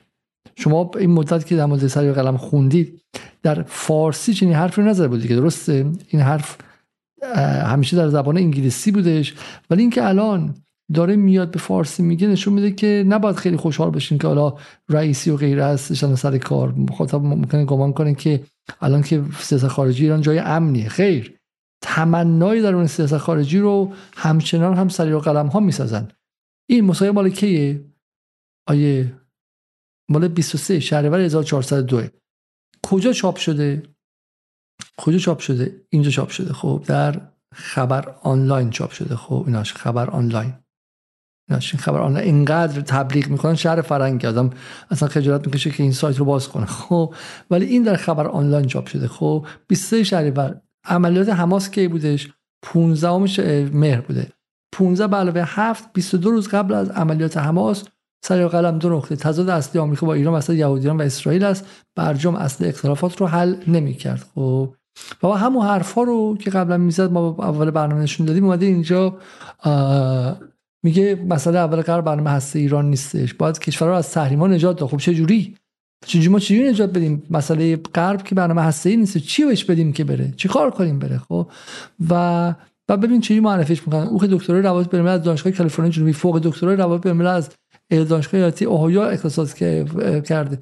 شما 0.56 0.92
این 1.00 1.10
مدت 1.10 1.46
که 1.46 1.56
در 1.56 1.66
مورد 1.66 1.88
سری 1.88 2.12
قلم 2.12 2.38
خوندید 2.38 3.02
در 3.44 3.64
فارسی 3.64 4.34
چنین 4.34 4.54
حرفی 4.54 4.82
نظر 4.82 5.08
بود 5.08 5.28
که 5.28 5.36
درسته؟ 5.36 5.92
این 6.08 6.22
حرف 6.22 6.58
همیشه 7.66 7.98
در 7.98 8.10
زبان 8.10 8.38
انگلیسی 8.38 8.92
بودش. 8.92 9.34
ولی 9.70 9.82
اینکه 9.82 10.08
الان 10.08 10.56
داره 10.94 11.16
میاد 11.16 11.52
به 11.52 11.60
فارسی 11.60 12.04
میگه 12.04 12.28
نشون 12.28 12.54
میده 12.54 12.72
که 12.72 13.04
نباید 13.08 13.36
خیلی 13.36 13.58
خوشحال 13.58 13.90
بشین 13.90 14.18
که 14.18 14.28
حالا 14.28 14.56
رئیسی 14.90 15.30
و 15.30 15.38
غیره 15.38 15.66
هستشن 15.66 16.16
سر 16.16 16.38
کار. 16.38 16.72
مخاطب 16.72 17.22
ممکنه 17.22 17.66
گمان 17.66 17.94
کنه 17.94 18.16
که 18.16 18.44
الان 18.82 19.02
که 19.02 19.24
سیاست 19.40 19.68
خارجی 19.68 20.04
ایران 20.04 20.22
جای 20.22 20.40
امنیه. 20.40 20.90
خیر. 20.90 21.39
تمنای 21.82 22.62
در 22.62 22.76
اون 22.76 22.88
سیاست 22.88 23.18
خارجی 23.18 23.60
رو 23.60 23.94
همچنان 24.16 24.78
هم 24.78 24.90
سری 24.90 25.12
و 25.12 25.20
قلم 25.20 25.48
ها 25.48 25.60
می‌سازن. 25.60 26.08
این 26.70 26.86
مصاحبه 26.86 27.12
مال 27.12 27.30
کیه؟ 27.30 27.86
آیه 28.68 29.20
مال 30.10 30.28
23 30.28 30.80
شهریور 30.80 31.20
1402 31.20 32.02
کجا 32.86 33.14
چاپ 33.14 33.38
شده؟ 33.38 33.84
کجا 34.98 35.18
چاپ 35.18 35.40
شده؟ 35.40 35.86
اینجا 35.90 36.10
چاپ 36.10 36.30
شده. 36.30 36.54
خب 36.54 36.84
در 36.88 37.32
خبر 37.54 38.16
آنلاین 38.22 38.70
چاپ 38.70 38.92
شده. 38.92 39.16
خب 39.16 39.44
ایناش 39.48 39.74
خبر 39.74 40.10
آنلاین. 40.10 40.54
ایناش 41.50 41.74
این 41.74 41.82
خبر 41.82 42.00
آنلاین 42.02 42.36
اینقدر 42.36 42.82
تبلیغ 42.82 43.28
می‌کنن 43.28 43.56
شهر 43.56 43.82
فرنگی. 43.82 44.28
آدم 44.28 44.50
اصلا 44.92 45.10
خجالت 45.10 45.46
می‌کشه 45.46 45.72
که 45.72 45.84
این 45.84 45.92
سایت 45.92 46.18
رو 46.18 46.26
باز 46.26 46.50
کنه. 46.50 46.66
خب 46.66 47.16
ولی 47.52 47.66
این 47.66 47.84
در 47.84 47.96
خبر 47.96 48.28
آنلاین 48.28 48.68
چاپ 48.68 48.88
شده. 48.88 49.08
خب 49.08 49.48
23 49.68 50.04
شهریور 50.04 50.62
عملیات 50.86 51.30
حماس 51.30 51.70
کی 51.70 51.88
بودش؟ 51.88 52.30
15 52.62 53.70
مهر 53.74 54.02
بوده. 54.02 54.28
15 54.76 55.08
به 55.08 55.18
علاوه 55.18 55.44
7 55.46 55.94
22 55.94 56.32
روز 56.32 56.48
قبل 56.48 56.74
از 56.74 56.90
عملیات 56.90 57.38
حماس 57.38 57.84
سر 58.26 58.48
قلم 58.48 58.80
دو 58.80 58.90
نقطه. 58.90 59.16
تضاد 59.16 59.50
اصلی 59.50 59.82
آمریکا 59.82 60.06
با 60.06 60.14
ایران 60.14 60.34
مثلا 60.34 60.56
یهودیان 60.56 60.98
و 60.98 61.02
اسرائیل 61.02 61.44
است. 61.44 61.66
برجام 61.96 62.36
اصل 62.36 62.66
اختلافات 62.66 63.18
رو 63.18 63.28
حل 63.28 63.56
نمی‌کرد. 63.68 64.26
خب 64.36 64.74
و 65.24 65.28
همون 65.28 65.66
حرفا 65.66 66.04
رو 66.04 66.38
که 66.38 66.50
قبلا 66.50 66.78
می‌زد 66.78 67.12
ما 67.12 67.36
اول 67.40 67.72
برنامه 67.72 68.02
نشون 68.02 68.26
دادیم 68.26 68.46
اومده 68.46 68.66
اینجا 68.66 69.18
میگه 70.84 71.26
مسئله 71.30 71.60
اول 71.60 71.82
قرار 71.82 72.02
برنامه 72.02 72.30
هسته 72.30 72.60
ایران 72.60 72.90
نیستش. 72.90 73.34
باید 73.34 73.60
کشورها 73.60 73.98
از 73.98 74.12
تحریما 74.12 74.48
نجات 74.48 74.80
داد. 74.80 74.90
خب 74.90 74.98
چه 74.98 75.14
جوری؟ 75.14 75.56
چجوری 76.06 76.28
ما 76.28 76.40
چجوری 76.40 76.70
نجات 76.70 76.90
بدیم؟ 76.90 77.24
مسئله 77.30 77.76
غرب 77.76 78.24
که 78.24 78.36
برنامه 78.36 78.62
هسته 78.62 78.90
ای 78.90 78.98
نیست. 78.98 79.18
چی 79.18 79.46
بهش 79.46 79.64
بدیم 79.64 79.94
که 79.94 80.04
بره؟ 80.04 80.34
چی 80.38 80.48
کار 80.48 80.72
کنیم 80.72 81.00
بره؟ 81.00 81.18
خب؟ 81.18 81.48
و 82.10 82.54
و 82.90 82.98
ببین 82.98 83.22
چی 83.22 83.40
معرفیش 83.40 83.88
می‌کنن. 83.88 84.08
او 84.08 84.20
که 84.20 84.28
دکترای 84.28 84.62
روابط 84.62 84.90
بین 84.90 85.08
از 85.08 85.24
دانشگاه 85.24 85.54
کالیفرنیا 85.54 85.92
جنوبی 85.92 86.14
فوق 86.14 86.40
دکترای 86.40 86.76
روابط 86.76 87.08
بین 87.08 87.26
از 87.26 87.50
دانشگاه 87.90 88.40
ایالتی 88.40 88.66
اوهایو 88.66 89.00
اختصاص 89.00 89.54
کرده. 90.24 90.60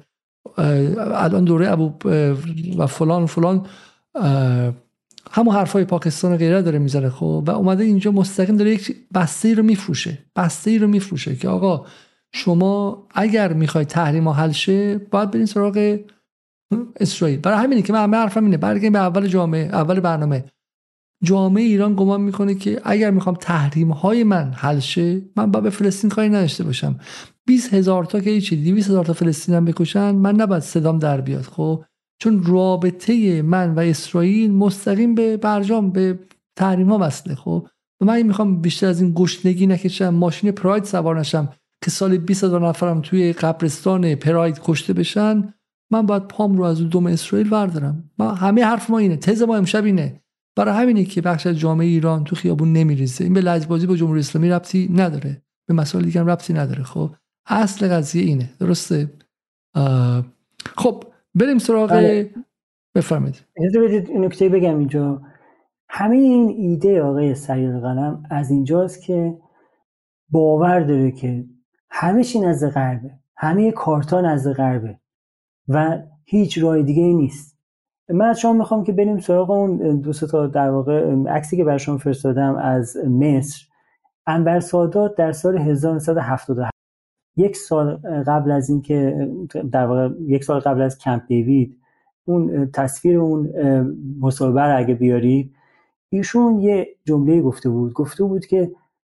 الان 0.98 1.44
دوره 1.44 1.72
ابو 1.72 2.08
و 2.78 2.86
فلان 2.86 3.26
فلان 3.26 3.66
همون 5.30 5.54
حرفای 5.54 5.84
پاکستان 5.84 6.32
و 6.32 6.36
غیره 6.36 6.62
داره 6.62 6.78
می‌زنه 6.78 7.10
خب؟ 7.10 7.44
و 7.46 7.50
اومده 7.50 7.84
اینجا 7.84 8.10
مستقیم 8.10 8.56
داره 8.56 8.70
یک 8.70 8.96
بسته 9.14 9.48
ای 9.48 9.54
رو 9.54 9.62
میفروشه. 9.62 10.18
بسته 10.36 10.78
رو 10.78 10.86
میفروشه 10.88 11.36
که 11.36 11.48
آقا 11.48 11.86
شما 12.34 13.06
اگر 13.10 13.52
می‌خوای 13.52 13.84
تحریم 13.84 14.28
حل 14.28 14.52
شه 14.52 14.98
باید 14.98 15.30
برین 15.30 15.46
سراغ 15.46 15.98
اسرائیل. 17.00 17.40
برای 17.40 17.64
همینه 17.64 17.82
که 17.82 17.92
من 17.92 18.02
همه 18.02 18.16
حرفم 18.16 18.44
اینه. 18.44 18.56
برگردیم 18.56 18.92
به 18.92 18.98
اول 18.98 19.26
جامعه 19.26 19.66
اول 19.66 20.00
برنامه. 20.00 20.44
جامعه 21.24 21.64
ایران 21.64 21.94
گمان 21.94 22.20
می‌کنه 22.20 22.54
که 22.54 22.80
اگر 22.84 23.10
می‌خوام 23.10 23.36
تحریم 23.40 23.90
های 23.90 24.24
من 24.24 24.52
حل 24.52 24.78
شه 24.78 25.22
من 25.36 25.50
با 25.50 25.60
به 25.60 25.70
فلسطین 25.70 26.10
کاری 26.10 26.28
نداشته 26.28 26.64
باشم. 26.64 26.98
20 27.46 27.74
هزار 27.74 28.04
تا 28.04 28.20
که 28.20 28.30
هیچی 28.30 28.56
200 28.56 28.88
هزار 28.88 29.04
تا 29.04 29.12
فلسطین 29.12 29.54
هم 29.54 29.64
بکشن 29.64 30.10
من 30.10 30.34
نباید 30.34 30.62
صدام 30.62 30.98
در 30.98 31.20
بیاد 31.20 31.42
خب؟ 31.42 31.84
چون 32.22 32.44
رابطه 32.44 33.42
من 33.42 33.74
و 33.74 33.80
اسرائیل 33.80 34.52
مستقیم 34.52 35.14
به 35.14 35.36
برجام 35.36 35.90
به 35.90 36.18
تحریم 36.58 36.88
ها 36.88 36.98
وصله 37.00 37.34
خب؟ 37.34 37.68
و 38.00 38.04
من 38.04 38.22
می‌خوام 38.22 38.60
بیشتر 38.60 38.86
از 38.86 39.00
این 39.00 39.12
گشنگی 39.14 39.66
نکشم 39.66 40.08
ماشین 40.08 40.50
پراید 40.50 40.84
سوار 40.84 41.20
نشم. 41.20 41.48
که 41.84 41.90
سال 41.90 42.18
20 42.18 42.44
هزار 42.44 42.68
نفرم 42.68 43.00
توی 43.00 43.32
قبرستان 43.32 44.14
پراید 44.14 44.60
کشته 44.64 44.92
بشن 44.92 45.54
من 45.90 46.06
باید 46.06 46.22
پام 46.22 46.56
رو 46.56 46.64
از 46.64 46.80
دوم 46.88 47.06
اسرائیل 47.06 47.50
بردارم 47.50 48.10
ما 48.18 48.34
همه 48.34 48.64
حرف 48.64 48.90
ما 48.90 48.98
اینه. 48.98 49.16
تز 49.16 49.42
ما 49.42 49.56
امشب 49.56 49.84
اینه. 49.84 50.22
برای 50.56 50.74
همینه 50.74 51.04
که 51.04 51.22
بخش 51.22 51.46
از 51.46 51.58
جامعه 51.58 51.86
ایران 51.86 52.24
تو 52.24 52.36
خیابون 52.36 52.72
نمیریزه. 52.72 53.24
این 53.24 53.34
به 53.34 53.40
لجبازی 53.40 53.86
با 53.86 53.96
جمهوری 53.96 54.20
اسلامی 54.20 54.50
ربطی 54.50 54.88
نداره. 54.94 55.42
به 55.66 55.74
مسائل 55.74 56.04
دیگه 56.04 56.22
ربطی 56.22 56.52
نداره. 56.52 56.82
خب 56.82 57.10
اصل 57.46 57.88
قضیه 57.88 58.22
اینه. 58.22 58.50
درسته؟ 58.60 59.12
خب 60.76 61.04
بریم 61.34 61.58
سراغ 61.58 61.90
بله. 61.90 62.30
بفرمایید. 62.94 63.44
اجازه 63.56 63.80
بدید 63.80 64.10
نکته 64.10 64.48
بگم 64.48 64.78
اینجا. 64.78 65.22
همه 65.88 66.16
این 66.16 66.48
ایده 66.48 67.02
آقای 67.02 67.34
سید 67.34 67.80
قلم 67.80 68.22
از 68.30 68.50
اینجاست 68.50 69.02
که 69.02 69.38
باور 70.30 70.80
داره 70.80 71.10
که 71.10 71.44
همه 71.90 72.24
چی 72.24 72.40
نزد 72.40 72.68
غربه. 72.68 73.10
همه 73.36 73.72
کارتا 73.72 74.20
نزد 74.20 74.52
غربه. 74.52 74.98
و 75.68 75.98
هیچ 76.24 76.58
راه 76.58 76.82
دیگه 76.82 77.02
نیست. 77.02 77.58
من 78.08 78.34
شما 78.34 78.52
می‌خوام 78.52 78.84
که 78.84 78.92
بریم 78.92 79.18
سراغ 79.18 79.50
اون 79.50 80.00
دو 80.00 80.12
تا 80.12 80.46
در 80.46 80.70
واقع 80.70 81.14
عکسی 81.28 81.56
که 81.56 81.64
برای 81.64 81.78
شما 81.78 81.98
فرستادم 81.98 82.56
از 82.56 82.96
مصر. 82.96 83.66
انبر 84.26 84.60
سادات 84.60 85.16
در 85.16 85.32
سال 85.32 85.58
1977 85.58 86.72
یک 87.36 87.56
سال 87.56 87.96
قبل 88.26 88.50
از 88.50 88.70
اینکه 88.70 89.28
در 89.72 89.86
واقع 89.86 90.08
یک 90.20 90.44
سال 90.44 90.60
قبل 90.60 90.82
از 90.82 90.98
کمپ 90.98 91.26
دیوید 91.26 91.76
اون 92.24 92.70
تصویر 92.70 93.18
اون 93.18 93.50
مصاحبه 94.20 94.76
اگه 94.76 94.94
بیارید 94.94 95.54
ایشون 96.08 96.60
یه 96.60 96.88
جمله 97.04 97.42
گفته 97.42 97.70
بود. 97.70 97.92
گفته 97.92 98.24
بود 98.24 98.46
که 98.46 98.70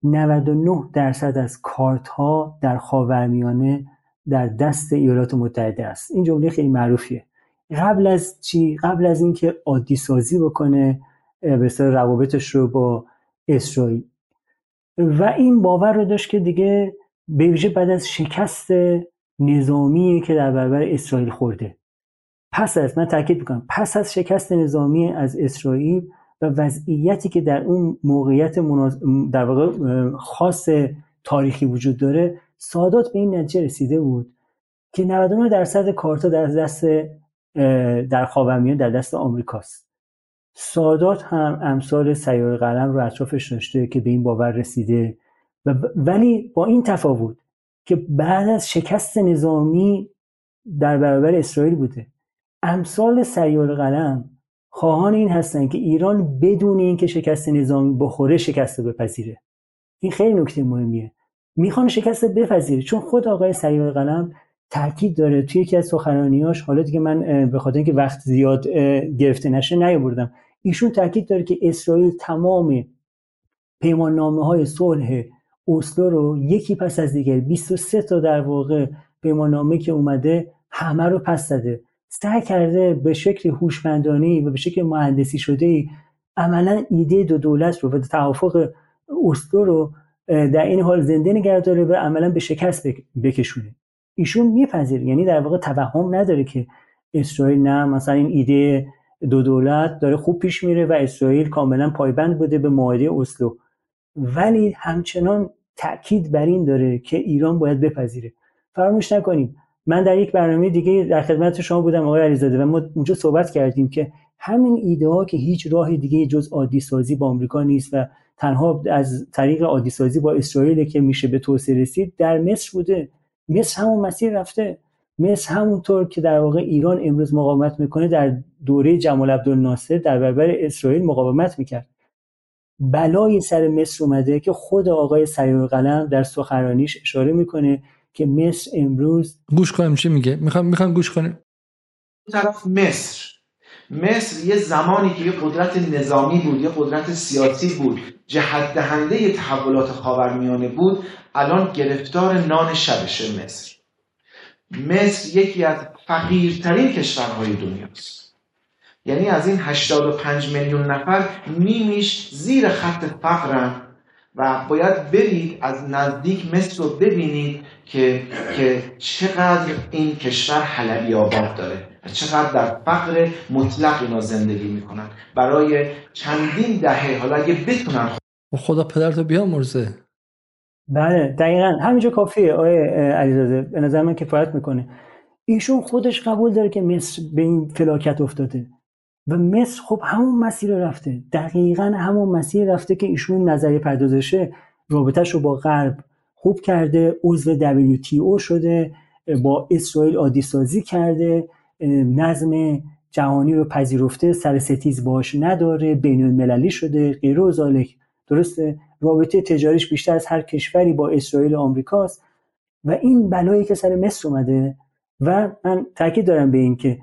99 0.02 0.85
درصد 0.93 1.39
از 1.39 1.60
کارت 1.60 2.09
ها 2.09 2.59
در 2.62 2.78
خاورمیانه 2.78 3.86
در 4.28 4.47
دست 4.47 4.93
ایالات 4.93 5.35
متحده 5.35 5.86
است. 5.86 6.10
این 6.10 6.24
جمله 6.24 6.51
خیلی 6.51 6.68
معروفیه. 6.68 7.24
قبل 7.70 8.06
از 8.06 8.40
چی؟ 8.40 8.77
قبل 8.77 9.06
از 9.06 9.20
اینکه 9.20 9.56
عادی 9.66 9.97
سازی 9.97 10.39
بکنه 10.39 11.01
به 11.40 11.70
روابطش 11.78 12.48
رو 12.48 12.68
با 12.68 13.05
اسرائیل. 13.48 14.05
و 14.98 15.24
این 15.24 15.62
باور 15.62 15.93
رو 15.93 16.05
داشت 16.05 16.31
که 16.31 16.40
دیگه 16.40 16.97
به 17.28 17.48
ویژه 17.48 17.68
بعد 17.68 17.90
از 17.90 18.09
شکست 18.09 18.70
نظامی 19.39 20.22
که 20.27 20.35
در 20.35 20.52
برابر 20.52 20.82
اسرائیل 20.82 21.31
خورده. 21.31 21.77
پس 22.52 22.78
از 22.78 22.98
من 22.98 23.05
تاکید 23.05 23.39
می‌کنم 23.39 23.66
پس 23.68 23.97
از 23.97 24.12
شکست 24.12 24.52
نظامی 24.52 25.12
از 25.12 25.36
اسرائیل 25.39 26.10
و 26.40 26.46
وضعیتی 26.46 27.28
که 27.28 27.40
در 27.40 27.62
اون 27.62 27.98
موقعیت 28.04 28.54
در 29.32 29.44
واقع 29.44 30.10
خاص 30.16 30.68
تاریخی 31.24 31.66
وجود 31.66 31.96
داره 31.96 32.40
سادات 32.56 33.12
به 33.12 33.18
این 33.18 33.34
نتیجه 33.34 33.64
رسیده 33.64 34.00
بود 34.00 34.34
که 34.92 35.04
99 35.04 35.48
درصد 35.48 35.90
کارتا 35.90 36.28
در 36.28 36.46
دست 36.46 36.84
در 38.10 38.26
خاورمیانه 38.26 38.78
در 38.78 38.90
دست 38.90 39.14
آمریکاست. 39.14 39.86
سادات 40.54 41.22
هم 41.22 41.60
امثال 41.62 42.14
سیار 42.14 42.56
قلم 42.56 42.92
رو 42.92 43.06
اطرافش 43.06 43.52
داشته 43.52 43.86
که 43.86 44.00
به 44.00 44.10
این 44.10 44.22
باور 44.22 44.50
رسیده 44.50 45.18
و 45.66 45.74
ولی 45.96 46.52
با 46.54 46.66
این 46.66 46.82
تفاوت 46.82 47.36
که 47.86 47.96
بعد 47.96 48.48
از 48.48 48.70
شکست 48.70 49.18
نظامی 49.18 50.10
در 50.80 50.98
برابر 50.98 51.34
اسرائیل 51.34 51.74
بوده. 51.74 52.06
امثال 52.62 53.22
سیار 53.22 53.74
قلم 53.74 54.30
خواهان 54.70 55.14
این 55.14 55.28
هستن 55.28 55.68
که 55.68 55.78
ایران 55.78 56.38
بدون 56.40 56.78
اینکه 56.78 57.06
شکست 57.06 57.48
نظامی 57.48 57.97
بخوره 58.01 58.36
شکست 58.36 58.80
بپذیره. 58.80 59.40
این 60.01 60.12
خیلی 60.12 60.34
نکته 60.34 60.64
مهمیه. 60.64 61.12
می‌خوان 61.56 61.88
شکست 61.88 62.24
بپذیره. 62.24 62.82
چون 62.82 63.01
خود 63.01 63.28
آقای 63.28 63.52
سیار 63.52 63.92
قلم 63.92 64.32
تاکید 64.70 65.16
داره 65.16 65.42
توی 65.42 65.62
یکی 65.62 65.76
از 65.76 65.86
سخنرانیاش 65.86 66.60
حالا 66.60 66.82
دیگه 66.82 67.01
من 67.01 67.51
به 67.51 67.59
خاطر 67.59 67.76
اینکه 67.76 67.92
وقت 67.92 68.20
زیاد 68.20 68.68
گرفته 69.18 69.48
نشه 69.48 69.76
نیاوردم. 69.76 70.32
ایشون 70.62 70.90
تاکید 70.90 71.28
داره 71.28 71.42
که 71.42 71.59
اسرائیل 71.62 72.12
تمام 72.20 72.84
پیمان 73.80 74.14
نامه 74.14 74.47
های 74.47 74.66
صلح 74.66 75.22
اسلو 75.68 76.10
رو 76.10 76.38
یکی 76.38 76.74
پس 76.74 76.98
از 76.98 77.12
دیگر 77.12 77.40
23 77.40 78.02
تا 78.02 78.20
در 78.20 78.40
واقع 78.40 78.86
پیمان 79.22 79.51
نامه 79.51 79.78
که 79.78 79.92
اومده 79.92 80.52
همه 80.70 81.05
رو 81.05 81.18
پس 81.18 81.48
زده. 81.48 81.80
سعی 82.12 82.42
کرده 82.42 82.94
به 82.94 83.14
شکل 83.14 83.50
هوشمندانه 83.50 84.40
و 84.40 84.50
به 84.50 84.56
شکل 84.56 84.82
مهندسی 84.82 85.38
شده 85.38 85.84
عملا 86.36 86.84
ایده 86.90 87.24
دو 87.24 87.38
دولت 87.38 87.78
رو 87.78 87.90
و 87.90 87.98
توافق 87.98 88.70
اسلو 89.24 89.64
رو 89.64 89.92
در 90.28 90.64
این 90.64 90.80
حال 90.80 91.00
زنده 91.00 91.32
نگه 91.32 91.60
داره 91.60 91.84
و 91.84 91.94
عملا 91.94 92.30
به 92.30 92.40
شکست 92.40 92.86
بکشونه. 93.22 93.74
ایشون 94.14 94.46
میپذیره 94.46 95.04
یعنی 95.04 95.24
در 95.24 95.40
واقع 95.40 95.58
توهم 95.58 96.14
نداره 96.14 96.44
که 96.44 96.66
اسرائیل 97.14 97.58
نه 97.58 97.84
مثلا 97.84 98.14
این 98.14 98.26
ایده 98.26 98.86
دو 99.30 99.42
دولت 99.42 99.98
داره 99.98 100.16
خوب 100.16 100.38
پیش 100.38 100.64
میره 100.64 100.86
و 100.86 100.92
اسرائیل 100.92 101.48
کاملا 101.48 101.90
پایبند 101.90 102.38
بوده 102.38 102.58
به 102.58 102.68
معاهده 102.68 103.12
اسلو 103.12 103.56
ولی 104.16 104.74
همچنان 104.78 105.50
تاکید 105.76 106.32
بر 106.32 106.46
این 106.46 106.64
داره 106.64 106.98
که 106.98 107.16
ایران 107.16 107.58
باید 107.58 107.80
بپذیره. 107.80 108.32
فراموش 108.74 109.12
نکنیم 109.12 109.56
من 109.86 110.05
در 110.05 110.19
یک 110.19 110.32
برنامه 110.32 110.70
دیگه 110.70 111.07
در 111.11 111.23
خدمت 111.23 111.61
شما 111.61 111.81
بودم 111.81 112.05
آقای 112.05 112.23
علیزاده 112.23 112.62
و 112.62 112.66
ما 112.66 112.82
اونجا 112.94 113.15
صحبت 113.15 113.51
کردیم 113.51 113.89
که 113.89 114.12
همین 114.39 114.81
ایده 114.82 115.09
ها 115.09 115.24
که 115.24 115.36
هیچ 115.36 115.73
راه 115.73 115.97
دیگه 115.97 116.27
جز 116.27 116.52
عادی 116.52 116.81
سازی 116.81 117.16
با 117.16 117.28
آمریکا 117.28 117.62
نیست 117.62 117.94
و 117.94 118.07
تنها 118.36 118.82
از 118.90 119.27
طریق 119.32 119.62
عادی 119.62 119.90
سازی 119.90 120.20
با 120.20 120.32
اسرائیل 120.32 120.85
که 120.85 121.01
میشه 121.01 121.28
به 121.28 121.39
توسعه 121.39 121.81
رسید 121.81 122.12
در 122.19 122.39
مصر 122.39 122.70
بوده. 122.73 123.09
مصر 123.48 123.82
همون 123.82 124.07
مسیر 124.07 124.40
رفته. 124.40 124.78
مصر 125.19 125.55
همونطور 125.55 126.09
که 126.09 126.20
در 126.20 126.40
واقع 126.40 126.61
ایران 126.61 127.01
امروز 127.05 127.35
مقاومت 127.35 127.81
می‌کنه 127.81 128.09
در 128.09 128.36
دوره 128.66 128.98
جمال 128.98 129.31
عبدالناصر 129.31 129.98
در 129.98 130.19
برابر 130.19 130.51
اسرائیل 130.51 131.05
مقاومت 131.05 131.59
می‌کرد. 131.59 131.86
بلای 132.78 133.40
سر 133.40 133.69
مصر 133.69 134.05
اومده 134.05 134.40
که 134.40 134.52
خود 134.52 134.89
آقای 134.89 135.27
سیار 135.27 135.66
قلم 135.66 136.07
در 136.07 136.23
سخنرانیش 136.23 136.98
اشاره 137.02 137.32
می‌کنه 137.32 137.82
که 138.12 138.26
مصر 138.26 138.70
امروز 138.74 139.38
گوش 139.56 139.72
کنیم 139.72 139.94
چی 139.94 140.08
میگه؟ 140.08 140.36
می‌خوام 140.36 140.66
می‌خوام 140.66 140.92
گوش 140.92 141.10
کنیم. 141.10 141.38
طرف 142.32 142.66
مصر. 142.66 143.30
مصر 143.90 144.46
یه 144.46 144.56
زمانی 144.56 145.14
که 145.14 145.24
یه 145.24 145.32
قدرت 145.32 145.76
نظامی 145.76 146.38
بود 146.38 146.60
یه 146.60 146.70
قدرت 146.76 147.10
سیاسی 147.10 147.74
بود 147.74 148.00
جهت 148.26 148.74
دهنده 148.74 149.32
تحولات 149.32 149.88
خاورمیانه 149.88 150.68
بود 150.68 151.04
الان 151.34 151.72
گرفتار 151.72 152.38
نان 152.38 152.74
شبشه 152.74 153.44
مصر. 153.44 153.76
مصر 154.70 155.38
یکی 155.38 155.64
از 155.64 155.76
فقیرترین 156.06 156.92
کشورهای 156.92 157.52
دنیاست. 157.52 158.34
یعنی 159.04 159.28
از 159.28 159.48
این 159.48 159.58
85 159.60 160.52
میلیون 160.52 160.90
نفر 160.90 161.28
نیمیش 161.58 162.28
زیر 162.32 162.68
خط 162.68 163.04
فقرن 163.22 163.82
و 164.36 164.64
باید 164.68 165.10
برید 165.10 165.58
از 165.60 165.90
نزدیک 165.90 166.54
مصر 166.54 166.82
رو 166.82 166.88
ببینید 166.88 167.64
که, 167.90 168.22
که 168.56 168.82
چقدر 168.98 169.74
این 169.90 170.16
کشور 170.16 170.60
حلبی 170.60 171.14
آباد 171.14 171.54
داره 171.56 171.76
و 172.04 172.08
چقدر 172.08 172.52
در 172.52 172.80
فقر 172.84 173.28
مطلق 173.50 174.02
اینا 174.02 174.20
زندگی 174.20 174.68
می‌کنن. 174.68 175.06
برای 175.36 175.86
چندین 176.12 176.80
دهه 176.80 177.18
حالا 177.18 177.36
اگه 177.36 177.54
بتونن 177.54 178.08
خدا 178.56 178.84
پدرتو 178.84 179.24
بیامرزه 179.24 179.88
بله 180.88 181.36
دقیقا. 181.38 181.78
همینجا 181.82 182.10
کافیه 182.10 182.52
آقای 182.52 182.78
علیزاده 182.94 183.62
به 183.62 183.80
نظر 183.80 184.02
من 184.02 184.14
کفایت 184.14 184.54
می‌کنه. 184.54 184.88
ایشون 185.44 185.80
خودش 185.80 186.28
قبول 186.28 186.52
داره 186.52 186.68
که 186.68 186.80
مصر 186.80 187.22
به 187.34 187.42
این 187.42 187.68
فلاکت 187.68 188.20
افتاده. 188.20 188.66
و 189.28 189.36
مصر 189.36 189.82
خب 189.82 190.00
همون 190.04 190.38
مسیر 190.38 190.76
رفته. 190.76 191.22
دقیقا 191.32 191.84
همون 191.84 192.38
مسیر 192.38 192.72
رفته 192.72 192.94
که 192.94 193.06
ایشون 193.06 193.50
نظریه 193.50 193.78
پردازشه 193.78 194.52
رابطهش 194.90 195.30
رو 195.30 195.40
با 195.40 195.54
غرب 195.54 195.96
خوب 196.42 196.60
کرده 196.60 197.16
عضو 197.24 197.58
WTO 197.58 198.42
شده 198.42 198.92
با 199.42 199.68
اسرائیل 199.70 200.16
عادی 200.16 200.42
سازی 200.42 200.82
کرده 200.82 201.48
نظم 202.16 202.82
جهانی 203.10 203.54
رو 203.54 203.64
پذیرفته 203.64 204.32
سر 204.32 204.58
ستیز 204.58 205.04
باش 205.04 205.34
نداره 205.34 205.94
بین 205.94 206.24
المللی 206.24 206.70
شده 206.70 207.12
غیر 207.12 207.40
و 207.40 207.84
درسته؟ 208.26 208.78
رابطه 209.00 209.42
تجاریش 209.42 209.90
بیشتر 209.90 210.14
از 210.14 210.26
هر 210.26 210.42
کشوری 210.42 210.92
با 210.92 211.08
اسرائیل 211.08 211.54
و 211.54 211.60
آمریکاست 211.60 212.22
و 212.84 212.90
این 212.90 213.30
بلایی 213.30 213.64
که 213.64 213.74
سر 213.74 213.96
مصر 213.96 214.28
اومده 214.28 214.76
و 215.20 215.50
من 215.64 215.86
تاکید 215.96 216.26
دارم 216.26 216.50
به 216.50 216.58
این 216.58 216.76
که 216.76 216.98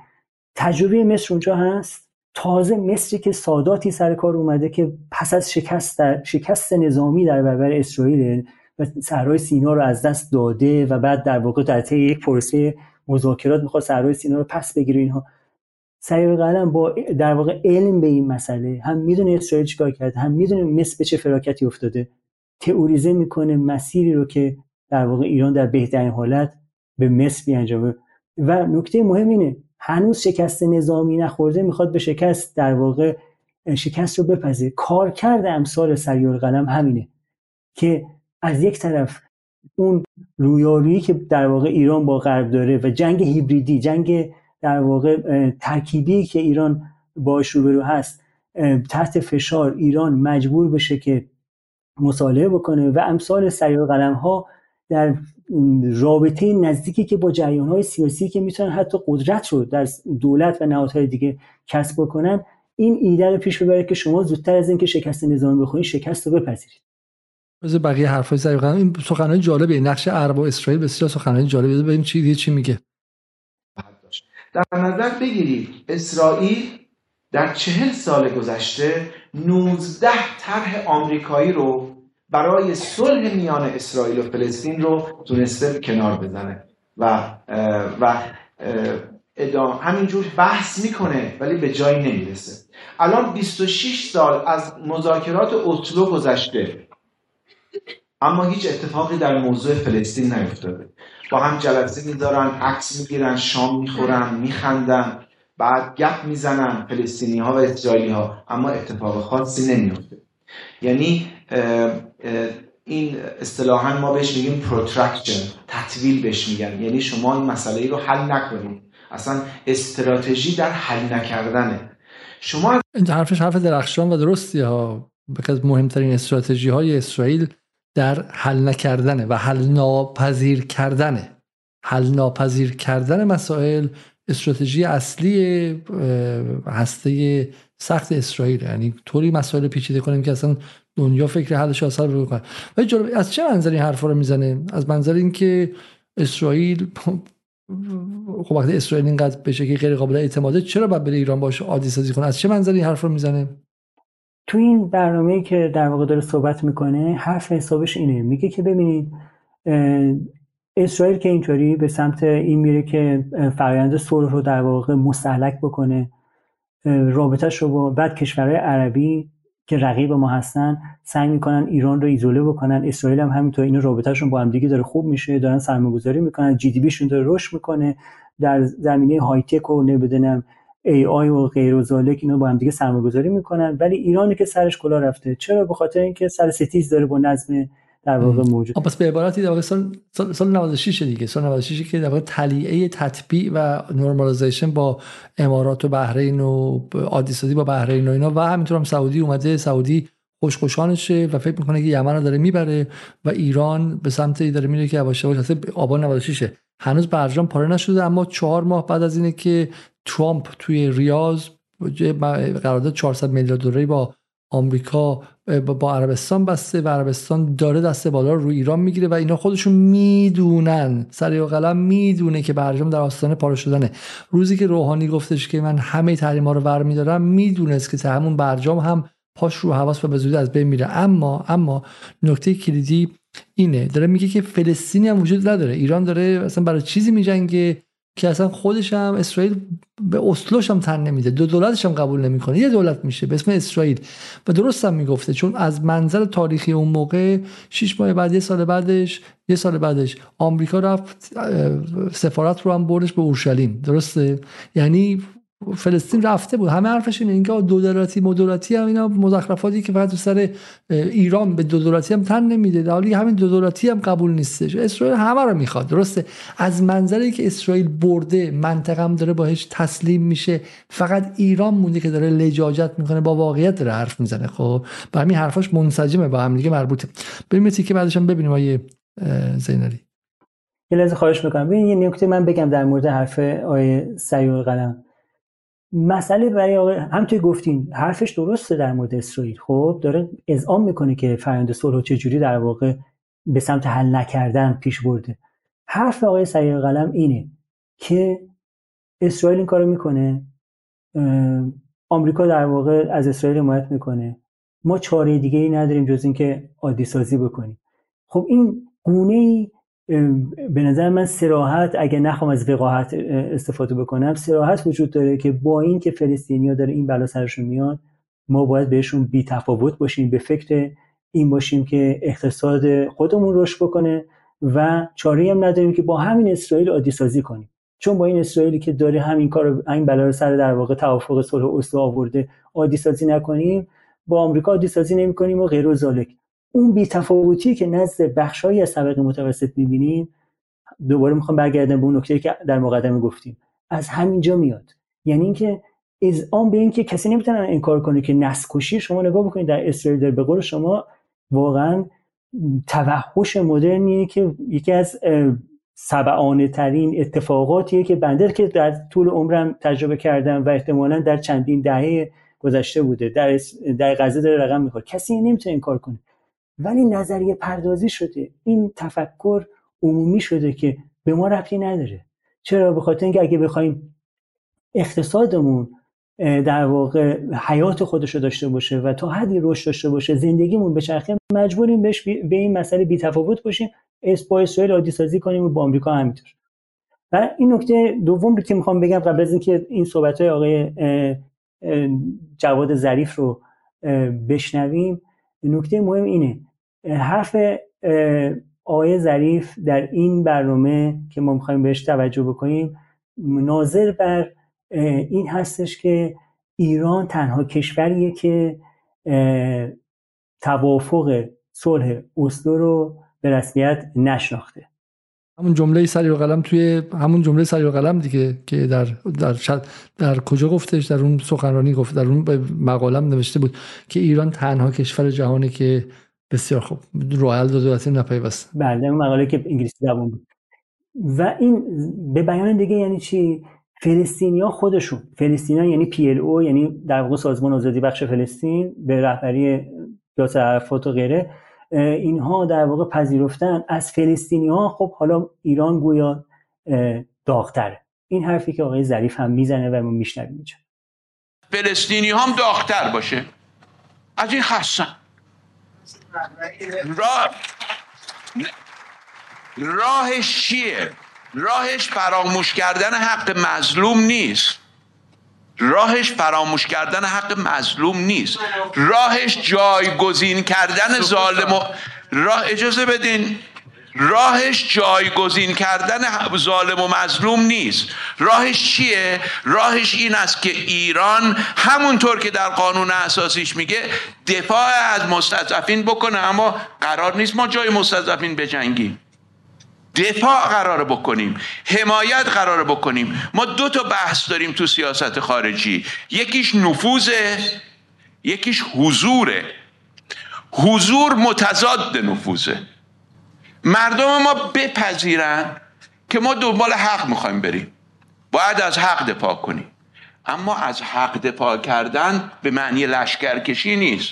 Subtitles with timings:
[0.56, 2.08] تجربه مصر اونجا هست.
[2.34, 7.42] تازه مصری که ساداتی سر کار اومده که پس از شکست, در شکست نظامی در
[7.42, 8.44] برابر اسرائیل
[8.80, 12.76] و صحرای سینا رو از دست داده و بعد در واقع در طی یک پروسه
[13.08, 15.26] مذاکرات می‌خواد صحرای سینا رو پس بگیره اینها.
[16.00, 20.32] سریع قلم با در واقع علم به این مسئله هم می‌دونه اسرائیل چیکار کرده هم
[20.32, 22.10] می‌دونه مصر به چه فراکتی افتاده
[22.60, 24.58] تئوریزه می‌کنه مسیری رو که
[24.90, 26.54] در واقع ایران در بهترین حالت
[26.98, 27.96] به مصر بیانجامه.
[28.38, 33.18] و نکته مهم اینه هنوز شکست نظامی نخورده می‌خواد به شکست در واقع
[33.76, 37.08] شکست رو بپذیره کار کرده امثال سریع قلم همینه
[37.74, 38.06] که
[38.42, 39.22] از یک طرف
[39.76, 40.04] اون
[40.38, 44.32] رویارویی که در واقع ایران با غرب داره و جنگ هیبریدی جنگ
[44.62, 46.82] در واقع ترکیبی که ایران
[47.16, 48.22] باش روبرو هست
[48.90, 51.26] تحت فشار ایران مجبور بشه که
[52.02, 54.46] مصالحه بکنه و امثال سریع قلم ها
[54.90, 55.16] در
[55.84, 59.88] رابطه نزدیکی که با جریان های سیاسی که می‌تونن حتی قدرت رو در
[60.20, 61.38] دولت و نهادهای دیگه
[61.68, 62.46] کسب بکنن
[62.76, 66.40] این ایده رو پیش ببره که شما زودتر از اینکه شکست نظامی بخورید شکست رو
[66.40, 66.87] بپذیرید.
[67.64, 69.80] بذار بقیه حرفای سریع قلم این سخنان جالبه.
[69.80, 71.84] نقش عرب و اسرائیل بسیار سخنان جالبه.
[71.84, 72.80] ببینیم چی چی میگه.
[74.54, 76.80] در نظر بگیرید اسرائیل
[77.32, 80.08] در چهل سال گذشته 19
[80.40, 81.96] طرح آمریکایی رو
[82.30, 86.64] برای صلح میان اسرائیل و فلسطین رو تونسته کنار بزنه
[86.98, 87.34] و
[88.02, 88.24] و
[89.36, 92.66] ادام همینجور بحث می‌کنه ولی به جایی نمی‌رسه.
[93.00, 96.87] الان 26 سال از مذاکرات اسلو گذشته.
[98.22, 100.90] اما هیچ اتفاقی در موضوع فلسطین نیفتاده.
[101.32, 105.20] با هم جلسه میذارن عکس می‌گیرن شام می‌خورن میخندن
[105.58, 110.18] بعد گپ می‌زنن فلسطینی ها و اسرائیلی ها اما اتفاق خاصی نمیفته
[110.82, 111.32] یعنی
[112.84, 116.82] این اصطلاحا ما بهش میگیم protraction تطویل بهش میگن.
[116.82, 118.82] یعنی شما این مسئله رو حل نکنید.
[119.12, 121.92] اصلا استراتژی در حل نکردنه.
[122.40, 125.12] شما این حرفش حرف درخشان و درستی ها.
[125.50, 127.54] از مهمترین استراتژی های اسرائیل
[127.98, 131.30] در حل نکردنه و حل ناپذیر کردنه.
[131.86, 133.88] حل ناپذیر کردن مسائل
[134.28, 135.82] استراتژی اصلی
[136.66, 137.50] هسته
[137.82, 138.64] سخت اسرائیل.
[138.64, 140.58] یعنی طوری مسائل پیچیده کنیم که اصلا
[140.98, 142.42] دنیا فکر حلش اثر رو کنه
[142.78, 142.82] و
[143.16, 145.72] از چه منظر این حرفا رو می‌زنه؟ از منظر اینکه
[146.18, 146.88] اسرائیل
[148.44, 151.90] خب وقتی اسرائیل اینقدر به شکلی غیر قابل اعتماده چرا باید بره ایران باشه عادی
[151.90, 153.48] سازی کنه؟ از چه منظر این حرف رو می‌زنه؟
[154.48, 158.22] تو این برنامه که در واقع داره صحبت می‌کنه حرف حسابش اینه.
[158.22, 159.12] میگه که ببینید
[160.78, 163.26] اسرائیل که اینطوری به سمت این میره که
[163.58, 166.10] فرآیند صلح رو در واقع مستحلک بکنه
[166.86, 169.30] رابطهش رو با بعد کشورهای عربی
[169.68, 172.82] که رقیب ما هستن سعی می‌کنن ایران رو ایزوله بکنن.
[172.86, 176.72] اسرائیل هم همینطور این رابطهشون با هم دیگه داره خوب میشه دارن سرمایه‌گذاری می‌کنن جی
[176.72, 177.96] دی بیشون داره رشد می‌کنه
[178.40, 180.44] در زمینه های tech و نمی‌دونم
[180.88, 184.78] AI و غیره و ذالک اینا با هم دیگه سرمایه‌گذاری می‌کنن ولی ایرانی که سرش
[184.78, 185.36] کلا رفته.
[185.40, 187.70] چرا؟ به خاطر اینکه سر ستیز داره با نظم
[188.04, 188.76] در واقع موجود.
[188.76, 191.28] پس به عبارتی در واقع سال سال 96 دیگه.
[191.28, 195.00] سال 96 که در واقع طلیعه تطبیع و normalization با
[195.38, 198.32] امارات و بحرین و عادی سازی با بحرین و اینا.
[198.36, 200.10] و همینطور هم سعودی اومده سعودی
[200.40, 202.88] خوشخوشانشه و فکر می‌کنه که یمن رو داره می‌بره
[203.26, 206.50] و ایران به سمت داره میره که یواش یواش آبان 96
[206.80, 209.70] هنوز برجام پاره نشده اما چهار ماه بعد از اینه که
[210.08, 211.48] ترامپ توی ریاض
[212.64, 214.14] قرارداد 400 میلیارد دلاری با
[214.52, 215.22] آمریکا
[215.80, 221.06] با عربستان بسته و عربستان داره دست بالا رو ایران می‌گیره و اینا خودشون می‌دونن
[221.12, 223.92] سری و قلم می‌دونه که برجام در آستانه پاره شدنه.
[224.30, 228.38] روزی که روحانی گفتش که من همه تحریم ها رو ور میدارم می‌دونست که همون
[228.38, 230.98] برجام هم پاش رو حواس و به زودی از بین میره.
[230.98, 231.84] اما اما
[232.24, 233.10] نکته کلیدی
[233.56, 233.88] اینه.
[233.88, 235.74] داره میگه که فلسطینی هم وجود نداره.
[235.74, 237.84] ایران داره اصلا برای چیزی میجنگه.
[238.18, 239.56] که اصلا خودش هم اسرائیل
[240.02, 241.30] به اسلوش هم تن نمیده.
[241.30, 242.60] دو دولتش هم قبول نمی‌کنه.
[242.60, 244.00] یه دولت میشه به اسم اسرائیل.
[244.48, 247.38] و درست هم می‌گفته چون از منظر تاریخی اون موقع
[247.70, 251.34] شش ماه بعد یه سال بعدش یه سال بعدش آمریکا رفت
[252.14, 253.82] سفارت رو هم بردش به اورشلیم.
[253.84, 254.40] درسته؟
[254.76, 255.22] یعنی
[255.76, 256.70] فلسطین رفته بود.
[256.70, 260.50] همه حرفش اینه اینکه دو دولتی مدولتی هم اینا مزخرفاتی که فقط سر
[260.90, 262.82] ایران به دو دولتی هم تن نمیده.
[262.82, 264.76] در حالی همین دو دولتی هم قبول نیستش.
[264.76, 266.26] اسرائیل همه رو می‌خواد درسته؟
[266.58, 270.62] از منظری که اسرائیل برده منطقه هم داره باهش تسلیم میشه.
[270.90, 275.38] فقط ایران مونده که داره لجاجت می‌کنه با واقعیت داره حرف می‌زنه خب؟ با همین
[275.38, 277.08] حرفاش منسجمه با هم دیگه مربوطه.
[277.50, 278.82] بریم که بعدش هم ببینیم آیه
[279.58, 280.00] زینالی
[280.92, 281.68] یه خواهش می‌کنم.
[281.68, 285.04] ببین یه نکته من بگم در مورد حرف آیه سیور قلم
[285.92, 289.58] مسئله برای آقای هم توی گفتین حرفش درسته در مورد اسرائیل.
[289.58, 292.96] خب داره اذعان می‌کنه که فرآیند صلح چجوری در واقع
[293.46, 295.38] به سمت حل نکردن پیش برده.
[295.88, 297.48] حرف آقای سیر قلم اینه
[297.98, 298.40] که
[299.22, 300.44] اسرائیل این کارو می‌کنه.
[302.10, 304.38] آمریکا در واقع از اسرائیل حمایت می‌کنه.
[304.84, 307.80] ما چاره دیگه ای نداریم جز اینکه عادی سازی بکنیم.
[308.28, 309.72] خب این گونه ای
[310.70, 315.82] به نظر من سراحت اگه نخوام از وقاحت استفاده بکنم سراحت وجود داره که با
[315.82, 318.00] این که فلسطینیا داره این بلا سرشون میاد
[318.50, 320.92] ما باید بهشون بی تفاوت باشیم به فکر
[321.32, 324.26] این باشیم که اقتصاد خودمون رشد بکنه
[324.62, 327.70] و چاره هم نداریم که با همین اسرائیل عادی سازی کنیم.
[328.00, 331.42] چون با این اسرائیلی که داره همین کار این بلا رو سر در واقع توافق
[331.42, 333.88] صلح اسلو آورده عادی سازی نکنیم
[334.28, 336.28] با آمریکا عادی سازی نمی‌کنیم و غیر و ذالک
[336.72, 340.30] اون بیتفاوتی که نزد بخشهایی از طبقه متوسط می‌بینیم
[341.10, 343.58] دوباره می‌خوام برگردم به اون نکته که در مقدمه گفتیم.
[343.90, 344.92] از همینجا میاد.
[345.26, 345.82] یعنی اینکه
[346.52, 350.44] آن به اینکه کسی نمی‌تونه انکار کنه که نسل شما نگاه بکنید در اسرائیل به
[350.44, 351.06] قول شما
[351.52, 352.06] واقعا
[352.88, 355.20] توحش مدرنیه که یکی از
[355.94, 361.82] سبعانه ترین اتفاقاتیه که بنده که در طول عمرم تجربه کردم و احتمالا در چندین
[361.82, 363.58] دهه گذشته بوده در
[363.98, 365.06] در غزه داره رقم می‌خوره.
[365.08, 366.20] کسی نمی‌تونه انکار کنه.
[366.80, 368.50] ولی نظریه پردازی شده.
[368.64, 369.66] این تفکر
[370.04, 372.26] عمومی شده که به ما ربطی نداره.
[372.64, 374.16] چرا؟ به خاطر اینکه اگه بخوایم
[374.96, 375.90] اقتصادمون
[376.38, 381.02] در واقع حیات خودش رو داشته باشه و تا حدی رشد داشته باشه زندگیمون به
[381.02, 383.90] چرخه مجبوریم بهش به این مسئله بی تفاوت باشیم.
[384.50, 386.48] با اسرائیل عادی سازی کنیم و با آمریکا همینطور.
[387.32, 390.92] و این نکته دوم که می‌خوام بگم قبل از اینکه این صحبت های آقای
[392.58, 393.62] جواد ظریف رو
[394.50, 395.22] بشنویم
[395.64, 396.60] نکته مهم اینه
[397.08, 397.56] حرف
[398.86, 402.98] آقای ظریف در این برنامه که ما می‌خوایم بهش توجه بکنیم
[403.38, 404.52] ناظر بر
[405.30, 406.36] این هستش که
[406.76, 408.80] ایران تنها کشوریه که
[410.62, 414.88] توافق صلح اسلو رو به رسمیت نشناخته.
[415.60, 419.06] همون جمله سری و قلم توی همون جمله سری و قلم دیگه که در
[419.40, 419.56] در
[420.18, 422.46] در کجا گفتش؟ در اون سخنرانی گفت در اون
[422.80, 423.78] مقالم نوشته بود
[424.10, 426.06] که ایران تنها کشور جهانی که
[426.52, 427.00] بسیار خوب.
[427.32, 430.48] راه حل دو دولتی نپیوست بله مقاله که انگلیسی زبان بود.
[431.16, 431.84] و این
[432.34, 433.66] به بیان دیگه یعنی چی؟
[434.02, 435.24] فلسطینیا خودشون.
[435.38, 439.86] فلسطینیا یعنی PLO یعنی در واقع سازمان آزادی بخش فلسطین به رهبری
[440.38, 441.52] یاسر عرفات و غیره
[441.92, 443.84] اینها در واقع پذیرفتن.
[443.90, 446.46] از فلسطینی ها خب حالا ایران گویا
[447.46, 448.02] داغتره.
[448.28, 450.76] این حرفی که آقای ظریف هم می‌زنه و ما میشنویم اینجا.
[451.70, 453.46] فلسطینی هم داغتر باشه.
[454.38, 455.06] از این خستن
[457.18, 457.50] راه
[459.78, 461.12] راهش چیه؟
[461.54, 464.78] راهش فراموش کردن حق مظلوم نیست.
[465.80, 468.58] راهش فراموش کردن حق مظلوم نیست.
[468.96, 471.84] راهش جایگزین کردن ظالم و
[472.32, 473.60] راه اجازه بدین.
[474.20, 476.22] راهش جایگزین کردن
[476.58, 478.08] ظالم و مظلوم نیست.
[478.38, 484.10] راهش چیه؟ راهش این است که ایران همونطور که در قانون اساسیش میگه
[484.48, 489.20] دفاع از مستضعفین بکنه اما قرار نیست ما جای مستضعفین بجنگیم.
[490.16, 493.50] دفاع قرار بکنیم حمایت قرار بکنیم.
[493.54, 496.06] ما دو تا بحث داریم تو سیاست خارجی.
[496.30, 497.58] یکیش نفوذه
[498.44, 499.66] یکیش حضوره.
[500.72, 502.82] حضور متضاد نفوذه.
[503.84, 505.76] مردم ما بپذیرن
[506.30, 507.94] که ما دنبال حق می‌خوایم بریم
[508.52, 509.92] باید از حق دفاع کنیم
[510.46, 514.30] اما از حق دفاع کردن به معنی لشکرکشی نیست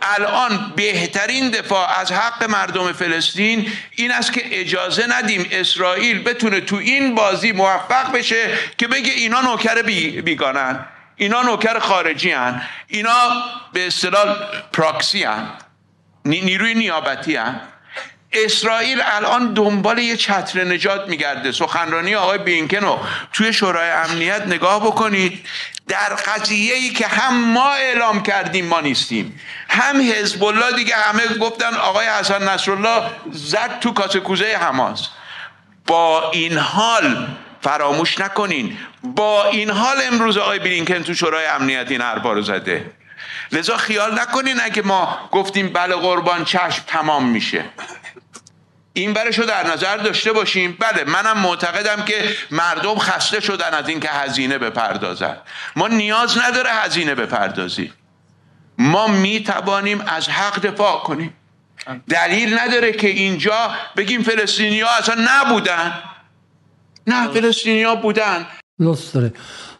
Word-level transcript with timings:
الان 0.00 0.72
بهترین 0.76 1.50
دفاع 1.50 1.98
از 1.98 2.12
حق 2.12 2.44
مردم 2.44 2.92
فلسطین 2.92 3.72
این 3.96 4.12
است 4.12 4.32
که 4.32 4.60
اجازه 4.60 5.06
ندیم 5.08 5.48
اسرائیل 5.50 6.22
بتونه 6.22 6.60
تو 6.60 6.76
این 6.76 7.14
بازی 7.14 7.52
موفق 7.52 8.12
بشه 8.12 8.58
که 8.78 8.88
بگه 8.88 9.12
اینا 9.12 9.40
نوکر 9.40 9.82
بیگانن 10.22 10.86
اینا 11.20 11.42
نوکر 11.42 11.78
خارجی 11.78 12.30
هن. 12.30 12.62
اینا 12.86 13.42
به 13.72 13.86
اصطلاح 13.86 14.36
پراکسی 14.72 15.24
هن. 15.24 15.48
نیروی 16.24 16.74
نیابتی 16.74 17.36
هن. 17.36 17.60
اسرائیل 18.32 19.02
الان 19.04 19.54
دنبال 19.54 19.98
یه 19.98 20.16
چتر 20.16 20.64
نجات 20.64 21.08
میگرده. 21.08 21.52
سخنرانی 21.52 22.14
آقای 22.14 22.38
بینکن 22.38 22.76
رو 22.76 22.98
توی 23.32 23.52
شورای 23.52 23.90
امنیت 23.90 24.42
نگاه 24.42 24.86
بکنید. 24.86 25.46
در 25.88 26.14
قضیه 26.14 26.74
ای 26.74 26.90
که 26.90 27.06
هم 27.06 27.44
ما 27.44 27.72
اعلام 27.72 28.22
کردیم 28.22 28.66
ما 28.66 28.80
نیستیم. 28.80 29.40
هم 29.68 30.12
حزب 30.12 30.44
الله 30.44 30.76
دیگه 30.76 30.94
همه 30.94 31.38
گفتن 31.38 31.74
آقای 31.74 32.06
حسن 32.06 32.48
نصرالله 32.48 33.02
زد 33.32 33.78
تو 33.80 33.92
کاسه 33.92 34.20
کوزه 34.20 34.58
حماس. 34.60 35.08
با 35.86 36.30
این 36.30 36.58
حال 36.58 37.26
فراموش 37.62 38.20
نکنین. 38.20 38.78
با 39.02 39.44
این 39.44 39.70
حال 39.70 39.96
امروز 40.12 40.36
آقای 40.36 40.58
بلینکن 40.58 41.02
تو 41.02 41.14
شورای 41.14 41.46
امنیت 41.46 41.90
این 41.90 42.00
حرفا 42.00 42.32
رو 42.32 42.42
زده. 42.42 42.90
لذا 43.52 43.76
خیال 43.76 44.20
نکنین 44.20 44.60
اگه 44.60 44.82
ما 44.82 45.28
گفتیم 45.32 45.68
بله 45.68 45.94
قربان 45.94 46.44
چشم 46.44 46.82
تمام 46.86 47.28
میشه. 47.28 47.64
این 48.92 49.12
برش 49.12 49.38
رو 49.38 49.46
در 49.46 49.72
نظر 49.72 49.96
داشته 49.96 50.32
باشیم. 50.32 50.76
بله 50.80 51.04
منم 51.04 51.38
معتقدم 51.38 52.04
که 52.04 52.14
مردم 52.50 52.94
خسته 52.94 53.40
شدن 53.40 53.74
از 53.74 53.88
اینکه 53.88 54.08
هزینه 54.08 54.58
بپردازن. 54.58 55.36
ما 55.76 55.88
نیاز 55.88 56.38
نداره 56.38 56.70
هزینه 56.70 57.14
بپردازی. 57.14 57.92
ما 58.78 59.08
می 59.08 59.40
توانیم 59.40 60.00
از 60.06 60.28
حق 60.28 60.60
دفاع 60.60 61.00
کنیم. 61.00 61.34
دلیل 62.08 62.58
نداره 62.58 62.92
که 62.92 63.08
اینجا 63.08 63.70
بگیم 63.96 64.22
فلسطینی 64.22 64.80
ها 64.80 64.88
اصلا 64.98 65.16
نبودن. 65.18 65.92
نه 67.06 67.28
فلسطینی 67.28 67.82
ها 67.82 67.94
بودن. 67.94 68.46
لست 68.78 69.14
داره. 69.14 69.32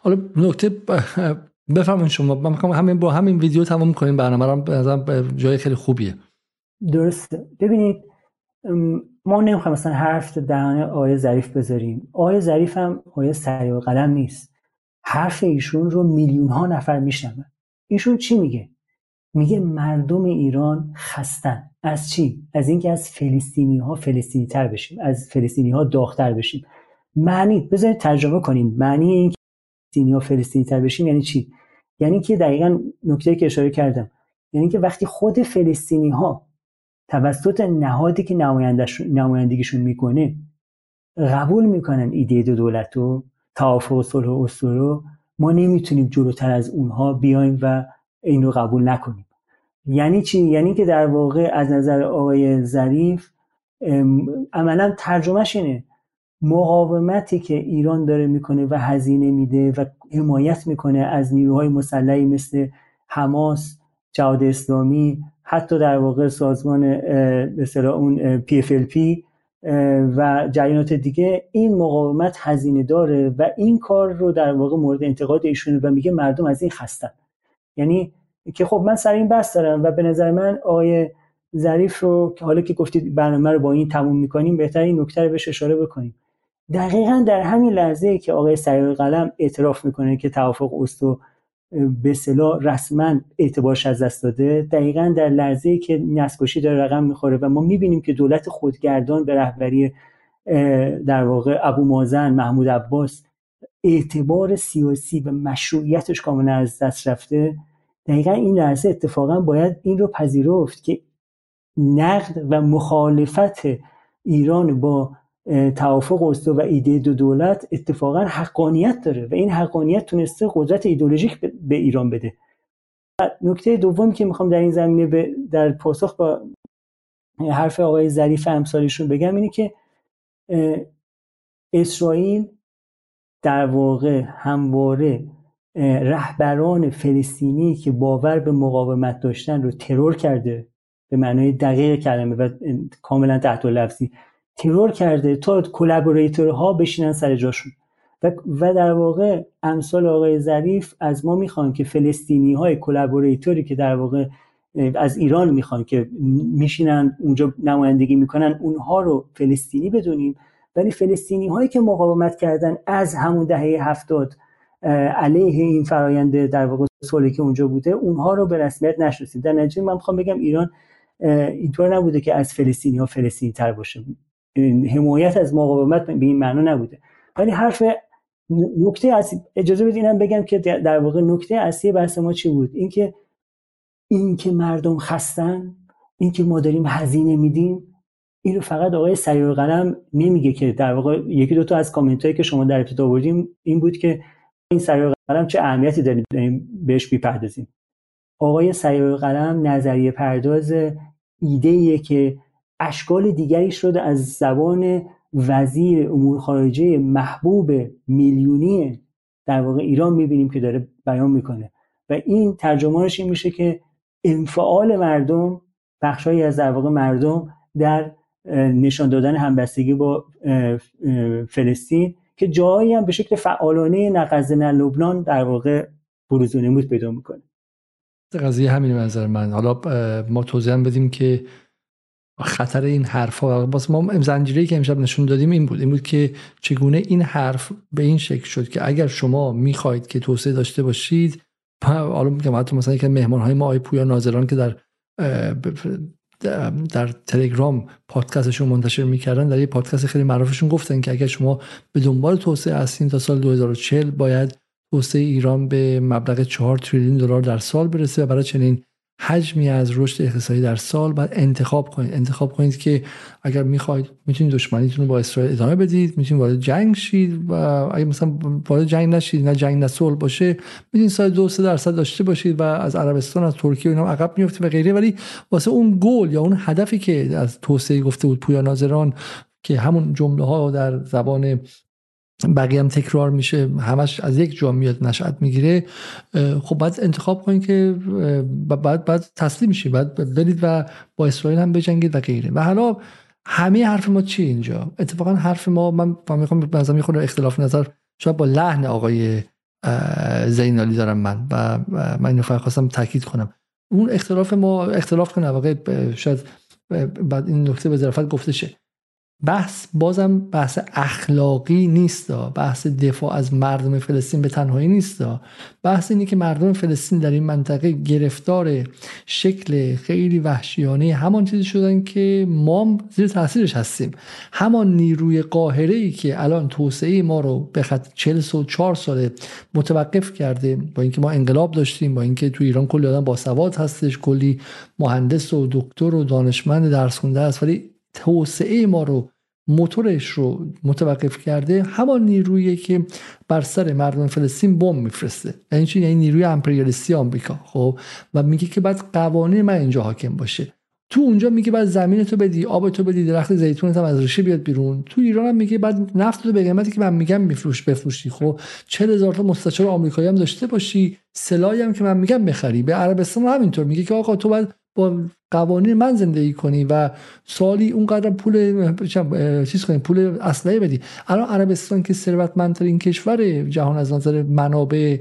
حالا 0.02 0.16
نکته 0.36 0.68
بفرمایید 1.76 2.10
شما. 2.10 2.34
من 2.34 2.72
همین 2.72 2.98
با 2.98 3.12
همین 3.12 3.38
ویدیو 3.38 3.64
تمام 3.64 3.94
کنیم 3.94 4.16
برنامه 4.16 4.46
رو. 4.46 5.36
جای 5.36 5.58
خیلی 5.58 5.74
خوبیه. 5.74 6.14
درسته. 6.92 7.38
ببینید 7.60 8.09
ما 9.24 9.40
نمی‌خوایم 9.40 9.72
مثلا 9.72 9.92
حرف 9.92 10.38
دهان 10.38 10.82
آیه 10.82 11.16
ظریف 11.16 11.56
بذاریم. 11.56 12.08
آیه 12.12 12.40
ظریف 12.40 12.76
هم 12.76 13.02
آیه 13.14 13.32
سریع 13.32 13.78
قلم 13.78 14.10
نیست. 14.10 14.52
حرف 15.02 15.44
ایشون 15.44 15.90
رو 15.90 16.02
میلیون 16.02 16.48
ها 16.48 16.66
نفر 16.66 17.00
میشنون. 17.00 17.44
ایشون 17.86 18.16
چی 18.16 18.38
میگه؟ 18.38 18.68
میگه 19.34 19.60
مردم 19.60 20.24
ایران 20.24 20.92
خستن. 20.96 21.70
از 21.82 22.10
چی؟ 22.10 22.42
از 22.54 22.68
اینکه 22.68 22.90
از 22.90 23.10
فلسطینی 23.10 23.78
ها 23.78 23.94
فلسطینی 23.94 24.46
تر 24.46 24.68
بشیم 24.68 24.98
از 25.00 25.28
فلسطینی 25.30 25.70
ها 25.70 25.84
داغتر 25.84 26.32
بشیم. 26.32 26.66
معنی 27.16 27.60
بذارید 27.60 27.98
ترجمه 27.98 28.40
کنیم. 28.40 28.74
معنی 28.78 29.12
این 29.12 29.32
فلسطینی 29.92 30.12
ها 30.12 30.20
فلسطینی 30.20 30.64
تر 30.64 30.80
بشیم 30.80 31.06
یعنی 31.06 31.22
چی؟ 31.22 31.52
یعنی 31.98 32.20
که 32.20 32.36
دقیقا 32.36 32.78
نکته 33.04 33.36
که 33.36 33.46
اشاره 33.46 33.70
کردم. 33.70 34.10
یعنی 34.52 34.68
که 34.68 34.78
وقتی 34.78 35.06
خود 35.06 35.42
فلسطینی 35.42 36.10
ها 36.10 36.49
توسط 37.10 37.60
نهادی 37.60 38.22
که 38.22 38.34
نمایندگیشون 39.08 39.80
می‌کنه 39.80 40.34
قبول 41.16 41.66
می‌کنن 41.66 42.10
ایده 42.12 42.42
دو 42.42 42.54
دولت 42.54 42.96
و 42.96 43.24
توافق 43.54 43.92
و 43.92 44.02
صلح 44.02 44.28
و 44.28 44.46
رو. 44.62 45.02
ما 45.38 45.52
نمی‌تونیم 45.52 46.06
جلوتر 46.06 46.50
از 46.50 46.70
اونها 46.70 47.12
بیایم 47.12 47.58
و 47.62 47.84
این 48.22 48.42
رو 48.42 48.50
قبول 48.50 48.88
نکنیم. 48.88 49.26
یعنی 49.86 50.22
چی؟ 50.22 50.40
یعنی 50.40 50.74
که 50.74 50.84
در 50.84 51.06
واقع 51.06 51.50
از 51.54 51.70
نظر 51.70 52.02
آقای 52.02 52.64
ظریف 52.64 53.30
عملا 54.52 54.94
ترجمهش 54.98 55.56
اینه. 55.56 55.84
مقاومتی 56.42 57.38
که 57.38 57.54
ایران 57.54 58.04
داره 58.04 58.26
می‌کنه 58.26 58.66
و 58.66 58.74
هزینه 58.74 59.30
میده 59.30 59.72
و 59.72 59.84
حمایت 60.12 60.66
می‌کنه 60.66 60.98
از 60.98 61.34
نیروهای 61.34 61.68
مسلحی 61.68 62.26
مثل 62.26 62.68
حماس 63.06 63.78
جهاد 64.12 64.42
اسلامی 64.42 65.24
حتی 65.52 65.78
در 65.78 65.98
واقع 65.98 66.28
سازمان 66.28 66.84
مثلا 67.60 67.94
اون 67.94 68.40
PFLP 68.40 69.22
و 70.16 70.48
جریانات 70.52 70.92
دیگه 70.92 71.44
این 71.52 71.74
مقاومت 71.74 72.36
هزینه 72.38 72.82
داره 72.82 73.34
و 73.38 73.50
این 73.56 73.78
کار 73.78 74.12
رو 74.12 74.32
در 74.32 74.52
واقع 74.52 74.76
مورد 74.76 75.04
انتقاد 75.04 75.46
ایشونه 75.46 75.80
و 75.82 75.90
میگه 75.90 76.12
مردم 76.12 76.46
از 76.46 76.62
این 76.62 76.70
خستن. 76.70 77.10
یعنی 77.76 78.12
که 78.54 78.64
خب 78.64 78.82
من 78.86 78.96
سر 78.96 79.14
این 79.14 79.28
بحث 79.28 79.56
دارم 79.56 79.82
و 79.82 79.90
به 79.90 80.02
نظر 80.02 80.30
من 80.30 80.58
آقای 80.64 81.10
ظریف 81.56 82.00
رو 82.00 82.34
که 82.38 82.44
حالا 82.44 82.60
که 82.60 82.74
گفتید 82.74 83.14
برنامه 83.14 83.52
رو 83.52 83.58
با 83.58 83.72
این 83.72 83.88
تموم 83.88 84.16
می‌کنیم 84.16 84.56
بهتر 84.56 84.80
این 84.80 85.00
نکته 85.00 85.22
رو 85.22 85.28
بهش 85.28 85.48
اشاره 85.48 85.76
بکنیم. 85.76 86.14
دقیقا 86.72 87.24
در 87.26 87.40
همین 87.40 87.72
لحظه 87.72 88.18
که 88.18 88.32
آقای 88.32 88.56
سریع 88.56 88.94
قلم 88.94 89.32
اعتراف 89.38 89.84
می‌کنه 89.84 90.16
که 90.16 90.30
توافق 90.30 90.74
اوستو 90.74 91.20
به 92.02 92.14
صلاح 92.14 92.58
رسما 92.62 93.20
اعتبارش 93.38 93.86
از 93.86 94.02
دست 94.02 94.22
داده. 94.22 94.68
دقیقا 94.72 95.14
در 95.16 95.28
لحظه 95.28 95.78
که 95.78 95.98
نسکشی 95.98 96.60
داره 96.60 96.84
رقم 96.84 97.04
می‌خوره 97.04 97.36
و 97.36 97.48
ما 97.48 97.60
می‌بینیم 97.60 98.00
که 98.00 98.12
دولت 98.12 98.48
خودگردان 98.48 99.24
به 99.24 99.34
رهبری 99.34 99.92
در 101.06 101.24
واقع 101.24 101.58
ابو 101.62 101.84
مازن 101.84 102.34
محمود 102.34 102.68
عباس 102.68 103.24
اعتبار 103.84 104.56
سیاسی 104.56 105.20
و 105.20 105.30
مشروعیتش 105.30 106.20
کاملا 106.20 106.54
از 106.54 106.78
دست 106.78 107.08
رفته. 107.08 107.56
دقیقا 108.06 108.32
این 108.32 108.58
لحظه 108.58 108.88
اتفاقا 108.88 109.40
باید 109.40 109.76
این 109.82 109.98
رو 109.98 110.06
پذیرفت 110.06 110.84
که 110.84 111.00
نقد 111.76 112.46
و 112.50 112.60
مخالفت 112.60 113.62
ایران 114.24 114.80
با 114.80 115.10
توافق 115.76 116.22
اوسلو 116.22 116.54
و 116.54 116.60
ایده 116.60 116.98
دو 116.98 117.14
دولت 117.14 117.68
اتفاقا 117.72 118.24
حقانیت 118.24 119.00
داره 119.04 119.26
و 119.26 119.34
این 119.34 119.50
حقانیت 119.50 120.06
تونسته 120.06 120.48
قدرت 120.54 120.86
ایدولوژیک 120.86 121.40
به 121.40 121.74
ایران 121.74 122.10
بده. 122.10 122.32
نکته 123.42 123.76
دومی 123.76 124.12
که 124.12 124.24
می‌خوام 124.24 124.48
در 124.48 124.58
این 124.58 124.70
زمینه 124.70 125.34
در 125.50 125.72
پاسخ 125.72 126.16
با 126.16 126.42
حرف 127.52 127.80
آقای 127.80 128.08
ظریف 128.08 128.48
امثالشون 128.48 129.08
بگم 129.08 129.36
اینه 129.36 129.48
که 129.48 129.74
اسرائیل 131.72 132.48
در 133.42 133.66
واقع 133.66 134.22
همواره 134.26 135.24
رهبران 135.76 136.90
فلسطینی 136.90 137.74
که 137.74 137.92
باور 137.92 138.38
به 138.38 138.52
مقاومت 138.52 139.20
داشتن 139.20 139.62
رو 139.62 139.70
ترور 139.70 140.16
کرده 140.16 140.66
به 141.10 141.16
معنای 141.16 141.52
دقیق 141.52 142.00
کلمه 142.00 142.36
و 142.36 142.48
کاملا 143.02 143.38
تحت 143.38 143.64
لفظی. 143.64 144.10
ترور 144.62 144.90
کرده 144.90 145.36
تا 145.36 145.62
collaborator 145.62 146.64
ها 146.64 146.72
بشینن 146.72 147.12
سر 147.12 147.36
جاشون. 147.36 147.72
و, 148.22 148.32
و 148.60 148.74
در 148.74 148.92
واقع 148.92 149.42
امثال 149.62 150.06
آقای 150.06 150.40
ظریف 150.40 150.94
از 151.00 151.26
ما 151.26 151.36
می‌خوان 151.36 151.72
که 151.72 151.84
فلسطینی 151.84 152.52
های 152.54 152.76
collaborator 152.76 153.57
ی 153.57 153.64
که 153.64 153.74
در 153.74 153.96
واقع 153.96 154.26
از 154.94 155.16
ایران 155.16 155.50
می‌خوان 155.50 155.84
که 155.84 156.08
میشینن 156.52 157.16
اونجا 157.20 157.54
نمایندگی 157.62 158.14
می‌کنن 158.16 158.58
اونها 158.60 159.00
رو 159.00 159.24
فلسطینی 159.34 159.90
بدونیم. 159.90 160.36
ولی 160.76 160.90
فلسطینی 160.90 161.48
هایی 161.48 161.68
که 161.68 161.80
مقاومت 161.80 162.36
کردن 162.36 162.76
از 162.86 163.14
همون 163.14 163.46
دهه 163.46 163.88
هفتاد 163.88 164.36
علیه 165.16 165.64
این 165.64 165.84
فرایند 165.84 166.46
در 166.46 166.66
واقع 166.66 166.86
صلحی 167.04 167.30
که 167.30 167.42
اونجا 167.42 167.68
بوده 167.68 167.90
اونها 167.90 168.34
رو 168.34 168.46
به 168.46 168.58
رسمیت 168.58 168.94
نشناسیم 168.98 169.42
در 169.42 169.52
نتیجه 169.52 169.82
من 169.82 169.94
می‌خوام 169.94 170.16
بگم 170.16 170.38
ایران 170.38 170.70
اینطور 171.20 171.96
نبوده 171.96 172.20
که 172.20 172.34
از 172.34 172.52
فلسطینی 172.52 172.98
ها 172.98 173.06
فلسطینی 173.06 173.52
تر 173.52 173.72
باشه. 173.72 174.04
حمایت 174.94 175.36
از 175.36 175.54
مقاومت 175.54 176.06
به 176.06 176.26
این 176.26 176.38
معنا 176.38 176.72
نبوده. 176.72 176.98
ولی 177.36 177.50
حرف 177.50 177.82
نکته 178.78 179.08
اصلی 179.08 179.40
اجازه 179.56 179.84
بدینم 179.84 180.18
بگم 180.18 180.42
که 180.42 180.58
در 180.58 180.98
واقع 180.98 181.20
نکته 181.20 181.56
اصلی 181.56 181.92
بحث 181.92 182.18
ما 182.18 182.32
چی 182.32 182.48
بود؟ 182.48 182.70
اینکه 182.74 183.14
اینکه 184.10 184.50
مردم 184.50 184.98
خستن 184.98 185.76
اینکه 186.18 186.42
ما 186.42 186.60
داریم 186.60 186.86
هزینه 186.86 187.36
میدیم 187.36 187.94
این 188.42 188.54
رو 188.54 188.60
فقط 188.60 188.94
آقای 188.94 189.14
سریع 189.14 189.52
قلم 189.52 189.96
نمیگه 190.12 190.52
که 190.52 190.72
در 190.72 190.94
واقع 190.94 191.22
یکی 191.26 191.54
دو 191.54 191.64
تا 191.64 191.76
از 191.76 191.92
کامنت 191.92 192.22
هایی 192.22 192.36
که 192.36 192.42
شما 192.42 192.64
در 192.64 192.80
ابتدا 192.80 193.06
آوردیم 193.06 193.48
این 193.62 193.80
بود 193.80 193.96
که 193.96 194.22
این 194.70 194.80
سریع 194.80 195.12
قلم 195.28 195.46
چه 195.46 195.60
اهمیتی 195.60 196.02
داریم 196.02 196.68
بهش 196.86 197.08
بیپردازیم 197.08 197.68
آقای 198.40 198.72
سریع 198.72 199.16
قلم 199.16 199.66
نظریه 199.66 200.10
پرداز 200.10 200.72
ایده 201.40 201.98
که 201.98 202.38
اشکال 202.80 203.30
دیگری 203.30 203.70
شده 203.70 204.02
از 204.02 204.24
زبان 204.26 205.02
وزیر 205.34 206.10
امور 206.10 206.38
خارجه 206.38 206.98
محبوب 206.98 207.72
میلیونی 208.06 209.00
در 209.46 209.62
واقع 209.62 209.82
ایران 209.82 210.12
می‌بینیم 210.12 210.48
که 210.48 210.60
داره 210.60 210.88
بیان 211.06 211.30
می‌کنه. 211.30 211.72
و 212.08 212.20
این 212.26 212.56
ترجمانش 212.56 213.20
این 213.20 213.30
میشه 213.30 213.50
که 213.50 213.80
انفعال 214.24 214.96
مردم 214.96 215.60
بخشهایی 216.02 216.42
از 216.42 216.56
در 216.56 216.72
واقع 216.72 216.88
مردم 216.88 217.54
در 217.78 218.12
نشان 218.54 219.08
دادن 219.08 219.36
همبستگی 219.36 219.94
با 219.94 220.24
فلسطین 221.48 222.14
که 222.36 222.48
جایی 222.48 222.94
هم 222.94 223.04
به 223.04 223.12
شکل 223.12 223.36
فعالانه 223.36 224.10
نقض 224.10 224.52
لبنان 224.52 225.22
در 225.22 225.44
واقع 225.44 225.88
بروز 226.30 226.54
و 226.54 226.60
نمود 226.60 226.88
پیدا 226.88 227.10
می‌کنه. 227.10 227.42
قضیه 228.40 228.70
همین 228.70 228.92
نظر 228.92 229.26
من. 229.26 229.52
حالا 229.52 229.80
ما 230.28 230.42
توضیح 230.42 230.76
بدیم 230.76 231.10
که 231.10 231.44
خطر 232.42 232.82
این 232.82 233.04
حرف 233.04 233.38
ها 233.38 233.66
باز 233.66 233.90
ما 233.90 234.20
زنجیری 234.20 234.66
که 234.66 234.76
امشب 234.76 234.98
نشون 234.98 235.26
دادیم 235.26 235.50
این 235.50 235.66
بود. 235.66 235.80
این 235.80 235.90
بود 235.90 236.02
که 236.02 236.34
چگونه 236.60 237.02
این 237.06 237.22
حرف 237.22 237.72
به 237.92 238.02
این 238.02 238.18
شکل 238.18 238.44
شد 238.44 238.68
که 238.68 238.88
اگر 238.88 239.06
شما 239.06 239.52
می‌خواهید 239.52 240.06
که 240.06 240.20
توسعه 240.20 240.52
داشته 240.52 240.82
باشید 240.82 241.42
حالا 241.84 242.30
میگم 242.30 242.56
حتی 242.56 242.76
مثلا 242.76 242.96
که 242.96 243.08
مهمان 243.08 243.40
های 243.40 243.54
ما 243.54 243.66
آی 243.66 243.78
پویا 243.78 244.04
ناظران 244.04 244.46
که 244.46 244.56
در 244.56 244.76
در 246.90 247.08
تلگرام 247.26 247.86
پادکستشون 248.08 248.68
منتشر 248.68 249.04
می‌کردن 249.04 249.48
در 249.48 249.58
یه 249.58 249.66
پادکست 249.66 250.06
خیلی 250.06 250.24
معروفشون 250.24 250.68
گفتن 250.68 251.00
که 251.00 251.10
اگر 251.10 251.26
شما 251.26 251.60
به 251.92 252.00
دنبال 252.00 252.36
توسعه 252.36 252.74
هستین 252.74 253.08
تا 253.08 253.18
سال 253.18 253.38
2040 253.38 254.10
باید 254.10 254.58
توسعه 254.94 255.22
ایران 255.22 255.68
به 255.68 256.00
مبلغ 256.00 256.42
4 256.42 256.78
تریلیون 256.78 257.16
دلار 257.16 257.42
در 257.42 257.58
سال 257.58 257.88
برسه 257.88 258.22
و 258.22 258.26
برای 258.26 258.42
چنین 258.42 258.84
حجمی 259.22 259.68
از 259.68 259.98
رشد 259.98 260.22
اقتصادی 260.22 260.60
در 260.60 260.76
سال 260.76 261.12
باید 261.12 261.30
انتخاب 261.32 261.90
کنید. 261.90 262.14
انتخاب 262.14 262.52
کنید 262.52 262.76
که 262.78 263.02
اگر 263.42 263.62
می‌خواید 263.62 264.10
می‌تونید 264.26 264.52
دشمنیتون 264.52 265.04
رو 265.04 265.08
با 265.08 265.18
اسرائیل 265.18 265.52
ادامه 265.52 265.76
بدید 265.76 266.18
می‌تونید 266.18 266.40
وارد 266.40 266.60
جنگ 266.60 266.96
شید 266.96 267.44
و 267.48 267.52
اگر 267.52 268.04
مثلا 268.04 268.38
وارد 268.68 268.84
جنگ 268.84 269.14
نشید 269.14 269.48
نه 269.48 269.54
جنگ 269.54 269.78
نه 269.78 269.86
صلح 269.86 270.14
باشه 270.16 270.56
می‌تونید 270.92 271.10
سال 271.10 271.30
دو 271.30 271.48
سه 271.48 271.62
درصد 271.62 271.94
داشته 271.94 272.24
باشید 272.24 272.60
و 272.60 272.62
از 272.62 272.96
عربستان 272.96 273.44
از 273.44 273.54
ترکیه 273.54 273.92
و 273.92 273.94
اینا 273.94 274.10
عقب 274.10 274.32
میفتید 274.36 274.64
و 274.64 274.68
غیره. 274.68 274.92
ولی 274.92 275.14
واسه 275.50 275.70
اون 275.70 275.98
گل 276.00 276.32
یا 276.32 276.40
اون 276.40 276.56
هدفی 276.58 276.98
که 276.98 277.36
از 277.36 277.58
توسعه 277.62 278.00
گفته 278.00 278.28
بود 278.28 278.40
پویا 278.40 278.60
ناظران 278.60 279.14
که 279.62 279.80
همون 279.80 280.14
جمله 280.14 280.44
ها 280.44 280.70
در 280.70 281.04
زبان 281.04 281.60
بقیه 282.56 282.80
هم 282.80 282.88
تکرار 282.88 283.30
میشه 283.30 283.68
همش 283.80 284.20
از 284.20 284.38
یک 284.38 284.58
جا 284.58 284.72
میاد 284.72 285.06
نشأت 285.06 285.36
می‌گیره. 285.40 285.86
خب 286.62 286.78
باید 286.78 286.94
انتخاب 287.02 287.42
کنید 287.42 287.66
که 287.66 287.94
بعد 288.66 289.04
بعد 289.04 289.26
تسلیم 289.36 289.68
میشید 289.68 289.92
بعد 289.92 290.34
برید 290.34 290.58
و 290.62 290.84
با 291.16 291.26
اسرائیل 291.26 291.58
هم 291.58 291.72
بجنگید 291.72 292.14
و 292.14 292.20
غیره. 292.20 292.50
و 292.50 292.64
حالا 292.64 292.96
همه 293.46 293.86
حرف 293.86 294.08
ما 294.08 294.22
چی 294.22 294.42
اینجا؟ 294.42 294.92
اتفاقا 294.98 295.34
حرف 295.34 295.68
ما 295.68 295.90
من 295.90 296.16
می‌خوام 296.30 296.68
مثلا 296.72 296.96
می‌خوام 296.96 297.18
اختلاف 297.18 297.60
نظر 297.60 297.84
شاید 298.18 298.36
با 298.36 298.44
لحن 298.44 298.84
آقای 298.84 299.42
زینالی 300.46 300.96
دارم 300.96 301.18
من. 301.18 301.46
و 301.50 301.78
من 302.20 302.26
اینو 302.26 302.42
خواستم 302.42 302.88
تاکید 302.88 303.24
کنم. 303.24 303.52
اون 303.92 304.10
اختلاف 304.10 304.52
ما 304.52 304.84
اختلاف 304.84 305.32
کنه 305.32 305.50
واقع 305.50 305.74
شاید 306.14 306.38
بعد 307.28 307.48
این 307.48 307.68
نکته 307.68 307.88
به 307.88 307.96
ظرافت 307.96 308.28
گفته 308.28 308.52
شه. 308.52 308.79
بحث 309.44 309.86
بازم 309.94 310.38
بحث 310.38 310.78
اخلاقی 310.94 311.86
نیست 311.86 312.32
بحث 312.32 312.86
دفاع 312.86 313.34
از 313.34 313.54
مردم 313.54 313.98
فلسطین 313.98 314.42
به 314.42 314.48
تنهایی 314.48 314.88
نیست 314.88 315.22
بحث 315.82 316.10
اینه 316.10 316.26
که 316.26 316.36
مردم 316.36 316.72
فلسطین 316.72 317.18
در 317.18 317.30
این 317.30 317.42
منطقه 317.42 317.92
گرفتار 317.92 318.84
شکل 319.26 319.96
خیلی 319.96 320.38
وحشیانه 320.38 321.14
همان 321.14 321.44
چیزی 321.44 321.64
شدن 321.64 322.02
که 322.02 322.46
ما 322.48 322.98
زیر 323.10 323.28
تاثیرش 323.28 323.76
هستیم. 323.76 324.10
همان 324.52 324.96
نیروی 324.96 325.42
قاهره 325.42 325.94
ای 325.94 326.10
که 326.10 326.42
الان 326.42 326.68
توسعه 326.68 327.22
ما 327.22 327.40
رو 327.40 327.70
به 327.72 327.82
خط 327.82 328.06
44 328.14 328.94
ساله 328.94 329.32
متوقف 329.74 330.32
کرده 330.32 330.76
با 330.94 331.02
اینکه 331.02 331.20
ما 331.20 331.30
انقلاب 331.30 331.70
داشتیم 331.70 332.14
با 332.14 332.22
اینکه 332.22 332.50
تو 332.50 332.64
ایران 332.64 332.86
کلی 332.86 333.06
آدم 333.06 333.24
با 333.24 333.36
سواد 333.36 333.76
هستش 333.76 334.18
کلی 334.18 334.60
مهندس 334.98 335.52
و 335.52 335.68
دکتر 335.72 336.14
و 336.14 336.24
دانشمند 336.24 336.90
درس 336.90 337.18
خونده 337.18 337.40
است 337.40 337.62
ولی 337.62 337.89
توسعه 338.14 338.86
ما 338.86 339.02
رو 339.02 339.30
موتورش 339.68 340.26
رو 340.26 340.66
متوقف 340.84 341.38
کرده 341.38 341.82
همان 341.82 342.24
نیرویی 342.24 342.76
که 342.76 343.06
بر 343.48 343.60
سر 343.60 343.92
مردم 343.92 344.26
فلسطین 344.26 344.78
بم 344.78 344.96
میفرسته. 344.96 345.54
یعنی 345.72 345.86
چی؟ 345.86 346.00
یعنی 346.00 346.14
نیروی 346.14 346.44
امپریالیستی 346.44 347.14
آمریکا. 347.14 347.60
خب؟ 347.64 347.98
و 348.34 348.42
میگه 348.42 348.66
که 348.66 348.80
بعد 348.80 349.00
قوانین 349.12 349.62
من 349.62 349.74
اینجا 349.74 350.02
حاکم 350.02 350.36
باشه. 350.36 350.72
تو 351.10 351.20
اونجا 351.20 351.50
میگه 351.50 351.72
بعد 351.72 351.84
زمین 351.84 352.24
تو 352.24 352.36
بدی 352.36 352.64
آب 352.64 352.90
تو 352.90 353.04
بدی 353.04 353.24
درخت 353.24 353.54
زیتون 353.54 353.92
هم 353.92 354.04
از 354.04 354.20
ریشه 354.20 354.42
بیاد 354.42 354.62
بیرون. 354.62 355.02
تو 355.06 355.20
ایران 355.20 355.46
هم 355.46 355.56
میگه 355.56 355.78
بعد 355.78 356.10
نفت 356.14 356.42
تو 356.42 356.52
به 356.52 356.62
قیمتی 356.62 356.90
که 356.90 357.00
من 357.00 357.14
میگم 357.14 357.40
میفروش 357.40 357.82
بفروشی. 357.82 358.30
خب؟ 358.30 358.60
40 358.86 359.10
هزار 359.10 359.34
تا 359.34 359.42
مستشار 359.42 359.86
آمریکایی 359.86 360.28
هم 360.28 360.34
داشته 360.34 360.66
باشی. 360.66 361.18
سلاحی 361.32 361.82
هم 361.82 361.92
که 361.92 362.04
من 362.04 362.16
میگم 362.16 362.44
بخری. 362.44 362.82
به 362.82 362.94
عربستان 362.94 363.44
هم 363.44 363.54
همینطور 363.54 363.84
میگه 363.84 364.02
که 364.02 364.14
آقا 364.14 364.36
تو 364.36 364.48
باید 364.48 364.68
قوانین 365.50 365.94
من 365.94 366.16
زندگی 366.16 366.52
کنی 366.52 366.84
و 366.84 367.10
سالی 367.44 367.90
اونقدر 367.90 368.30
پول 368.30 369.64
چیز 369.64 369.84
کنی 369.84 369.98
پول 369.98 370.38
اسلحه 370.40 370.80
بدی. 370.80 371.00
الان 371.28 371.48
عربستان 371.48 372.02
که 372.02 372.12
ثروتمندترین 372.12 372.98
کشور 372.98 373.62
جهان 373.62 373.96
از 373.96 374.12
نظر 374.12 374.42
منابع 374.42 375.18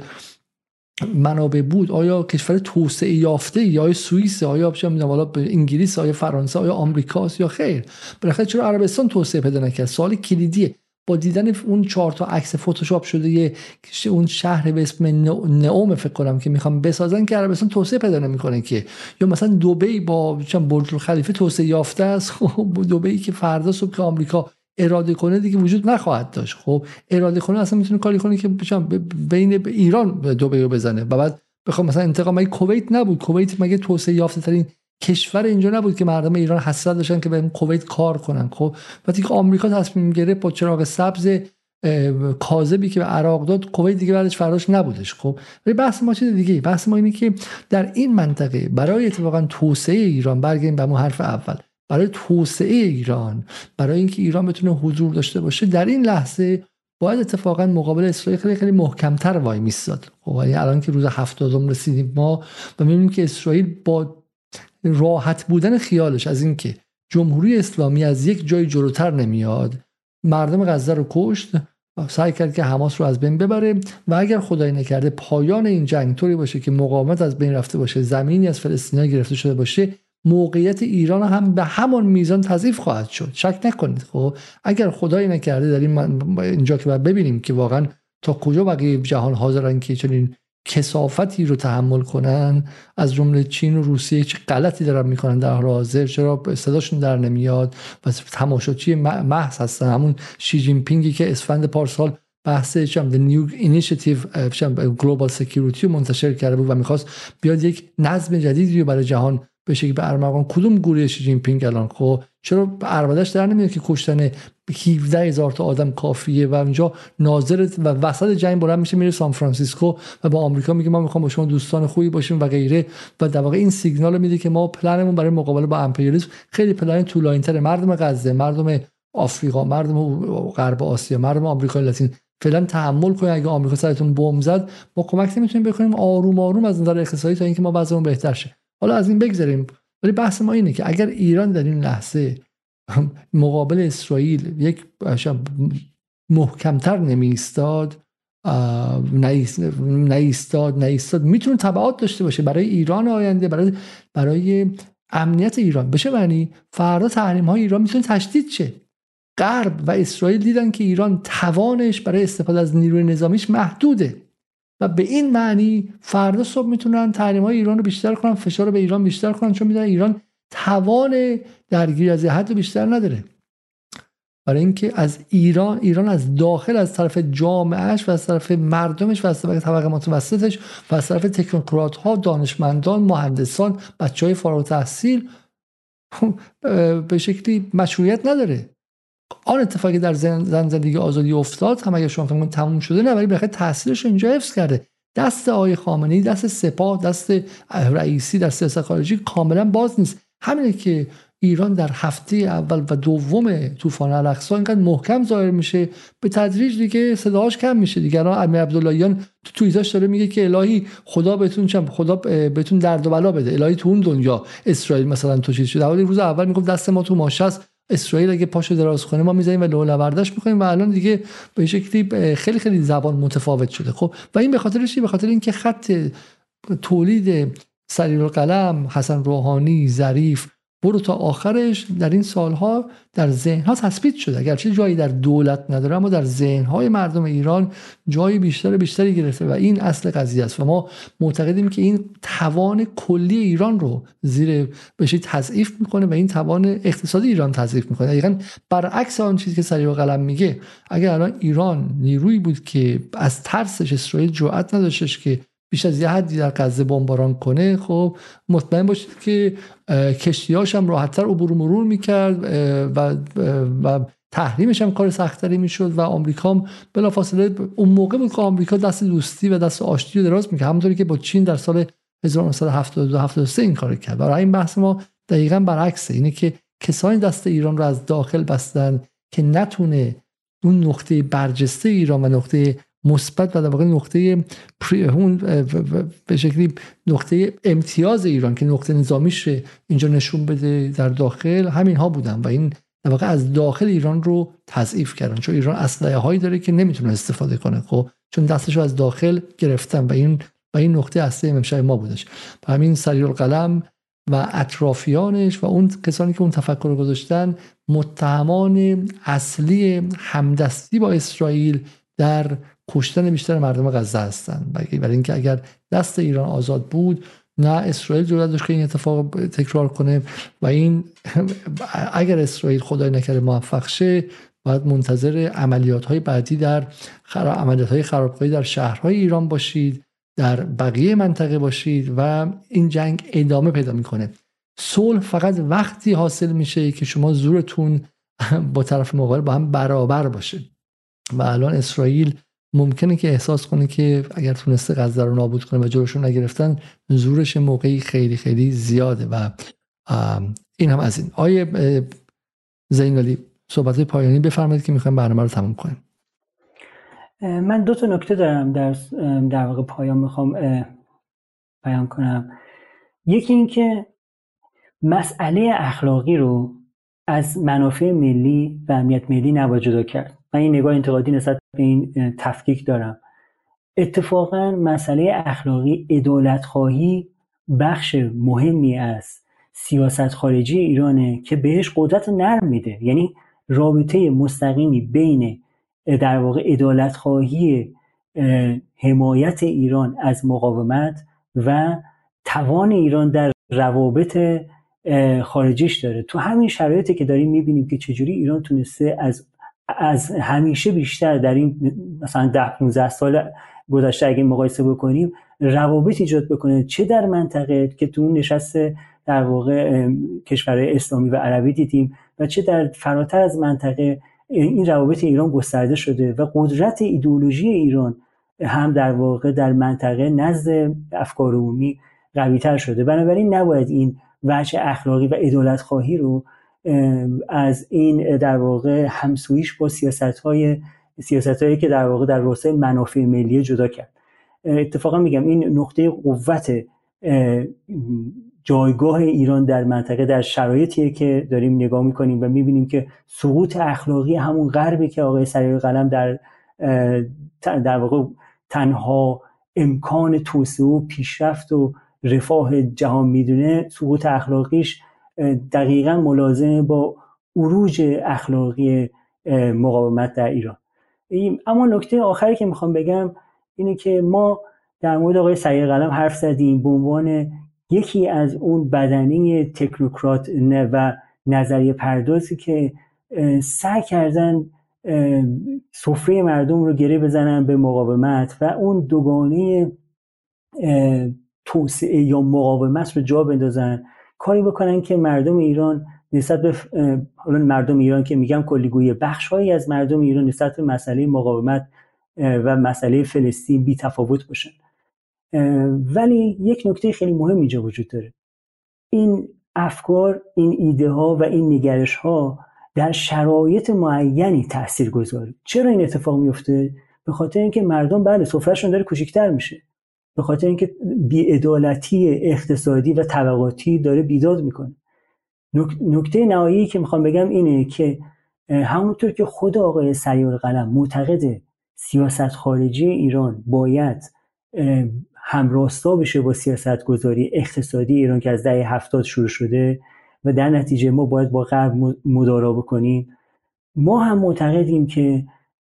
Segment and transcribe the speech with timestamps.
[1.16, 6.59] منابع بود آیا کشور توسعه یافته یا سوئیس آیا چه می‌دونم حالا انگلیس آیا فرانسه
[6.59, 7.83] آیا آمریکاست یا خیر؟
[8.22, 10.75] بالاخره چرا عربستان توسعه پیدا نکرد؟ سوال کلیدیه.
[11.10, 13.54] با دیدن اون چهار تا عکس فتوشاپ شده یه
[14.10, 15.06] اون شهر به اسم
[15.48, 18.86] نئوم فکر کنم که می‌خوام بسازن که عربستان توسعه پیدا نمی‌کنه که.
[19.22, 22.32] یا مثلا دبی با چند برج خلیفه توسعه یافته است.
[22.38, 26.58] خب دبی که فردا صبح که آمریکا اراده کنه دیگه وجود نخواهد داشت.
[26.58, 28.48] خب اراده کنه اصلا می‌تونه کاری کنه که
[29.30, 31.02] بین ایران دبی رو بزنه.
[31.02, 34.66] و بعد بخوام مثلا انتقام مگه کویت نبود؟ کویت مگه توسعه یافته ترین
[35.02, 38.76] کشور اینجا نبود که مردم ایران حسرت داشتن که به کویت کار کنن خب؟
[39.08, 41.40] وقتی که آمریکا تصمیم گرفت با چراغ سبز
[42.40, 46.34] کاذبی که به عراق داد کویت دیگه بعدش فراش نبودش خب؟ ولی بحث ما چیز
[46.34, 47.34] دیگه بحث ما اینه که
[47.69, 51.56] در این منطقه برای اتفاقا توسعه ایران برگردیم به حرف اول
[51.90, 53.45] برای توسعه ایران
[53.78, 56.64] برای اینکه ایران بتونه حضور داشته باشه در این لحظه
[57.02, 61.68] باید اتفاقا مقابل اسرائیل خیلی خیلی محکمتر وای میستاد خب؟ یعنی الان که روز هفتادم
[61.68, 62.44] رسیدیم ما
[62.80, 64.19] و می‌بینیم که اسرائیل با
[64.83, 66.75] راحت بودن خیالش از اینکه
[67.09, 69.75] جمهوری اسلامی از یک جای جلوتر نمیاد
[70.24, 71.51] مردم غزه رو کشت
[72.08, 76.16] سعی کرد که حماس رو از بین ببره و اگر خدای نکرده پایان این جنگ
[76.16, 79.93] طوری باشه که مقاومت از بین رفته باشه زمینی از فلسطینیا گرفته شده باشه
[80.25, 83.30] موقعیت ایران هم به همان میزان تضعیف خواهد شد.
[83.33, 84.03] شک نکنید.
[84.03, 85.98] خب اگر خدای نکرده در این
[86.40, 87.88] اینجا که ببینیم که واقعا
[88.22, 90.35] تا کجا بقیه جهان حاضرن که چنین
[90.66, 92.64] کسافتی رو تحمل کنن
[92.98, 97.18] از جمله چین و روسیه چه غلطی دارن می‌کنن در حال حاضر چرا صداشون در
[97.18, 99.94] نمیاد؟ و تماشاچی محض هستن.
[99.94, 104.28] همون شی جین پینگی که اسفند پارسال بحث چم The New Initiative
[105.02, 107.10] Global Security رو منتشر کرده بود و می‌خواست
[107.42, 111.40] بیاد یک نظم جدیدی رو برای جهان بشه که به ارمغان کدوم گوری شی جین
[111.40, 114.32] پینگ الان؟ خب چرا ارمدش در نمیاد که کشتن
[114.70, 119.32] 17 هزار تا آدم کافیه و اینجا ناظر و وسط جنگ بلند میشه میره سان
[119.32, 122.86] فرانسیسکو و با آمریکا میگه ما می‌خوام با شما دوستان خوبی باشیم و غیره.
[123.22, 127.04] و در واقع این سیگنال میده که ما پلنمون برای مقابله با امپریالیسم خیلی پلن
[127.04, 128.80] طولانی تره مردم غزه مردم
[129.14, 132.10] آفریقا مردم غرب آسیا مردم آمریکا لاتین.
[132.42, 136.82] فعلا تحمل کنید اگه آمریکا سرتون بمب زد ما کمک نمی‌تونیم بکنیم آروم آروم از
[136.82, 138.56] نظر اقتصادی تا اینکه ما وضعمون بهتر شه.
[138.82, 139.68] حالا از این بگذریم.
[140.04, 142.38] ولی بحث ما اینه که اگر ایران در این لحظه
[143.34, 144.85] مقابل اسرائیل یک
[146.30, 147.98] محکمتر نمی ایستاد
[149.84, 153.74] نیستاد نیستاد می‌تونه تبعات داشته باشه برای ایران آینده برای
[154.14, 154.72] برای
[155.11, 155.90] امنیت ایران.
[155.90, 158.74] بشه معنی؟ فردا تحریم های ایران می‌تونه تشدید شه.
[159.38, 164.22] غرب و اسرائیل دیدن که ایران توانش برای استفاده از نیروی نظامیش محدوده.
[164.82, 168.72] و به این معنی فردا صبح می‌تونن تحریم های ایران رو بیشتر کنن فشار رو
[168.72, 170.22] به ایران بیشتر کنن چون می‌دونن ایران
[170.52, 173.24] توان درگیری از حد بیشتر نداره.
[174.48, 179.28] برای اینکه از ایران ایران از داخل از طرف جامعهش و از طرف مردمش و
[179.28, 180.60] از طرف طبقه متوسطش
[180.92, 185.30] و از طرف تکنوکرات ها دانشمندان مهندسان بچه های فارغ تحصیل
[187.08, 188.69] به شکلی مشروعیت نداره.
[189.45, 193.28] آن اتفاقی در زن زندگی آزادی افتاد هم اگر شما فکر تموم شده نه ولی
[193.28, 194.88] بخاطر تاثیرش اینجا حفظ کرده.
[195.16, 197.32] دست آقای خامنه‌ای دست سپاه دست
[197.69, 200.28] رئیسی در سیاست خارجی کاملا باز نیست.
[200.42, 201.08] همینه که
[201.42, 205.90] ایران در هفته اول و دوم طوفان الاقصا اینقدر محکم ظاهر میشه.
[206.19, 208.01] به تدریج دیگه صداهاش کم میشه.
[208.01, 212.80] دیگه الان امیر عبداللهیان تو توییتاش داره میگه که الهی خدا بهتون چم خدا بهتون
[212.80, 213.53] درد و بلا بده.
[213.53, 217.03] الهی تو اون دنیا اسرائیل مثلا تو چیز شده اولی روز اول می‌گفت دست ما
[217.03, 217.69] تو ماشه است.
[217.90, 221.24] اسرائیل اگه پاشو دراز کنه ما می‌ذاریم و لولا برداشت می‌کنیم و الان دیگه
[221.56, 223.92] به شکلی خیلی خیلی زبان متفاوت شده.
[223.92, 225.92] خب و این به خاطر به خاطر اینکه خط
[226.82, 227.58] تولید
[227.92, 230.48] سریر القلم حسن روحانی ظریف.
[230.84, 231.85] برو تا آخرش.
[232.00, 234.40] در این سالها در ذهنها تثبیت شده.
[234.40, 237.72] اگرچه جایی در دولت نداره اما در ذهنهای مردم ایران
[238.08, 240.59] جایی بیشتر بیشتری گرفته و این اصل قضیه است.
[240.59, 244.68] و ما معتقدیم که این توان کلی ایران رو زیر
[245.00, 248.08] بشه تضعیف می‌کنه و این توان اقتصادی ایران تضعیف می‌کنه.
[248.08, 248.35] دقیقا
[248.69, 250.59] برعکس آن چیزی که سریع قلم میگه
[250.90, 255.40] اگر الان ایران نیرویی بود که از ترسش اسرائیل جرأت نداشتش که
[255.72, 258.18] بیش از یه حدی در غزه بمباران کنه خب
[258.50, 259.58] مطمئن باشید که
[260.14, 262.44] کشتیاش هم راحتتر عبور مرور می‌کرد
[262.96, 263.16] و,
[263.84, 268.78] و تحریمش هم کار سختری می‌شد و آمریکا هم بلافاصله اون موقع بود که آمریکا
[268.78, 270.70] دست دوستی و دست آشتی رو دراز می‌کرد.
[270.70, 271.86] همونطوری که با چین در سال
[272.26, 274.18] 1972 73 این کار کرد.
[274.18, 276.14] برای این بحث ما دقیقا برعکسه.
[276.14, 280.16] اینه که کسانی دست ایران رو از داخل بستن که نتونه
[280.64, 284.45] اون نقطه برجسته ایران و نقطه مثبت و در واقع نقطه
[284.92, 285.38] اون
[286.28, 286.74] به شکلی
[287.08, 289.50] نقطه امتیاز ایران که نقطه نظامیش
[289.88, 294.24] اینجا نشون بده در داخل همین ها بودن و این در واقع از داخل ایران
[294.24, 295.36] رو تضعیف کردن.
[295.36, 299.40] چون ایران اسلحه هایی داره که نمی‌تونه استفاده کنه خب؟ چون دستش رو از داخل
[299.58, 300.40] گرفتن و این
[300.74, 302.26] و این نقطه اصلی امشب ما بودش.
[302.68, 303.84] و همین سریر القلم
[304.32, 307.56] و اطرافیانش و اون کسانی که اون تفکر رو گذاشتن
[307.88, 311.86] متهمان اصلی همدستی با اسرائیل
[312.18, 312.58] در
[312.90, 315.61] کشتن بیشتر مردم غزه هستند برای اینکه اگر
[315.92, 317.26] دست ایران آزاد بود
[317.58, 320.22] نه اسرائیل جرأت داشت که این اتفاق تکرار کنه
[320.61, 321.03] و این
[322.14, 324.26] اگر اسرائیل خدای نکرده موفق شه
[324.64, 326.88] باید منتظر عملیات های بعدی در
[327.35, 330.03] عملیات های خرابکاری در شهرهای ایران باشید
[330.38, 334.32] در بقیه منطقه باشید و این جنگ ادامه پیدا می‌کنه.
[334.80, 338.01] صلح فقط وقتی حاصل میشه که شما زورتون
[338.74, 340.59] با طرف مقابل با هم برابر باشه.
[341.34, 342.40] و الان اسرائیل
[342.74, 347.58] ممکنه که احساس کنه که اگر تونسته غزه رو نابود کنه و جلوشون نگرفتن زورش
[347.58, 349.50] موقعی خیلی خیلی زیاده و
[350.80, 351.32] این هم از این.
[351.36, 351.68] آیه
[352.90, 353.38] زینالی
[353.72, 356.04] صحبت پایانی بفرمایید که می‌خوایم برنامه رو تموم کنیم.
[357.42, 358.96] من دو تا نکته دارم در
[359.50, 360.54] در واقع پایان می‌خوام
[361.84, 362.52] بیان کنم.
[363.26, 364.06] یکی اینکه
[365.02, 366.74] مسئله اخلاقی رو
[367.28, 370.38] از منافع ملی و امنیت ملی نباید جدا کرد.
[370.54, 373.20] من این نگاه انتقادی نسبت به این تفکیک دارم.
[373.98, 377.30] اتفاقا مسئله اخلاقی ادالت خواهی
[377.80, 379.40] بخش مهمی از
[379.74, 382.98] سیاست خارجی ایرانه که بهش قدرت نرم میده.
[383.02, 383.34] یعنی
[383.68, 385.62] رابطه مستقیمی بین
[386.06, 387.94] در واقع ادالت خواهی
[388.96, 391.26] حمایت ایران از مقاومت
[391.56, 391.96] و
[392.46, 394.38] توان ایران در روابط
[395.44, 396.22] خارجیش داره.
[396.22, 399.48] تو همین شرایطی که داریم می‌بینیم که چجوری ایران تونسته از
[399.98, 403.51] از همیشه بیشتر در این مثلا ده 15 سال
[403.92, 406.84] گذشته اگه مقایسه بکنیم روابط ایجاد بکنه.
[406.84, 408.77] چه در منطقه که تو اون نشست
[409.26, 410.09] در واقع
[410.45, 415.95] کشورهای اسلامی و عربی دیدیم و چه در فراتر از منطقه این روابط ایران گسترده
[415.95, 418.16] شده و قدرت ایدئولوژی ایران
[418.61, 422.00] هم در واقع در منطقه نزد افکار عمومی
[422.35, 423.03] قویتر شده.
[423.03, 426.43] بنابراین نباید این وجه اخلاقی و ادالت خواهی رو
[427.49, 430.82] از این در واقع همسویش با سیاست های
[431.22, 434.09] سیاست هایی که در واقع در راسته منافع ملی جدا کرد.
[434.66, 436.72] اتفاقا میگم این نقطه قوت
[438.64, 444.35] جایگاه ایران در منطقه در شرایطیه که داریم نگاه می‌کنیم و می‌بینیم که سقوط اخلاقی
[444.35, 446.40] همون غربی که آقای سریع قلم در
[447.61, 448.24] در واقع
[448.69, 449.41] تنها
[449.75, 451.93] امکان توسعه و پیشرفت و
[452.24, 455.01] رفاه جهان می‌دونه سقوط اخلاقیش
[455.72, 457.16] دقیقا ملازم با
[457.56, 459.09] عروج اخلاقی
[459.74, 460.77] مقاومت در ایران.
[461.68, 463.32] اما نکته آخری که می‌خوام بگم
[463.76, 464.61] اینه که ما
[465.01, 467.51] در مورد آقای سعید قلم حرف زدیم به عنوان
[467.90, 471.14] یکی از اون بدنی تکنوکرات و
[471.45, 472.93] نظریه پردازی که
[473.64, 474.66] سعی کردن
[475.92, 479.92] سفره مردم رو گره بزنن به مقاومت و اون دوگانه
[481.66, 484.03] توسعه یا مقاومت رو جا بندازن
[484.40, 486.76] کاری بکنن که مردم ایران نسبت به
[487.35, 491.88] حالا مردم ایران که میگم کلیگوی بخشهایی از مردم ایران نسبت به مسئله مقاومت
[492.38, 494.69] و مسئله فلسطین بی تفاوت باشن.
[496.16, 498.34] ولی یک نکته خیلی مهم اینجا وجود داره.
[499.09, 502.59] این افکار این ایده ها و این نگرش ها
[502.95, 506.93] در شرایط معینی تاثیر گذاره چرا این اتفاق میفته
[507.26, 509.82] به خاطر اینکه مردم بله سفرهشون داره کوچکتر میشه.
[510.40, 510.92] به خاطر اینکه
[511.27, 514.95] بیعدالتی اقتصادی و طبقاتی داره بیداد می‌کنه.
[516.01, 518.19] نکته نهایی که می‌خوام بگم اینه که
[518.69, 521.61] همونطور که خود آقای سیار قلم معتقد
[521.95, 524.24] سیاست خارجی ایران باید
[525.35, 530.00] همراستا بشه با سیاست گذاری اقتصادی ایران که از دهه هفتاد شروع شده
[530.43, 531.93] و در نتیجه ما باید با غرب
[532.26, 533.27] مدارا بکنیم.
[533.95, 535.45] ما هم معتقدیم که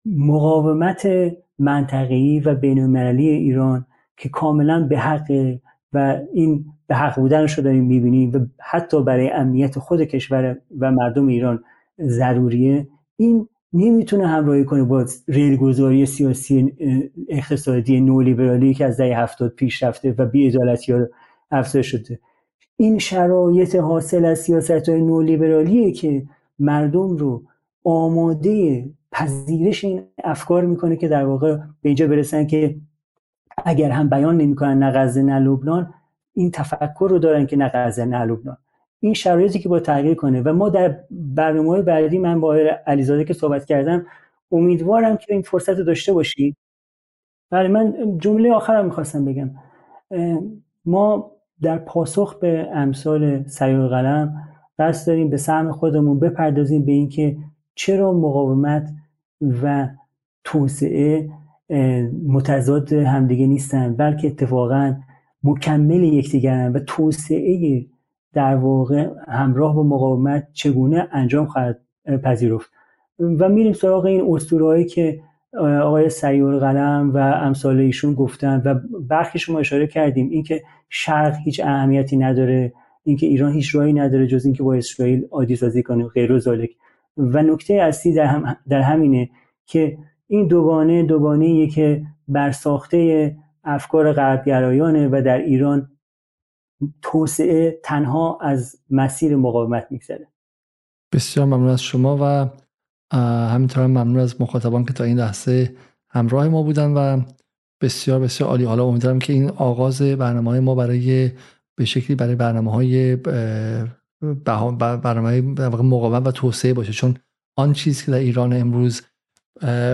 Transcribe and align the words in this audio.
مقاومت 0.05 1.07
منطقه‌ای 1.59 2.39
و 2.39 2.55
بین‌المللی 2.55 3.29
ایران 3.29 3.85
که 4.17 4.29
کاملا 4.29 4.87
به 4.87 4.97
حق 4.99 5.57
و 5.93 6.19
این 6.33 6.65
به 6.87 6.95
حق 6.95 7.19
بودنش 7.19 7.57
رو 7.57 7.63
داریم 7.63 7.83
می‌بینیم 7.83 8.31
و 8.33 8.39
حتی 8.59 9.03
برای 9.03 9.29
امنیت 9.29 9.79
خود 9.79 10.03
کشور 10.03 10.57
و 10.79 10.91
مردم 10.91 11.27
ایران 11.27 11.63
ضروریه. 12.01 12.87
این 13.17 13.47
نمی‌تونه 13.73 14.27
همراهی 14.27 14.65
کنه 14.65 14.83
با 14.83 15.05
ریلگذاری 15.27 16.05
سیاسی 16.05 16.73
اقتصادی 17.29 18.01
نولیبرالی 18.01 18.73
که 18.73 18.85
از 18.85 18.97
دهه 18.97 19.19
هفتاد 19.19 19.51
پیش 19.51 19.83
رفته 19.83 20.15
و 20.17 20.25
بیعدالتی 20.25 20.91
ها 20.91 21.07
افزایش 21.51 21.87
شده. 21.87 22.19
این 22.77 22.97
شرایط 22.97 23.75
حاصل 23.75 24.25
از 24.25 24.39
سیاست 24.39 24.89
های 24.89 25.01
نولیبرالیه 25.01 25.91
که 25.91 26.25
مردم 26.59 27.17
رو 27.17 27.43
آماده 27.83 28.85
پذیرش 29.11 29.83
این 29.83 30.01
افکار 30.23 30.65
می‌کنه 30.65 30.95
که 30.95 31.07
در 31.07 31.25
واقع 31.25 31.55
به 31.55 31.89
اینجا 31.89 32.07
برسن 32.07 32.47
که 32.47 32.75
اگر 33.65 33.91
هم 33.91 34.09
بیان 34.09 34.37
نمی‌کنن 34.37 34.79
نه 34.79 34.91
غزه 34.91 35.21
نه 35.21 35.39
لبنان 35.39 35.93
این 36.33 36.51
تفکر 36.51 37.07
رو 37.09 37.19
دارن 37.19 37.45
که 37.45 37.57
نه 37.57 37.71
غزه 37.73 38.05
نه 38.05 38.23
لبنان. 38.25 38.57
این 38.99 39.13
شرایطی 39.13 39.59
که 39.59 39.69
با 39.69 39.79
تغییر 39.79 40.15
کنه. 40.15 40.41
و 40.41 40.53
ما 40.53 40.69
در 40.69 40.99
برنامه 41.11 41.81
بعدی 41.81 42.17
من 42.17 42.39
با 42.39 42.55
علیزاده 42.87 43.23
که 43.23 43.33
صحبت 43.33 43.65
کردم 43.65 44.05
امیدوارم 44.51 45.17
که 45.17 45.33
این 45.33 45.41
فرصت 45.41 45.77
رو 45.77 45.83
داشته 45.83 46.13
باشید 46.13 46.57
بله 47.51 47.67
من 47.67 48.17
جمله 48.17 48.53
آخرم 48.53 48.85
می‌خواستم 48.85 49.25
بگم. 49.25 49.51
ما 50.85 51.31
در 51.61 51.77
پاسخ 51.77 52.39
به 52.39 52.69
امثال 52.73 53.47
سیار 53.47 53.87
قلم 53.87 54.43
قصد 54.79 55.07
داریم 55.07 55.29
به 55.29 55.37
سهم 55.37 55.71
خودمون 55.71 56.19
بپردازیم 56.19 56.85
به 56.85 56.91
اینکه 56.91 57.37
چرا 57.75 58.13
مقاومت 58.13 58.89
و 59.63 59.87
توسعه 60.43 61.29
متضاد 62.27 62.93
همدیگه 62.93 63.47
نیستن 63.47 63.95
بلکه 63.95 64.27
اتفاقا 64.27 64.95
مکمل 65.43 66.03
یکدیگرن 66.03 66.73
و 66.73 66.79
توسعه 66.79 67.85
در 68.33 68.55
واقع 68.55 69.09
همراه 69.27 69.75
با 69.75 69.83
مقاومت 69.83 70.47
چگونه 70.53 71.07
انجام 71.11 71.45
خواهد 71.45 71.79
پذیرفت. 72.23 72.71
و 73.19 73.49
میریم 73.49 73.73
سراغ 73.73 74.05
این 74.05 74.25
اسطورهایی 74.35 74.85
که 74.85 75.19
آقای 75.83 76.09
سیور 76.09 76.59
قلم 76.59 77.11
و 77.13 77.17
امثال 77.17 77.79
ایشون 77.79 78.13
گفتن 78.13 78.61
و 78.65 78.79
برخی 78.99 79.39
شما 79.39 79.59
اشاره 79.59 79.87
کردیم. 79.87 80.29
اینکه 80.29 80.63
شرق 80.89 81.35
هیچ 81.43 81.59
اهمیتی 81.63 82.17
نداره 82.17 82.73
اینکه 83.03 83.27
ایران 83.27 83.51
هیچ 83.51 83.75
راهی 83.75 83.93
نداره 83.93 84.27
جز 84.27 84.45
اینکه 84.45 84.63
با 84.63 84.73
اسرائیل 84.73 85.27
عادی 85.31 85.55
سازی 85.55 85.83
کنه 85.83 86.07
غیر 86.07 86.31
و 86.31 86.39
و 87.17 87.43
نکته 87.43 87.73
اصلی 87.73 88.13
در, 88.13 88.25
هم 88.25 88.57
در 88.69 88.81
همینه 88.81 89.29
که 89.65 89.97
این 90.27 90.47
دوگانه 90.47 91.03
دوگانه 91.03 91.67
که 91.67 92.05
بر 92.27 92.51
ساخته 92.51 93.35
افکار 93.63 94.13
غربگرایانه 94.13 95.07
و 95.07 95.21
در 95.25 95.37
ایران 95.37 95.91
توسعه 97.01 97.79
تنها 97.83 98.39
از 98.41 98.75
مسیر 98.89 99.35
مقاومت 99.35 99.87
میگذره. 99.91 100.27
بسیار 101.13 101.45
ممنون 101.45 101.69
از 101.69 101.81
شما 101.81 102.17
و 102.21 102.49
همینطور 103.53 103.87
ممنون 103.87 104.19
از 104.19 104.41
مخاطبان 104.41 104.85
که 104.85 104.93
تا 104.93 105.03
این 105.03 105.17
لحظه 105.17 105.75
همراه 106.09 106.47
ما 106.47 106.63
بودن 106.63 106.93
و 106.93 107.21
بسیار 107.81 108.19
بسیار 108.19 108.49
عالی. 108.49 108.63
حالا 108.63 108.85
امیدوارم 108.85 109.19
که 109.19 109.33
این 109.33 109.49
آغاز 109.49 110.01
برنامه 110.01 110.49
های 110.49 110.59
ما 110.59 110.75
برای 110.75 111.31
به 111.77 111.85
شکلی 111.85 112.15
برای 112.15 112.35
برنامه 112.35 112.71
های 112.71 113.15
برنامه 114.75 115.41
مقاومت 115.81 116.27
و 116.27 116.31
توسعه 116.31 116.73
باشه. 116.73 116.91
چون 116.91 117.17
آن 117.57 117.73
چیزی 117.73 118.05
که 118.05 118.11
در 118.11 118.17
ایران 118.17 118.53
امروز 118.53 119.01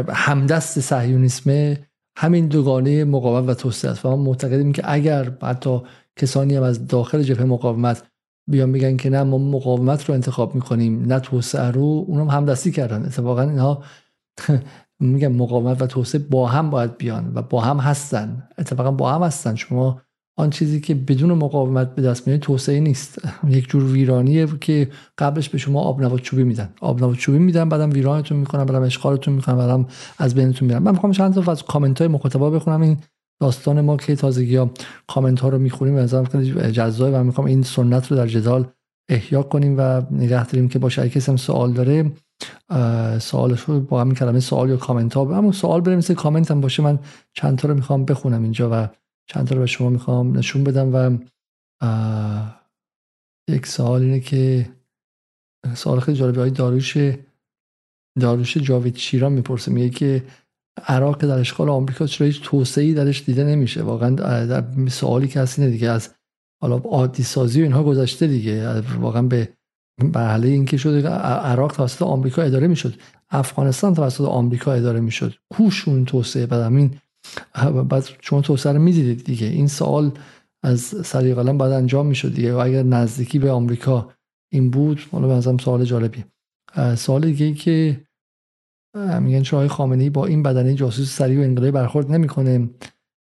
همدست 0.09 0.79
صهیونیسم 0.79 1.75
همین 2.17 2.47
دوگانه 2.47 3.03
مقاومت 3.03 3.49
و 3.49 3.53
توسعه 3.53 3.91
است. 3.91 4.05
و 4.05 4.09
ما 4.09 4.15
معتقدیم 4.15 4.71
که 4.71 4.81
اگر 4.85 5.31
حتی 5.43 5.81
کسانی 6.15 6.55
هم 6.55 6.63
از 6.63 6.87
داخل 6.87 7.21
جبهه 7.21 7.45
مقاومت 7.45 8.03
بیان 8.49 8.69
میگن 8.69 8.97
که 8.97 9.09
نه 9.09 9.23
ما 9.23 9.37
مقاومت 9.37 10.05
رو 10.05 10.13
انتخاب 10.13 10.55
می‌کنیم 10.55 11.05
نه 11.05 11.19
توسعه 11.19 11.71
رو 11.71 12.05
اونم 12.07 12.29
همدستی 12.29 12.71
کردن. 12.71 13.05
اتفاقا 13.05 13.41
اینها 13.41 13.83
میگن 14.99 15.31
مقاومت 15.31 15.81
و 15.81 15.87
توسعه 15.87 16.21
با 16.21 16.47
هم 16.47 16.69
باید 16.69 16.97
بیان 16.97 17.31
و 17.35 17.41
با 17.41 17.61
هم 17.61 17.77
هستن. 17.77 18.49
اتفاقا 18.57 18.91
با 18.91 19.11
هم 19.11 19.23
هستن. 19.23 19.55
شما 19.55 20.01
آن 20.35 20.49
چیزی 20.49 20.81
که 20.81 20.95
بدون 20.95 21.33
مقاومت 21.33 21.95
به 21.95 22.01
دست 22.01 22.27
میاد 22.27 22.39
توسعه 22.39 22.79
نیست. 22.79 23.17
یک 23.49 23.69
جور 23.69 23.83
ویرانیه 23.83 24.47
که 24.61 24.89
قبلش 25.17 25.49
به 25.49 25.57
شما 25.57 25.81
آب 25.81 26.03
نبات 26.03 26.21
چوبی 26.21 26.43
میدن. 26.43 26.69
آب 26.81 27.03
نبات 27.03 27.17
چوبی 27.17 27.37
میدن 27.37 27.69
بعدم 27.69 27.89
ویرانتون 27.89 28.37
می‌کنن 28.37 28.65
بعدم 28.65 28.81
اشغالتون 28.81 29.33
می‌کنن 29.33 29.57
بعدم 29.57 29.87
از 30.17 30.35
بینتون 30.35 30.67
میرن. 30.67 30.83
من 30.83 30.91
می‌خوام 30.91 31.11
چند 31.11 31.33
تا 31.33 31.51
از 31.51 31.63
کامنت 31.63 31.99
های 31.99 32.07
مخاطبا 32.07 32.49
بخونم. 32.49 32.81
این 32.81 32.97
داستان 33.41 33.81
ما 33.81 33.97
که 33.97 34.15
تازگی 34.15 34.55
ها 34.55 34.71
کامنت 35.07 35.39
ها 35.39 35.49
رو 35.49 35.59
می‌خونیم. 35.59 35.95
از 35.95 36.15
خیلی 36.15 36.71
جذابه 36.71 37.17
و 37.19 37.23
می‌خوام 37.23 37.47
این 37.47 37.63
سنت 37.63 38.11
رو 38.11 38.17
در 38.17 38.27
جدال 38.27 38.67
احیا 39.09 39.43
کنیم 39.43 39.75
و 39.77 40.01
نگه 40.11 40.45
داریم 40.45 40.67
که 40.67 40.79
باشه 40.79 41.09
کسی 41.09 41.31
هم 41.31 41.37
سوال 41.37 41.73
داره 41.73 42.11
سوالش 43.19 43.59
رو 43.59 43.79
با 43.79 44.01
همین 44.01 44.15
کلمه 44.15 44.39
سوال 44.39 44.69
یا 44.69 44.77
کامنت 44.77 45.13
ها 45.13 45.37
همون 45.37 45.51
سوال 45.51 45.81
بنویسه 45.81 46.15
کامنت 46.15 46.51
هم 46.51 46.61
باشه 46.61 46.83
من 46.83 46.99
چند 47.33 47.57
تا 47.57 47.67
رو 47.67 47.73
می‌خوام 47.73 48.05
بخونم 48.05 48.43
اینجا 48.43 48.69
و 48.71 48.87
چند 49.27 49.47
تا 49.47 49.55
رو 49.55 49.61
به 49.61 49.67
شما 49.67 49.89
می‌خوام 49.89 50.37
نشون 50.37 50.63
بدم 50.63 50.89
و 50.93 51.17
یک 53.49 53.67
سوال 53.67 54.01
اینه 54.01 54.19
که 54.19 54.69
سوال 55.73 55.99
خیلی 55.99 56.17
جالبی 56.17 56.39
های 56.39 56.49
داروش 56.49 56.97
داروش 58.19 58.57
جاوید 58.57 58.95
شیران 58.95 59.31
می‌پرسه 59.31 59.71
میگه 59.71 59.89
که 59.89 60.23
عراق 60.87 61.25
در 61.25 61.39
اشغال 61.39 61.69
آمریکا 61.69 62.07
چرا 62.07 62.27
هیچ 62.27 62.41
توسعه‌ای 62.43 62.93
درش 62.93 63.23
دیده 63.23 63.43
نمیشه؟ 63.43 63.81
واقعا 63.81 64.09
در 64.45 64.87
سوالی 64.87 65.27
که 65.27 65.39
هست 65.39 65.59
دیگه 65.59 65.89
از 65.89 66.09
حالا 66.61 66.75
عادی 66.75 67.23
سازی 67.23 67.61
و 67.61 67.63
اینها 67.63 67.83
گذشته 67.83 68.27
دیگه. 68.27 68.81
واقعا 68.81 69.21
به 69.21 69.53
مرحله 70.03 70.47
اینکه 70.47 70.77
شده 70.77 71.09
عراق 71.09 71.71
توسط 71.71 72.01
آمریکا 72.01 72.41
اداره 72.41 72.67
می‌شد. 72.67 72.93
افغانستان 73.29 73.93
توسط 73.93 74.21
آمریکا 74.21 74.73
اداره 74.73 74.99
می‌شد. 74.99 75.33
کوشون 75.53 76.05
توسعه 76.05 76.45
بعد 76.45 76.61
همین 76.61 76.99
بعد 77.89 78.09
شما 78.21 78.41
توسعه 78.41 78.73
رو 78.73 78.79
می‌دیدید 78.79 79.23
دیگه. 79.23 79.47
این 79.47 79.67
سوال 79.67 80.11
از 80.63 80.81
سری 80.81 81.33
قلم 81.33 81.57
بعد 81.57 81.71
انجام 81.71 82.05
می‌شد 82.05 82.33
دیگه. 82.33 82.53
و 82.53 82.57
اگر 82.57 82.83
نزدیکی 82.83 83.39
به 83.39 83.51
آمریکا 83.51 84.13
این 84.53 84.69
بود 84.69 84.99
حالا 85.11 85.27
به 85.27 85.57
سوال 85.57 85.85
جالبی 85.85 86.23
سوال 86.95 87.21
دیگه 87.21 87.45
ای 87.45 87.53
که 87.53 88.01
میگن 89.21 89.41
چرا 89.41 89.59
آقای 89.59 89.67
خامنه‌ای 89.67 90.09
با 90.09 90.25
این 90.25 90.43
بدنه 90.43 90.73
جاسوس 90.73 91.17
سریع 91.17 91.39
و 91.39 91.43
انقلابی 91.43 91.71
برخورد 91.71 92.11
نمی‌کنه 92.11 92.69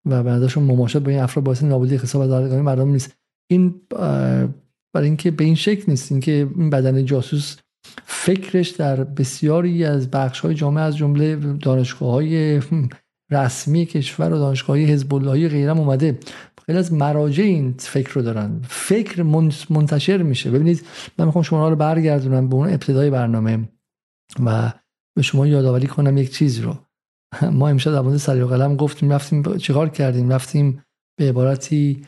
و 0.06 0.22
به 0.22 0.58
مماشات 0.60 1.02
با 1.02 1.10
این 1.10 1.20
افراد 1.20 1.44
باعث 1.44 1.62
نابودی 1.62 1.94
اقتصاد 1.94 2.22
و 2.22 2.28
دارگانی 2.28 2.62
مردم 2.62 2.88
نیست. 2.88 3.16
این 3.50 3.74
برای 4.94 5.06
اینکه 5.06 5.30
به 5.30 5.44
این 5.44 5.54
شکل 5.54 5.84
نیست 5.88 6.12
اینکه 6.12 6.48
این 6.56 6.70
بدن 6.70 7.04
جاسوس 7.04 7.56
فکرش 8.04 8.68
در 8.68 9.04
بسیاری 9.04 9.84
از 9.84 10.10
بخش 10.10 10.40
های 10.40 10.54
جامعه 10.54 10.84
از 10.84 10.96
جمله 10.96 11.36
دانشگاه 11.36 12.10
های 12.10 12.60
رسمی 13.34 13.86
کشور 13.86 14.32
و 14.32 14.38
دانشگاه 14.38 14.78
حزب 14.78 15.14
اللهی 15.14 15.48
غیرم 15.48 15.78
اومده. 15.78 16.18
خیلی 16.66 16.78
از 16.78 16.92
مراجع 16.92 17.44
این 17.44 17.74
فکر 17.78 18.12
رو 18.12 18.22
دارن. 18.22 18.60
فکر 18.68 19.22
منتشر 19.70 20.22
میشه. 20.22 20.50
ببینید 20.50 20.86
من 21.18 21.24
می‌خوام 21.24 21.42
شما 21.42 21.68
رو 21.68 21.76
برگردونم 21.76 22.48
به 22.48 22.54
اون 22.54 22.68
ابتدای 22.68 23.10
برنامه 23.10 23.68
و 24.44 24.72
به 25.16 25.22
شما 25.22 25.46
یادآوری 25.46 25.86
کنم 25.86 26.18
یک 26.18 26.32
چیز 26.32 26.58
رو. 26.58 26.76
ما 27.58 27.68
امشب 27.68 27.92
در 27.92 28.00
مورد 28.00 28.16
سری 28.16 28.44
قلم 28.44 28.76
گفتیم 28.76 29.12
رفتیم 29.12 29.56
چیکار 29.56 29.88
کردیم؟ 29.88 30.32
رفتیم 30.32 30.82
به 31.18 31.28
عبارتی 31.28 32.02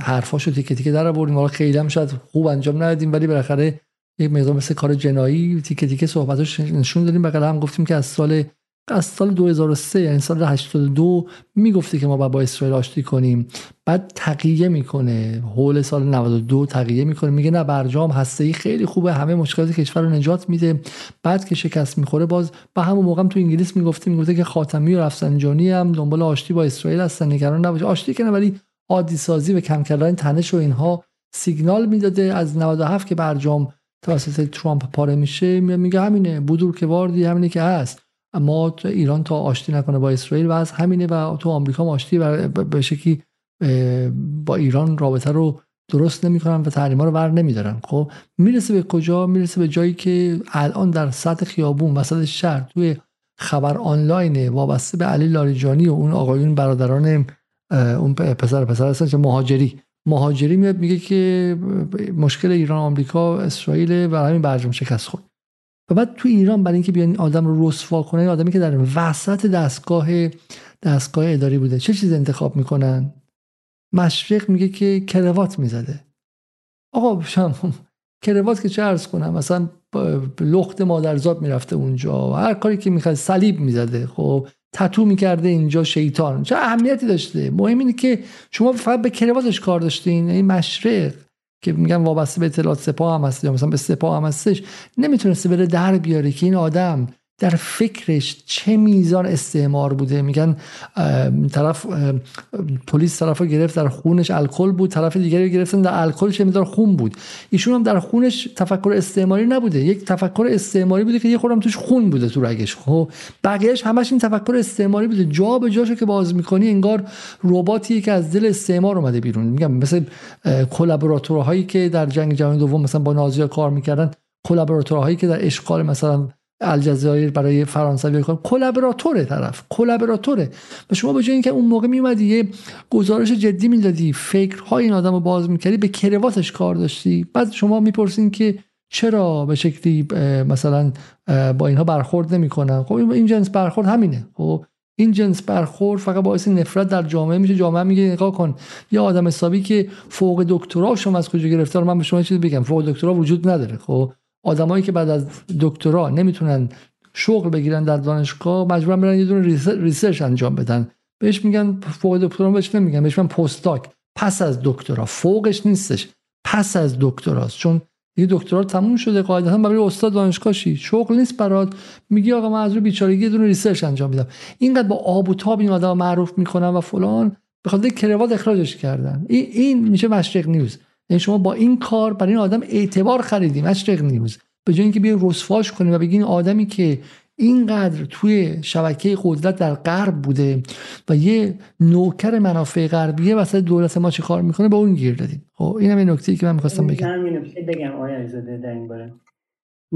حرفاشو 0.00 0.50
تیکه 0.50 0.74
تیکه 0.74 0.92
در 0.92 1.06
آوردیم. 1.06 1.36
حالا 1.36 1.48
خیلی 1.48 1.78
هم 1.78 1.88
شاید 1.88 2.10
خوب 2.10 2.46
انجام 2.46 2.76
ندادیم 2.76 3.12
ولی 3.12 3.26
بالاخره 3.26 3.80
یک 4.18 4.30
مقدار 4.30 4.54
مثل 4.54 4.74
کار 4.74 4.94
جنایی 4.94 5.60
تیکه 5.60 5.86
تیکه 5.86 6.06
صحبتاش 6.06 6.60
نشون 6.60 7.04
دادیم. 7.04 7.22
بغل 7.22 7.42
هم 7.42 7.60
گفتیم 7.60 7.86
که 7.86 7.94
از 7.94 8.06
سال 8.06 8.44
از 8.88 9.04
سال 9.04 9.30
2003 9.30 10.00
یعنی 10.00 10.18
سال 10.18 10.42
82 10.42 11.26
می‌گفته 11.54 11.98
که 11.98 12.06
ما 12.06 12.16
باید 12.16 12.32
با 12.32 12.40
اسرائیل 12.40 12.76
آشتی 12.76 13.02
کنیم. 13.02 13.46
بعد 13.86 14.12
تقیه 14.14 14.68
می‌کنه. 14.68 15.42
حول 15.54 15.82
سال 15.82 16.02
92 16.02 16.66
تقیه 16.66 17.04
می‌کنه. 17.04 17.30
میگه 17.30 17.50
نه 17.50 17.64
برجام 17.64 18.10
هسته 18.10 18.44
ای 18.44 18.52
خیلی 18.52 18.86
خوبه. 18.86 19.12
همه 19.12 19.34
مشکلات 19.34 19.70
کشور 19.70 20.02
رو 20.02 20.10
نجات 20.10 20.48
میده. 20.48 20.80
بعد 21.22 21.44
که 21.44 21.54
شکست 21.54 21.98
می‌خوره 21.98 22.26
باز 22.26 22.50
با 22.74 22.82
همون 22.82 23.04
موقع 23.04 23.22
تو 23.22 23.40
انگلیس 23.40 23.76
می‌گفته 23.76 24.10
می‌گفته 24.10 24.34
که 24.34 24.44
خاتمی 24.44 24.94
و 24.94 25.00
رفسنجانی 25.00 25.70
هم 25.70 25.92
دنبال 25.92 26.22
آشتی 26.22 26.54
با 26.54 26.64
اسرائیل 26.64 27.00
هستن. 27.00 27.32
نگران 27.32 27.66
نباشه 27.66 27.84
آشتی 27.84 28.14
کنه 28.14 28.30
ولی 28.30 28.60
عادی 28.88 29.16
سازی 29.16 29.54
و 29.54 29.60
کم 29.60 29.82
کردن 29.82 30.14
تنش 30.14 30.54
و 30.54 30.56
اینها 30.56 31.04
سیگنال 31.34 31.86
می‌داده. 31.86 32.22
از 32.34 32.56
97 32.56 33.06
که 33.06 33.14
برجام 33.14 33.68
توسط 34.04 34.50
ترامپ 34.50 34.90
پاره 34.92 35.16
میشه 35.16 35.60
میگه 35.60 36.00
همینه. 36.00 36.40
بودور 36.40 36.76
که 36.76 36.86
واردی 36.86 37.24
همینه 37.24 37.48
که 37.48 37.62
هست. 37.62 38.05
اما 38.36 38.76
ایران 38.84 39.24
تا 39.24 39.36
آشتی 39.36 39.72
نکنه 39.72 39.98
با 39.98 40.10
اسرائیل 40.10 40.46
و 40.46 40.52
از 40.52 40.70
همینه 40.70 41.06
و 41.06 41.36
تو 41.36 41.50
آمریکا 41.50 41.84
آشتی 41.84 42.18
به 42.70 42.80
شکلی 42.80 43.22
با 44.44 44.56
ایران 44.56 44.98
رابطه 44.98 45.32
رو 45.32 45.60
درست 45.92 46.24
نمی‌کنن 46.24 46.60
و 46.60 46.64
تحریما 46.64 47.04
رو 47.04 47.10
ور 47.10 47.30
نمیدارن. 47.30 47.80
خب 47.84 48.10
می‌رسه 48.38 48.74
به 48.74 48.82
کجا؟ 48.82 49.26
می‌رسه 49.26 49.60
به 49.60 49.68
جایی 49.68 49.94
که 49.94 50.40
الان 50.52 50.90
در 50.90 51.10
سطح 51.10 51.46
خیابون 51.46 51.96
وسط 51.96 52.24
شهر 52.24 52.60
توی 52.60 52.96
خبر 53.38 53.78
آنلاین 53.78 54.48
وابسته 54.48 54.98
به 54.98 55.04
علی 55.04 55.28
لاریجانی 55.28 55.88
و 55.88 55.92
اون 55.92 56.12
آقایون 56.12 56.54
برادران 56.54 57.26
اون 57.72 58.14
پسر 58.14 58.64
پسر 58.64 58.88
هستن 58.88 59.06
که 59.06 59.16
مهاجری. 59.16 59.80
مهاجری 60.08 60.56
میاد 60.56 60.78
میگه 60.78 60.98
که 60.98 61.56
مشکل 62.16 62.50
ایران 62.50 62.78
آمریکا 62.78 63.40
اسرائیل 63.40 64.08
و 64.12 64.16
همین 64.16 64.42
برجام 64.42 64.72
شکست 64.72 65.08
خورد. 65.08 65.24
و 65.90 65.94
بعد 65.94 66.14
تو 66.16 66.28
ایران 66.28 66.62
برای 66.62 66.74
اینکه 66.74 66.92
بیان 66.92 67.16
آدم 67.16 67.46
رو 67.46 67.68
رسوا 67.68 68.02
کنه 68.02 68.28
آدمی 68.28 68.52
که 68.52 68.58
در 68.58 68.78
وسط 68.96 69.46
دستگاه 69.46 70.08
دستگاه 70.82 71.32
اداری 71.32 71.58
بوده 71.58 71.78
چه 71.78 71.94
چیز 71.94 72.12
انتخاب 72.12 72.56
می‌کنن؟ 72.56 73.12
مشرق 73.92 74.48
میگه 74.48 74.68
که 74.68 75.00
کروات 75.00 75.58
می‌زده. 75.58 76.00
آقا 76.94 77.22
شم 77.22 77.54
کروات 78.24 78.62
که 78.62 78.68
چه 78.68 78.82
ارز 78.82 79.06
کنم؟ 79.06 79.34
مثلا 79.34 79.68
لخت 80.40 80.80
مادرزاد 80.80 81.42
می‌رفته 81.42 81.76
اونجا 81.76 82.32
هر 82.32 82.54
کاری 82.54 82.76
که 82.76 82.90
می‌خواد 82.90 83.14
صلیب 83.14 83.60
می‌زده. 83.60 84.06
خب 84.06 84.48
تتو 84.74 85.04
می‌کرده 85.04 85.48
اینجا 85.48 85.84
شیطان. 85.84 86.42
چه 86.42 86.56
اهمیتی 86.56 87.06
داشته؟ 87.06 87.50
مهم 87.50 87.78
اینه 87.78 87.92
که 87.92 88.24
شما 88.50 88.72
فقط 88.72 89.02
به 89.02 89.10
کرواتش 89.10 89.60
کار 89.60 89.80
داشتین 89.80 90.30
این 90.30 90.46
مشرق. 90.46 91.12
که 91.62 91.72
میگن 91.72 91.96
وابسته 91.96 92.40
به 92.40 92.46
اطلاعات 92.46 92.78
سپاه 92.78 93.14
هم 93.14 93.24
هست 93.24 93.44
یا 93.44 93.52
مثلا 93.52 93.68
به 93.68 93.76
سپاه 93.76 94.16
هم 94.16 94.24
هستش 94.24 94.62
نمی‌تونسته 94.98 95.48
بره 95.48 95.66
در 95.66 95.98
بیاره 95.98 96.32
که 96.32 96.46
این 96.46 96.54
آدم 96.54 97.06
در 97.38 97.50
فکرش 97.50 98.42
چه 98.46 98.76
میزان 98.76 99.26
استعمار 99.26 99.94
بوده؟ 99.94 100.22
میگن 100.22 100.56
طرف 101.52 101.86
پلیس 102.86 103.18
طرف 103.18 103.42
گرفت 103.42 103.76
در 103.76 103.88
خونش 103.88 104.30
الکل 104.30 104.72
بود 104.72 104.90
طرف 104.90 105.16
دیگری 105.16 105.50
گرفتن 105.50 105.82
در 105.82 106.00
الکل 106.00 106.30
چه 106.30 106.44
میزان 106.44 106.64
خون 106.64 106.96
بود. 106.96 107.16
ایشون 107.50 107.74
هم 107.74 107.82
در 107.82 107.98
خونش 107.98 108.48
تفکر 108.56 108.92
استعماری 108.96 109.46
نبوده. 109.46 109.78
یک 109.78 110.04
تفکر 110.04 110.46
استعماری 110.50 111.04
بوده 111.04 111.18
که 111.18 111.28
یه 111.28 111.38
خورم 111.38 111.60
توش 111.60 111.76
خون 111.76 112.10
بوده 112.10 112.28
تو 112.28 112.44
رگش. 112.44 112.76
خب 112.76 113.08
بقیهش 113.44 113.82
همش 113.82 114.12
این 114.12 114.20
تفکر 114.20 114.56
استعماری 114.56 115.06
بوده. 115.06 115.24
جا 115.24 115.58
به 115.58 115.70
جاشو 115.70 115.94
که 115.94 116.04
باز 116.04 116.34
می‌کنی 116.34 116.68
انگار 116.68 117.04
رباتی 117.44 118.00
که 118.00 118.12
از 118.12 118.32
دل 118.32 118.46
استعمار 118.46 118.98
اومده 118.98 119.20
بیرون. 119.20 119.44
میگم 119.46 119.72
مثل 119.72 120.04
کلابراتورهایی 120.70 121.64
که 121.64 121.88
در 121.88 122.06
جنگ 122.06 122.34
جهانی 122.34 122.58
دوم 122.58 122.82
مثلا 122.82 123.00
با 123.00 123.12
نازی‌ها 123.12 123.48
کار 123.48 123.70
می‌کردن 123.70 124.10
کلابراتورهایی 124.48 125.16
که 125.16 125.26
در 125.26 125.46
اشغال 125.46 125.82
مثلا 125.82 126.28
الجزایر 126.60 127.30
برای 127.30 127.64
فرانسوی 127.64 128.22
کار 128.22 128.40
کلابراتوره 128.44 129.24
طرف 129.24 129.62
کلابراتوره. 129.70 130.50
و 130.90 130.94
شما 130.94 131.12
به 131.12 131.22
جای 131.22 131.32
اینکه 131.32 131.50
اون 131.50 131.64
موقع 131.64 131.86
میومدی 131.86 132.24
یه 132.24 132.48
گزارش 132.90 133.32
جدی 133.32 133.68
می‌دادی 133.68 134.12
فکرهای 134.12 134.84
این 134.84 134.92
آدم 134.92 135.12
رو 135.12 135.20
باز 135.20 135.50
می‌کردی 135.50 135.76
به 135.76 135.88
کرواتش 135.88 136.52
کار 136.52 136.74
داشتی. 136.74 137.26
بعد 137.34 137.52
شما 137.52 137.80
می‌پرسین 137.80 138.30
که 138.30 138.58
چرا 138.92 139.44
به 139.46 139.54
شکلی 139.54 140.06
مثلا 140.48 140.92
با 141.58 141.66
اینها 141.66 141.84
برخورد 141.84 142.34
نمی‌کنن؟ 142.34 142.82
خب 142.82 142.94
این 142.94 143.26
جنس 143.26 143.50
برخورد 143.50 143.86
همینه. 143.86 144.26
خب 144.34 144.64
این 144.98 145.12
جنس 145.12 145.42
برخورد 145.42 146.00
فقط 146.00 146.24
باعث 146.24 146.48
نفرت 146.48 146.88
در 146.88 147.02
جامعه 147.02 147.38
میشه. 147.38 147.54
جامعه 147.54 147.82
میگه 147.82 148.02
نگاه 148.02 148.32
کن 148.32 148.54
یه 148.92 149.00
آدم 149.00 149.26
حسابی 149.26 149.62
که 149.62 149.88
فوق 150.08 150.44
دکترا 150.48 150.96
شما 150.96 151.18
از 151.18 151.28
کجا 151.28 151.48
گرفته 151.48 151.80
من 151.80 151.98
به 151.98 152.04
شما 152.04 152.22
چیزی 152.22 152.40
بگم 152.40 152.62
فوق 152.62 152.84
دکترا 152.84 153.14
وجود 153.14 153.48
نداره. 153.48 153.76
خب 153.76 154.12
آدمایی 154.42 154.82
که 154.82 154.92
بعد 154.92 155.08
از 155.08 155.26
دکترا 155.60 156.08
نمی‌تونن 156.08 156.68
شغل 157.14 157.50
بگیرن 157.50 157.84
در 157.84 157.96
دانشگاه 157.96 158.66
مجبورن 158.68 159.00
برن 159.00 159.18
یه 159.18 159.24
دونه 159.24 159.58
research 159.82 160.22
انجام 160.22 160.54
بدن. 160.54 160.88
بهش 161.18 161.44
میگن 161.44 161.80
فوق 161.80 162.18
دکترا 162.18 162.50
بهش 162.50 162.74
نمیگن 162.74 163.02
بهش 163.02 163.18
میگن 163.18 163.28
postdoc 163.28 163.90
پس 164.16 164.42
از 164.42 164.60
دکترا. 164.64 165.04
فوقش 165.04 165.66
نیستش. 165.66 166.08
پس 166.44 166.76
از 166.76 166.96
دکتراست. 167.00 167.58
چون 167.58 167.82
یه 168.16 168.26
دکترا 168.30 168.64
تموم 168.64 168.96
شده 168.96 169.22
قاعدتا 169.22 169.58
برای 169.58 169.78
استاد 169.78 170.12
دانشگاهی 170.12 170.76
شغل 170.76 171.16
نیست 171.16 171.36
برات. 171.36 171.74
میگی 172.10 172.32
آقا 172.32 172.48
من 172.48 172.62
از 172.62 172.74
رو 172.74 172.80
بیچارگی 172.80 173.22
یه 173.22 173.28
دونه 173.28 173.46
research 173.46 173.84
انجام 173.84 174.10
میدم 174.10 174.26
اینقدر 174.58 174.88
با 174.88 174.96
آب 174.96 175.28
و 175.28 175.34
تاب 175.34 175.60
این 175.60 175.70
آدم 175.70 175.96
معروف 175.96 176.38
می‌کنن 176.38 176.68
و 176.68 176.80
فلان. 176.80 177.36
به 177.62 177.70
خاطر 177.70 177.88
کراوات 177.88 178.32
اخراجش 178.32 178.76
کردن. 178.76 179.26
این, 179.28 179.46
این 179.52 179.88
میشه 179.88 180.08
مشرق 180.08 180.48
نیوز. 180.48 180.78
یعنی 181.10 181.20
شما 181.20 181.38
با 181.38 181.52
این 181.52 181.78
کار 181.78 182.14
برای 182.14 182.32
این 182.32 182.40
آدم 182.40 182.60
اعتبار 182.62 183.22
خریدیم 183.22 183.66
مشرق 183.66 184.02
نیوز. 184.02 184.38
به 184.64 184.72
جای 184.72 184.82
اینکه 184.82 185.00
بیاین 185.00 185.18
رسواش 185.22 185.72
کنیم 185.72 185.92
و 185.92 185.98
بگین 185.98 186.22
آدمی 186.22 186.66
که 186.66 186.98
اینقدر 187.36 188.04
توی 188.04 188.58
شبکه 188.62 189.18
قدرت 189.22 189.56
در 189.56 189.74
غرب 189.74 190.22
بوده 190.22 190.62
و 191.08 191.16
یه 191.16 191.54
نوکر 191.80 192.38
منافع 192.38 192.86
غربیه 192.86 193.36
وسط 193.36 193.58
دولت 193.58 193.98
ما 193.98 194.10
چی 194.10 194.22
کار 194.22 194.42
می‌کنه؟ 194.42 194.68
با 194.68 194.78
اون 194.78 194.94
گیر 194.94 195.14
دادیم 195.14 195.42
خب 195.54 195.76
اینم 195.80 195.98
یه 195.98 196.04
نکته 196.04 196.36
که 196.36 196.46
من 196.46 196.54
می‌خواستم 196.54 196.86
بگم. 196.86 197.24
بگم 197.68 197.92
آیا 197.92 198.26
در 198.62 198.70
این 198.70 198.88
باره. 198.88 199.12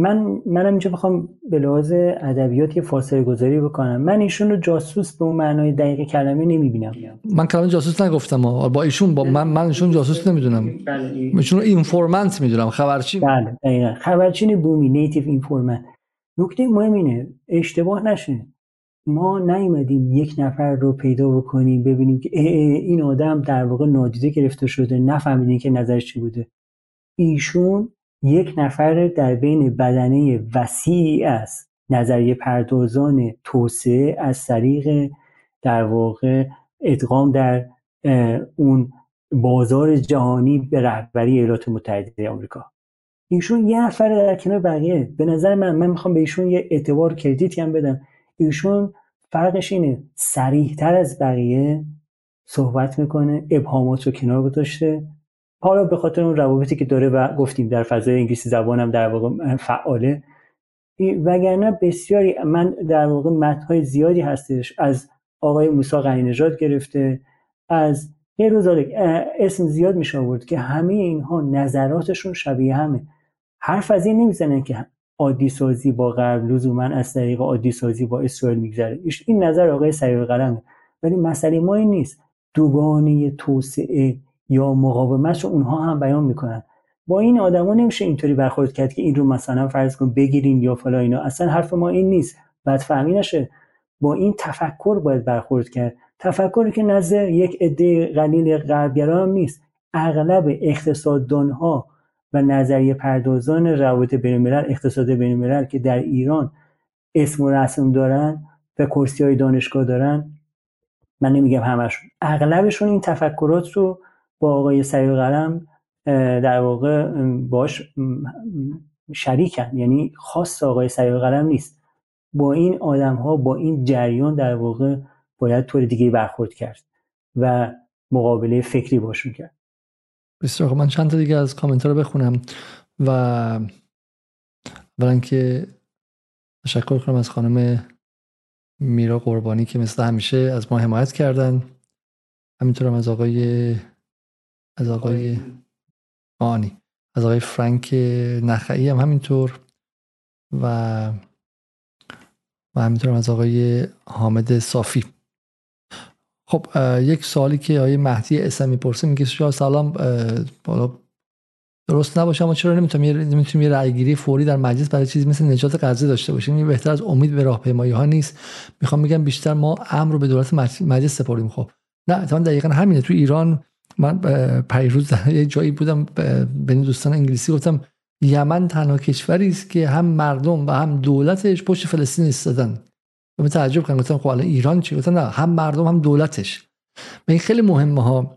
من 0.00 0.42
منم 0.46 0.66
اینجا 0.66 0.90
بخوام 0.90 1.28
به 1.50 1.58
لحاظ 1.58 1.92
ادبیات 2.20 2.76
یه 2.76 2.82
فاصله 2.82 3.22
گذاری 3.22 3.60
بکنم. 3.60 4.00
من 4.00 4.20
ایشون 4.20 4.50
رو 4.50 4.56
جاسوس 4.56 5.16
به 5.16 5.24
اون 5.24 5.36
معنای 5.36 5.72
دقیق 5.72 6.08
کلمه 6.08 6.44
نمی‌بینم. 6.44 6.92
من 7.34 7.46
کلمه 7.46 7.68
جاسوس 7.68 8.00
نگفتم 8.00 8.42
با 8.68 8.82
ایشون 8.82 9.14
با 9.14 9.24
من 9.24 9.48
من 9.48 9.66
ایشون 9.66 9.90
جاسوس 9.90 10.26
نمی‌دونم. 10.28 10.78
بله. 10.86 11.18
ایشون 11.18 11.58
رو 11.58 11.64
informant 11.64 12.40
می‌دونم. 12.40 12.70
خبرچی 12.70 13.20
بله 13.20 13.56
دقیقا. 13.64 13.94
خبرچین 13.94 14.62
بومی 14.62 14.88
native 14.88 15.22
informant 15.26 15.84
نکته 16.38 16.68
مهم 16.68 16.92
اینه 16.92 17.28
اشتباه 17.48 18.04
نشه. 18.04 18.46
ما 19.06 19.38
نیومدیم 19.38 20.12
یک 20.12 20.34
نفر 20.38 20.74
رو 20.74 20.92
پیدا 20.92 21.30
بکنیم 21.30 21.82
ببینیم 21.82 22.20
که 22.20 22.30
این 22.32 23.02
آدم 23.02 23.42
در 23.42 23.64
واقع 23.64 23.86
نادیده 23.86 24.28
گرفته 24.28 24.66
شده 24.66 24.98
نفهمیدیم 24.98 25.58
که 25.58 25.70
نظرش 25.70 26.12
چی 26.12 26.20
بوده. 26.20 26.46
ایشون 27.18 27.88
یک 28.22 28.54
نفر 28.56 29.08
در 29.08 29.34
بین 29.34 29.76
بدنه 29.76 30.40
وسیعی 30.54 31.24
از 31.24 31.66
نظریه 31.90 32.34
پردازان 32.34 33.32
توسعه 33.44 34.16
از 34.18 34.46
طریق 34.46 35.10
در 35.62 35.84
واقع 35.84 36.46
ادغام 36.80 37.32
در 37.32 37.66
اون 38.56 38.92
بازار 39.32 39.96
جهانی 39.96 40.58
به 40.58 40.82
رهبری 40.82 41.38
ایالات 41.38 41.68
متحده 41.68 42.30
آمریکا. 42.30 42.64
ایشون 43.28 43.68
یه 43.68 43.86
نفر 43.86 44.08
در 44.08 44.36
کنار 44.36 44.58
بقیه. 44.58 45.12
به 45.16 45.24
نظر 45.24 45.54
من 45.54 45.76
من 45.76 45.86
می‌خوام 45.86 46.14
به 46.14 46.20
ایشون 46.20 46.50
یه 46.50 46.68
اعتبار 46.70 47.14
کردیتی 47.14 47.60
هم 47.60 47.72
بدم. 47.72 48.00
ایشون 48.36 48.92
فرقش 49.32 49.72
اینه 49.72 50.02
سریحتر 50.14 50.94
از 50.94 51.18
بقیه 51.18 51.84
صحبت 52.46 52.98
می‌کنه 52.98 53.46
ابهامات 53.50 54.06
رو 54.06 54.12
کنار 54.12 54.42
گذاشته. 54.42 55.02
حالا 55.62 55.84
به 55.84 55.96
خاطر 55.96 56.22
اون 56.22 56.36
روابطی 56.36 56.76
که 56.76 56.84
داره 56.84 57.08
و 57.08 57.36
گفتیم 57.36 57.68
در 57.68 57.82
فضای 57.82 58.14
انگلیسی 58.14 58.48
زبانم 58.48 58.90
در 58.90 59.08
واقع 59.08 59.56
فعاله 59.56 60.22
وگرنه 61.00 61.78
بسیاری 61.82 62.34
من 62.44 62.70
در 62.70 63.06
واقع 63.06 63.30
متنهای 63.30 63.84
زیادی 63.84 64.20
هستش. 64.20 64.74
از 64.78 65.08
آقای 65.40 65.68
موسی 65.68 65.96
غنی 65.96 66.34
گرفته 66.60 67.20
از 67.68 68.08
یه 68.38 68.52
اسم 69.38 69.66
زیاد 69.66 69.96
میشه 69.96 70.18
آورد 70.18 70.44
که 70.44 70.58
همه 70.58 70.94
اینها 70.94 71.40
نظراتشون 71.40 72.32
شبیه 72.32 72.76
همه. 72.76 73.02
حرف 73.60 73.90
از 73.90 74.06
این 74.06 74.20
نمی‌زنن 74.20 74.62
که 74.62 74.86
عادی 75.18 75.48
سازی 75.48 75.92
با 75.92 76.10
غرب 76.10 76.50
لزوما 76.50 76.82
از 76.82 77.12
طریق 77.12 77.40
عادی 77.40 77.72
سازی 77.72 78.06
با 78.06 78.20
اسرائیل 78.20 78.58
میگذره. 78.58 79.00
این 79.26 79.44
نظر 79.44 79.68
آقای 79.68 79.92
سریع 79.92 80.24
قلمه 80.24 80.62
ولی 81.02 81.16
مسئله 81.16 81.60
ما 81.60 81.74
این 81.74 81.90
نیست. 81.90 82.20
دوگانه 82.54 83.30
توسعه 83.30 84.16
یا 84.50 84.74
مقاومت 84.74 85.44
رو 85.44 85.50
اونها 85.50 85.76
هم 85.76 86.00
بیان 86.00 86.24
می‌کنن. 86.24 86.62
با 87.06 87.20
این 87.20 87.40
آدما 87.40 87.74
نمیشه 87.74 88.04
اینطوری 88.04 88.34
برخورد 88.34 88.72
کرد 88.72 88.92
که 88.92 89.02
این 89.02 89.14
رو 89.14 89.24
مثلا 89.24 89.68
فرض 89.68 89.96
کن 89.96 90.10
بگیرین 90.10 90.62
یا 90.62 90.74
فلا 90.74 90.98
اینا. 90.98 91.20
اصلا 91.20 91.50
حرف 91.50 91.74
ما 91.74 91.88
این 91.88 92.10
نیست. 92.10 92.36
بعد 92.64 92.80
فهمی 92.80 93.12
نشه. 93.12 93.50
با 94.00 94.14
این 94.14 94.34
تفکر 94.38 94.98
باید 94.98 95.24
برخورد 95.24 95.68
کرد. 95.68 95.94
تفکری 96.18 96.72
که 96.72 96.82
نزد 96.82 97.28
یک 97.28 97.56
عده 97.60 98.06
قلیل 98.06 98.58
غربگرا 98.58 99.22
هم 99.22 99.28
نیست. 99.28 99.62
اغلب 99.94 100.44
اقتصاددان 100.60 101.50
ها 101.50 101.86
و 102.32 102.42
نظریه 102.42 102.94
پردازان 102.94 103.66
روابط 103.66 104.14
بین 104.14 104.52
اقتصاد 104.52 105.10
بین 105.10 105.66
که 105.66 105.78
در 105.78 105.98
ایران 105.98 106.52
اسم 107.14 107.44
و 107.44 107.50
رسم 107.50 107.92
دارن 107.92 108.42
و 108.78 108.86
کرسی 108.86 109.24
های 109.24 109.36
دانشگاه 109.36 109.84
دارن 109.84 110.30
من 111.20 111.32
نمیگم 111.32 111.62
همشون 111.62 112.10
اغلبشون 112.20 112.88
این 112.88 113.00
تفکرات 113.00 113.72
رو 113.72 113.98
با 114.40 114.54
آقای 114.54 114.82
سریع 114.82 115.14
قلم 115.14 115.66
در 116.40 116.60
واقع 116.60 117.12
باش 117.38 117.94
شریکن. 119.14 119.76
یعنی 119.76 120.12
خاص 120.16 120.62
آقای 120.62 120.88
سریع 120.88 121.18
قلم 121.18 121.46
نیست. 121.46 121.80
با 122.32 122.52
این 122.52 122.78
آدم 122.80 123.16
ها 123.16 123.36
با 123.36 123.56
این 123.56 123.84
جریان 123.84 124.34
در 124.34 124.54
واقع 124.54 124.96
باید 125.38 125.66
طور 125.66 125.84
دیگه 125.84 126.10
برخورد 126.10 126.54
کرد 126.54 126.84
و 127.36 127.72
مقابله 128.10 128.60
فکری 128.60 128.98
باشون 128.98 129.32
کرد 129.32 129.54
بسیار 130.42 130.74
من 130.74 130.88
چند 130.88 131.10
تا 131.10 131.16
دیگه 131.16 131.36
از 131.36 131.56
کامنت 131.56 131.86
رو 131.86 131.94
بخونم 131.94 132.42
و 132.98 133.10
اولا 134.98 135.20
که 135.20 135.66
تشکر 136.64 136.98
کنم 136.98 137.14
از 137.14 137.30
خانم 137.30 137.86
میرا 138.80 139.18
قربانی 139.18 139.64
که 139.64 139.78
مثل 139.78 140.02
همیشه 140.02 140.36
از 140.36 140.72
ما 140.72 140.78
حمایت 140.78 141.12
کردن. 141.12 141.62
همینطورم 142.60 142.94
از 142.94 143.08
آقای 143.08 143.74
از 144.80 144.88
آقای 144.88 145.38
آنی. 146.40 146.76
از 147.16 147.24
آقای 147.24 147.40
فرانک 147.40 147.94
نخعی 148.42 148.88
هم 148.88 149.00
همینطور. 149.00 149.60
و 150.62 151.12
و 152.76 152.80
همینطور 152.80 153.10
از 153.10 153.28
آقای 153.28 153.86
حامد 154.06 154.58
صافی. 154.58 155.04
خب 156.48 156.66
یک 157.00 157.24
سوالی 157.24 157.58
که 157.58 157.78
آقای 157.78 157.96
مهدی 157.96 158.42
اسم 158.42 158.68
می‌پرسه 158.68 159.08
میگه 159.08 159.50
سلام 159.50 159.92
بالا 160.64 160.98
درست 161.88 162.18
نباشه 162.18 162.44
اما 162.44 162.54
چرا 162.54 162.74
نمی‌تونیم 162.74 163.16
نمی‌تونیم 163.16 163.70
یه 163.70 163.76
رأیگیری 163.76 164.14
فوری 164.14 164.44
در 164.44 164.56
مجلس 164.56 164.88
برای 164.88 165.06
چیزی 165.06 165.28
مثل 165.28 165.44
نجات 165.44 165.84
غزه 165.84 166.06
داشته 166.06 166.32
باشیم؟ 166.32 166.56
این 166.56 166.66
بهتر 166.66 166.90
از 166.90 167.02
امید 167.02 167.34
به 167.34 167.42
راهپیمایی 167.42 167.92
ها 167.92 168.04
نیست. 168.04 168.38
می‌خوام 168.80 169.02
بگم 169.02 169.24
بیشتر 169.24 169.54
ما 169.54 169.74
امر 169.90 170.12
رو 170.12 170.18
به 170.18 170.28
دولت 170.28 170.54
مجلس 170.82 171.16
سپاریم 171.16 171.48
خب 171.48 171.70
نه 172.08 172.16
اتفاقا 172.16 172.42
دقیقا 172.42 172.68
همینه. 172.68 173.00
تو 173.00 173.14
ایران 173.14 173.64
من 173.98 174.20
پیروز 174.62 175.12
یه 175.26 175.46
جایی 175.46 175.70
بودم 175.70 176.04
به 176.64 176.74
دوستان 176.74 177.12
انگلیسی 177.12 177.52
گفتم 177.52 177.80
یمن 178.22 178.68
تنها 178.68 178.98
کشوری 178.98 179.48
است 179.48 179.70
که 179.70 179.88
هم 179.88 180.04
مردم 180.04 180.66
و 180.66 180.70
هم 180.70 181.00
دولتش 181.00 181.62
پشت 181.62 181.86
فلسطین 181.86 182.24
ایستادن. 182.24 182.78
من 183.40 183.48
تعجب 183.48 183.82
کردم. 183.82 183.96
گفتم 183.96 184.18
خب 184.18 184.28
ایران 184.28 184.80
چی؟ 184.80 184.96
گفتم 184.96 185.18
نه 185.18 185.30
هم 185.30 185.50
مردم 185.50 185.86
هم 185.86 186.00
دولتش. 186.00 186.68
این 187.28 187.38
خیلی 187.38 187.62
مهمه 187.62 188.02
ها. 188.02 188.36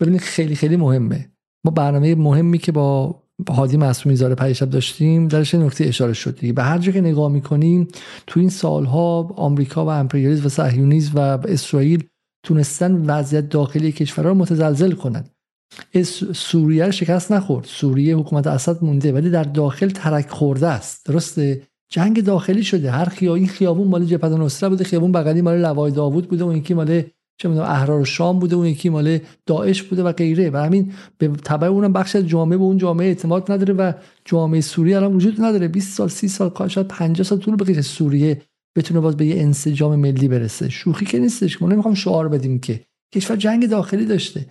ببینید 0.00 0.20
خیلی 0.20 0.54
خیلی 0.54 0.76
مهمه. 0.76 1.28
ما 1.64 1.70
برنامه 1.70 2.14
مهمی 2.14 2.58
که 2.58 2.72
با 2.72 3.22
هادی 3.50 3.76
معصومی 3.76 4.16
زاره 4.16 4.34
پریشب 4.34 4.70
داشتیم 4.70 5.28
درش 5.28 5.54
نکته 5.54 5.84
اشاره 5.84 6.12
شد 6.12 6.38
دیگه. 6.38 6.52
به 6.52 6.62
هر 6.62 6.78
جا 6.78 6.92
که 6.92 7.00
نگاه 7.00 7.32
می‌کنیم 7.32 7.88
تو 8.26 8.40
این 8.40 8.48
سالها 8.48 9.20
آمریکا 9.36 9.84
و 9.84 9.88
امپریالیسم 9.88 10.46
و 10.46 10.48
صهیونیسم 10.48 11.12
و 11.14 11.18
اسرائیل 11.48 12.04
تونستن 12.42 12.92
وضعیت 13.06 13.48
داخلی 13.48 13.92
کشورها 13.92 14.30
رو 14.30 14.36
متزلزل 14.36 14.92
کنند 14.92 15.30
سوریه 16.34 16.90
شکست 16.90 17.32
نخورد. 17.32 17.66
سوریه 17.66 18.16
حکومت 18.16 18.46
اسد 18.46 18.84
مونده 18.84 19.12
ولی 19.12 19.30
در 19.30 19.42
داخل 19.42 19.88
ترک 19.88 20.30
خورده 20.30 20.68
است. 20.68 21.06
درسته؟ 21.06 21.62
جنگ 21.92 22.24
داخلی 22.24 22.62
شده. 22.62 22.90
هر 22.90 23.04
خیا 23.04 23.34
این 23.34 23.48
خیابون 23.48 23.88
مال 23.88 24.04
جبهه 24.04 24.30
نصره 24.30 24.68
بوده. 24.68 24.84
خیابون 24.84 25.12
بغلی 25.12 25.42
مال 25.42 25.60
لوای 25.60 25.92
داوود 25.92 26.28
بوده. 26.28 26.44
اون 26.44 26.56
یکی 26.56 26.74
مال 26.74 27.02
چه 27.40 27.48
می‌دونم 27.48 27.66
احرار 27.66 28.04
شام 28.04 28.38
بوده. 28.38 28.56
اون 28.56 28.66
یکی 28.66 28.88
مال 28.88 29.18
داعش 29.46 29.82
بوده 29.82 30.02
و 30.02 30.12
غیره. 30.12 30.50
و 30.50 30.56
همین 30.56 30.92
به 31.18 31.28
تبع 31.28 31.66
اونم 31.66 31.92
بخش 31.92 32.16
از 32.16 32.26
جامعه 32.26 32.58
به 32.58 32.64
اون 32.64 32.78
جامعه 32.78 33.06
اعتماد 33.06 33.52
نداره 33.52 33.74
و 33.74 33.92
جامعه 34.24 34.60
سوریه 34.60 34.96
الان 34.96 35.14
وجود 35.14 35.40
نداره. 35.40 35.68
20 35.68 35.96
سال 35.96 36.08
30 36.08 36.28
سال 36.28 36.68
شاید 36.68 36.88
50 36.88 37.24
سال 37.24 37.38
طول 37.38 37.56
بکشه 37.56 37.82
سوریه 37.82 38.42
بتونه 38.76 39.00
باز 39.00 39.16
به 39.16 39.26
یه 39.26 39.42
انسجام 39.42 39.96
ملی 39.96 40.28
برسه. 40.28 40.68
شوخی 40.68 41.06
که 41.06 41.18
نیستش. 41.18 41.62
ما 41.62 41.68
نمی‌خوام 41.68 41.94
شعار 41.94 42.28
بدیم 42.28 42.58
که. 42.58 42.80
کشور 43.14 43.36
جنگ 43.36 43.68
داخلی 43.68 44.06
داشته. 44.06 44.46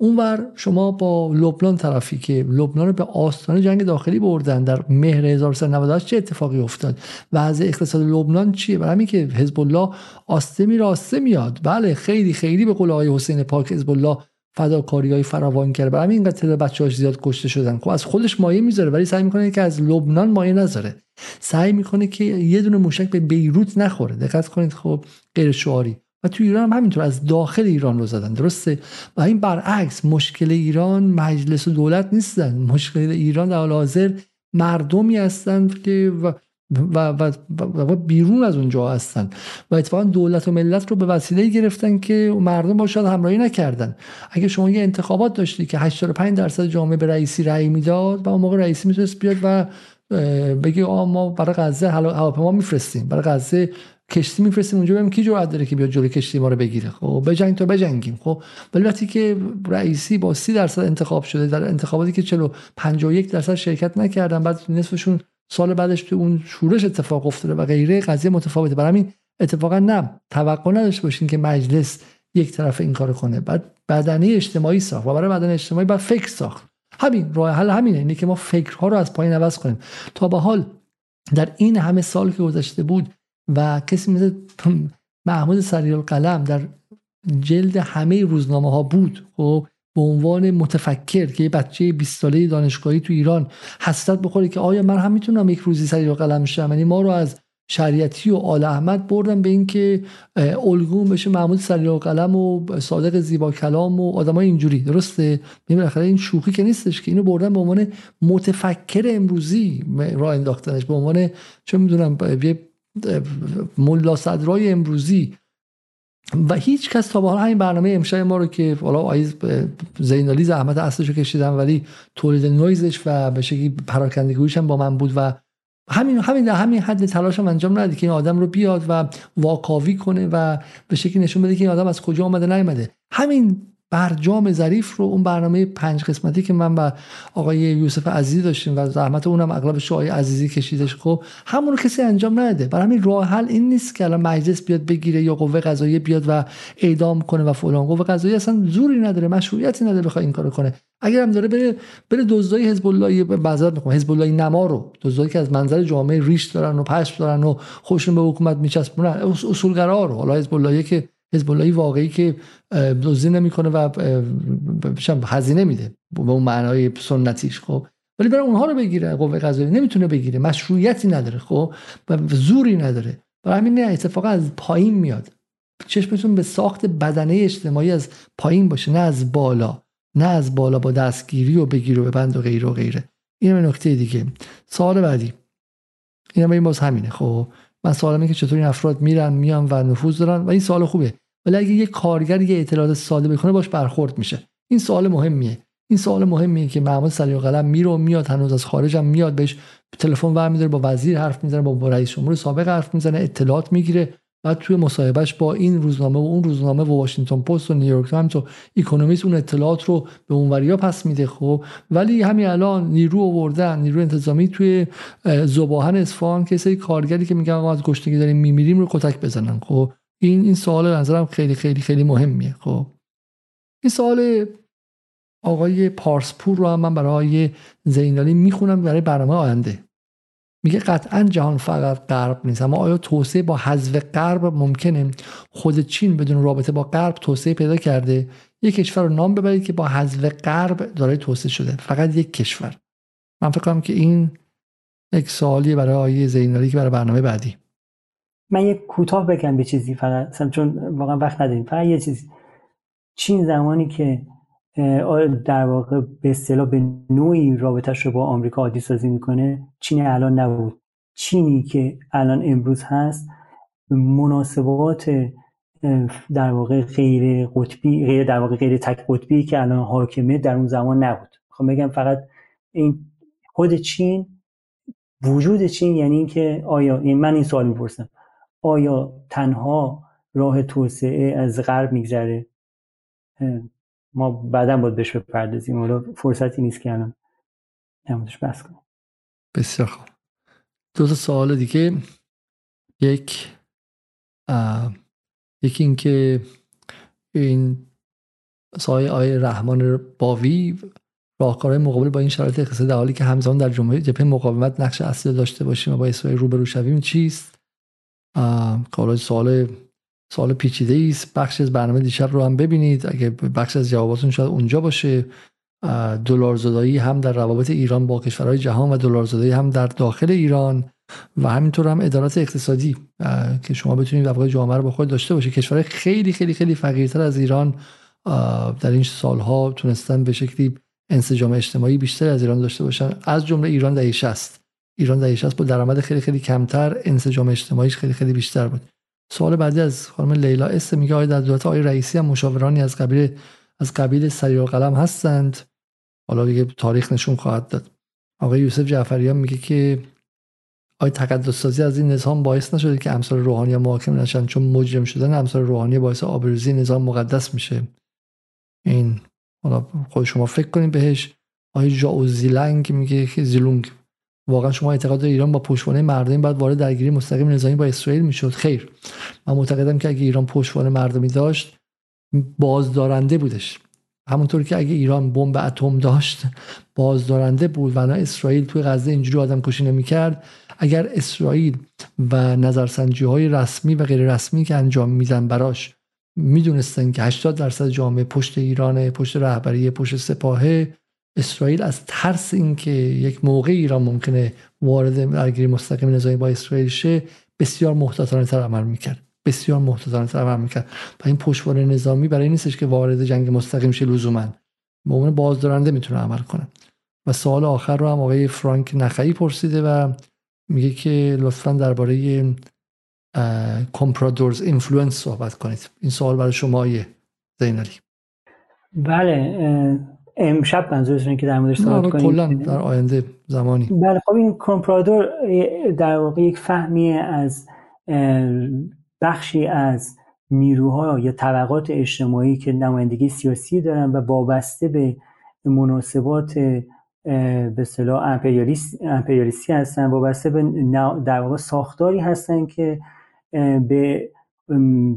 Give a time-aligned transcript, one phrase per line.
[0.00, 4.64] اونور شما با لبنان طرفی که لبنان رو به آستانه جنگ داخلی بردن.
[4.64, 6.98] در مهر 1398 چه اتفاقی افتاد؟
[7.32, 9.88] وضع اقتصاد لبنان چیه؟ برای همین که حزب الله
[10.26, 14.18] آسته می راسته میاد بله خیلی خیلی به قول آقای حسین پاک حزب الله
[14.56, 17.78] فداکاری های فراوان کرده برای همین اینقدر تعداد بچه‌هاش زیاد کشته شدن.
[17.78, 20.96] خب از خودش مایه می‌ذاره ولی سعی می‌کنه که از لبنان مایه نذاره.
[21.40, 24.16] سعی می‌کنه که یه دونه موشک به بیروت نخوره.
[24.16, 25.96] دقت کنید خب غیر شعاری.
[26.24, 28.34] و تو ایران هم همینطور از داخل ایران رو زدن.
[28.34, 28.78] درسته؟
[29.16, 32.58] و این برعکس مشکل ایران مجلس و دولت نیستن.
[32.58, 34.10] مشکل ایران در حال حاضر
[34.52, 36.32] مردمی هستند که و
[36.70, 39.30] و, و, و, بیرون از اونجا هستن.
[39.70, 43.96] و اتفاقا دولت و ملت رو به وسیله گرفتن که مردم با همراهی نکردن.
[44.30, 48.40] اگه شما یه انتخابات داشتی که 85 درصد جامعه به رئیسی رأی می‌داد و اون
[48.40, 49.66] موقع رئیسی می‌تونست بیاد و
[50.54, 53.08] بگی آ ما برای غزه هواپیما میفرستیم.
[53.08, 53.70] برای غزه
[54.10, 54.78] کشتی میفرستیم.
[54.78, 56.90] اونجا ببینیم کی جرأت داره که بیاد جلوی کشتی ما رو بگیره.
[56.90, 58.18] خب بجنگ تا بجنگیم.
[58.20, 58.42] خب
[58.74, 59.36] ولی وقتی که
[59.68, 64.60] رئیسی با 30 درصد انتخاب شده در انتخاباتی که چلو 51 درصد شرکت نکردن بعد
[64.68, 65.20] نصفشون
[65.52, 68.74] سال بعدش تو اون شورش اتفاق افتاده و غیره قضیه متفاوته.
[68.74, 71.98] برای همین اتفاقا نه توقع نداشته باشین که مجلس
[72.34, 73.40] یک طرف این کار کنه.
[73.40, 76.68] بعد بدنه اجتماعی ساخت و برای بدنه اجتماعی بعد فکر ساخت.
[77.00, 77.98] همین راه حل همینه.
[77.98, 79.78] اینه که ما فکرها رو از پایین عوض کنیم.
[80.14, 80.66] تا به حال
[81.34, 83.14] در این همه سال که گذشته بود
[83.56, 84.32] و کسی مثل
[85.26, 86.60] محمود سریال قلم در
[87.40, 93.00] جلد همه روزنامه ها بود خب به عنوان متفکر که یه بچه 20 ساله دانشگاهی
[93.00, 93.46] تو ایران
[93.80, 97.08] حسرت بخوره که آیا من هم می‌تونم یک روزی سریال قلم شم یعنی ما رو
[97.10, 100.04] از شریعتی و آل احمد بردن به اینکه
[100.66, 104.80] الگوم بشه محمود سریع قلم و صادق زیبا کلام و آدمای اینجوری.
[104.80, 105.40] درسته؟
[105.70, 107.86] بالاخره این شوخی که نیستش که اینو بردن به عنوان
[108.22, 110.84] متفکر امروزی راه انداختنش.
[110.84, 111.30] به عنوان
[111.64, 112.68] چه می‌دونم یه
[113.78, 115.34] ملا صدرای امروزی
[116.48, 119.34] و هیچ کس تا به حال همین برنامه امشب ما رو که حالا آیز
[119.98, 124.98] زینالی زحمت اصلش رو کشیدم ولی تولید نویزش و به شکلی پراکندگیش هم با من
[124.98, 125.32] بود و
[125.90, 129.08] همین همین در همین حد تلاش هم انجام نده که این آدم رو بیاد و
[129.36, 132.90] واکاوی کنه و به شکلی نشون بده که این آدم از کجا آمده نیومده.
[133.12, 136.92] همین برجام ظریف رو اون برنامه پنج قسمتی که من با
[137.34, 142.40] آقای یوسف عزیزی داشتیم و زحمت اونم اغلب آقای عزیزی کشیدش خب همون کسی انجام
[142.40, 142.66] نده.
[142.66, 146.24] برای همین راه حل این نیست که الان مجلس بیاد بگیره یا قوه قضاییه بیاد
[146.28, 146.44] و
[146.76, 147.86] اعدام کنه و فلان.
[147.86, 150.74] قوه قضاییه اصلا زوری نداره مشروعیتی نداره بخواد این کارو کنه.
[151.00, 151.76] اگر هم داره بره
[152.10, 154.92] بره دزدای حزب الله بازار می‌کنه حزب الله نما رو.
[155.02, 159.10] دزدایی که از منظر جامعه ریش دارن و پشم دارن و خوشون به حکومت میچسبونن
[159.50, 160.14] اصولگرا رو.
[160.14, 162.36] حالا حزب الله که حزب واقعی که
[163.02, 163.88] دزدی نمی‌کنه و
[165.24, 167.86] هزینه میده به اون معنای سنتیش خب.
[168.18, 171.74] ولی برای اونها رو بگیره قوه قضاییه نمی‌تونه بگیره مشروعیتی نداره خب
[172.08, 173.18] و زوری نداره.
[173.44, 175.28] برای همین نه اتفاقا از پایین میاد.
[175.86, 179.82] چشمتون به ساخت بدنه اجتماعی از پایین باشه نه از بالا
[180.16, 183.04] نه از بالا با دستگیری و بگیر و بند و غیره و غیره.
[183.42, 184.26] این نکته دیگه.
[184.66, 185.32] سوال بعدی.
[186.34, 187.48] این این باز همینه خب.
[187.84, 191.14] من سوالم که چطور این افراد میرن میان و نفوذ دارن؟ و این سوال خوبه
[191.46, 194.42] ولی اگه یه کارگر یه اطلاعات ساده بکنه باش برخورد میشه.
[194.70, 195.58] این سوال مهمیه.
[195.90, 199.34] این سوال مهمیه که محمد سلیق قلم میره و میاد هنوز از خارج هم میاد
[199.34, 199.56] بهش
[199.98, 204.14] تلفن ور با وزیر حرف می‌زنه با رئیس جمهور سابق حرف می‌زنه اطلاعات می‌گیره.
[204.44, 208.36] بعد توی مصاحبهش با این روزنامه و اون روزنامه و واشنگتن پست و نیویورک تایمز
[208.36, 208.44] و
[208.76, 211.64] اکونومیست اون اطلاعات رو به اونوریا پس میده خب.
[211.90, 214.86] ولی همین الان نیرو آوردن نیرو انتظامی توی
[215.44, 219.92] ذوب‌آهن اصفهان کسی کارگری که میگن ما از گشنگی داریم میمیریم رو کتک بزنن خب.
[220.26, 222.56] این این سوال نظرم خیلی خیلی خیلی مهمیه.
[222.60, 222.86] خب.
[223.82, 224.46] این سوال
[225.44, 227.50] آقای پارسپور رو هم من برای
[227.84, 229.84] زینالی می‌خونم برای برنامه آینده.
[230.64, 235.10] میگه قطعا جهان فقط غرب نیست اما آیا توسعه با حذف غرب ممکنه؟
[235.50, 238.28] خود چین بدون رابطه با غرب توسعه پیدا کرده؟
[238.62, 241.76] یک کشور رو نام ببرید که با حذف غرب دارای توسعه شده.
[241.76, 242.76] فقط یک کشور.
[243.42, 244.30] من فکر کنم که این
[245.14, 247.56] یک سوالی برای آیه زینالی که برای برنامه بعدی.
[248.50, 251.64] من یک کوتاه بگم به چیزی فقط چون واقعا وقت نداریم.
[251.64, 252.28] فقط یه چیزی.
[253.16, 254.22] چین زمانی که
[255.44, 260.40] در واقع به اصطلاح به نوعی رابطش رو با آمریکا عادی سازی می‌کنه چین الان
[260.40, 260.80] نبود.
[261.14, 263.28] چینی که الان امروز هست
[263.90, 265.30] مناسبات
[266.34, 270.66] در واقع غیر قطبی غیر در واقع غیر تک قطبی که الان حاکمه در اون
[270.66, 271.28] زمان نبود.
[271.50, 272.18] خب بگم فقط
[272.72, 272.98] این
[273.52, 274.26] خود چین
[275.22, 278.08] وجود چین یعنی اینکه آیا یعنی من این سوال می‌پرسم.
[278.64, 282.46] آیا تنها راه توسعه از غرب میگذره؟
[284.14, 285.78] ما بعدا باید بهش بپردازیم.
[285.78, 287.14] حالا فرصتی نیست که الان
[288.10, 288.80] نمودش بس کنم
[289.56, 290.08] بسیار خوب.
[290.96, 291.92] دو تا سوال دیگه.
[293.00, 293.48] یک
[295.62, 296.40] یکی اینکه
[297.34, 297.86] این
[298.78, 300.78] سایه آی رحمان باوی
[301.40, 305.00] راهکارهای مقابل با این شرایط اقتصادی در حالی که همزمان در جمهوری جبهه مقاومت نقش
[305.00, 307.53] اصلی داشته باشیم و با اسرائیل روبرو شویم چیست؟
[308.96, 309.68] حالا سوال
[310.32, 311.34] سوال پیچیده است.
[311.34, 313.06] بخش از برنامه دیشب رو هم ببینید.
[313.06, 315.26] اگه بخش از جواباتون شاید اونجا باشه.
[316.24, 320.30] دلار زدایی هم در روابط ایران با کشورهای جهان و دلار زدایی هم در داخل
[320.30, 320.84] ایران
[321.36, 322.96] و همینطور هم ادارات اقتصادی
[323.62, 327.20] که شما بتونید واقع جامعه رو با خود داشته باشه کشورهای خیلی خیلی خیلی فقیرتر
[327.20, 327.74] از ایران
[328.80, 330.74] در این سالها تونستن به شکلی
[331.10, 333.10] انسجام اجتماعی بیشتر از ایران داشته باشن.
[333.24, 334.60] از جمله ایران در 60
[334.98, 338.80] ایران در 60 با درآمد خیلی خیلی کمتر انسجام اجتماعیش خیلی خیلی بیشتر بود.
[339.32, 342.96] سوال بعدی از خانم لیلا است میگه آیا در دولت آقای رئیسی هم مشاورانی از
[342.96, 343.38] قبیل
[343.80, 345.58] از قبیل سریع قلم هستند؟
[346.28, 347.90] حالا دیگه تاریخ نشون خواهد داد.
[348.40, 350.02] آقای یوسف جعفریان میگه که
[351.00, 355.04] آیا تقدس سازی از این نظام باعث نشده که امثال روحانی محاکم نشن؟ چون مجرم
[355.04, 357.82] شدن امثال روحانی باعث آبروزی نظام مقدس میشه.
[358.86, 359.20] این
[359.64, 361.34] حالا خود شما فکر کنید بهش.
[361.74, 363.90] آقای جاو زیلنگ میگه که زیلونگ.
[364.48, 368.50] واقعا شما اعتقاد ایران با پشتوانه مردمی باید وارد درگیری مستقیم نظامی با اسرائیل می‌شد؟
[368.50, 368.88] خیر.
[369.46, 371.76] من معتقدم که اگه ایران پشتوانه مردمی داشت
[372.58, 373.78] بازدارنده بودش.
[374.28, 376.42] همونطور که اگه ایران بمب اتم داشت
[376.94, 380.44] بازدارنده بود و نه اسرائیل توی غزه اینجوری آدم کشی نمی‌کرد.
[380.78, 381.76] اگر اسرائیل
[382.30, 385.94] و نظرسنجی های رسمی و غیر رسمی که انجام میدن براش
[386.36, 390.94] می‌دونستن که 80 درصد جامعه پشت ایران پشت رهبری پشت سپاهه
[391.36, 397.22] اسرائیل از ترس اینکه یک موقع ایران ممکنه وارد درگیری مستقیم نظامی با اسرائیل شه
[397.60, 399.18] بسیار محتاطانه تر عمل می‌کرد.
[399.46, 400.86] بسیار محتاطانه تر عمل می‌کرد.
[401.20, 404.54] و این پشتوانه نظامی برای نیستش که وارد جنگ مستقیم شه لزوما.
[405.06, 406.68] به عنوان بازدارنده می‌تونه عمل کنه.
[407.26, 410.12] و سوال آخر رو هم آقای فرانک نخعی پرسیده و
[410.68, 412.44] میگه که لطفا درباره
[413.92, 415.90] compradors influence صحبت کنید.
[416.00, 416.86] این سوال برای شما
[417.60, 417.90] زینالی
[418.92, 420.00] بله
[420.36, 422.58] امشب منظورتونه که در موردش صحبت کنیم.
[422.58, 423.86] در آینده زمانی.
[423.86, 425.28] بله خب این کمپرادور
[425.98, 427.66] در واقع یک فهمی از
[429.20, 430.16] بخشی از
[430.50, 435.16] نیروها یا طبقات اجتماعی که نمایندگی سیاسی دارن و وابسته به
[435.64, 436.58] مناسبات
[437.76, 438.22] به اصطلاح
[439.02, 440.62] امپریالیستی هستن وابسته به
[441.24, 443.00] در واقع ساختاری هستن که
[443.88, 444.30] به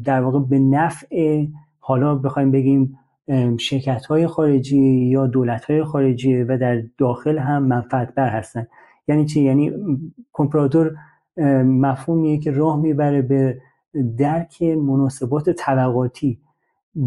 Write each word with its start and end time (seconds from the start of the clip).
در 0.03 0.21
واقع 0.21 0.39
به 0.39 0.59
نفع 0.59 1.45
حالا 1.79 2.15
بخوایم 2.15 2.51
بگیم 2.51 2.97
شرکت 3.57 4.05
های 4.05 4.27
خارجی 4.27 5.05
یا 5.05 5.27
دولت 5.27 5.65
های 5.65 5.83
خارجی 5.83 6.43
و 6.43 6.57
در 6.57 6.83
داخل 6.97 7.37
هم 7.37 7.63
منفعت 7.63 8.15
بر 8.15 8.29
هستن. 8.29 8.67
یعنی 9.07 9.25
چی؟ 9.25 9.41
یعنی 9.41 9.71
کمپراتور 10.33 10.95
مفهومیه 11.63 12.39
که 12.39 12.51
راه 12.51 12.81
می‌بره 12.81 13.21
به 13.21 13.61
درک 14.17 14.61
مناسبات 14.61 15.49
طبقاتی 15.49 16.39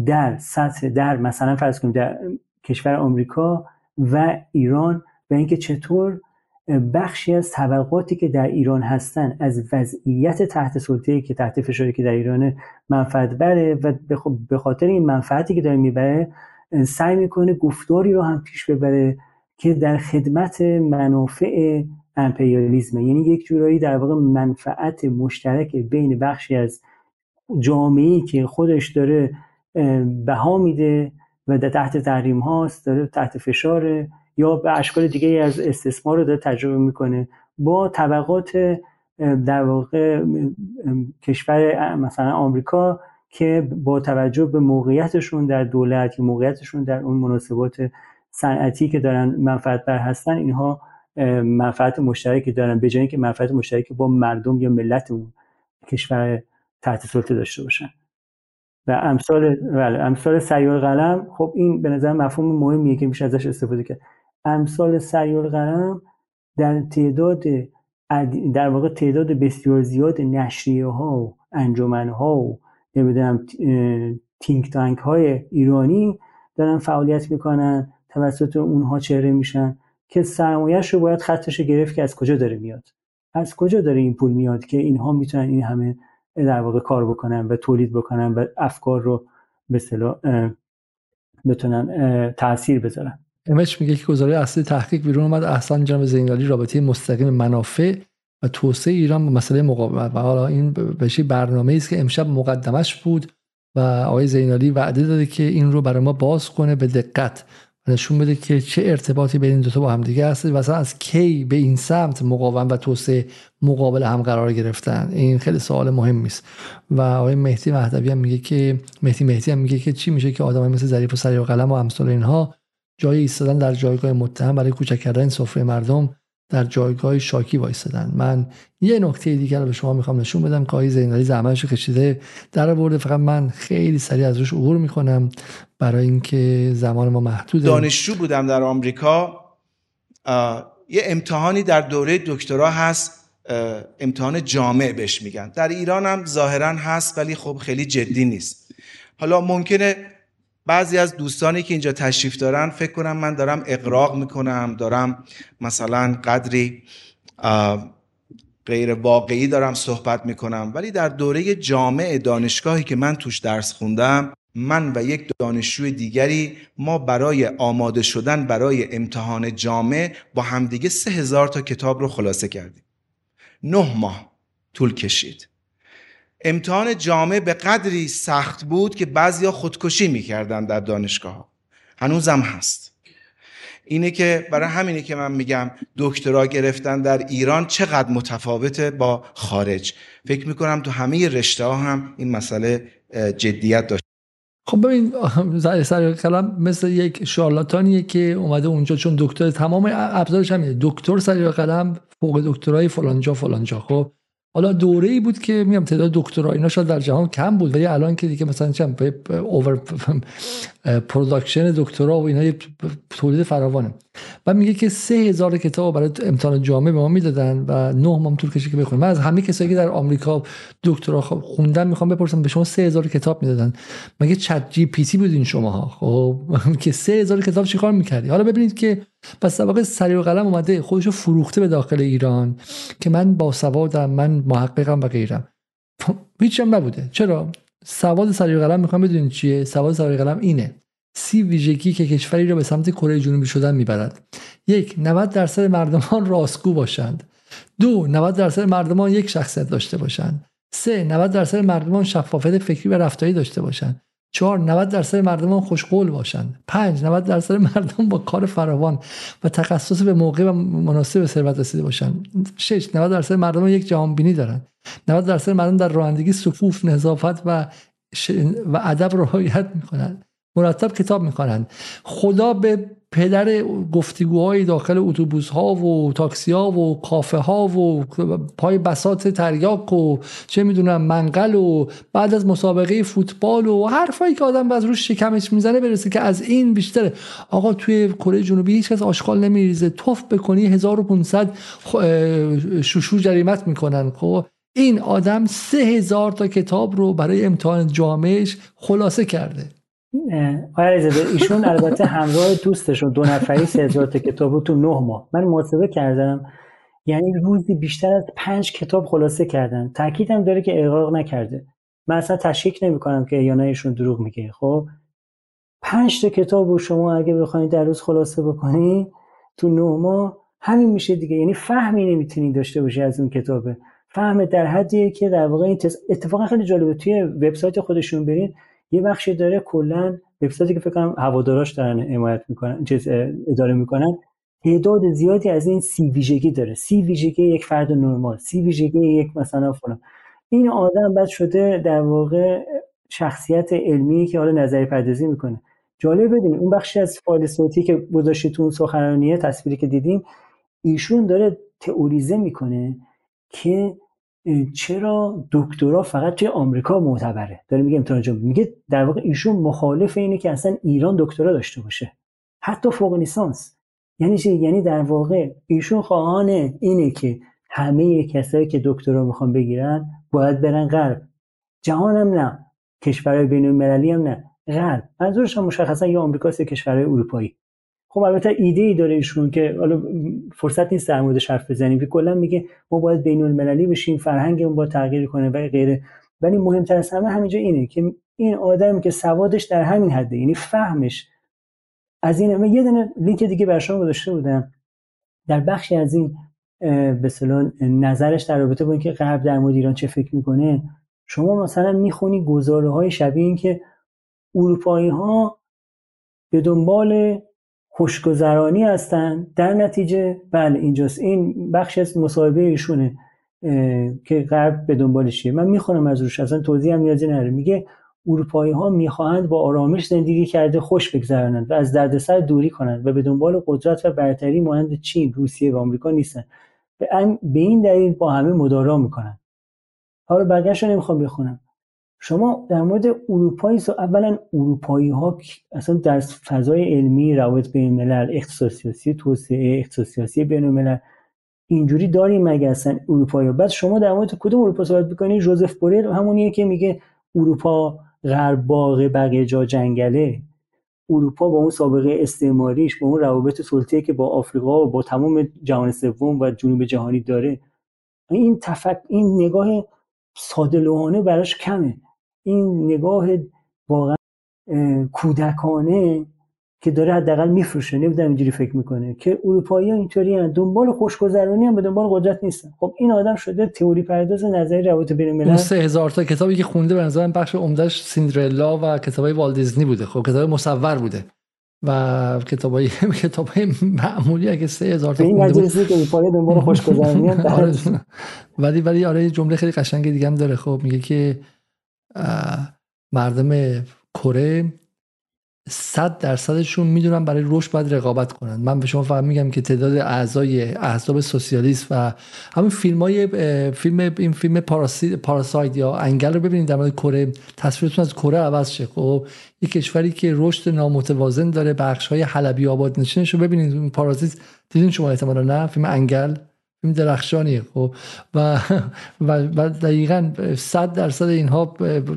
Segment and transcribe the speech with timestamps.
[0.05, 2.19] در سطح در مثلا فرض کنیم در
[2.63, 3.65] کشور آمریکا
[3.97, 6.21] و ایران و اینکه چطور
[6.67, 12.03] بخشی از طبقاتی که در ایران هستن از وضعیت تحت سلطه که تحت فشاری که
[12.03, 12.55] در ایران
[12.89, 13.93] منفعت بره و
[14.49, 16.31] به خاطر این منفعتی که داره می‌بره
[16.85, 19.17] سعی می‌کنه گفتاری رو هم پیش ببره
[19.57, 21.83] که در خدمت منافع
[22.17, 26.81] امپریالیزم یعنی یک جورایی در واقع منفعت مشترک بین بخشی از
[27.59, 29.31] جامعه که خودش داره
[30.25, 31.11] بها میده
[31.47, 34.07] و در تحت تحریم هاست داره تحت فشار
[34.37, 37.27] یا به اشکال دیگه از استثمار رو داره تجربه می‌کنه.
[37.57, 38.79] با طبقات
[39.45, 40.23] در واقع
[41.23, 47.91] کشور مثلا آمریکا که با توجه به موقعیتشون در دولت یا موقعیتشون در اون مناسبات
[48.31, 50.81] صنعتی که دارن منفعت بر هستن اینها
[51.43, 55.33] منفعت مشترکی دارن به جای که منفعت مشترکی با مردم یا ملت اون
[55.87, 56.41] کشور
[56.81, 57.89] تحت سلطه داشته باشن.
[58.87, 63.45] و امثال بله امثال سیار قلم خب این به نظر مفهوم مهمیه که میشه ازش
[63.45, 63.99] استفاده کرد.
[64.45, 66.01] امثال سیار قلم
[66.57, 67.43] در تعداد
[68.53, 72.59] در واقع تعداد بسیار زیاد نشریه ها و انجمن ها و
[72.95, 73.45] نمی‌دونم
[74.39, 76.19] تینک تانک های ایرانی
[76.55, 82.15] دارن فعالیت می‌کنن توسط اونها چهره میشن که سرمایهش رو باید خطش گرفت که از
[82.15, 82.83] کجا داره میاد.
[83.33, 85.97] از کجا داره این پول میاد که اینها می‌تونن این همه
[86.35, 89.25] در واقع کار بکنن و تولید بکنن و افکار رو
[89.69, 89.81] به
[91.45, 93.19] بتونن تاثیر بذارن.
[93.45, 95.43] امش میگه که گزاره اصلی تحقیق بیرون اومد.
[95.43, 97.95] احسان جناب زینالی رابطه مستقیم منافع
[98.43, 100.11] و توسعه ایران با مسئله مقاومت.
[100.15, 103.31] و حالا این بهشی برنامه است که امشب مقدمش بود
[103.75, 107.45] و آقای زینالی وعده داده که این رو برای ما باز کنه به دقت.
[107.87, 110.99] نشون بده که چه ارتباطی بین این دو تا با هم دیگه هست و از
[110.99, 113.25] کی به این سمت مقاوم و توسعه
[113.61, 115.09] مقابل هم قرار گرفتن.
[115.13, 116.45] این خیلی سوال مهمی است
[116.91, 120.43] و آقای مهدی مهدوی هم میگه که مهدی مهدی هم میگه که چی میشه که
[120.43, 122.55] آدمای مثل ظریف و سری و قلم و امثال اینها
[123.01, 126.15] جای ایستادن در جایگاه متهم برای کوچک کردن سفره مردم
[126.49, 128.11] در جایگاه شاکی وایستادن.
[128.15, 128.47] من
[128.81, 132.21] یه نکته دیگر رو به شما می‌خوام نشون بدم که آقای زینالی زحمتش کشیده.
[132.51, 135.29] در آورده فقط من خیلی سریع از روش عبور می‌کنم
[135.79, 137.65] برای اینکه زمان ما محدوده.
[137.65, 139.39] دانشجو بودم در آمریکا.
[140.89, 143.11] یه امتحانی در دوره دکترا هست.
[143.99, 145.51] امتحان جامع بهش میگن.
[145.55, 148.73] در ایران هم ظاهرا هست ولی خب خیلی جدی نیست.
[149.19, 149.95] حالا ممکنه
[150.65, 155.23] بعضی از دوستانی که اینجا تشریف دارن فکر کنم من دارم اقراق می‌کنم دارم
[155.61, 156.83] مثلا قدری
[158.65, 160.71] غیر واقعی دارم صحبت می‌کنم.
[160.75, 166.57] ولی در دوره جامع دانشگاهی که من توش درس خوندم من و یک دانشجوی دیگری
[166.77, 172.47] ما برای آماده شدن برای امتحان جامع با همدیگه سه هزار تا کتاب رو خلاصه
[172.47, 172.83] کردیم.
[173.63, 174.31] نه ماه
[174.73, 175.47] طول کشید.
[176.45, 181.47] امتحان جامع به قدری سخت بود که بعضیا خودکشی می‌کردن در دانشگاه ها.
[181.97, 182.91] هنوزم هست.
[183.85, 189.93] اینه که برای همینه که من میگم دکترا گرفتن در ایران چقدر متفاوته با خارج.
[190.27, 192.87] فکر می‌کنم تو همه رشته ها هم این مسئله
[193.37, 194.03] جدیت داشت.
[194.67, 195.13] خب ببین
[195.83, 200.77] سر کلام مثل یک شارلاتانیه که اومده اونجا چون دکتر تمام ابزارش همینه.
[200.81, 203.79] دکتر سر قلم فوق دکترای فلانجا فلانجا.
[203.79, 204.11] خب
[204.53, 207.85] حالا دوره ای بود که میگم تعداد دکترا اینا شاید در جهان کم بود ولی
[207.85, 208.95] الان که دیگه مثلا چم
[209.29, 212.51] overproduction دکترا و اینا
[213.09, 213.93] تولید فراوانه.
[214.47, 218.35] و میگه که سه هزار کتاب برای امتحان جامع به ما می‌دادن و نه ماه
[218.35, 219.01] طول کشید که بخونیم.
[219.01, 220.43] من از همه کسایی که در آمریکا
[220.83, 223.73] دکترا خوندن می‌خوام بپرسم به شما سه هزار کتاب می‌دادن.
[224.19, 226.39] مگه ChatGPT بودین شماها؟ خب
[226.81, 229.01] که سه هزار کتاب چیکار می‌کردی؟ حالا ببینید که
[229.41, 232.55] پس واقع سریع‌القلم اومده خودشو فروخته به داخل ایران
[232.99, 235.47] که من با سوادم من محققم و غیرم.
[236.41, 237.09] هیچ هم نبوده.
[237.11, 237.51] چرا؟
[237.85, 240.75] سواد سری و قلم می‌خوام بدونید چیه؟ سواد سری قلم اینه.
[241.15, 244.21] سی ویژگی که کشوری را به سمت کره جنوبی شدن می‌برد.
[244.67, 247.23] یک 90 درصد مردمان راستگو باشند.
[247.79, 250.45] دو 90 درصد مردمان یک شخصیت داشته باشند.
[250.73, 254.01] سه 90 درصد مردمان شفافیت فکری و رفتاری داشته باشند.
[254.31, 258.99] چهار 90 درصد مردم خوشقول باشند پنج 90 درصد مردم با کار فراوان
[259.43, 262.27] و تخصص به موقع و مناسب ثروت رسیده باشند
[262.57, 264.67] شش 90 درصد مردم یک جهان بینی دارند
[265.07, 267.67] 90 درصد مردم در رانندگی صفوف نظافت و
[268.65, 271.71] و ادب رعایت می‌کنند مرتب کتاب می‌خوانند.
[272.03, 278.05] خدا به پدر گفتگوهای داخل اتوبوس ها و تاکسی ها و کافه ها و
[278.57, 280.17] پای بسات تریاک و
[280.47, 285.53] چه می‌دونم منقل و بعد از مسابقه فوتبال و حرفایی که آدم باز روش شکمش
[285.53, 287.13] می‌زنه برسه که از این بیشتره.
[287.49, 289.89] آقا توی کره جنوبی هیچ کس آشغال نمیریزه.
[289.89, 291.57] توف بکنی 1500
[292.81, 294.11] شوشو جریمت می‌کنن.
[294.15, 299.80] خب این آدم سه هزار تا کتاب رو برای امتحان جامعش خلاصه کرده.
[300.73, 305.29] آیا ایشون البته همراه دوستشون دو نفری سه کتاب رو تو نه ماه.
[305.33, 306.45] من محاسبه کردم.
[307.05, 311.65] یعنی روزی بیشتر از پنج کتاب خلاصه کردن تاکید هم داره که اقراق نکرده.
[312.07, 314.51] من اصلا تشکیک نمی کنم که یا ایشون دروغ میگه.
[314.51, 314.87] خب؟
[315.81, 319.07] پنج تا کتاب رو شما اگه بخواید در روز خلاصه بکنی
[319.57, 321.35] تو نه ماه همین میشه دیگه.
[321.35, 323.77] یعنی فهمی نمی‌تونی داشته باشی از اون کتابه.
[324.09, 326.93] فهم در حدیه که در واقع این اتفاقا خیلی جالبه.
[326.93, 328.53] توی وبسایت خودشون برین.
[328.91, 333.07] یه بخشی داره کلا وبسایتی که فکر کنم هواداراش دارن حمایت می‌کنن چیز
[333.47, 334.17] اداره می‌کنن
[334.63, 336.73] تعداد زیادی از این سی ویژگی داره.
[336.73, 340.01] سی ویژگی یک فرد نرمال سی ویژگی یک مثلا فلان.
[340.49, 342.65] این آدم بعد شده در واقع
[343.09, 345.61] شخصیت علمی که حالا نظری پردازی می‌کنه.
[345.99, 350.23] جالب بدونید اون بخشی از فایل صوتی که گذاشتی تو اون سخنرانیه تصویری که دیدیم
[350.81, 352.97] ایشون داره تئوریزه می‌کنه
[353.49, 353.95] که
[354.73, 360.37] چرا دکترا فقط توی آمریکا معتبره؟ داره میگه امتحان میگه در واقع ایشون مخالف اینه
[360.37, 362.11] که اصلا ایران دکترا داشته باشه.
[362.61, 363.77] حتی فوق لیسانس.
[364.19, 367.39] یعنی چی؟ یعنی در واقع ایشون خواهان اینه که
[367.69, 371.21] همه کسایی که دکترا می‌خوان بگیرن باید برن غرب.
[371.83, 372.65] جهان هم نه.
[373.03, 374.43] کشورهای بین المللی هم نه.
[374.67, 375.09] غرب.
[375.19, 377.57] منظورش هم مشخصا یا آمریکاست یا کشورهای اروپایی.
[378.13, 380.03] خب البته ایده ای داره ایشون که حالا
[380.55, 384.75] فرصت نیست در موردش حرف بزنیم که کلا میگه ما باید بین المللی بشیم فرهنگمون
[384.75, 386.01] با تغییر کنه و غیره.
[386.41, 390.53] ولی مهمتر از همه همینجا اینه که این آدم که سوادش در همین حده یعنی
[390.53, 391.27] فهمش
[392.23, 394.71] از این من یه دونه لینک دیگه بر شما گذاشته بودم.
[395.47, 396.35] در بخشی از این
[396.79, 397.29] به
[397.81, 400.83] نظرش در رابطه با اینکه غرب در مورد ایران چه فکر می‌کنه
[401.27, 403.81] شما مثلا می‌خونی گزاره های شبیه این که
[404.55, 405.59] اروپایی ها
[406.51, 407.41] به دنبال
[407.93, 409.47] خوشگذرانی هستن.
[409.55, 413.17] در نتیجه بله اینجاست این بخش از مصاحبه ایشونه
[414.25, 417.85] که غرب به دنبالشیه من می‌خونم از روش اصلا توضیح هم نیازی نره میگه
[418.27, 423.13] اروپایی ها می‌خواهند با آرامش زندگی کرده خوش بگذرانند و از دردسر دوری کنند و
[423.13, 426.45] به دنبال قدرت و برتری مانند چین روسیه و آمریکا نیستند.
[426.99, 429.39] به این دلیل با همه مدارا می‌کنند.
[430.25, 431.59] حالا برگشت رو نمی‌خوام بخونم.
[432.23, 435.37] شما در مورد اروپایی اولا اروپایی ها
[435.71, 438.71] اصلا در فضای علمی روابط بین الملل اقتصاد
[439.19, 440.97] توسعه اقتصاد بین الملل
[441.67, 445.73] اینجوری داریم مگه اصلا اروپایی ها بعد شما در مورد کدوم اروپا صحبت می‌کنید جوزف
[445.73, 447.01] بورل همونیه که میگه
[447.35, 450.41] اروپا غرب باغ بقیه جا جنگله.
[451.09, 455.47] اروپا با اون سابقه استعماریش با اون روابط سلطه‌ای که با آفریقا و با تمام
[455.63, 457.59] جهان سوم و جنوب جهانی داره.
[458.29, 459.67] این تفک این نگاه
[460.37, 461.97] ساده براش کمه.
[462.43, 463.27] این نگاه
[463.89, 464.15] واقعا
[465.11, 466.25] کودکانه
[466.81, 467.97] که داره حداقل میفروشه.
[467.97, 470.51] نمی‌دونم اینجوری فکر می‌کنه که اروپایی ها اینطوری هن.
[470.51, 472.69] دنبال خوشگذرانی هم به دنبال قدرت نیستن.
[472.79, 475.55] خب این آدم شده تئوری پرداز نظری روابط بین الملل.
[475.55, 480.05] سه هزار تا کتابی که خونده به نظرم بخش عمدهش سیندرلا و کتابای والدیزنی بوده.
[480.05, 481.25] خب کتاب مصور بوده
[481.83, 482.87] و کتابای
[483.23, 487.73] کتابای معمولی اگه سه هزار تا این خونده که دنبال خوشگذرانی آره.
[488.59, 490.55] ولی ولی آره جمله خیلی قشنگ دیگه هم داره.
[490.55, 491.39] خب میگه که
[493.13, 493.81] مردم
[494.13, 494.73] کره
[495.69, 498.55] صد درصدشون می‌دونن برای رشد باید رقابت کنن.
[498.55, 502.13] من به شما فقط میگم که تعداد اعضای احزاب سوسیالیست و
[502.53, 503.27] همین فیلم های
[503.71, 504.59] فیلم این فیلم
[505.23, 508.85] پاراساید یا انگل رو ببینید در مورد کره تصویرتون از کره عوض شه.
[508.85, 509.27] خب
[509.61, 513.73] یک کشوری که رشد نامتوازن داره بخش های حلبی آباد نشینش رو ببینید.
[513.73, 514.35] این پارازیت
[514.69, 516.35] دیدین شما احتمالا نه؟ فیلم انگل؟
[516.83, 517.95] این درخشانیه خب.
[518.33, 518.59] و
[519.21, 521.75] و, دقیقا صد درصد اینها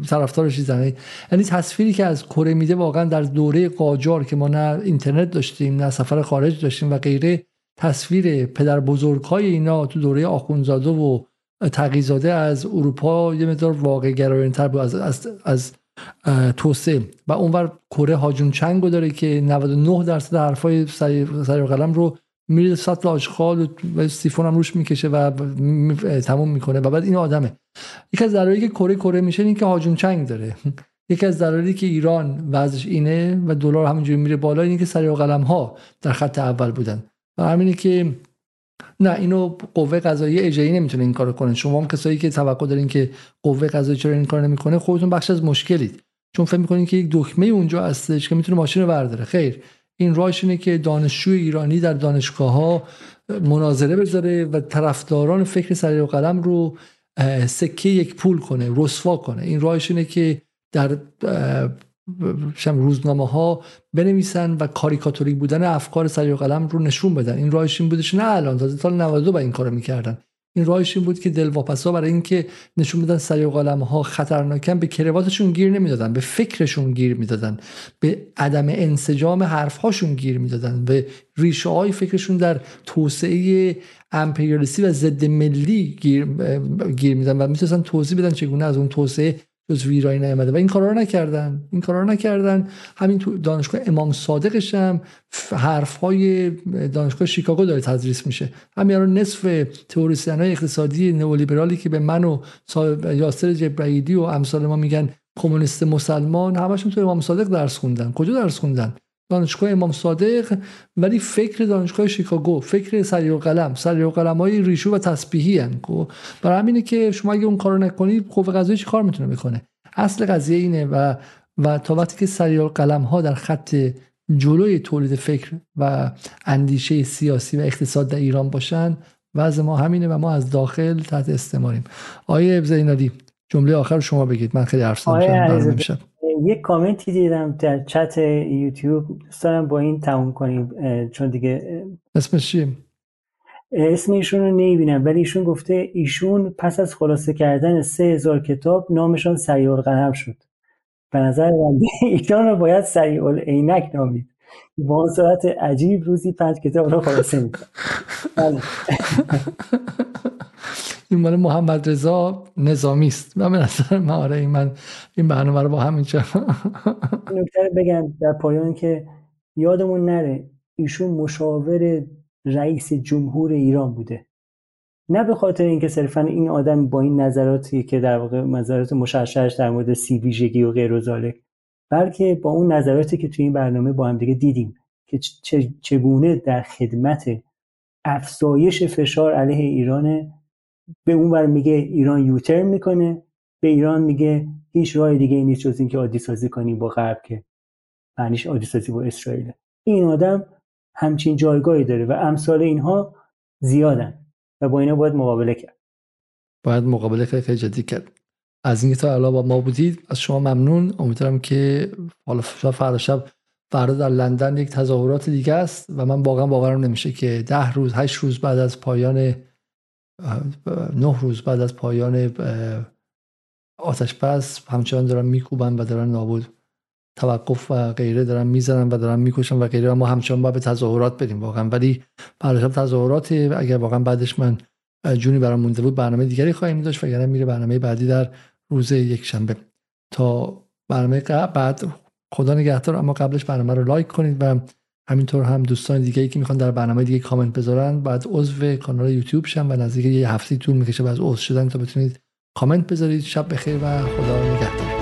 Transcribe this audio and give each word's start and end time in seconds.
طرفدار 0.09 0.51
چیزن 0.51 0.93
یعنی 1.33 1.45
تصویری 1.45 1.93
که 1.93 2.05
از 2.05 2.27
کره 2.27 2.55
میده 2.55 2.75
واقعا 2.75 3.05
در 3.05 3.23
دوره 3.23 3.69
قاجار 3.69 4.25
که 4.25 4.37
ما 4.37 4.49
نه 4.49 4.81
اینترنت 4.85 5.31
داشتیم 5.31 5.77
نه 5.77 5.91
سفر 5.91 6.23
خارج 6.23 6.63
داشتیم 6.63 6.93
و 6.93 6.99
غیره 6.99 7.47
تصویر 7.79 8.47
پدر 8.47 8.81
بزرگ 8.81 9.25
های 9.25 9.47
اینا 9.47 9.87
تو 9.87 10.01
دوره 10.01 10.27
آخونزاده 10.27 10.91
و 10.91 11.21
تقیزاده 11.73 12.33
از 12.33 12.67
اروپا 12.67 13.35
یه 13.35 13.47
مقدار 13.47 13.73
واقع 13.73 14.11
گرایانتر 14.11 14.69
بود 14.69 14.81
از, 14.81 14.95
از, 14.95 15.29
از 15.45 15.73
توسعه. 16.57 17.09
و 17.29 17.33
اونور 17.33 17.73
کره 17.91 18.17
هاجون 18.17 18.51
چنگو 18.51 18.91
داره 18.91 19.11
که 19.11 19.41
99 19.41 20.05
درصد 20.05 20.37
حرفای 20.37 20.87
سری 20.87 21.25
قلم 21.67 21.93
رو 21.93 22.17
میره 22.49 22.75
سطل 22.75 23.09
آشغال 23.09 23.69
و 23.97 24.09
سیفون 24.09 24.47
هم 24.47 24.55
روش 24.55 24.77
می‌کشه 24.77 25.09
و 25.09 25.31
تموم 26.21 26.49
می‌کنه 26.49 26.81
و 26.81 26.91
بعد 26.91 27.05
این 27.05 27.17
آدمه. 27.17 27.53
یکی 28.13 28.25
از 28.25 28.35
دلایلی 28.35 28.61
که 28.61 28.69
کره 28.69 28.95
کره 28.95 29.21
میشه 29.21 29.43
این 29.43 29.55
که 29.55 29.65
هاجون 29.65 29.95
چنگ 29.95 30.29
داره. 30.29 30.57
یکی 31.11 31.27
از 31.27 31.43
دلایلی 31.43 31.75
که 31.75 31.87
ایران 31.87 32.49
وضعش 32.53 32.87
اینه 32.87 33.43
و 33.47 33.55
دلار 33.55 33.87
همینجوری 33.87 34.17
میره 34.17 34.37
بالا 34.37 34.63
اینه 34.63 34.79
که 34.79 34.85
سریع 34.85 35.15
قلم 35.15 35.43
ها 35.43 35.77
در 36.03 36.13
خط 36.13 36.39
اول 36.39 36.71
بودن. 36.71 37.03
و 37.39 37.43
همینه 37.43 37.73
که 37.73 38.17
نه 39.01 39.15
اینو 39.15 39.49
قوه 39.75 40.01
قضایی 40.01 40.39
اجرایی 40.39 40.73
نمی‌تونه 40.73 41.05
این 41.05 41.13
کارو 41.13 41.33
کنه. 41.33 41.55
شما 41.55 41.81
هم 41.81 41.89
کسایی 41.89 42.19
که 42.19 42.31
توقع 42.31 42.67
دارین 42.67 42.89
که 42.89 43.11
قوه 43.43 43.69
قضایی 43.69 43.99
چرا 43.99 44.13
این 44.13 44.25
کار 44.25 44.41
نمی‌کنه 44.41 44.79
خودتون 44.79 45.11
بخش 45.11 45.31
از 45.31 45.45
مشکلید. 45.45 46.03
چون 46.37 46.45
فکر 46.45 46.61
می‌کنین 46.61 46.87
که 46.87 46.97
یک 46.97 47.09
دکمه 47.11 47.47
اونجا 47.47 47.83
هستش 47.83 48.29
که 48.29 48.35
می‌تونه 48.35 48.57
ماشین 48.57 48.83
رو 48.83 48.89
برداره. 48.89 49.25
خیر. 49.25 49.63
این 49.97 50.15
راهش 50.15 50.45
اینه 50.45 50.57
که 50.57 50.79
دانشجو 50.79 51.31
ایرانی 51.31 51.81
در 51.81 51.93
دانشگاه 51.93 52.53
ها 52.53 52.83
مناظره 53.29 53.97
بذاره 53.97 54.45
و 54.45 54.61
طرفداران 54.61 55.45
فکر 55.45 55.75
سریع 55.75 56.03
و 56.03 56.07
قلم 56.07 56.43
رو 56.43 56.77
سکه 57.47 57.89
یک 57.89 58.15
پول 58.15 58.39
کنه 58.39 58.71
رسوا 58.77 59.17
کنه. 59.17 59.43
این 59.43 59.61
راهش 59.61 59.91
اینه 59.91 60.05
که 60.05 60.43
در 60.73 60.99
روزنامه 62.67 63.29
ها 63.29 63.63
بنویسن 63.93 64.51
و 64.51 64.67
کاریکاتوری 64.67 65.35
بودن 65.35 65.63
افکار 65.63 66.09
سریع 66.09 66.35
قلم 66.35 66.69
رو 66.69 66.79
نشون 66.79 67.15
بدن. 67.15 67.39
این 67.39 67.51
راهش 67.51 67.81
این 67.81 67.91
بودش 67.91 68.15
نه 68.15 68.25
الان 68.25 68.59
تازه 68.59 68.77
سال 68.77 68.95
92 68.95 69.33
با 69.33 69.39
این 69.39 69.53
کارو 69.53 69.71
می‌کردن. 69.71 70.19
این 70.57 70.65
راهش 70.65 70.97
این 70.97 71.07
بود 71.07 71.21
که 71.21 71.31
دلواپسا 71.31 71.93
برای 71.93 72.11
اینکه 72.11 72.47
نشون 72.77 73.03
بدن 73.03 73.19
سریع 73.19 73.49
قلم 73.49 73.83
ها 73.83 74.03
خطرناکن 74.03 74.79
به 74.79 74.87
کرواتشون 74.87 75.53
گیر 75.53 75.71
نمی‌دادن 75.71 76.13
به 76.13 76.21
فکرشون 76.21 76.93
گیر 76.93 77.15
می‌دادن 77.15 77.59
به 78.01 78.27
عدم 78.37 78.69
انسجام 78.69 79.43
حرف 79.43 79.77
هاشون 79.77 80.15
گیر 80.15 80.39
می‌دادن 80.39 80.85
به 80.85 81.07
ریشه 81.37 81.69
های 81.69 81.93
فکرشون 81.93 82.37
در 82.37 82.61
توسعه 82.87 83.77
امپریالیستی 84.13 84.83
و 84.83 84.93
ضد 84.93 85.25
ملی 85.25 85.97
گیر, 86.01 86.27
گیر 86.97 87.15
میدن 87.17 87.39
و 87.39 87.47
می‌تونستن 87.47 87.83
توضیح 87.83 88.19
بدن 88.19 88.31
چگونه 88.31 88.65
از 88.65 88.77
اون 88.77 88.89
توسعه 88.89 89.41
جز 89.71 89.87
ویرایی 89.87 90.19
نیامده. 90.19 90.53
و 90.53 90.57
این 90.57 90.67
کارا 90.67 90.89
رو 90.89 90.95
نکردن. 90.95 91.63
این 91.73 91.81
کارا 91.81 92.01
رو 92.01 92.07
نکردن. 92.07 92.69
همین 92.97 93.19
تو 93.19 93.39
دانشگاه 93.39 93.81
امام 93.87 94.13
صادقش 94.13 94.75
هم 94.75 95.01
حرف 95.51 95.97
های 95.97 96.51
دانشگاه 96.89 97.27
شیکاگو 97.27 97.65
داره 97.65 97.81
تدریس 97.81 98.27
میشه. 98.27 98.53
همین 98.77 98.97
رو 98.97 99.07
نصف 99.07 99.67
تئوریسین 99.89 100.35
های 100.35 100.53
اقتصادی 100.53 101.13
نئولیبرالی 101.13 101.77
که 101.77 101.89
به 101.89 101.99
من 101.99 102.25
و 102.25 102.39
یاسر 103.15 103.53
جبرئیلی 103.53 104.15
و 104.15 104.21
امثال 104.21 104.67
ما 104.67 104.77
میگن 104.77 105.09
کمونیست 105.39 105.83
مسلمان 105.83 106.57
همشون 106.57 106.93
تو 106.93 107.01
امام 107.01 107.21
صادق 107.21 107.49
درس 107.49 107.79
خوندن. 107.79 108.13
کجا 108.13 108.33
درس 108.33 108.59
خوندن؟ 108.59 108.95
دانشگاه 109.31 109.71
امام 109.71 109.93
صادق 109.93 110.59
ولی 110.97 111.19
فکر 111.19 111.65
دانشگاه 111.65 112.07
شیکاگو 112.07 112.61
فکر 112.61 113.03
سریع 113.03 113.39
قلم 113.39 113.75
سریع 113.75 114.09
قلم 114.09 114.39
های 114.39 114.63
ریشو 114.63 114.95
و 114.95 114.99
تسبیحی 114.99 115.59
هن. 115.59 115.71
خب، 115.83 116.11
برای 116.43 116.59
همینه 116.59 116.83
که 116.83 117.11
شما 117.11 117.33
اگه 117.33 117.45
اون 117.45 117.57
کارو 117.57 117.79
نکنید 117.79 118.29
قوه 118.29 118.53
قضایی 118.53 118.79
چی 118.79 118.85
کار 118.85 119.03
می‌تونه 119.03 119.35
بکنه؟ 119.35 119.63
اصل 119.97 120.27
قضیه 120.27 120.59
اینه 120.59 120.85
و 120.85 121.15
و 121.59 121.79
تا 121.79 121.95
وقتی 121.95 122.17
که 122.17 122.27
سریع 122.27 122.69
قلم 122.69 123.03
ها 123.03 123.23
در 123.23 123.35
خط 123.35 123.77
جلوی 124.37 124.79
تولید 124.79 125.15
فکر 125.15 125.51
و 125.77 126.11
اندیشه 126.47 127.03
سیاسی 127.03 127.57
و 127.57 127.61
اقتصاد 127.61 128.09
در 128.09 128.17
ایران 128.17 128.51
باشن 128.51 128.97
وضع 129.35 129.63
ما 129.63 129.77
همینه 129.77 130.09
و 130.09 130.19
ما 130.19 130.33
از 130.33 130.51
داخل 130.51 131.01
تحت 131.01 131.29
استعماریم. 131.29 131.85
آیه 132.27 132.61
زینالی 132.61 133.13
جمله 133.49 133.77
آخر 133.77 134.01
شما 134.01 134.27
بگید. 134.27 134.51
من 134.55 134.65
خیلی 134.65 134.83
حرف 134.83 135.01
زدم 135.01 135.77
یک 136.45 136.61
کامنتی 136.61 137.13
دیدم 137.13 137.53
در 137.53 137.85
چت 137.85 138.19
یوتیوب 138.19 139.19
دوست 139.19 139.43
دارم 139.43 139.69
با 139.69 139.79
این 139.79 140.01
تموم 140.01 140.33
کنیم 140.33 140.71
چون 141.09 141.31
دیگه 141.31 141.85
اسمش 142.15 142.51
چیه؟ 142.51 142.69
اسم 143.73 144.13
ایشون 144.13 144.41
رو 144.41 144.47
نمی‌بینم 144.47 145.05
ولی 145.05 145.19
ایشون 145.19 145.45
گفته 145.45 145.91
ایشون 145.95 146.55
پس 146.59 146.81
از 146.81 146.95
خلاصه 146.95 147.35
کردن 147.35 147.83
سه 147.83 148.05
هزار 148.05 148.43
کتاب 148.43 148.87
نامشان 148.91 149.37
سریع 149.37 149.77
قلم 149.77 150.13
شد 150.13 150.37
به 151.11 151.19
نظر 151.19 151.51
من 151.51 151.81
ایشان 152.09 152.47
رو 152.47 152.57
باید 152.57 152.85
سریع 152.85 153.31
عینک 153.31 153.91
نامید 153.95 154.34
با 154.79 155.09
صورت 155.17 155.45
عجیب 155.45 156.05
روزی 156.05 156.33
پنج 156.33 156.57
کتاب 156.57 156.89
رو 156.91 157.01
خلاصه 157.01 157.41
می‌کنم. 157.41 157.69
بله. 158.37 158.61
این 161.11 161.21
مال 161.21 161.37
محمد 161.37 161.89
رضا 161.91 162.45
نظامی 162.57 163.07
است. 163.07 163.37
من 163.37 163.53
به 163.53 163.59
نظر 163.59 163.99
من 163.99 164.15
آره 164.15 164.37
این 164.37 164.51
من 164.51 164.73
این 165.17 165.29
برنامه 165.29 165.63
رو 165.63 165.69
با 165.69 165.81
همینجا 165.81 166.19
نکته 167.35 167.71
بگم 167.77 168.13
در 168.21 168.33
پایان 168.33 168.75
که 168.75 169.07
یادمون 169.57 170.05
نره 170.05 170.51
ایشون 170.77 171.11
مشاور 171.11 172.05
رئیس 172.45 172.93
جمهور 172.93 173.53
ایران 173.53 173.95
بوده. 173.95 174.27
نه 175.09 175.25
به 175.25 175.35
خاطر 175.35 175.65
اینکه 175.65 175.89
صرفا 175.89 176.21
این 176.21 176.51
آدم 176.51 176.89
با 176.89 177.01
این 177.01 177.21
نظراتی 177.21 177.83
که 177.83 178.01
در 178.01 178.19
واقع 178.19 178.41
نظرات 178.41 178.93
مشخصش 178.93 179.57
در 179.59 179.71
مورد 179.71 179.93
سی 179.93 180.19
ویژگی 180.19 180.63
و 180.63 180.73
غیر 180.73 180.93
و 180.93 181.01
بلکه 181.91 182.35
با 182.35 182.51
اون 182.51 182.73
نظراتی 182.73 183.17
که 183.17 183.29
توی 183.29 183.45
این 183.45 183.53
برنامه 183.53 183.93
با 183.93 184.09
هم 184.09 184.19
دیگه 184.19 184.35
دیدیم 184.35 184.75
که 185.07 185.19
چگونه 185.83 186.37
در 186.37 186.63
خدمت 186.63 187.43
افزایش 188.05 188.83
فشار 188.83 189.33
علیه 189.33 189.65
ایران 189.65 190.33
به 191.05 191.13
اون 191.13 191.31
ور 191.31 191.47
میگه 191.47 191.73
ایران 191.73 192.27
یوتر 192.27 192.63
می‌کنه 192.63 193.23
به 193.61 193.69
ایران 193.69 194.03
میگه 194.03 194.49
هیچ 194.73 194.97
راه 194.97 195.15
دیگه 195.15 195.37
نیست 195.37 195.61
جز 195.61 195.81
اینکه 195.81 195.99
عادی 195.99 196.19
سازی 196.19 196.49
کنیم 196.49 196.79
با 196.79 196.89
غرب 196.89 197.23
که 197.25 197.45
معنیش 198.19 198.47
عادی 198.47 198.67
سازی 198.67 198.93
با 198.93 199.03
اسرائیل 199.03 199.53
این 199.87 200.05
آدم 200.05 200.47
همچین 200.95 201.37
جایگاهی 201.37 201.85
داره 201.85 202.05
و 202.05 202.13
امثال 202.13 202.63
اینها 202.63 203.15
زیادن 203.61 204.27
و 204.61 204.69
با 204.69 204.81
اینا 204.81 204.97
باید 204.97 205.15
مقابله 205.15 205.55
کرد. 205.55 205.77
باید 206.65 206.85
مقابله 206.85 207.25
خیلی 207.25 207.59
جدی 207.59 207.83
کرد. 207.83 208.21
از 208.65 208.85
اینکه 208.85 209.01
تا 209.01 209.15
الان 209.15 209.33
با 209.33 209.43
ما 209.43 209.61
بودید 209.61 210.07
از 210.09 210.21
شما 210.21 210.39
ممنون. 210.39 210.95
امیدوارم 210.99 211.39
که 211.39 211.93
حالا 212.27 212.41
فردا 212.41 212.99
شب 212.99 213.25
فردا 213.73 213.95
در 213.95 214.09
لندن 214.09 214.57
یک 214.57 214.69
تظاهرات 214.69 215.31
دیگه 215.31 215.55
است 215.55 215.91
و 215.97 216.07
من 216.07 216.23
واقعا 216.23 216.47
باورم 216.47 216.85
نمیشه 216.85 217.13
که 217.13 217.45
ده 217.47 217.73
روز 217.73 217.93
هشت 217.95 218.17
روز 218.17 218.39
بعد 218.39 218.59
از 218.59 218.81
پایان 218.81 219.35
نه 220.97 221.21
روز 221.21 221.43
بعد 221.43 221.61
از 221.61 221.77
پایان 221.77 222.35
آتش 223.81 224.15
بس 224.15 224.61
همچنان 224.69 225.07
دارن 225.07 225.25
میکوبن 225.25 225.75
و 225.75 225.85
دارن 225.85 226.09
نابود 226.09 226.47
توقف 227.19 227.71
و 227.71 227.93
غیره 227.93 228.25
دارن 228.25 228.47
می‌زنن 228.47 228.89
و 228.89 228.99
دارن 228.99 229.21
می‌کشن 229.21 229.57
و 229.57 229.69
غیره. 229.69 229.93
ما 229.93 230.07
همچنان 230.07 230.43
باید 230.43 230.55
به 230.55 230.61
تظاهرات 230.61 231.23
بریم 231.23 231.41
واقعا. 231.41 231.69
ولی 231.69 232.03
برای 232.41 232.69
تظاهرات 232.69 233.33
اگر 233.33 233.77
واقعا 233.77 233.99
بعدش 233.99 234.39
من 234.39 234.59
جونی 235.19 235.39
برام 235.39 235.61
مونده 235.61 235.83
بود 235.83 235.95
برنامه 235.95 236.25
دیگری 236.25 236.53
خواهیم 236.53 236.83
داشت 236.83 237.05
و 237.05 237.27
میره 237.27 237.45
برنامه 237.45 237.79
بعدی 237.79 238.07
در 238.07 238.31
روز 238.73 238.93
یک 238.93 239.25
شنبه 239.25 239.57
تا 240.15 240.61
برنامه 240.91 241.21
بعد 241.47 241.85
خدا 242.35 242.55
نگهدار 242.55 242.97
اما 242.97 243.13
قبلش 243.13 243.45
برنامه 243.45 243.75
رو 243.75 243.85
لایک 243.85 244.07
کنید 244.07 244.37
و 244.43 244.61
همینطور 245.11 245.45
هم 245.45 245.63
دوستان 245.63 246.03
دیگه 246.03 246.23
ای 246.23 246.29
که 246.29 246.39
می‌خوان 246.39 246.59
در 246.59 246.71
برنامه 246.71 247.05
دیگه 247.05 247.19
کامنت 247.19 247.53
بذارن 247.53 248.01
بعد 248.01 248.25
عضو 248.27 248.77
کانال 248.77 249.11
یوتیوب 249.11 249.47
شن 249.47 249.67
و 249.67 249.77
نزدیک 249.77 250.07
یه 250.07 250.33
هفته 250.33 250.57
طول 250.57 250.77
می‌کشه 250.77 251.09
از 251.09 251.21
عضو 251.21 251.37
شدن 251.37 251.69
تا 251.69 251.79
بتونید 251.79 252.21
کامنت 252.57 252.93
بذارید. 252.93 253.23
شب 253.23 253.53
بخیر 253.53 253.77
و 253.83 254.03
خدا 254.03 254.55
نگهدار. 254.55 254.94